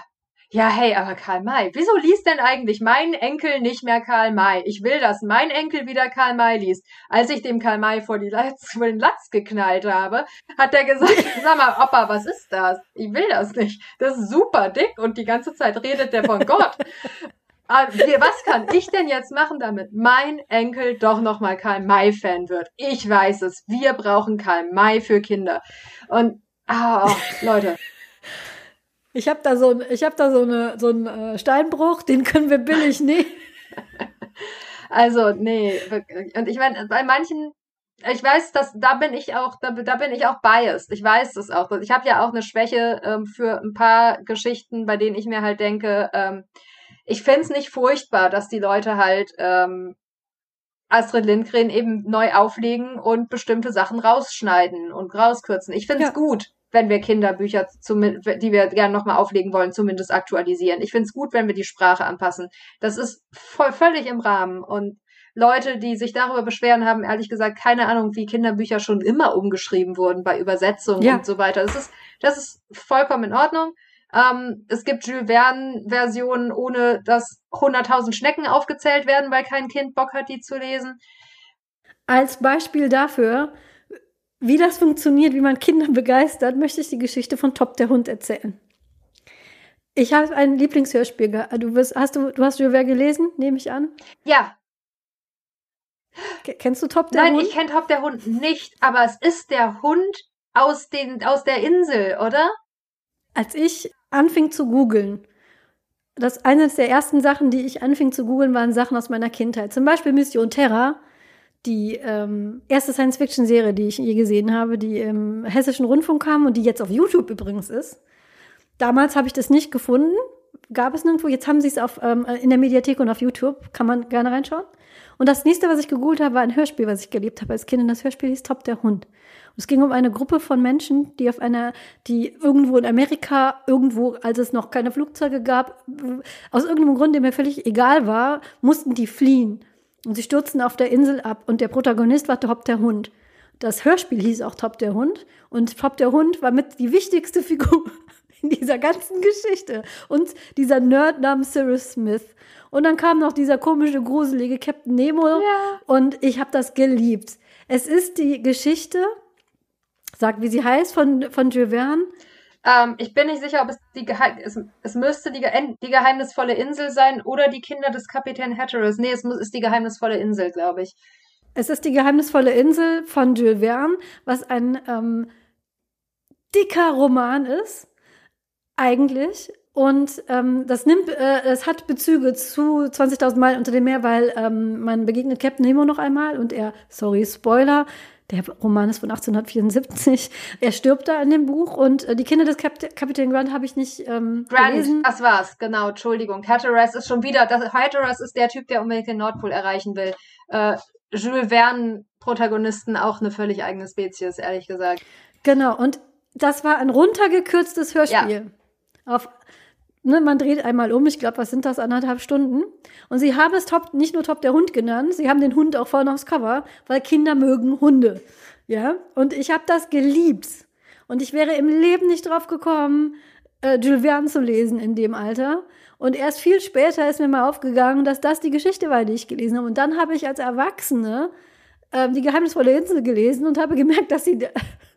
Ja, 0.54 0.68
hey, 0.68 0.96
aber 0.96 1.16
Karl 1.16 1.44
May. 1.44 1.72
Wieso 1.74 1.96
liest 1.96 2.28
denn 2.28 2.42
eigentlich 2.42 2.82
mein 2.82 3.14
Enkel 3.14 3.62
nicht 3.62 3.84
mehr 3.84 4.02
Karl 4.02 4.34
May? 4.34 4.62
Ich 4.66 4.84
will, 4.84 5.00
dass 5.00 5.22
mein 5.22 5.50
Enkel 5.50 5.88
wieder 5.88 6.10
Karl 6.10 6.36
May 6.36 6.58
liest. 6.58 6.86
Als 7.08 7.30
ich 7.30 7.42
dem 7.42 7.58
Karl 7.58 7.78
May 7.78 8.02
vor, 8.02 8.20
die 8.20 8.28
Latz, 8.28 8.74
vor 8.74 8.86
den 8.86 9.00
Latz 9.00 9.30
geknallt 9.30 9.86
habe, 9.86 10.26
hat 10.58 10.76
er 10.76 10.84
gesagt, 10.84 11.14
sag 11.42 11.58
mal, 11.58 11.82
Opa, 11.82 12.10
was 12.10 12.26
ist 12.26 12.48
das? 12.50 12.80
Ich 12.96 13.14
will 13.14 13.30
das 13.30 13.54
nicht. 13.54 13.82
Das 14.00 14.18
ist 14.18 14.30
super 14.30 14.70
dick 14.70 14.98
und 14.98 15.18
die 15.18 15.24
ganze 15.24 15.54
Zeit 15.54 15.82
redet 15.82 16.12
der 16.12 16.26
von 16.26 16.46
Gott. 16.46 16.76
Ah, 17.74 17.88
Was 17.88 18.44
kann 18.44 18.68
ich 18.74 18.88
denn 18.88 19.08
jetzt 19.08 19.32
machen, 19.32 19.58
damit 19.58 19.94
mein 19.94 20.40
Enkel 20.50 20.98
doch 20.98 21.22
nochmal 21.22 21.56
Karl 21.56 21.80
May-Fan 21.80 22.50
wird? 22.50 22.68
Ich 22.76 23.08
weiß 23.08 23.44
es. 23.44 23.64
Wir 23.66 23.94
brauchen 23.94 24.38
Karl 24.38 24.70
May 24.74 25.00
für 25.00 25.22
Kinder. 25.22 25.62
Und, 26.10 26.42
oh, 26.70 27.10
Leute, 27.42 27.78
Ich 29.14 29.30
habe 29.30 29.40
da 29.42 29.56
so, 29.56 29.80
ich 29.90 30.04
hab 30.04 30.18
da 30.18 30.32
so, 30.32 30.42
eine, 30.42 30.78
so 30.78 30.90
einen 30.90 31.08
äh, 31.08 31.38
Steinbruch, 31.40 32.04
den 32.04 32.26
können 32.26 32.50
wir 32.50 32.58
billig 32.58 33.00
nehmen. 33.00 33.26
Also, 34.94 35.32
nee. 35.32 35.80
Und 36.36 36.50
ich 36.50 36.58
meine, 36.58 36.86
bei 36.90 37.04
manchen, 37.04 37.54
ich 38.12 38.22
weiß, 38.22 38.52
dass 38.52 38.74
da 38.76 38.96
bin 38.96 39.14
ich 39.14 39.36
auch, 39.36 39.56
da, 39.62 39.72
da 39.72 39.96
bin 39.96 40.12
ich 40.12 40.26
auch 40.26 40.42
biased. 40.42 40.92
Ich 40.92 41.02
weiß 41.02 41.32
das 41.36 41.50
auch. 41.50 41.72
Ich 41.80 41.92
habe 41.92 42.06
ja 42.10 42.26
auch 42.26 42.34
eine 42.34 42.42
Schwäche 42.42 43.00
ähm, 43.06 43.26
für 43.26 43.62
ein 43.62 43.74
paar 43.74 44.22
Geschichten, 44.24 44.86
bei 44.86 44.98
denen 44.98 45.16
ich 45.16 45.28
mir 45.28 45.42
halt 45.42 45.62
denke, 45.62 46.10
ähm, 46.12 46.44
ich 47.12 47.24
find's 47.24 47.50
nicht 47.50 47.70
furchtbar, 47.70 48.30
dass 48.30 48.48
die 48.48 48.60
Leute 48.60 48.98
halt 48.98 49.32
ähm, 49.38 49.96
Astrid 50.90 51.26
Lindgren 51.26 51.70
eben 51.70 52.04
neu 52.10 52.34
auflegen 52.34 53.00
und 53.00 53.30
bestimmte 53.30 53.72
Sachen 53.72 54.00
rausschneiden 54.00 54.92
und 54.92 55.14
rauskürzen. 55.16 55.74
Ich 55.74 55.88
find's 55.88 56.04
Ja. 56.08 56.12
gut, 56.12 56.48
wenn 56.72 56.90
wir 56.90 57.00
Kinderbücher, 57.00 57.68
die 57.88 58.52
wir 58.52 58.68
gerne 58.68 58.94
nochmal 58.94 59.18
auflegen 59.18 59.54
wollen, 59.54 59.72
zumindest 59.72 60.12
aktualisieren. 60.12 60.82
Ich 60.82 60.92
find's 60.92 61.14
gut, 61.14 61.34
wenn 61.34 61.48
wir 61.48 61.54
die 61.54 61.64
Sprache 61.64 62.06
anpassen. 62.06 62.48
Das 62.80 62.98
ist 62.98 63.24
voll, 63.32 63.72
völlig 63.72 64.06
im 64.08 64.20
Rahmen. 64.20 64.64
Und 64.64 65.00
Leute, 65.34 65.78
die 65.78 65.96
sich 65.96 66.12
darüber 66.12 66.44
beschweren, 66.44 66.86
haben 66.86 67.04
ehrlich 67.06 67.30
gesagt 67.30 67.58
keine 67.58 67.88
Ahnung, 67.88 68.12
wie 68.16 68.26
Kinderbücher 68.26 68.80
schon 68.80 69.00
immer 69.00 69.36
umgeschrieben 69.36 69.96
wurden 69.96 70.24
bei 70.24 70.38
Übersetzungen 70.40 71.04
Ja. 71.04 71.16
und 71.16 71.26
so 71.26 71.38
weiter. 71.38 71.62
Das 71.64 71.76
ist, 71.76 71.92
das 72.20 72.38
ist 72.38 72.62
vollkommen 72.74 73.24
in 73.26 73.34
Ordnung. 73.34 73.72
Ähm, 74.14 74.66
es 74.70 74.84
gibt 74.84 75.06
Jules 75.08 75.28
Verne-Versionen, 75.28 76.52
ohne 76.52 77.02
dass 77.06 77.42
100.000 77.52 78.14
Schnecken 78.14 78.46
aufgezählt 78.46 79.06
werden, 79.08 79.32
weil 79.32 79.44
kein 79.44 79.68
Kind 79.68 79.96
Bock 79.96 80.14
hat, 80.14 80.30
die 80.30 80.40
zu 80.42 80.58
lesen. 80.58 81.00
Als 82.08 82.38
Beispiel 82.38 82.90
dafür, 82.90 83.54
wie 84.40 84.58
das 84.58 84.78
funktioniert, 84.78 85.34
wie 85.34 85.42
man 85.42 85.60
Kinder 85.60 85.88
begeistert, 85.92 86.58
möchte 86.58 86.82
ich 86.82 86.90
die 86.90 86.98
Geschichte 87.00 87.38
von 87.38 87.54
Top 87.54 87.78
der 87.78 87.90
Hund 87.90 88.08
erzählen. 88.08 88.60
Ich 89.94 90.14
habe 90.14 90.34
ein 90.36 90.58
Lieblingshörspiel. 90.58 91.48
Du, 91.60 91.76
wirst, 91.76 91.96
hast 91.96 92.16
du, 92.16 92.32
du 92.32 92.44
hast 92.44 92.60
Jules 92.60 92.72
Verne 92.74 92.88
gelesen, 92.88 93.30
nehme 93.38 93.58
ich 93.58 93.72
an. 93.72 93.90
Ja, 94.24 94.56
Ke- 96.44 96.56
Kennst 96.56 96.82
du 96.84 96.88
Top 96.88 97.12
der 97.12 97.22
nein, 97.24 97.34
Hund? 97.36 97.44
ich 97.44 97.52
kenne 97.54 97.70
Top 97.70 97.88
der 97.88 98.02
Hund 98.02 98.26
nicht, 98.28 98.76
aber 98.82 99.04
es 99.06 99.18
ist 99.22 99.50
der 99.52 99.82
Hund 99.82 100.18
aus, 100.54 100.90
den, 100.90 101.24
aus 101.24 101.44
der 101.44 101.58
Insel, 101.64 102.18
oder? 102.20 102.50
Als 103.34 103.56
ich 103.56 103.92
anfing 104.12 104.52
zu 104.52 104.68
googeln, 104.68 105.22
das 106.16 106.46
eines 106.46 106.76
der 106.76 106.90
ersten 106.90 107.22
Sachen, 107.22 107.50
die 107.50 107.66
ich 107.66 107.82
anfing 107.82 108.12
zu 108.12 108.26
googeln, 108.26 108.54
waren 108.54 108.74
Sachen 108.74 108.98
aus 108.98 109.10
meiner 109.10 109.30
Kindheit. 109.30 109.74
Zum 109.74 109.86
Beispiel 109.86 110.14
Mission 110.14 110.50
Terra, 110.50 111.00
die 111.66 111.96
ähm, 111.96 112.62
erste 112.68 112.94
Science-Fiction-Serie, 112.94 113.74
die 113.74 113.88
ich 113.88 113.98
je 113.98 114.14
gesehen 114.14 114.54
habe, 114.54 114.78
die 114.78 115.00
im 115.00 115.46
hessischen 115.46 115.86
Rundfunk 115.86 116.24
kam 116.24 116.46
und 116.46 116.58
die 116.58 116.64
jetzt 116.64 116.82
auf 116.82 116.90
YouTube 116.90 117.30
übrigens 117.30 117.70
ist. 117.70 118.02
Damals 118.78 119.16
habe 119.16 119.28
ich 119.28 119.34
das 119.34 119.50
nicht 119.50 119.72
gefunden, 119.72 120.14
gab 120.74 120.96
es 120.96 121.04
nirgendwo. 121.04 121.28
Jetzt 121.28 121.48
haben 121.48 121.62
sie 121.62 121.68
es 121.68 121.78
auf, 121.78 122.00
ähm, 122.02 122.26
in 122.42 122.50
der 122.50 122.58
Mediathek 122.60 123.00
und 123.00 123.10
auf 123.10 123.22
YouTube, 123.22 123.74
kann 123.74 123.86
man 123.86 124.10
gerne 124.10 124.32
reinschauen. 124.32 124.66
Und 125.18 125.30
das 125.30 125.46
nächste, 125.46 125.70
was 125.70 125.80
ich 125.80 125.88
gegoogelt 125.88 126.20
habe, 126.20 126.36
war 126.36 126.42
ein 126.42 126.56
Hörspiel, 126.56 126.88
was 126.88 127.02
ich 127.02 127.10
geliebt 127.12 127.42
habe 127.42 127.54
als 127.54 127.68
Kind. 127.68 127.82
Und 127.82 127.88
das 127.88 128.04
Hörspiel 128.04 128.30
hieß 128.30 128.44
Top 128.44 128.64
der 128.64 128.82
Hund. 128.82 129.08
Es 129.62 129.68
ging 129.68 129.84
um 129.84 129.92
eine 129.92 130.10
Gruppe 130.10 130.40
von 130.40 130.60
Menschen, 130.60 131.16
die 131.18 131.30
auf 131.30 131.38
einer, 131.38 131.74
die 132.08 132.34
irgendwo 132.42 132.78
in 132.78 132.86
Amerika, 132.88 133.62
irgendwo, 133.68 134.14
als 134.24 134.40
es 134.40 134.54
noch 134.54 134.72
keine 134.72 134.90
Flugzeuge 134.90 135.44
gab, 135.44 135.86
aus 136.50 136.64
irgendeinem 136.64 136.96
Grund, 136.96 137.14
der 137.14 137.22
mir 137.22 137.32
völlig 137.32 137.68
egal 137.68 138.08
war, 138.08 138.42
mussten 138.62 138.96
die 138.96 139.06
fliehen. 139.06 139.64
Und 140.04 140.16
sie 140.16 140.24
stürzten 140.24 140.62
auf 140.62 140.78
der 140.78 140.92
Insel 140.92 141.22
ab 141.22 141.44
und 141.46 141.62
der 141.62 141.68
Protagonist 141.68 142.28
war 142.28 142.40
Top 142.40 142.66
der 142.66 142.80
Hund. 142.80 143.12
Das 143.60 143.86
Hörspiel 143.86 144.20
hieß 144.20 144.42
auch 144.42 144.56
Top 144.56 144.80
der 144.80 144.96
Hund 144.96 145.28
und 145.52 145.78
Top 145.78 145.96
der 145.98 146.12
Hund 146.12 146.42
war 146.42 146.50
mit 146.50 146.80
die 146.80 146.92
wichtigste 146.92 147.44
Figur 147.44 147.84
in 148.42 148.50
dieser 148.50 148.80
ganzen 148.80 149.22
Geschichte 149.22 149.84
und 150.08 150.28
dieser 150.58 150.80
Nerd 150.80 151.22
namens 151.22 151.54
Cyrus 151.54 151.92
Smith. 151.92 152.26
Und 152.72 152.82
dann 152.84 152.98
kam 152.98 153.20
noch 153.20 153.34
dieser 153.34 153.60
komische, 153.60 154.02
gruselige 154.02 154.58
Captain 154.58 154.96
Nemo 154.96 155.28
ja. 155.28 155.80
und 155.86 156.18
ich 156.22 156.40
habe 156.40 156.50
das 156.52 156.74
geliebt. 156.74 157.38
Es 157.68 157.86
ist 157.86 158.18
die 158.18 158.42
Geschichte, 158.42 159.06
sag 160.22 160.40
wie 160.40 160.48
sie 160.48 160.64
heißt, 160.64 160.94
von, 160.94 161.30
von 161.30 161.50
Jules 161.50 161.72
Verne. 161.72 162.04
Ähm, 162.64 162.96
ich 163.00 163.14
bin 163.14 163.28
nicht 163.28 163.42
sicher, 163.42 163.62
ob 163.62 163.70
es 163.70 163.78
die 163.96 164.06
Geheim 164.06 164.38
es, 164.42 164.58
es 164.84 164.96
müsste 164.96 165.32
die, 165.32 165.42
die 165.84 165.90
geheimnisvolle 165.90 166.54
Insel 166.54 166.92
sein 166.92 167.22
oder 167.24 167.50
die 167.50 167.60
Kinder 167.60 167.90
des 167.90 168.08
Kapitän 168.08 168.58
Hatteras. 168.58 168.98
Nee, 168.98 169.12
es 169.12 169.24
muss, 169.24 169.40
ist 169.42 169.54
die 169.54 169.60
geheimnisvolle 169.60 170.18
Insel, 170.18 170.52
glaube 170.52 170.84
ich. 170.84 170.96
Es 171.54 171.70
ist 171.70 171.84
die 171.84 171.92
geheimnisvolle 171.92 172.52
Insel 172.52 173.04
von 173.04 173.36
Jules 173.36 173.60
Verne, 173.60 173.98
was 174.24 174.44
ein 174.44 174.80
ähm, 174.88 175.32
dicker 176.56 176.92
Roman 176.92 177.46
ist, 177.46 177.90
eigentlich. 178.78 179.52
Und 179.74 180.24
ähm, 180.28 180.68
das 180.68 180.86
nimmt, 180.86 181.10
äh, 181.10 181.42
es 181.46 181.66
hat 181.66 181.88
Bezüge 181.88 182.34
zu 182.34 182.84
20.000 182.84 183.38
Meilen 183.38 183.58
unter 183.58 183.72
dem 183.72 183.86
Meer, 183.86 184.04
weil 184.04 184.34
ähm, 184.36 184.82
man 184.82 185.06
begegnet 185.06 185.40
Captain 185.40 185.66
Nemo 185.66 185.86
noch 185.86 185.98
einmal 185.98 186.38
und 186.38 186.54
er, 186.54 186.74
sorry, 186.90 187.26
Spoiler, 187.26 187.86
der 188.32 188.44
Roman 188.62 188.90
ist 188.90 189.00
von 189.00 189.12
1874. 189.12 190.30
Er 190.60 190.72
stirbt 190.72 191.08
da 191.08 191.22
in 191.22 191.30
dem 191.30 191.46
Buch 191.46 191.76
und 191.76 192.06
äh, 192.06 192.16
die 192.16 192.24
Kinder 192.24 192.46
des 192.46 192.58
Kap 192.58 192.80
Kapitän 192.96 193.30
Grant 193.30 193.52
habe 193.52 193.66
ich 193.66 193.76
nicht 193.76 194.08
ähm, 194.08 194.46
Grant, 194.50 194.72
gelesen. 194.72 195.04
das 195.04 195.22
war's, 195.22 195.58
genau, 195.58 195.90
Entschuldigung. 195.90 196.48
Hatteras 196.48 196.96
ist 196.96 197.08
schon 197.08 197.24
wieder, 197.24 197.46
das, 197.46 197.74
Hatteras 197.74 198.20
ist 198.20 198.36
der 198.36 198.48
Typ, 198.48 198.68
der 198.68 198.82
unbedingt 198.82 199.08
den 199.08 199.18
Nordpol 199.18 199.52
erreichen 199.52 199.96
will. 199.96 200.14
Äh, 200.48 200.78
Jules 201.14 201.50
Verne 201.50 202.06
Protagonisten 202.20 202.96
auch 202.96 203.20
eine 203.20 203.32
völlig 203.32 203.64
eigene 203.64 203.88
Spezies, 203.88 204.38
ehrlich 204.38 204.68
gesagt. 204.68 205.04
Genau, 205.44 205.76
und 205.76 206.00
das 206.34 206.64
war 206.64 206.78
ein 206.78 206.90
runtergekürztes 206.90 207.96
Hörspiel. 207.96 208.52
Ja. 209.06 209.14
Auf 209.14 209.28
Ne, 210.04 210.20
man 210.20 210.40
dreht 210.40 210.66
einmal 210.66 210.92
um, 210.92 211.06
ich 211.06 211.20
glaube, 211.20 211.38
was 211.38 211.52
sind 211.52 211.64
das, 211.64 211.78
anderthalb 211.78 212.22
Stunden. 212.22 212.64
Und 213.10 213.20
sie 213.20 213.36
haben 213.36 213.54
es 213.54 213.66
Top, 213.66 213.94
nicht 213.94 214.16
nur 214.16 214.24
Top 214.24 214.42
der 214.42 214.52
Hund 214.52 214.74
genannt, 214.74 215.14
sie 215.14 215.30
haben 215.30 215.42
den 215.42 215.56
Hund 215.56 215.76
auch 215.76 215.88
vorne 215.88 216.12
aufs 216.12 216.26
Cover, 216.26 216.66
weil 216.88 217.02
Kinder 217.02 217.36
mögen 217.36 217.80
Hunde. 217.80 218.20
Ja, 218.66 218.96
und 219.14 219.34
ich 219.34 219.52
habe 219.52 219.64
das 219.68 219.90
geliebt. 219.90 220.48
Und 221.08 221.22
ich 221.22 221.34
wäre 221.34 221.54
im 221.54 221.68
Leben 221.68 222.08
nicht 222.08 222.28
drauf 222.28 222.48
gekommen, 222.48 223.16
äh, 223.62 223.78
Jules 223.80 224.02
Verne 224.02 224.28
zu 224.28 224.40
lesen 224.40 224.80
in 224.80 224.96
dem 224.96 225.14
Alter. 225.14 225.64
Und 225.98 226.16
erst 226.16 226.40
viel 226.40 226.60
später 226.62 227.08
ist 227.08 227.20
mir 227.20 227.28
mal 227.28 227.48
aufgegangen, 227.48 228.04
dass 228.04 228.22
das 228.22 228.40
die 228.40 228.50
Geschichte 228.50 228.90
war, 228.90 229.06
die 229.06 229.14
ich 229.14 229.28
gelesen 229.28 229.58
habe. 229.58 229.68
Und 229.68 229.78
dann 229.78 230.00
habe 230.00 230.16
ich 230.16 230.28
als 230.28 230.40
Erwachsene 230.40 231.30
äh, 231.92 232.10
die 232.10 232.22
geheimnisvolle 232.22 232.76
Insel 232.76 233.04
gelesen 233.04 233.46
und 233.46 233.60
habe 233.60 233.76
gemerkt, 233.76 234.12
dass 234.12 234.26
sie 234.26 234.40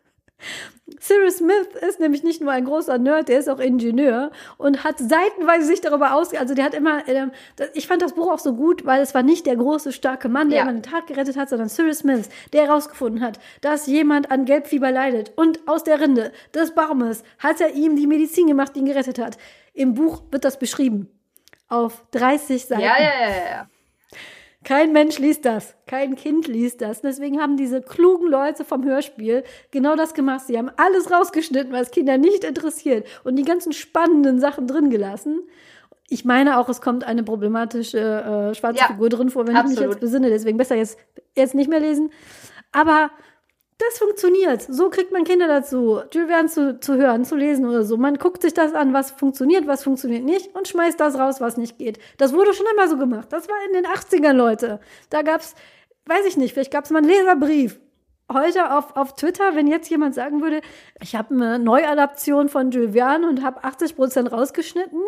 Cyrus 0.99 1.37
Smith 1.37 1.67
ist 1.87 1.99
nämlich 1.99 2.23
nicht 2.23 2.41
nur 2.41 2.51
ein 2.51 2.65
großer 2.65 2.97
Nerd, 2.97 3.27
der 3.27 3.39
ist 3.39 3.49
auch 3.49 3.59
Ingenieur 3.59 4.31
und 4.57 4.83
hat 4.83 4.99
seitenweise 4.99 5.65
sich 5.65 5.81
darüber 5.81 6.13
aus, 6.13 6.33
also 6.33 6.53
der 6.53 6.65
hat 6.65 6.73
immer, 6.73 7.07
äh, 7.07 7.27
ich 7.73 7.87
fand 7.87 8.01
das 8.01 8.13
Buch 8.13 8.31
auch 8.31 8.39
so 8.39 8.53
gut, 8.53 8.85
weil 8.85 9.01
es 9.01 9.13
war 9.15 9.23
nicht 9.23 9.45
der 9.45 9.55
große, 9.55 9.91
starke 9.91 10.29
Mann, 10.29 10.49
der 10.49 10.57
ja. 10.57 10.63
immer 10.63 10.73
den 10.73 10.83
Tag 10.83 11.07
gerettet 11.07 11.37
hat, 11.37 11.49
sondern 11.49 11.69
Cyrus 11.69 11.99
Smith, 11.99 12.29
der 12.53 12.67
herausgefunden 12.67 13.21
hat, 13.21 13.39
dass 13.61 13.87
jemand 13.87 14.29
an 14.29 14.45
Gelbfieber 14.45 14.91
leidet 14.91 15.31
und 15.35 15.67
aus 15.67 15.83
der 15.83 15.99
Rinde 15.99 16.31
des 16.53 16.75
Baumes 16.75 17.23
hat 17.39 17.61
er 17.61 17.73
ihm 17.73 17.95
die 17.95 18.07
Medizin 18.07 18.47
gemacht, 18.47 18.75
die 18.75 18.79
ihn 18.79 18.85
gerettet 18.85 19.17
hat. 19.17 19.37
Im 19.73 19.95
Buch 19.95 20.21
wird 20.31 20.45
das 20.45 20.59
beschrieben. 20.59 21.09
Auf 21.67 22.05
30 22.11 22.65
Seiten. 22.65 22.81
Ja, 22.81 22.95
ja, 22.99 23.11
ja, 23.21 23.29
ja. 23.29 23.69
Kein 24.65 24.93
Mensch 24.93 25.19
liest 25.19 25.45
das. 25.45 25.75
Kein 25.85 26.15
Kind 26.15 26.47
liest 26.47 26.81
das. 26.81 27.01
Deswegen 27.01 27.39
haben 27.39 27.55
diese 27.55 27.83
klugen 27.83 28.27
Leute 28.27 28.65
vom 28.65 28.83
Hörspiel 28.83 29.43
genau 29.69 29.95
das 29.95 30.15
gemacht. 30.15 30.47
Sie 30.47 30.57
haben 30.57 30.71
alles 30.75 31.11
rausgeschnitten, 31.11 31.71
was 31.71 31.91
Kinder 31.91 32.17
nicht 32.17 32.43
interessiert 32.43 33.07
und 33.23 33.35
die 33.35 33.43
ganzen 33.43 33.73
spannenden 33.73 34.39
Sachen 34.39 34.65
drin 34.65 34.89
gelassen. 34.89 35.43
Ich 36.09 36.25
meine 36.25 36.57
auch, 36.57 36.67
es 36.67 36.81
kommt 36.81 37.03
eine 37.03 37.21
problematische 37.23 37.99
äh, 37.99 38.55
schwarze 38.55 38.79
ja, 38.79 38.87
Figur 38.87 39.09
drin 39.09 39.29
vor, 39.29 39.47
wenn 39.47 39.55
absolut. 39.55 39.77
ich 39.77 39.85
mich 39.85 39.93
jetzt 39.93 40.01
besinne. 40.01 40.29
Deswegen 40.29 40.57
besser 40.57 40.75
jetzt, 40.75 40.97
jetzt 41.35 41.53
nicht 41.53 41.69
mehr 41.69 41.79
lesen. 41.79 42.09
Aber 42.71 43.11
das 43.77 43.97
funktioniert. 43.97 44.61
So 44.61 44.89
kriegt 44.89 45.11
man 45.11 45.25
Kinder 45.25 45.47
dazu, 45.47 46.01
Jules 46.11 46.29
Verne 46.29 46.49
zu, 46.49 46.79
zu 46.79 46.95
hören, 46.95 47.25
zu 47.25 47.35
lesen 47.35 47.65
oder 47.65 47.83
so. 47.83 47.97
Man 47.97 48.15
guckt 48.15 48.41
sich 48.41 48.53
das 48.53 48.73
an, 48.73 48.93
was 48.93 49.11
funktioniert, 49.11 49.67
was 49.67 49.83
funktioniert 49.83 50.23
nicht 50.23 50.55
und 50.55 50.67
schmeißt 50.67 50.99
das 50.99 51.17
raus, 51.17 51.41
was 51.41 51.57
nicht 51.57 51.77
geht. 51.77 51.99
Das 52.17 52.33
wurde 52.33 52.53
schon 52.53 52.65
immer 52.73 52.87
so 52.87 52.97
gemacht. 52.97 53.27
Das 53.31 53.49
war 53.49 53.55
in 53.67 53.73
den 53.73 53.85
80ern, 53.85 54.33
Leute. 54.33 54.79
Da 55.09 55.23
gab's, 55.23 55.55
weiß 56.05 56.25
ich 56.25 56.37
nicht, 56.37 56.53
vielleicht 56.53 56.71
gab's 56.71 56.89
mal 56.89 56.99
einen 56.99 57.09
Leserbrief. 57.09 57.79
Heute 58.31 58.75
auf, 58.75 58.95
auf 58.95 59.13
Twitter, 59.13 59.55
wenn 59.55 59.67
jetzt 59.67 59.89
jemand 59.89 60.15
sagen 60.15 60.41
würde, 60.41 60.61
ich 60.99 61.15
habe 61.15 61.35
eine 61.35 61.59
Neuadaption 61.59 62.49
von 62.49 62.71
Jules 62.71 62.93
Verne 62.93 63.27
und 63.27 63.43
habe 63.43 63.63
80 63.63 63.95
Prozent 63.95 64.31
rausgeschnitten. 64.31 65.01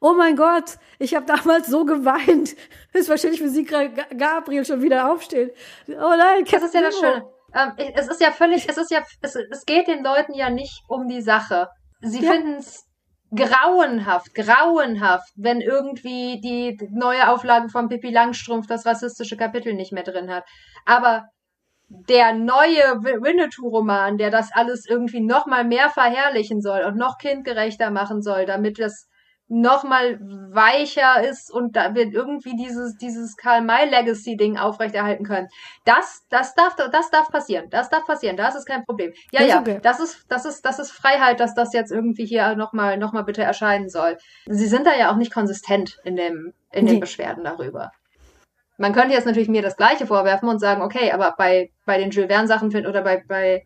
Oh 0.00 0.14
mein 0.14 0.34
Gott, 0.34 0.78
ich 0.98 1.14
habe 1.14 1.26
damals 1.26 1.68
so 1.68 1.84
geweint. 1.84 2.56
Ist 2.94 3.10
wahrscheinlich 3.10 3.40
für 3.40 3.50
Sie 3.50 3.64
Gabriel 3.64 4.64
schon 4.64 4.82
wieder 4.82 5.12
aufsteht. 5.12 5.54
Oh 5.88 6.14
nein, 6.16 6.44
das 6.50 6.62
ist 6.64 6.74
ja 6.74 6.80
das 6.80 6.98
Schöne 6.98 7.33
ähm, 7.54 7.72
es 7.94 8.08
ist 8.08 8.20
ja 8.20 8.30
völlig, 8.32 8.68
es 8.68 8.76
ist 8.76 8.90
ja, 8.90 9.02
es, 9.22 9.36
es 9.36 9.64
geht 9.64 9.88
den 9.88 10.02
Leuten 10.02 10.34
ja 10.34 10.50
nicht 10.50 10.82
um 10.88 11.08
die 11.08 11.22
Sache. 11.22 11.68
Sie 12.00 12.22
ja. 12.22 12.32
finden 12.32 12.56
es 12.56 12.84
grauenhaft, 13.34 14.34
grauenhaft, 14.34 15.32
wenn 15.36 15.60
irgendwie 15.60 16.40
die 16.40 16.78
neue 16.92 17.28
Auflage 17.30 17.68
von 17.68 17.88
Pippi 17.88 18.10
Langstrumpf 18.10 18.66
das 18.66 18.86
rassistische 18.86 19.36
Kapitel 19.36 19.74
nicht 19.74 19.92
mehr 19.92 20.04
drin 20.04 20.30
hat. 20.30 20.44
Aber 20.84 21.24
der 21.88 22.32
neue 22.32 23.02
Winnetou-Roman, 23.02 24.16
der 24.18 24.30
das 24.30 24.50
alles 24.52 24.86
irgendwie 24.88 25.20
noch 25.20 25.46
mal 25.46 25.64
mehr 25.64 25.90
verherrlichen 25.90 26.60
soll 26.60 26.82
und 26.84 26.96
noch 26.96 27.18
kindgerechter 27.18 27.90
machen 27.90 28.22
soll, 28.22 28.46
damit 28.46 28.78
das 28.78 29.06
noch 29.48 29.84
mal 29.84 30.18
weicher 30.20 31.28
ist 31.28 31.52
und 31.52 31.76
da 31.76 31.94
wird 31.94 32.14
irgendwie 32.14 32.56
dieses 32.56 32.96
dieses 32.96 33.36
Karl 33.36 33.60
May 33.60 33.88
Legacy 33.88 34.36
Ding 34.36 34.56
aufrechterhalten 34.56 35.24
können. 35.24 35.48
Das 35.84 36.22
das 36.30 36.54
darf 36.54 36.76
das 36.76 37.10
darf 37.10 37.28
passieren. 37.28 37.68
Das 37.70 37.90
darf 37.90 38.06
passieren. 38.06 38.36
Das 38.36 38.54
ist 38.54 38.66
kein 38.66 38.84
Problem. 38.84 39.12
Ja, 39.32 39.40
das 39.40 39.48
ja, 39.48 39.60
okay. 39.60 39.80
das 39.82 40.00
ist 40.00 40.24
das 40.28 40.46
ist 40.46 40.64
das 40.64 40.78
ist 40.78 40.92
Freiheit, 40.92 41.40
dass 41.40 41.54
das 41.54 41.74
jetzt 41.74 41.92
irgendwie 41.92 42.24
hier 42.24 42.56
noch 42.56 42.72
mal 42.72 42.96
noch 42.96 43.12
mal 43.12 43.22
bitte 43.22 43.42
erscheinen 43.42 43.90
soll. 43.90 44.16
Sie 44.46 44.66
sind 44.66 44.86
da 44.86 44.94
ja 44.96 45.12
auch 45.12 45.16
nicht 45.16 45.32
konsistent 45.32 45.98
in 46.04 46.16
dem 46.16 46.54
in 46.72 46.86
den 46.86 47.00
Beschwerden 47.00 47.44
darüber. 47.44 47.92
Man 48.78 48.92
könnte 48.92 49.14
jetzt 49.14 49.26
natürlich 49.26 49.48
mir 49.48 49.62
das 49.62 49.76
gleiche 49.76 50.06
vorwerfen 50.06 50.48
und 50.48 50.58
sagen, 50.58 50.82
okay, 50.82 51.12
aber 51.12 51.34
bei 51.36 51.70
bei 51.84 51.98
den 51.98 52.10
Jules 52.10 52.28
Verne 52.28 52.48
Sachen 52.48 52.70
find, 52.70 52.86
oder 52.86 53.02
bei 53.02 53.22
bei 53.28 53.64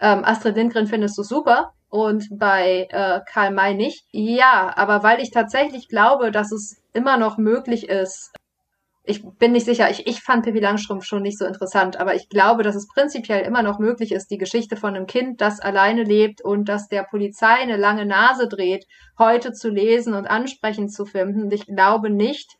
ähm, 0.00 0.22
Astrid 0.24 0.56
Lindgren 0.56 0.86
findest 0.86 1.16
du 1.16 1.22
super 1.22 1.72
und 1.92 2.26
bei 2.30 2.88
äh, 2.88 3.20
Karl 3.30 3.50
May 3.50 3.74
nicht. 3.74 4.06
Ja, 4.12 4.72
aber 4.76 5.02
weil 5.02 5.20
ich 5.20 5.30
tatsächlich 5.30 5.88
glaube, 5.88 6.30
dass 6.30 6.50
es 6.50 6.82
immer 6.94 7.18
noch 7.18 7.36
möglich 7.36 7.90
ist, 7.90 8.32
ich 9.04 9.22
bin 9.22 9.52
nicht 9.52 9.66
sicher, 9.66 9.90
ich, 9.90 10.06
ich 10.06 10.22
fand 10.22 10.44
Pippi 10.44 10.60
Langstrumpf 10.60 11.04
schon 11.04 11.20
nicht 11.20 11.36
so 11.36 11.44
interessant, 11.44 11.98
aber 11.98 12.14
ich 12.14 12.30
glaube, 12.30 12.62
dass 12.62 12.76
es 12.76 12.88
prinzipiell 12.88 13.44
immer 13.44 13.62
noch 13.62 13.78
möglich 13.78 14.12
ist, 14.12 14.30
die 14.30 14.38
Geschichte 14.38 14.76
von 14.76 14.94
einem 14.94 15.06
Kind, 15.06 15.42
das 15.42 15.60
alleine 15.60 16.02
lebt 16.02 16.40
und 16.40 16.66
das 16.66 16.88
der 16.88 17.02
Polizei 17.02 17.56
eine 17.60 17.76
lange 17.76 18.06
Nase 18.06 18.48
dreht, 18.48 18.86
heute 19.18 19.52
zu 19.52 19.68
lesen 19.68 20.14
und 20.14 20.26
ansprechend 20.26 20.94
zu 20.94 21.04
finden. 21.04 21.42
Und 21.42 21.52
ich 21.52 21.66
glaube 21.66 22.08
nicht, 22.08 22.52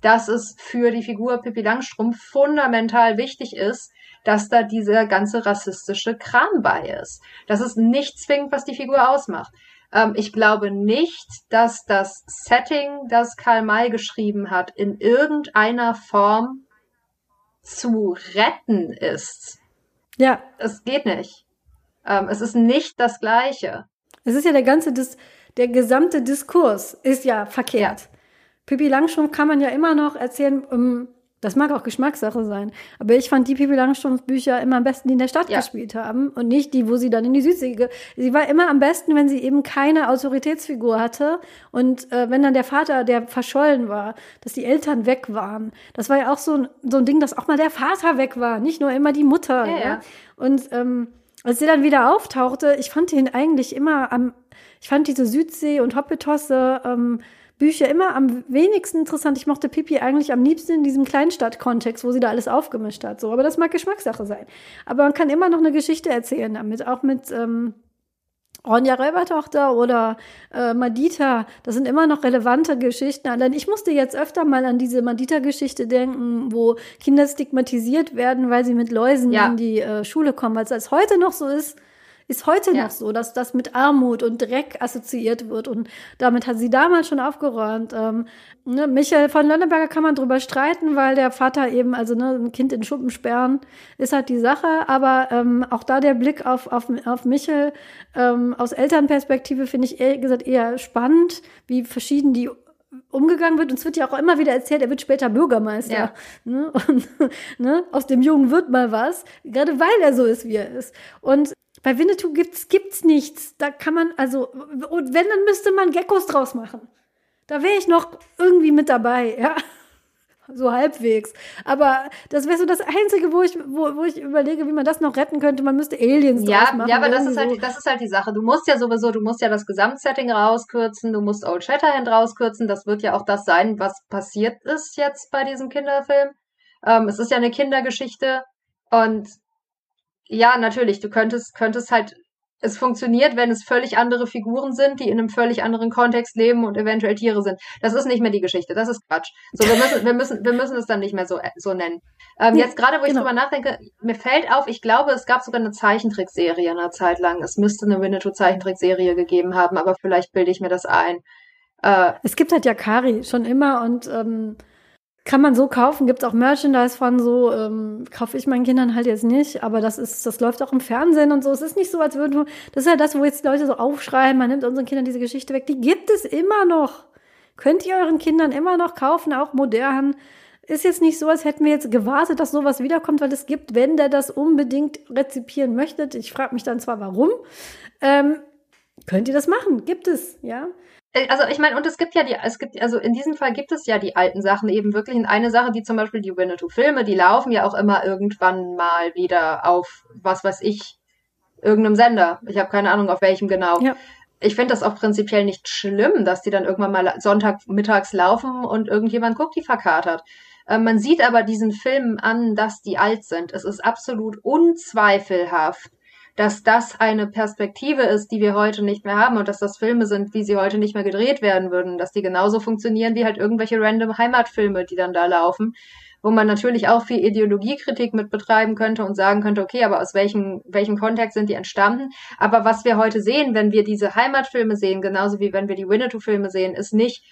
dass 0.00 0.28
es 0.28 0.56
für 0.58 0.90
die 0.90 1.02
Figur 1.02 1.42
Pippi 1.42 1.60
Langstrumpf 1.60 2.16
fundamental 2.16 3.18
wichtig 3.18 3.54
ist, 3.54 3.92
dass 4.24 4.48
da 4.48 4.62
dieser 4.62 5.06
ganze 5.06 5.46
rassistische 5.46 6.16
Kram 6.16 6.62
bei 6.62 6.98
ist. 7.02 7.22
Das 7.46 7.60
ist 7.60 7.76
nicht 7.76 8.18
zwingend, 8.18 8.52
was 8.52 8.64
die 8.64 8.74
Figur 8.74 9.10
ausmacht. 9.10 9.52
Ähm, 9.92 10.12
ich 10.16 10.32
glaube 10.32 10.70
nicht, 10.70 11.28
dass 11.48 11.84
das 11.84 12.22
Setting, 12.26 13.08
das 13.08 13.36
Karl 13.36 13.62
May 13.62 13.90
geschrieben 13.90 14.50
hat, 14.50 14.72
in 14.76 14.98
irgendeiner 14.98 15.94
Form 15.94 16.66
zu 17.62 18.16
retten 18.34 18.92
ist. 18.92 19.58
Ja. 20.16 20.42
Es 20.58 20.84
geht 20.84 21.06
nicht. 21.06 21.44
Ähm, 22.06 22.28
es 22.28 22.40
ist 22.40 22.54
nicht 22.54 22.98
das 23.00 23.20
Gleiche. 23.20 23.86
Es 24.24 24.34
ist 24.34 24.44
ja 24.44 24.52
der 24.52 24.62
ganze, 24.62 24.92
Dis 24.92 25.16
der 25.56 25.68
gesamte 25.68 26.22
Diskurs 26.22 26.94
ist 26.94 27.24
ja 27.24 27.46
verkehrt. 27.46 28.02
Ja. 28.02 28.18
Pippi 28.66 28.88
Langstrumpf 28.88 29.32
kann 29.32 29.48
man 29.48 29.60
ja 29.60 29.68
immer 29.70 29.94
noch 29.94 30.14
erzählen, 30.14 30.64
um, 30.64 31.08
das 31.40 31.56
mag 31.56 31.72
auch 31.72 31.82
Geschmackssache 31.82 32.44
sein. 32.44 32.72
Aber 32.98 33.14
ich 33.14 33.28
fand 33.28 33.48
die 33.48 33.54
Pippi 33.54 33.74
Langstrumpf 33.74 34.22
Bücher 34.22 34.60
immer 34.60 34.76
am 34.76 34.84
besten, 34.84 35.08
die 35.08 35.12
in 35.12 35.18
der 35.18 35.28
Stadt 35.28 35.48
ja. 35.48 35.58
gespielt 35.58 35.94
haben 35.94 36.28
und 36.28 36.48
nicht 36.48 36.74
die, 36.74 36.88
wo 36.88 36.96
sie 36.96 37.10
dann 37.10 37.24
in 37.24 37.32
die 37.32 37.40
Südsee. 37.40 37.88
Sie 38.16 38.34
war 38.34 38.48
immer 38.48 38.68
am 38.68 38.78
besten, 38.78 39.14
wenn 39.14 39.28
sie 39.28 39.42
eben 39.42 39.62
keine 39.62 40.10
Autoritätsfigur 40.10 41.00
hatte 41.00 41.40
und 41.70 42.12
äh, 42.12 42.28
wenn 42.30 42.42
dann 42.42 42.54
der 42.54 42.64
Vater, 42.64 43.04
der 43.04 43.26
verschollen 43.26 43.88
war, 43.88 44.14
dass 44.42 44.52
die 44.52 44.64
Eltern 44.64 45.06
weg 45.06 45.26
waren. 45.28 45.72
Das 45.94 46.10
war 46.10 46.18
ja 46.18 46.32
auch 46.32 46.38
so 46.38 46.54
ein, 46.54 46.68
so 46.82 46.98
ein 46.98 47.04
Ding, 47.04 47.20
dass 47.20 47.36
auch 47.36 47.46
mal 47.48 47.56
der 47.56 47.70
Vater 47.70 48.18
weg 48.18 48.38
war, 48.38 48.60
nicht 48.60 48.80
nur 48.80 48.90
immer 48.90 49.12
die 49.12 49.24
Mutter. 49.24 49.66
Ja, 49.66 49.78
ja. 49.78 50.00
Und 50.36 50.68
ähm, 50.72 51.08
als 51.42 51.58
sie 51.58 51.66
dann 51.66 51.82
wieder 51.82 52.14
auftauchte, 52.14 52.76
ich 52.78 52.90
fand 52.90 53.12
ihn 53.12 53.28
eigentlich 53.28 53.74
immer 53.74 54.12
am, 54.12 54.34
ich 54.80 54.88
fand 54.88 55.08
diese 55.08 55.24
Südsee 55.24 55.80
und 55.80 55.96
Hoppetosse 55.96 56.82
ähm, 56.84 57.20
Bücher 57.60 57.88
immer 57.88 58.16
am 58.16 58.42
wenigsten 58.48 58.98
interessant. 59.00 59.36
Ich 59.36 59.46
mochte 59.46 59.68
Pippi 59.68 59.98
eigentlich 59.98 60.32
am 60.32 60.42
liebsten 60.42 60.72
in 60.72 60.82
diesem 60.82 61.04
Kleinstadtkontext, 61.04 62.02
wo 62.04 62.10
sie 62.10 62.18
da 62.18 62.30
alles 62.30 62.48
aufgemischt 62.48 63.04
hat. 63.04 63.20
So, 63.20 63.30
aber 63.32 63.42
das 63.42 63.58
mag 63.58 63.70
Geschmackssache 63.70 64.24
sein. 64.24 64.46
Aber 64.86 65.04
man 65.04 65.12
kann 65.14 65.28
immer 65.28 65.50
noch 65.50 65.58
eine 65.58 65.70
Geschichte 65.70 66.08
erzählen 66.08 66.54
damit, 66.54 66.86
auch 66.86 67.02
mit 67.02 67.30
ähm, 67.30 67.74
Ronja 68.66 68.94
Räubertochter 68.94 69.76
oder 69.76 70.16
äh, 70.54 70.72
Madita. 70.72 71.46
Das 71.62 71.74
sind 71.74 71.86
immer 71.86 72.06
noch 72.06 72.24
relevante 72.24 72.78
Geschichten. 72.78 73.28
Allein 73.28 73.52
ich 73.52 73.68
musste 73.68 73.90
jetzt 73.90 74.16
öfter 74.16 74.46
mal 74.46 74.64
an 74.64 74.78
diese 74.78 75.02
Madita-Geschichte 75.02 75.86
denken, 75.86 76.50
wo 76.52 76.76
Kinder 76.98 77.28
stigmatisiert 77.28 78.16
werden, 78.16 78.48
weil 78.48 78.64
sie 78.64 78.74
mit 78.74 78.90
Läusen 78.90 79.32
ja. 79.32 79.48
in 79.48 79.58
die 79.58 79.80
äh, 79.80 80.02
Schule 80.04 80.32
kommen, 80.32 80.56
weil 80.56 80.64
es 80.64 80.90
heute 80.90 81.18
noch 81.18 81.32
so 81.32 81.46
ist 81.46 81.78
ist 82.30 82.46
heute 82.46 82.72
ja. 82.72 82.84
noch 82.84 82.90
so, 82.90 83.10
dass 83.10 83.32
das 83.32 83.54
mit 83.54 83.74
Armut 83.74 84.22
und 84.22 84.40
Dreck 84.40 84.76
assoziiert 84.78 85.48
wird. 85.48 85.66
Und 85.66 85.90
damit 86.18 86.46
hat 86.46 86.58
sie 86.58 86.70
damals 86.70 87.08
schon 87.08 87.18
aufgeräumt. 87.18 87.92
Ähm, 87.92 88.26
ne, 88.64 88.86
Michael 88.86 89.28
von 89.28 89.48
Lönneberger 89.48 89.88
kann 89.88 90.04
man 90.04 90.14
drüber 90.14 90.38
streiten, 90.38 90.94
weil 90.94 91.16
der 91.16 91.32
Vater 91.32 91.68
eben, 91.70 91.92
also 91.92 92.14
ne, 92.14 92.36
ein 92.36 92.52
Kind 92.52 92.72
in 92.72 92.84
Schuppen 92.84 93.10
sperren, 93.10 93.58
ist 93.98 94.12
halt 94.12 94.28
die 94.28 94.38
Sache. 94.38 94.88
Aber 94.88 95.28
ähm, 95.32 95.66
auch 95.70 95.82
da 95.82 95.98
der 95.98 96.14
Blick 96.14 96.46
auf, 96.46 96.68
auf, 96.68 96.86
auf 97.04 97.24
Michael 97.24 97.72
ähm, 98.14 98.54
aus 98.54 98.70
Elternperspektive 98.70 99.66
finde 99.66 99.86
ich 99.86 100.00
ehrlich 100.00 100.20
gesagt 100.20 100.46
eher 100.46 100.78
spannend, 100.78 101.42
wie 101.66 101.82
verschieden 101.82 102.32
die 102.32 102.48
umgegangen 103.10 103.58
wird. 103.58 103.72
Und 103.72 103.78
es 103.80 103.84
wird 103.84 103.96
ja 103.96 104.08
auch 104.08 104.16
immer 104.16 104.38
wieder 104.38 104.52
erzählt, 104.52 104.82
er 104.82 104.90
wird 104.90 105.00
später 105.00 105.28
Bürgermeister. 105.28 105.92
Ja. 105.92 106.14
Ne? 106.44 106.72
Und, 106.88 107.08
ne? 107.58 107.84
Aus 107.90 108.06
dem 108.06 108.22
Jungen 108.22 108.52
wird 108.52 108.70
mal 108.70 108.92
was, 108.92 109.24
gerade 109.42 109.80
weil 109.80 110.00
er 110.00 110.14
so 110.14 110.24
ist, 110.24 110.44
wie 110.44 110.54
er 110.54 110.70
ist. 110.70 110.94
Und 111.20 111.54
bei 111.82 111.98
Winnetou 111.98 112.32
gibt's, 112.32 112.68
gibt's 112.68 113.04
nichts. 113.04 113.56
Da 113.56 113.70
kann 113.70 113.94
man, 113.94 114.12
also, 114.16 114.48
und 114.48 115.14
wenn, 115.14 115.28
dann 115.28 115.44
müsste 115.46 115.72
man 115.72 115.90
Geckos 115.90 116.26
draus 116.26 116.54
machen. 116.54 116.88
Da 117.46 117.62
wäre 117.62 117.78
ich 117.78 117.88
noch 117.88 118.08
irgendwie 118.38 118.72
mit 118.72 118.88
dabei, 118.88 119.36
ja. 119.38 119.56
So 120.52 120.72
halbwegs. 120.72 121.32
Aber 121.64 122.10
das 122.28 122.46
wäre 122.48 122.58
so 122.58 122.66
das 122.66 122.80
Einzige, 122.80 123.32
wo 123.32 123.40
ich, 123.42 123.56
wo, 123.66 123.94
wo 123.94 124.02
ich 124.02 124.20
überlege, 124.20 124.66
wie 124.66 124.72
man 124.72 124.84
das 124.84 125.00
noch 125.00 125.16
retten 125.16 125.38
könnte. 125.38 125.62
Man 125.62 125.76
müsste 125.76 125.96
Aliens 125.96 126.42
ja, 126.42 126.64
draus 126.64 126.72
machen. 126.74 126.88
Ja, 126.88 126.96
aber 126.96 127.08
das 127.08 127.24
ist, 127.24 127.36
halt, 127.36 127.62
das 127.62 127.78
ist 127.78 127.86
halt 127.86 128.00
die 128.00 128.08
Sache. 128.08 128.32
Du 128.32 128.42
musst 128.42 128.66
ja 128.66 128.76
sowieso, 128.76 129.12
du 129.12 129.20
musst 129.20 129.40
ja 129.40 129.48
das 129.48 129.64
Gesamtsetting 129.64 130.28
rauskürzen, 130.32 131.12
du 131.12 131.20
musst 131.20 131.46
Old 131.46 131.62
Shatterhand 131.62 132.08
rauskürzen. 132.08 132.66
Das 132.66 132.84
wird 132.84 133.02
ja 133.02 133.14
auch 133.14 133.24
das 133.24 133.44
sein, 133.44 133.78
was 133.78 133.92
passiert 134.08 134.60
ist 134.64 134.96
jetzt 134.96 135.30
bei 135.30 135.44
diesem 135.44 135.68
Kinderfilm. 135.68 136.30
Ähm, 136.84 137.06
es 137.06 137.20
ist 137.20 137.30
ja 137.30 137.36
eine 137.36 137.52
Kindergeschichte 137.52 138.42
und 138.90 139.28
ja, 140.30 140.56
natürlich, 140.58 141.00
du 141.00 141.10
könntest, 141.10 141.54
könntest 141.54 141.90
halt, 141.90 142.14
es 142.62 142.78
funktioniert, 142.78 143.36
wenn 143.36 143.50
es 143.50 143.64
völlig 143.64 143.96
andere 143.96 144.26
Figuren 144.26 144.72
sind, 144.72 145.00
die 145.00 145.08
in 145.08 145.18
einem 145.18 145.30
völlig 145.30 145.62
anderen 145.62 145.90
Kontext 145.90 146.36
leben 146.36 146.64
und 146.64 146.76
eventuell 146.76 147.14
Tiere 147.14 147.42
sind. 147.42 147.58
Das 147.80 147.94
ist 147.94 148.06
nicht 148.06 148.20
mehr 148.20 148.30
die 148.30 148.42
Geschichte, 148.42 148.74
das 148.74 148.88
ist 148.88 149.00
Quatsch. 149.08 149.30
So, 149.52 149.66
wir 149.66 149.76
müssen, 149.76 150.04
wir 150.04 150.12
müssen, 150.12 150.44
wir 150.44 150.52
müssen 150.52 150.76
es 150.76 150.86
dann 150.86 151.00
nicht 151.00 151.14
mehr 151.14 151.26
so, 151.26 151.40
so 151.56 151.72
nennen. 151.72 152.00
Ähm, 152.38 152.54
jetzt 152.54 152.76
gerade, 152.76 153.00
wo 153.00 153.04
ich 153.04 153.08
genau. 153.08 153.22
drüber 153.22 153.32
nachdenke, 153.32 153.78
mir 154.02 154.14
fällt 154.14 154.52
auf, 154.52 154.68
ich 154.68 154.82
glaube, 154.82 155.10
es 155.12 155.24
gab 155.24 155.42
sogar 155.42 155.60
eine 155.60 155.70
Zeichentrickserie 155.70 156.70
eine 156.70 156.90
Zeit 156.90 157.18
lang. 157.18 157.42
Es 157.42 157.56
müsste 157.56 157.86
eine 157.86 158.00
Winnetou-Zeichentrickserie 158.00 159.14
gegeben 159.14 159.54
haben, 159.54 159.78
aber 159.78 159.94
vielleicht 160.00 160.32
bilde 160.32 160.50
ich 160.50 160.60
mir 160.60 160.68
das 160.68 160.84
ein. 160.84 161.20
Äh, 161.82 162.12
es 162.22 162.36
gibt 162.36 162.52
halt 162.52 162.66
Yakari 162.66 163.24
schon 163.24 163.46
immer 163.46 163.82
und 163.82 164.06
ähm, 164.06 164.58
kann 165.24 165.40
man 165.40 165.54
so 165.54 165.68
kaufen, 165.68 166.06
gibt 166.06 166.24
auch 166.24 166.32
Merchandise 166.32 166.96
von 166.96 167.18
so, 167.18 167.52
ähm, 167.52 168.04
kaufe 168.10 168.36
ich 168.36 168.46
meinen 168.46 168.64
Kindern 168.64 168.94
halt 168.94 169.06
jetzt 169.06 169.24
nicht, 169.24 169.62
aber 169.62 169.80
das 169.80 169.98
ist, 169.98 170.24
das 170.24 170.40
läuft 170.40 170.62
auch 170.62 170.72
im 170.72 170.80
Fernsehen 170.80 171.30
und 171.30 171.44
so. 171.44 171.50
Es 171.50 171.60
ist 171.60 171.76
nicht 171.76 171.90
so, 171.90 172.00
als 172.00 172.16
würden 172.16 172.34
wir, 172.34 172.46
das 172.72 172.84
ist 172.84 172.90
ja 172.90 172.96
das, 172.96 173.14
wo 173.14 173.24
jetzt 173.24 173.44
die 173.44 173.48
Leute 173.48 173.66
so 173.66 173.74
aufschreien, 173.76 174.38
man 174.38 174.48
nimmt 174.48 174.64
unseren 174.64 174.86
Kindern 174.86 175.04
diese 175.04 175.18
Geschichte 175.18 175.52
weg. 175.52 175.66
Die 175.66 175.80
gibt 175.80 176.10
es 176.10 176.24
immer 176.24 176.64
noch. 176.64 177.04
Könnt 177.56 177.84
ihr 177.84 177.96
euren 177.96 178.18
Kindern 178.18 178.52
immer 178.52 178.78
noch 178.78 178.94
kaufen, 178.94 179.34
auch 179.34 179.52
modern. 179.52 180.16
Ist 180.62 180.84
jetzt 180.84 181.02
nicht 181.02 181.18
so, 181.18 181.28
als 181.28 181.44
hätten 181.44 181.64
wir 181.64 181.72
jetzt 181.72 181.90
gewartet, 181.90 182.40
dass 182.40 182.52
sowas 182.52 182.80
wiederkommt, 182.80 183.20
weil 183.20 183.32
es 183.32 183.44
gibt, 183.44 183.74
wenn 183.74 183.96
der 183.98 184.08
das 184.08 184.30
unbedingt 184.30 185.00
rezipieren 185.10 185.74
möchte. 185.74 186.08
Ich 186.14 186.32
frage 186.32 186.54
mich 186.54 186.62
dann 186.62 186.80
zwar, 186.80 187.00
warum. 187.00 187.30
Ähm, 188.00 188.36
könnt 189.06 189.28
ihr 189.28 189.34
das 189.34 189.48
machen? 189.48 189.84
Gibt 189.84 190.08
es, 190.08 190.38
ja. 190.40 190.68
Äh, 191.12 191.28
also 191.28 191.44
ich 191.48 191.58
meine, 191.58 191.76
und 191.76 191.86
es 191.86 191.96
gibt 191.96 192.14
ja 192.14 192.22
die, 192.22 192.34
es 192.34 192.58
gibt, 192.58 192.80
also 192.80 192.98
in 192.98 193.12
diesem 193.12 193.34
Fall 193.34 193.52
gibt 193.52 193.72
es 193.72 193.86
ja 193.86 193.98
die 193.98 194.16
alten 194.16 194.42
Sachen 194.42 194.68
eben 194.68 194.92
wirklich. 194.92 195.16
Und 195.16 195.26
eine 195.26 195.50
Sache, 195.50 195.72
die 195.72 195.82
zum 195.82 195.96
Beispiel 195.96 196.20
die 196.20 196.36
Winnetou-Filme, 196.36 197.04
die 197.04 197.14
laufen 197.14 197.52
ja 197.52 197.64
auch 197.64 197.74
immer 197.74 198.04
irgendwann 198.04 198.76
mal 198.76 199.14
wieder 199.14 199.66
auf, 199.66 200.04
was 200.14 200.44
weiß 200.44 200.60
ich, 200.62 200.98
irgendeinem 201.62 201.96
Sender. 201.96 202.40
Ich 202.46 202.58
habe 202.58 202.70
keine 202.70 202.90
Ahnung, 202.90 203.08
auf 203.10 203.20
welchem 203.20 203.48
genau. 203.48 203.80
Ja. 203.80 203.96
Ich 204.42 204.54
finde 204.54 204.72
das 204.72 204.82
auch 204.82 204.94
prinzipiell 204.94 205.44
nicht 205.44 205.68
schlimm, 205.68 206.24
dass 206.24 206.40
die 206.40 206.50
dann 206.50 206.64
irgendwann 206.64 206.92
mal 206.92 207.14
Sonntagmittags 207.18 208.14
laufen 208.14 208.64
und 208.64 208.88
irgendjemand 208.88 209.36
guckt, 209.36 209.54
die 209.54 209.62
verkatert. 209.62 210.22
Äh, 210.66 210.78
man 210.78 210.98
sieht 210.98 211.22
aber 211.26 211.42
diesen 211.42 211.72
Filmen 211.72 212.18
an, 212.18 212.54
dass 212.54 212.80
die 212.80 212.96
alt 212.96 213.24
sind. 213.24 213.52
Es 213.52 213.64
ist 213.64 213.84
absolut 213.84 214.38
unzweifelhaft, 214.42 215.90
dass 216.36 216.62
das 216.62 217.00
eine 217.00 217.26
Perspektive 217.26 218.02
ist, 218.02 218.28
die 218.28 218.40
wir 218.40 218.54
heute 218.54 218.82
nicht 218.84 219.04
mehr 219.04 219.18
haben 219.18 219.36
und 219.36 219.48
dass 219.48 219.58
das 219.58 219.76
Filme 219.78 220.06
sind, 220.06 220.32
wie 220.34 220.44
sie 220.44 220.56
heute 220.56 220.78
nicht 220.78 220.94
mehr 220.94 221.04
gedreht 221.04 221.42
werden 221.42 221.70
würden, 221.70 221.98
dass 221.98 222.12
die 222.12 222.22
genauso 222.22 222.60
funktionieren 222.60 223.14
wie 223.14 223.24
halt 223.24 223.38
irgendwelche 223.38 223.80
random 223.80 224.16
Heimatfilme, 224.16 224.84
die 224.84 224.96
dann 224.96 225.12
da 225.12 225.26
laufen, 225.26 225.74
wo 226.22 226.30
man 226.30 226.46
natürlich 226.46 226.88
auch 226.88 227.04
viel 227.04 227.24
Ideologiekritik 227.24 228.14
mit 228.14 228.30
betreiben 228.30 228.74
könnte 228.74 229.04
und 229.04 229.14
sagen 229.14 229.42
könnte, 229.42 229.62
okay, 229.62 229.84
aber 229.84 230.00
aus 230.00 230.14
welchem, 230.14 230.60
welchem 230.66 230.98
Kontext 230.98 231.34
sind 231.34 231.48
die 231.48 231.54
entstanden? 231.54 232.10
Aber 232.38 232.64
was 232.64 232.84
wir 232.84 232.96
heute 232.96 233.20
sehen, 233.22 233.54
wenn 233.54 233.72
wir 233.72 233.84
diese 233.84 234.14
Heimatfilme 234.14 234.76
sehen, 234.76 235.00
genauso 235.00 235.40
wie 235.40 235.52
wenn 235.52 235.68
wir 235.68 235.76
die 235.76 235.88
Winnetou-Filme 235.88 236.50
sehen, 236.50 236.74
ist 236.74 236.92
nicht, 236.92 237.24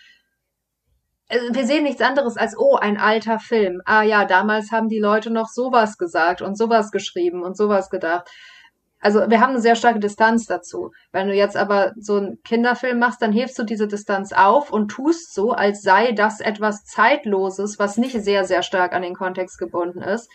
also 1.29 1.55
wir 1.55 1.67
sehen 1.67 1.85
nichts 1.85 2.01
anderes 2.01 2.39
als, 2.39 2.57
oh, 2.57 2.77
ein 2.77 2.97
alter 2.97 3.39
Film. 3.39 3.83
Ah 3.85 4.03
ja, 4.03 4.25
damals 4.25 4.73
haben 4.73 4.89
die 4.89 4.99
Leute 4.99 5.31
noch 5.31 5.49
sowas 5.49 5.99
gesagt 5.99 6.41
und 6.41 6.57
sowas 6.57 6.91
geschrieben 6.91 7.43
und 7.43 7.57
sowas 7.57 7.91
gedacht 7.91 8.31
also 9.01 9.31
wir 9.31 9.41
haben 9.41 9.51
eine 9.51 9.61
sehr 9.61 9.77
starke 9.77 10.01
Distanz 10.01 10.47
dazu. 10.47 10.91
Wenn 11.13 11.29
du 11.29 11.35
jetzt 11.35 11.57
aber 11.57 11.93
so 11.99 12.17
einen 12.17 12.43
Kinderfilm 12.43 12.99
machst, 12.99 13.23
dann 13.23 13.33
hebst 13.33 13.59
du 13.59 13.63
diese 13.63 13.87
Distanz 13.87 14.33
auf 14.33 14.73
und 14.73 14.89
tust 14.89 15.35
so, 15.35 15.53
als 15.53 15.83
sei 15.83 16.13
das 16.13 16.41
etwas 16.41 16.85
Zeitloses, 16.85 17.79
was 17.79 17.97
nicht 17.97 18.21
sehr, 18.21 18.45
sehr 18.45 18.63
stark 18.63 18.93
an 18.93 19.03
den 19.03 19.15
Kontext 19.15 19.59
gebunden 19.59 20.03
ist. 20.03 20.29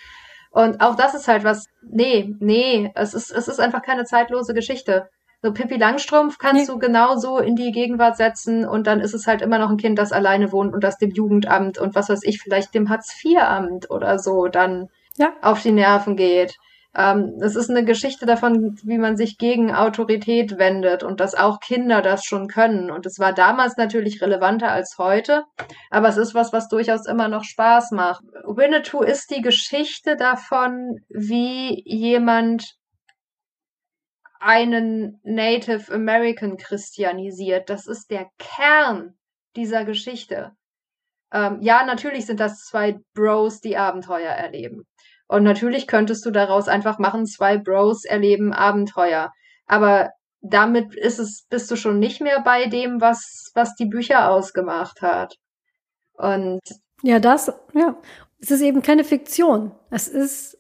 Und 0.52 0.82
auch 0.82 0.96
das 0.96 1.14
ist 1.16 1.28
halt 1.28 1.44
was, 1.44 1.68
nee, 1.82 2.34
nee, 2.40 2.92
es 2.96 3.14
ist, 3.14 3.32
es 3.32 3.48
ist 3.48 3.60
einfach 3.60 3.82
keine 3.82 4.06
zeitlose 4.06 4.54
Geschichte. 4.54 5.10
So 5.42 5.52
Pippi 5.52 5.76
Langstrumpf 5.76 6.38
kannst 6.38 6.68
nee. 6.70 6.74
du 6.74 6.80
genauso 6.80 7.40
in 7.40 7.58
die 7.58 7.72
Gegenwart 7.72 8.16
setzen 8.16 8.66
und 8.66 8.88
dann 8.88 9.02
ist 9.02 9.14
es 9.14 9.28
halt 9.28 9.42
immer 9.42 9.58
noch 9.58 9.70
ein 9.70 9.78
Kind, 9.78 10.00
das 10.00 10.14
alleine 10.14 10.54
wohnt 10.54 10.74
und 10.74 10.84
das 10.86 10.98
dem 10.98 11.12
Jugendamt 11.12 11.80
und 11.80 11.96
was 11.96 12.08
weiß 12.08 12.22
ich, 12.24 12.40
vielleicht 12.40 12.74
dem 12.74 12.88
Hartz-IV-Amt 12.88 13.90
oder 13.90 14.20
so 14.20 14.48
dann 14.48 14.88
ja. 15.18 15.34
auf 15.42 15.62
die 15.62 15.74
Nerven 15.74 16.16
geht. 16.16 16.56
Ähm, 16.96 17.40
es 17.42 17.56
ist 17.56 17.70
eine 17.70 17.84
Geschichte 17.84 18.26
davon, 18.26 18.78
wie 18.84 19.00
man 19.00 19.18
sich 19.18 19.38
gegen 19.38 19.74
Autorität 19.74 20.60
wendet 20.60 21.04
und 21.04 21.20
dass 21.20 21.34
auch 21.34 21.60
Kinder 21.60 22.02
das 22.02 22.24
schon 22.24 22.48
können. 22.48 22.92
Und 22.92 23.06
es 23.06 23.18
war 23.18 23.34
damals 23.34 23.78
natürlich 23.78 24.22
relevanter 24.22 24.72
als 24.72 24.98
heute, 25.00 25.46
aber 25.90 26.10
es 26.10 26.18
ist 26.18 26.36
was, 26.36 26.54
was 26.54 26.68
durchaus 26.68 27.08
immer 27.08 27.30
noch 27.30 27.44
Spaß 27.44 27.92
macht. 27.92 28.24
Winnetou 28.46 29.02
ist 29.02 29.32
die 29.32 29.42
Geschichte 29.42 30.16
davon, 30.16 31.00
wie 31.10 31.82
jemand 31.86 32.76
einen 34.40 35.20
Native 35.24 35.92
American 35.92 36.58
christianisiert. 36.58 37.70
Das 37.70 37.88
ist 37.88 38.12
der 38.12 38.28
Kern 38.38 39.16
dieser 39.56 39.86
Geschichte. 39.86 40.52
Ähm, 41.32 41.60
ja, 41.62 41.84
natürlich 41.86 42.28
sind 42.28 42.40
das 42.40 42.60
zwei 42.60 43.00
Bros, 43.16 43.60
die 43.60 43.78
Abenteuer 43.78 44.30
erleben. 44.30 44.84
Und 45.28 45.44
natürlich 45.44 45.88
könntest 45.88 46.26
du 46.26 46.32
daraus 46.32 46.68
einfach 46.68 47.00
machen, 47.00 47.26
zwei 47.26 47.58
Bros 47.58 48.06
erleben 48.06 48.54
Abenteuer. 48.54 49.32
Aber 49.66 50.10
damit 50.42 50.94
ist 50.96 51.20
es, 51.20 51.46
bist 51.50 51.72
du 51.72 51.76
schon 51.76 52.00
nicht 52.00 52.22
mehr 52.22 52.42
bei 52.42 52.66
dem, 52.68 53.02
was, 53.02 53.52
was 53.56 53.76
die 53.76 53.86
Bücher 53.86 54.30
ausgemacht 54.30 55.02
hat. 55.02 55.38
Und. 56.14 56.62
Ja, 57.02 57.20
das, 57.20 57.52
ja. 57.74 57.98
Es 58.40 58.52
ist 58.52 58.62
eben 58.62 58.82
keine 58.82 59.06
Fiktion. 59.06 59.72
Es 59.90 60.08
ist 60.08 60.58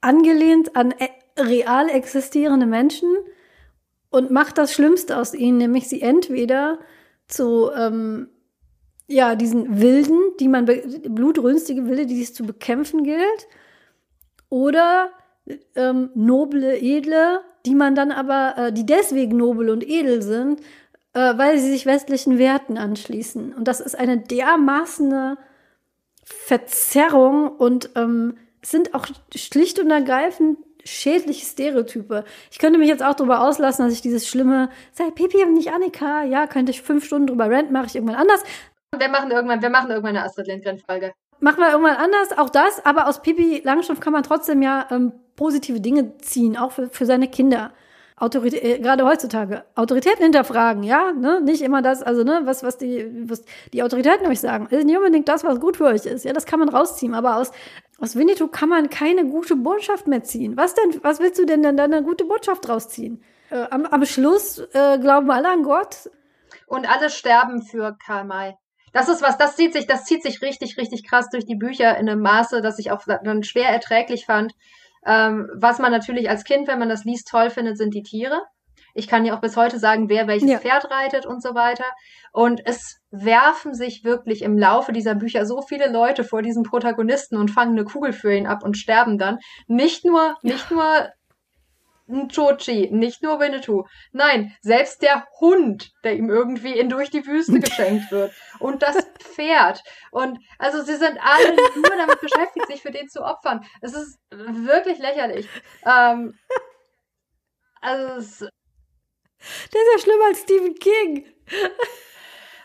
angelehnt 0.00 0.76
an 0.76 0.92
e 0.92 1.08
real 1.38 1.88
existierende 1.88 2.66
Menschen 2.66 3.08
und 4.10 4.30
macht 4.30 4.58
das 4.58 4.72
Schlimmste 4.72 5.16
aus 5.16 5.34
ihnen, 5.34 5.58
nämlich 5.58 5.88
sie 5.88 6.02
entweder 6.02 6.78
zu 7.28 7.70
ähm, 7.72 8.28
ja 9.06 9.34
diesen 9.36 9.80
Wilden, 9.80 10.18
die 10.38 10.48
man 10.48 10.66
blutrünstige 10.66 11.86
Wilde, 11.86 12.06
die 12.06 12.22
es 12.22 12.34
zu 12.34 12.44
bekämpfen 12.44 13.04
gilt, 13.04 13.48
oder 14.50 15.10
ähm, 15.74 16.10
noble, 16.14 16.78
edle, 16.80 17.40
die 17.64 17.74
man 17.74 17.94
dann 17.94 18.12
aber, 18.12 18.54
äh, 18.56 18.72
die 18.72 18.86
deswegen 18.86 19.36
nobel 19.36 19.70
und 19.70 19.88
edel 19.88 20.22
sind, 20.22 20.60
äh, 21.14 21.36
weil 21.36 21.58
sie 21.58 21.70
sich 21.70 21.86
westlichen 21.86 22.38
Werten 22.38 22.76
anschließen. 22.76 23.54
Und 23.54 23.66
das 23.66 23.80
ist 23.80 23.98
eine 23.98 24.18
dermaßene 24.18 25.38
Verzerrung 26.24 27.48
und 27.48 27.90
ähm, 27.96 28.36
sind 28.62 28.94
auch 28.94 29.06
schlicht 29.34 29.78
und 29.80 29.90
ergreifend 29.90 30.58
schädliche 30.84 31.44
Stereotype. 31.44 32.24
Ich 32.50 32.58
könnte 32.58 32.78
mich 32.78 32.88
jetzt 32.88 33.02
auch 33.02 33.14
darüber 33.14 33.46
auslassen, 33.46 33.84
dass 33.84 33.94
ich 33.94 34.02
dieses 34.02 34.28
schlimme, 34.28 34.70
sei 34.92 35.10
Pipi 35.10 35.42
und 35.44 35.54
nicht 35.54 35.72
Annika, 35.72 36.24
ja, 36.24 36.46
könnte 36.46 36.70
ich 36.70 36.82
fünf 36.82 37.04
Stunden 37.04 37.26
drüber 37.26 37.50
rant, 37.50 37.70
mache 37.70 37.86
ich 37.86 37.94
irgendwann 37.96 38.16
anders. 38.16 38.42
Wir 38.96 39.08
machen 39.08 39.30
irgendwann, 39.30 39.62
wir 39.62 39.70
machen 39.70 39.90
irgendwann 39.90 40.16
eine 40.16 40.24
Astrid 40.24 40.46
Lindgren-Folge. 40.46 41.12
Machen 41.40 41.60
wir 41.60 41.70
irgendwann 41.70 41.96
anders, 41.96 42.36
auch 42.36 42.50
das, 42.50 42.84
aber 42.84 43.08
aus 43.08 43.22
Pipi 43.22 43.62
Langstrumpf 43.64 44.00
kann 44.00 44.12
man 44.12 44.22
trotzdem 44.22 44.62
ja 44.62 44.86
ähm, 44.90 45.12
positive 45.36 45.80
Dinge 45.80 46.18
ziehen, 46.18 46.56
auch 46.56 46.72
für, 46.72 46.88
für 46.88 47.06
seine 47.06 47.28
Kinder. 47.28 47.72
Autorität, 48.16 48.62
äh, 48.62 48.78
gerade 48.78 49.06
heutzutage, 49.06 49.64
Autoritäten 49.74 50.22
hinterfragen, 50.22 50.82
ja, 50.82 51.12
ne, 51.12 51.40
nicht 51.40 51.62
immer 51.62 51.80
das, 51.80 52.02
also, 52.02 52.22
ne, 52.22 52.42
was, 52.44 52.62
was 52.62 52.76
die, 52.76 53.10
was 53.26 53.42
die 53.72 53.82
Autoritäten 53.82 54.26
euch 54.26 54.40
sagen, 54.40 54.66
ist 54.68 54.84
nicht 54.84 54.98
unbedingt 54.98 55.26
das, 55.26 55.42
was 55.42 55.58
gut 55.58 55.78
für 55.78 55.86
euch 55.86 56.04
ist, 56.04 56.26
ja, 56.26 56.34
das 56.34 56.44
kann 56.44 56.58
man 56.58 56.68
rausziehen, 56.68 57.14
aber 57.14 57.36
aus, 57.36 57.50
aus 57.98 58.16
Winnetou 58.16 58.48
kann 58.48 58.68
man 58.68 58.90
keine 58.90 59.24
gute 59.24 59.56
Botschaft 59.56 60.06
mehr 60.06 60.22
ziehen. 60.22 60.58
Was 60.58 60.74
denn, 60.74 61.02
was 61.02 61.20
willst 61.20 61.38
du 61.38 61.46
denn 61.46 61.62
dann 61.62 61.80
eine 61.80 62.02
gute 62.02 62.26
Botschaft 62.26 62.68
rausziehen? 62.68 63.22
Äh, 63.48 63.66
am, 63.70 63.86
am 63.86 64.04
Schluss 64.04 64.58
äh, 64.74 64.98
glauben 64.98 65.30
alle 65.30 65.48
an 65.48 65.62
Gott. 65.62 66.10
Und 66.66 66.90
alle 66.90 67.08
sterben 67.08 67.62
für 67.62 67.96
Karl 68.04 68.24
May. 68.24 68.54
Das 68.92 69.08
ist 69.08 69.22
was, 69.22 69.38
das 69.38 69.56
zieht 69.56 69.72
sich, 69.72 69.86
das 69.86 70.04
zieht 70.04 70.22
sich 70.22 70.42
richtig, 70.42 70.76
richtig 70.76 71.08
krass 71.08 71.28
durch 71.30 71.44
die 71.44 71.56
Bücher 71.56 71.96
in 71.96 72.08
einem 72.08 72.20
Maße, 72.20 72.60
dass 72.60 72.78
ich 72.78 72.90
auch 72.90 73.02
dann 73.06 73.42
schwer 73.42 73.68
erträglich 73.68 74.26
fand. 74.26 74.52
Ähm, 75.06 75.48
was 75.54 75.78
man 75.78 75.92
natürlich 75.92 76.28
als 76.28 76.44
Kind, 76.44 76.68
wenn 76.68 76.78
man 76.78 76.88
das 76.88 77.04
liest, 77.04 77.28
toll 77.28 77.50
findet, 77.50 77.78
sind 77.78 77.94
die 77.94 78.02
Tiere. 78.02 78.42
Ich 78.94 79.08
kann 79.08 79.24
ja 79.24 79.36
auch 79.36 79.40
bis 79.40 79.56
heute 79.56 79.78
sagen, 79.78 80.08
wer 80.08 80.26
welches 80.26 80.50
ja. 80.50 80.58
Pferd 80.58 80.90
reitet 80.90 81.26
und 81.26 81.42
so 81.42 81.54
weiter. 81.54 81.84
Und 82.32 82.60
es 82.64 83.00
werfen 83.10 83.74
sich 83.74 84.04
wirklich 84.04 84.42
im 84.42 84.58
Laufe 84.58 84.92
dieser 84.92 85.14
Bücher 85.14 85.46
so 85.46 85.62
viele 85.62 85.90
Leute 85.90 86.24
vor 86.24 86.42
diesen 86.42 86.64
Protagonisten 86.64 87.36
und 87.36 87.50
fangen 87.50 87.78
eine 87.78 87.84
Kugel 87.84 88.12
für 88.12 88.34
ihn 88.34 88.46
ab 88.46 88.64
und 88.64 88.76
sterben 88.76 89.18
dann. 89.18 89.38
Nicht 89.66 90.04
nur, 90.04 90.36
nicht 90.42 90.70
nur 90.70 91.08
Chochi, 92.28 92.88
nicht 92.90 93.22
nur 93.22 93.40
Winnetou. 93.40 93.84
Nein, 94.12 94.54
selbst 94.60 95.02
der 95.02 95.26
Hund, 95.40 95.90
der 96.04 96.14
ihm 96.14 96.28
irgendwie 96.28 96.78
in 96.78 96.88
durch 96.88 97.10
die 97.10 97.26
Wüste 97.26 97.60
geschenkt 97.60 98.10
wird. 98.10 98.32
Und 98.58 98.82
das 98.82 99.06
Pferd. 99.18 99.82
Und 100.10 100.38
also 100.58 100.82
sie 100.82 100.96
sind 100.96 101.18
alle 101.20 101.56
nur 101.76 101.96
damit 101.96 102.20
beschäftigt, 102.20 102.66
sich 102.66 102.82
für 102.82 102.90
den 102.90 103.08
zu 103.08 103.22
opfern. 103.22 103.64
Es 103.80 103.94
ist 103.94 104.18
wirklich 104.30 104.98
lächerlich. 104.98 105.48
Ähm, 105.86 106.34
also 107.80 108.14
es, 108.14 108.38
der 108.40 109.82
ist 109.82 109.92
ja 109.92 109.98
schlimmer 109.98 110.26
als 110.26 110.40
Stephen 110.40 110.74
King. 110.74 111.32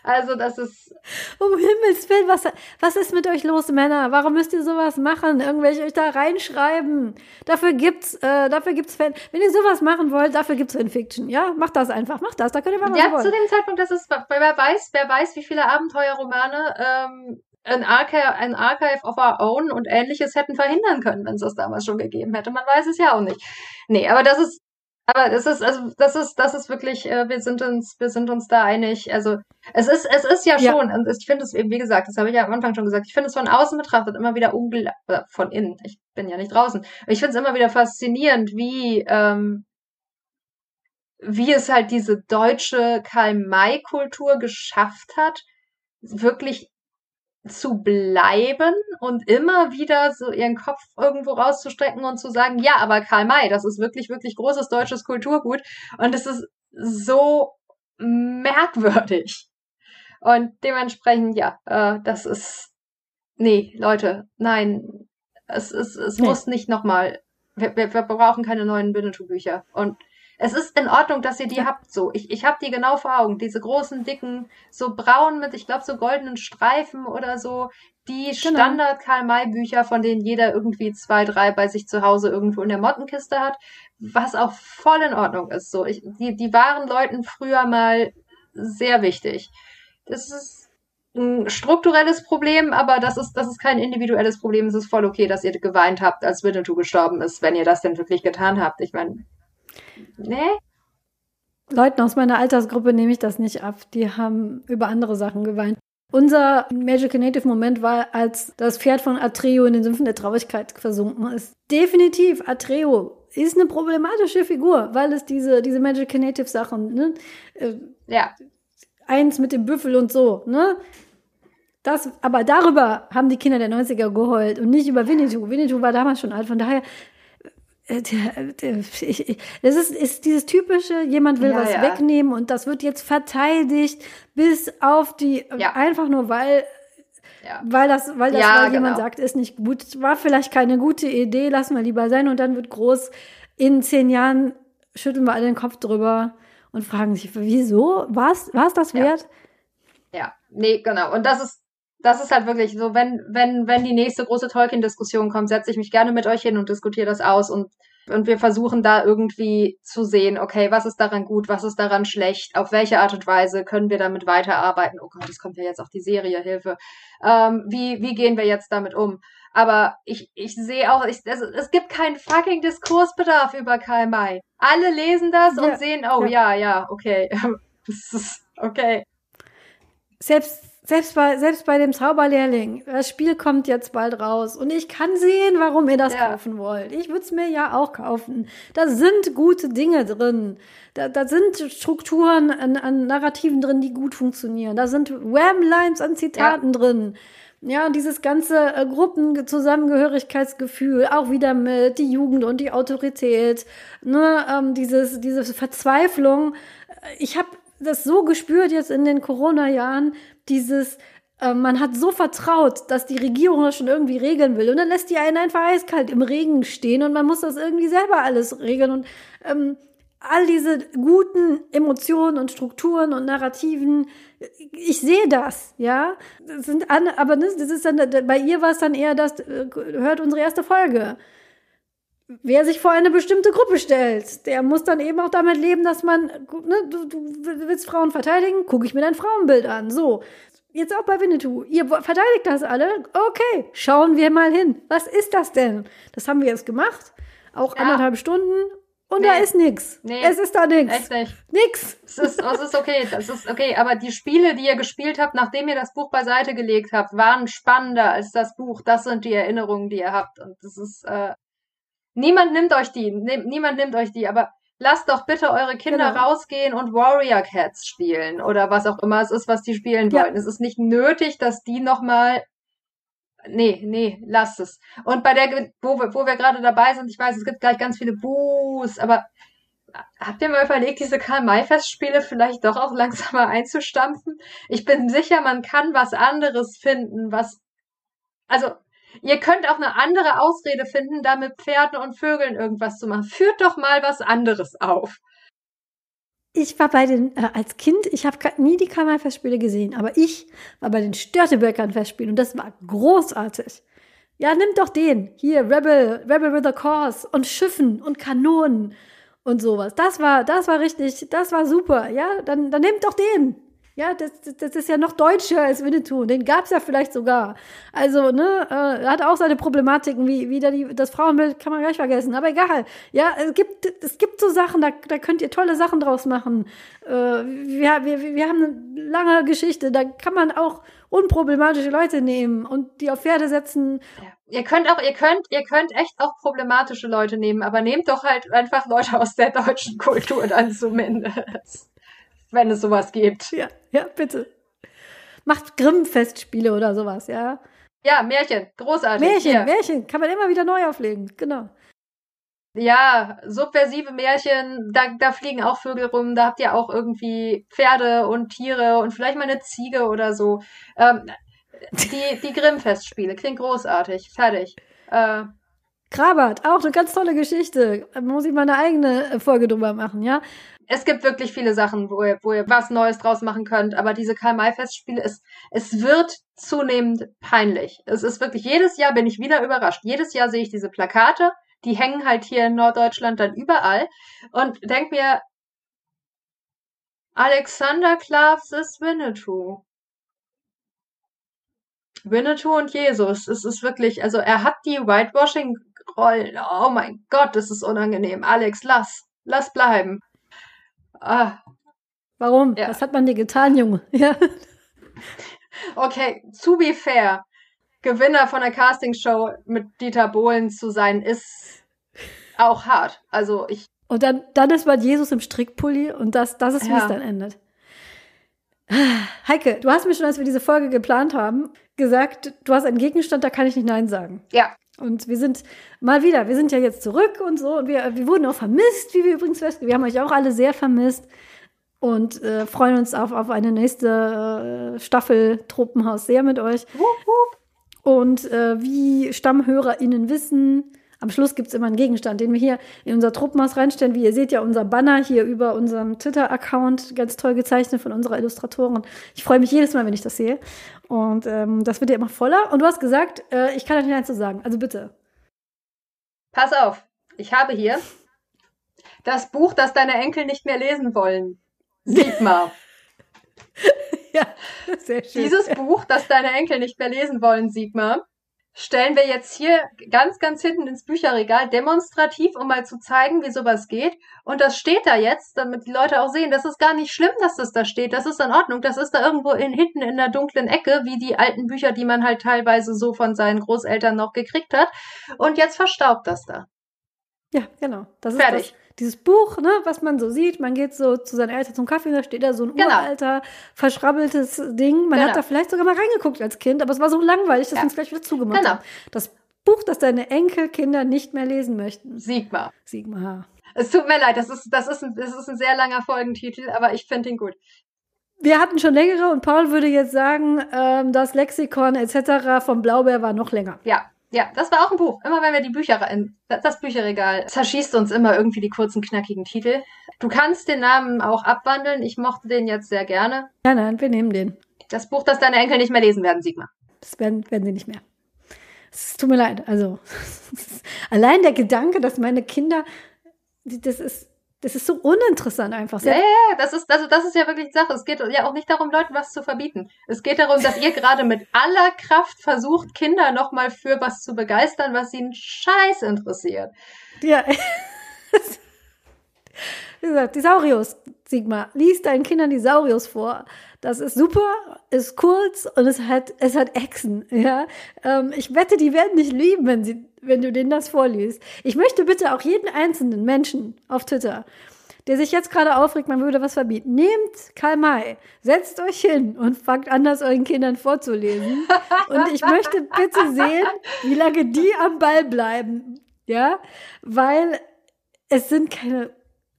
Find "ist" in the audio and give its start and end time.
0.56-0.94, 2.96-3.12, 13.90-14.08, 24.38-24.60, 25.46-25.62, 26.16-26.34, 26.54-26.68, 29.86-30.04, 30.24-30.44, 53.64-53.78, 56.26-56.46, 62.26-62.72, 70.52-70.78, 85.50-85.70, 90.30-90.68, 93.16-93.32, 93.48-93.58, 94.74-94.90, 97.22-97.40, 111.32-111.52, 113.34-113.56, 129.76-129.90, 129.92-130.24, 139.20-139.36, 151.42-151.62, 152.22-152.30, 160.86-160.96, 161.64-161.76, 227.54-227.84, 245.06-245.32, 249.34-249.54, 250.38-250.54, 252.18-252.42, 252.60-252.74, 253.28-253.48, 260.76-261.04, 269.30-269.48, 270.46-270.60, 314.76-314.90, 378.22-378.40, 388.72-389.00, 393.64-393.82, 397.70-397.82, 411.22-411.84, 414.70-414.86, 416.74-416.86, 476.66-476.78, 478.26-478.38, 478.98-479.12, 488.34-488.42, 504.48-504.68, 504.88-505.04, 505.36-505.48, 534.00-534.28, 534.74-534.86, 536.72-536.90, 537.24-537.34, 554.00-554.14, 554.90-555.16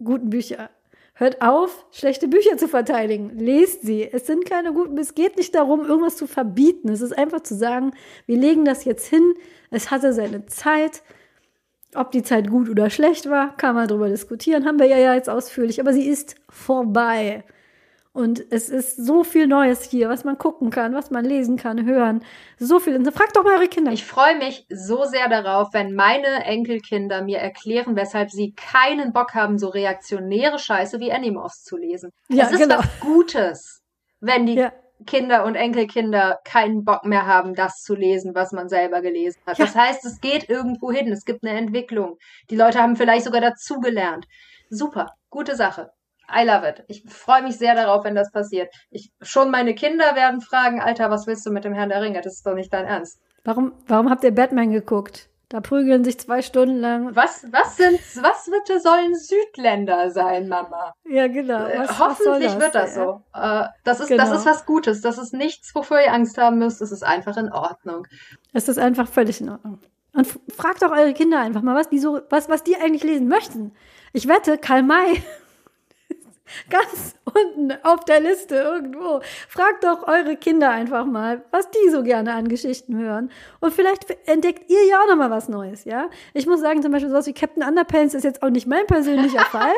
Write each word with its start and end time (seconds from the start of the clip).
guten 0.03 0.29
Bücher. 0.29 0.69
Hört 1.13 1.41
auf, 1.41 1.87
schlechte 1.91 2.27
Bücher 2.27 2.57
zu 2.57 2.67
verteidigen. 2.67 3.31
Lest 3.39 3.81
sie. 3.81 4.03
Es 4.03 4.27
sind 4.27 4.45
keine 4.45 4.71
guten. 4.71 4.99
Es 4.99 5.15
geht 5.15 5.35
nicht 5.35 5.55
darum, 5.55 5.83
irgendwas 5.83 6.15
zu 6.15 6.27
verbieten. 6.27 6.89
Es 6.89 7.01
ist 7.01 7.17
einfach 7.17 7.41
zu 7.41 7.55
sagen, 7.55 7.93
wir 8.27 8.37
legen 8.37 8.65
das 8.65 8.85
jetzt 8.85 9.07
hin. 9.07 9.33
Es 9.71 9.91
hatte 9.91 10.13
seine 10.13 10.45
Zeit. 10.45 11.03
Ob 11.95 12.11
die 12.11 12.23
Zeit 12.23 12.49
gut 12.49 12.69
oder 12.69 12.89
schlecht 12.89 13.29
war, 13.29 13.55
kann 13.55 13.75
man 13.75 13.87
darüber 13.87 14.09
diskutieren. 14.09 14.65
Haben 14.65 14.79
wir 14.79 14.87
ja 14.87 15.13
jetzt 15.13 15.29
ausführlich. 15.29 15.79
Aber 15.79 15.93
sie 15.93 16.07
ist 16.07 16.35
vorbei. 16.49 17.43
Und 18.17 18.43
es 18.49 18.69
ist 18.69 18.97
so 18.97 19.23
viel 19.23 19.45
Neues 19.45 19.83
hier, 19.83 20.09
was 20.09 20.23
man 20.23 20.39
gucken 20.39 20.71
kann, 20.71 20.95
was 20.95 21.11
man 21.11 21.23
lesen 21.23 21.55
kann, 21.55 21.85
hören. 21.85 22.23
So 22.57 22.79
viel. 22.79 22.99
Fragt 23.11 23.37
doch 23.37 23.43
mal 23.43 23.57
eure 23.57 23.67
Kinder. 23.67 23.91
Ich 23.91 24.05
freue 24.05 24.35
mich 24.39 24.65
so 24.69 25.05
sehr 25.05 25.29
darauf, 25.29 25.71
wenn 25.73 25.93
meine 25.93 26.43
Enkelkinder 26.43 27.21
mir 27.21 27.37
erklären, 27.37 27.95
weshalb 27.95 28.31
sie 28.31 28.53
keinen 28.53 29.13
Bock 29.13 29.35
haben, 29.35 29.59
so 29.59 29.67
reaktionäre 29.67 30.57
Scheiße 30.57 30.99
wie 30.99 31.11
Animorphs 31.11 31.63
zu 31.63 31.77
lesen. 31.77 32.11
Ja, 32.27 32.45
es 32.45 32.53
ist 32.53 32.59
genau. 32.59 32.79
was 32.79 32.99
Gutes, 33.01 33.83
wenn 34.19 34.47
die 34.47 34.55
Ja. 34.55 34.73
Kinder 35.05 35.45
und 35.45 35.55
Enkelkinder 35.55 36.39
keinen 36.43 36.83
Bock 36.83 37.05
mehr 37.05 37.25
haben, 37.25 37.53
das 37.53 37.81
zu 37.81 37.95
lesen, 37.95 38.33
was 38.33 38.51
man 38.51 38.67
selber 38.67 39.01
gelesen 39.01 39.39
hat. 39.45 39.57
Ja. 39.57 39.65
Das 39.65 39.75
heißt, 39.75 40.05
es 40.05 40.19
geht 40.19 40.49
irgendwo 40.49 40.91
hin, 40.91 41.11
es 41.11 41.25
gibt 41.25 41.43
eine 41.43 41.57
Entwicklung. 41.57 42.17
Die 42.49 42.55
Leute 42.55 42.79
haben 42.79 42.95
vielleicht 42.95 43.25
sogar 43.25 43.41
dazugelernt. 43.41 44.25
Super, 44.69 45.13
gute 45.29 45.55
Sache. 45.55 45.91
I 46.29 46.43
love 46.43 46.67
it. 46.67 46.83
Ich 46.87 47.03
freue 47.07 47.43
mich 47.43 47.57
sehr 47.57 47.73
darauf, 47.73 48.03
wenn 48.03 48.15
das 48.15 48.31
passiert. 48.31 48.73
Ich, 48.89 49.11
schon 49.21 49.49
meine 49.49 49.75
Kinder 49.75 50.15
werden 50.15 50.41
fragen, 50.41 50.81
Alter, 50.81 51.09
was 51.09 51.25
willst 51.25 51.45
du 51.45 51.51
mit 51.51 51.63
dem 51.63 51.73
Herrn 51.73 51.89
der 51.89 52.01
Ringe? 52.01 52.21
Das 52.21 52.33
ist 52.33 52.45
doch 52.45 52.55
nicht 52.55 52.73
dein 52.73 52.85
Ernst. 52.85 53.21
Warum, 53.45 53.73
warum 53.87 54.09
habt 54.09 54.25
ihr 54.25 54.35
Batman 54.35 54.71
geguckt? 54.71 55.29
Da 55.49 55.61
prügeln 55.61 56.03
sich 56.03 56.19
zwei 56.19 56.41
Stunden 56.41 56.79
lang. 56.81 57.15
Was, 57.15 57.45
was 57.51 57.77
sind, 57.77 57.99
was 58.21 58.49
bitte 58.51 58.81
sollen 58.81 59.15
Südländer 59.15 60.09
sein, 60.11 60.49
Mama? 60.49 60.93
Ja, 61.07 61.27
genau. 61.27 61.65
Äh, 61.67 61.79
Was, 61.79 61.89
was 61.89 61.99
Hoffentlich 61.99 62.51
das? 62.51 62.59
wird 62.59 62.75
das 62.75 62.95
Ja. 62.97 63.03
so. 63.05 63.23
Äh, 63.33 63.67
das, 63.85 63.99
ist, 64.01 64.07
Genau. 64.09 64.23
das 64.25 64.39
ist 64.39 64.45
was 64.45 64.65
Gutes. 64.65 65.01
Das 65.01 65.17
ist 65.17 65.33
nichts, 65.33 65.73
wofür 65.73 66.01
ihr 66.01 66.11
Angst 66.13 66.37
haben 66.37 66.57
müsst. 66.57 66.81
Es 66.81 66.91
ist 66.91 67.03
einfach 67.03 67.37
in 67.37 67.49
Ordnung. 67.51 68.07
Es 68.51 68.67
ist 68.67 68.77
einfach 68.77 69.07
völlig 69.07 69.39
in 69.39 69.49
Ordnung. 69.49 69.79
Und 70.13 70.27
fragt 70.53 70.81
doch 70.81 70.91
eure 70.91 71.13
Kinder 71.13 71.39
einfach 71.39 71.61
mal, 71.61 71.75
was 71.75 71.87
die 71.89 71.99
so, 71.99 72.19
was, 72.29 72.49
was 72.49 72.63
die 72.63 72.75
eigentlich 72.75 73.03
lesen 73.03 73.27
möchten. 73.29 73.71
Ich 74.13 74.27
wette, 74.27 74.57
Karl 74.57 74.83
May 74.83 75.21
ganz 76.69 77.15
unten 77.25 77.73
auf 77.83 78.05
der 78.05 78.19
Liste 78.19 78.55
irgendwo. 78.55 79.21
Fragt 79.47 79.83
doch 79.83 80.07
eure 80.07 80.35
Kinder 80.35 80.69
einfach 80.69 81.05
mal, 81.05 81.43
was 81.51 81.69
die 81.71 81.89
so 81.89 82.03
gerne 82.03 82.33
an 82.33 82.47
Geschichten 82.47 82.97
hören. 82.97 83.31
Und 83.59 83.73
vielleicht 83.73 84.05
entdeckt 84.27 84.69
ihr 84.69 84.85
ja 84.87 85.01
auch 85.01 85.07
noch 85.07 85.17
mal 85.17 85.31
was 85.31 85.49
Neues, 85.49 85.85
ja? 85.85 86.09
Ich 86.33 86.47
muss 86.47 86.61
sagen, 86.61 86.81
zum 86.81 86.91
Beispiel 86.91 87.09
sowas 87.09 87.27
wie 87.27 87.33
Captain 87.33 87.63
Underpants 87.63 88.13
ist 88.13 88.23
jetzt 88.23 88.43
auch 88.43 88.49
nicht 88.49 88.67
mein 88.67 88.85
persönlicher 88.87 89.45
Fall. 89.51 89.73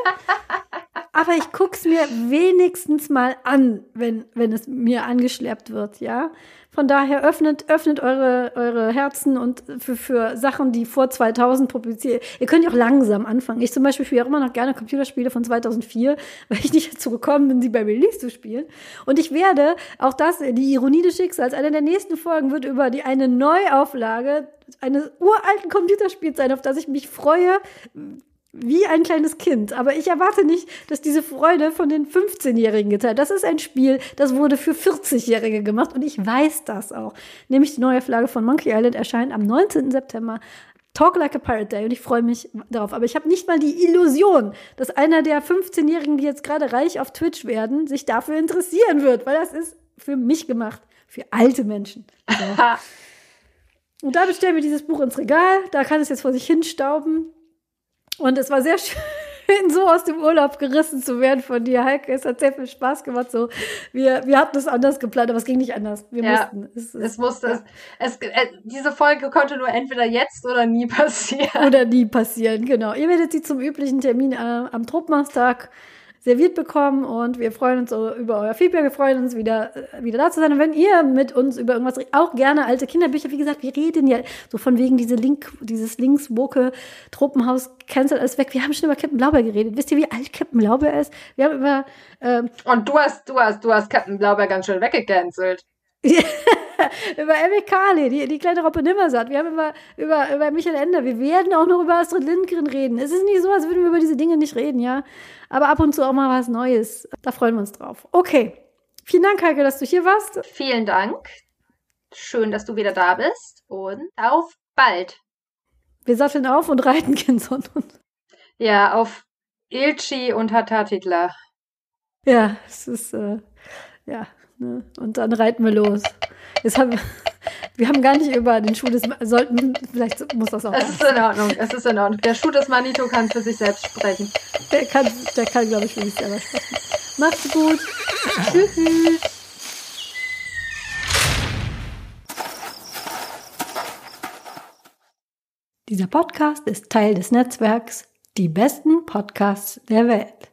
Aber 1.11 1.33
ich 1.33 1.51
guck's 1.51 1.85
mir 1.85 2.07
wenigstens 2.29 3.09
mal 3.09 3.35
an, 3.43 3.83
wenn, 3.93 4.25
wenn 4.35 4.53
es 4.53 4.67
mir 4.67 5.03
angeschleppt 5.05 5.71
wird, 5.71 5.99
ja. 5.99 6.31
Von 6.71 6.87
daher 6.87 7.23
öffnet, 7.23 7.65
öffnet 7.67 7.99
eure, 7.99 8.51
eure 8.55 8.93
Herzen 8.93 9.37
und 9.37 9.63
für, 9.79 9.95
für 9.95 10.37
Sachen, 10.37 10.71
die 10.71 10.85
vor 10.85 11.09
2000 11.09 11.71
publiziert. 11.71 12.23
Ihr 12.39 12.45
könnt 12.45 12.63
ja 12.63 12.69
auch 12.69 12.75
langsam 12.75 13.25
anfangen. 13.25 13.61
Ich 13.61 13.73
zum 13.73 13.81
Beispiel 13.81 14.05
spiele 14.05 14.21
auch 14.21 14.27
immer 14.27 14.39
noch 14.39 14.53
gerne 14.53 14.75
Computerspiele 14.75 15.31
von 15.31 15.43
2004, 15.43 16.15
weil 16.49 16.59
ich 16.59 16.71
nicht 16.71 16.93
dazu 16.93 17.09
gekommen 17.09 17.47
bin, 17.47 17.61
sie 17.61 17.69
bei 17.69 17.83
Release 17.83 18.19
zu 18.19 18.29
spielen. 18.29 18.65
Und 19.07 19.17
ich 19.17 19.33
werde, 19.33 19.75
auch 19.97 20.13
das, 20.13 20.37
die 20.39 20.73
Ironie 20.73 21.01
des 21.01 21.17
Schicksals, 21.17 21.55
eine 21.55 21.71
der 21.71 21.81
nächsten 21.81 22.17
Folgen 22.17 22.51
wird 22.51 22.65
über 22.65 22.91
die, 22.91 23.01
eine 23.01 23.27
Neuauflage 23.27 24.47
eines 24.79 25.11
uralten 25.19 25.69
Computerspiels 25.69 26.37
sein, 26.37 26.51
auf 26.51 26.61
das 26.61 26.77
ich 26.77 26.87
mich 26.87 27.07
freue, 27.07 27.57
wie 28.51 28.85
ein 28.87 29.03
kleines 29.03 29.37
Kind. 29.37 29.73
Aber 29.73 29.95
ich 29.95 30.07
erwarte 30.07 30.43
nicht, 30.43 30.67
dass 30.87 31.01
diese 31.01 31.21
Freude 31.21 31.71
von 31.71 31.89
den 31.89 32.07
15-Jährigen 32.07 32.89
geteilt. 32.89 33.19
Das 33.19 33.29
ist 33.29 33.45
ein 33.45 33.59
Spiel, 33.59 33.99
das 34.15 34.35
wurde 34.35 34.57
für 34.57 34.71
40-Jährige 34.71 35.61
gemacht 35.63 35.93
und 35.93 36.01
ich 36.01 36.23
weiß 36.23 36.63
das 36.65 36.91
auch. 36.91 37.13
Nämlich 37.47 37.75
die 37.75 37.81
neue 37.81 38.01
Flagge 38.01 38.27
von 38.27 38.43
Monkey 38.43 38.69
Island 38.69 38.95
erscheint 38.95 39.31
am 39.31 39.43
19. 39.43 39.91
September. 39.91 40.39
Talk 40.95 41.15
Like 41.17 41.35
a 41.35 41.39
Pirate 41.39 41.67
Day 41.67 41.85
und 41.85 41.93
ich 41.93 42.01
freue 42.01 42.23
mich 42.23 42.49
darauf. 42.69 42.93
Aber 42.93 43.05
ich 43.05 43.15
habe 43.15 43.29
nicht 43.29 43.47
mal 43.47 43.59
die 43.59 43.85
Illusion, 43.85 44.53
dass 44.75 44.89
einer 44.89 45.21
der 45.21 45.43
15-Jährigen, 45.43 46.17
die 46.17 46.23
jetzt 46.23 46.43
gerade 46.43 46.73
reich 46.73 46.99
auf 46.99 47.13
Twitch 47.13 47.45
werden, 47.45 47.85
sich 47.85 48.05
dafür 48.05 48.37
interessieren 48.37 49.03
wird, 49.03 49.25
weil 49.27 49.35
das 49.35 49.53
ist 49.53 49.77
für 49.97 50.17
mich 50.17 50.47
gemacht, 50.47 50.81
für 51.07 51.23
alte 51.29 51.63
Menschen. 51.63 52.05
So. 52.27 52.63
Und 54.07 54.15
damit 54.15 54.35
stellen 54.35 54.55
wir 54.55 54.61
dieses 54.61 54.85
Buch 54.85 55.01
ins 55.01 55.17
Regal. 55.17 55.59
Da 55.71 55.83
kann 55.83 56.01
es 56.01 56.09
jetzt 56.09 56.21
vor 56.21 56.31
sich 56.31 56.45
hinstauben. 56.45 57.27
Und 58.19 58.37
es 58.37 58.49
war 58.49 58.61
sehr 58.61 58.77
schön, 58.77 59.69
so 59.69 59.87
aus 59.87 60.03
dem 60.03 60.21
Urlaub 60.21 60.59
gerissen 60.59 61.01
zu 61.01 61.19
werden 61.19 61.41
von 61.41 61.63
dir, 61.63 61.83
Heike. 61.83 62.11
Es 62.13 62.25
hat 62.25 62.39
sehr 62.39 62.53
viel 62.53 62.67
Spaß 62.67 63.03
gemacht. 63.03 63.31
So, 63.31 63.49
wir, 63.91 64.25
wir 64.25 64.37
hatten 64.37 64.57
es 64.57 64.67
anders 64.67 64.99
geplant, 64.99 65.29
aber 65.29 65.37
es 65.37 65.45
ging 65.45 65.57
nicht 65.57 65.73
anders. 65.75 66.05
Wir 66.11 66.23
Ja, 66.23 66.49
mussten. 66.53 66.69
Es, 66.75 66.93
Es 66.95 67.17
musste, 67.17 67.47
es, 67.47 67.63
es, 67.99 68.17
äh, 68.17 68.47
diese 68.63 68.91
Folge 68.91 69.29
konnte 69.29 69.57
nur 69.57 69.69
entweder 69.69 70.05
jetzt 70.05 70.45
oder 70.45 70.65
nie 70.65 70.85
passieren. 70.87 71.65
oder 71.67 71.85
nie 71.85 72.05
passieren, 72.05 72.65
genau. 72.65 72.93
Ihr 72.93 73.09
werdet 73.09 73.31
sie 73.31 73.41
zum 73.41 73.59
üblichen 73.59 74.01
Termin 74.01 74.33
äh, 74.33 74.35
am 74.37 74.85
Truppmachstag 74.85 75.69
serviert 76.19 76.55
bekommen 76.55 77.05
und 77.05 77.39
wir 77.39 77.51
freuen 77.51 77.79
uns 77.79 77.91
über 77.91 78.41
euer 78.41 78.53
Feedback. 78.53 78.83
Wir 78.83 78.91
freuen 78.91 79.17
uns 79.17 79.35
wieder, 79.35 79.75
äh, 79.75 80.03
wieder 80.03 80.17
da 80.17 80.31
zu 80.31 80.39
sein. 80.39 80.51
Und 80.51 80.59
wenn 80.59 80.73
ihr 80.73 81.03
mit 81.03 81.31
uns 81.31 81.57
über 81.57 81.73
irgendwas 81.73 81.97
auch 82.11 82.35
gerne 82.35 82.65
alte 82.65 82.87
Kinderbücher, 82.87 83.31
wie 83.31 83.37
gesagt, 83.37 83.63
wir 83.63 83.75
reden 83.75 84.07
ja 84.07 84.19
so 84.49 84.57
von 84.57 84.77
wegen 84.77 84.97
diese 84.97 85.15
Link, 85.15 85.51
dieses 85.61 85.97
Linkswoke 85.97 86.71
Truppenhaus 87.11 87.69
cancel 87.87 88.19
alles 88.19 88.37
weg. 88.37 88.53
Wir 88.53 88.63
haben 88.63 88.73
schon 88.73 88.89
über 88.89 88.95
Captain 88.95 89.17
Blaubeer 89.17 89.43
geredet. 89.43 89.77
Wisst 89.77 89.91
ihr, 89.91 89.97
wie 89.97 90.11
alt 90.11 90.33
Captain 90.33 90.59
Blaubeer 90.59 90.99
ist? 90.99 91.13
Wir 91.35 91.45
haben 91.45 91.57
über, 91.57 91.85
ähm, 92.21 92.49
Und 92.65 92.87
du 92.87 92.97
hast, 92.97 93.27
du 93.29 93.39
hast, 93.39 93.63
du 93.63 93.73
hast 93.73 93.89
Captain 93.89 94.17
Blaubeer 94.17 94.47
ganz 94.47 94.65
schön 94.65 94.81
weggecancelt. 94.81 95.63
über 97.17 97.35
Emmy 97.35 97.61
Carley, 97.65 98.09
die, 98.09 98.27
die 98.27 98.39
kleine 98.39 98.63
Robbe 98.63 98.81
Nimmersatt. 98.81 99.29
Wir 99.29 99.39
haben 99.39 99.53
über, 99.53 99.73
über, 99.97 100.33
über 100.33 100.51
Michael 100.51 100.75
Ender. 100.75 101.03
Wir 101.03 101.19
werden 101.19 101.53
auch 101.53 101.67
noch 101.67 101.81
über 101.81 101.95
Astrid 101.95 102.23
Lindgren 102.23 102.67
reden. 102.67 102.97
Es 102.99 103.11
ist 103.11 103.25
nicht 103.25 103.41
so, 103.41 103.51
als 103.51 103.65
würden 103.65 103.81
wir 103.81 103.89
über 103.89 103.99
diese 103.99 104.15
Dinge 104.15 104.37
nicht 104.37 104.55
reden, 104.55 104.79
ja. 104.79 105.03
Aber 105.49 105.67
ab 105.67 105.79
und 105.79 105.93
zu 105.93 106.07
auch 106.07 106.13
mal 106.13 106.29
was 106.29 106.47
Neues. 106.47 107.07
Da 107.21 107.31
freuen 107.31 107.55
wir 107.55 107.61
uns 107.61 107.73
drauf. 107.73 108.07
Okay. 108.11 108.53
Vielen 109.03 109.23
Dank, 109.23 109.41
Heike, 109.41 109.63
dass 109.63 109.79
du 109.79 109.85
hier 109.85 110.05
warst. 110.05 110.45
Vielen 110.45 110.85
Dank. 110.85 111.27
Schön, 112.13 112.51
dass 112.51 112.65
du 112.65 112.75
wieder 112.75 112.93
da 112.93 113.15
bist. 113.15 113.63
Und 113.67 114.09
auf 114.15 114.53
bald. 114.75 115.19
Wir 116.05 116.15
satteln 116.15 116.45
auf 116.45 116.69
und 116.69 116.85
reiten 116.85 117.15
Kinson. 117.15 117.63
Ja, 118.57 118.93
auf 118.93 119.25
Ilchi 119.69 120.33
und 120.33 120.51
Hatatitler. 120.51 121.35
Ja, 122.25 122.57
es 122.67 122.87
ist, 122.87 123.13
äh, 123.13 123.37
ja, 124.05 124.27
ne? 124.59 124.83
und 124.99 125.17
dann 125.17 125.33
reiten 125.33 125.65
wir 125.65 125.71
los. 125.71 126.03
Jetzt 126.63 126.77
haben, 126.77 126.99
wir 127.75 127.87
haben 127.87 128.01
gar 128.01 128.17
nicht 128.17 128.35
über 128.35 128.61
den 128.61 128.75
Schuh 128.75 128.87
des, 128.87 129.03
sollten, 129.21 129.73
vielleicht 129.91 130.33
muss 130.35 130.49
das 130.49 130.65
auch. 130.65 130.73
Es 130.73 130.89
ist 130.89 131.03
in 131.03 131.17
Ordnung, 131.17 131.49
es 131.57 131.73
ist 131.73 131.85
in 131.85 131.97
Ordnung. 131.97 132.21
Der 132.21 132.35
Schuh 132.35 132.51
des 132.51 132.67
Manito 132.67 133.07
kann 133.07 133.29
für 133.29 133.41
sich 133.41 133.57
selbst 133.57 133.87
sprechen. 133.87 134.31
Der 134.71 134.85
kann, 134.85 135.07
der 135.35 135.45
kann, 135.45 135.67
glaube 135.67 135.85
ich, 135.85 135.93
für 135.93 136.03
sich 136.03 136.13
selber 136.13 136.39
sprechen. 136.39 136.77
Macht's 137.17 137.51
gut. 137.51 137.79
Tschüss. 138.51 139.39
Dieser 145.89 146.05
Podcast 146.05 146.67
ist 146.67 146.91
Teil 146.91 147.15
des 147.15 147.31
Netzwerks 147.31 148.07
Die 148.37 148.47
besten 148.47 149.07
Podcasts 149.07 149.81
der 149.89 150.07
Welt. 150.07 150.48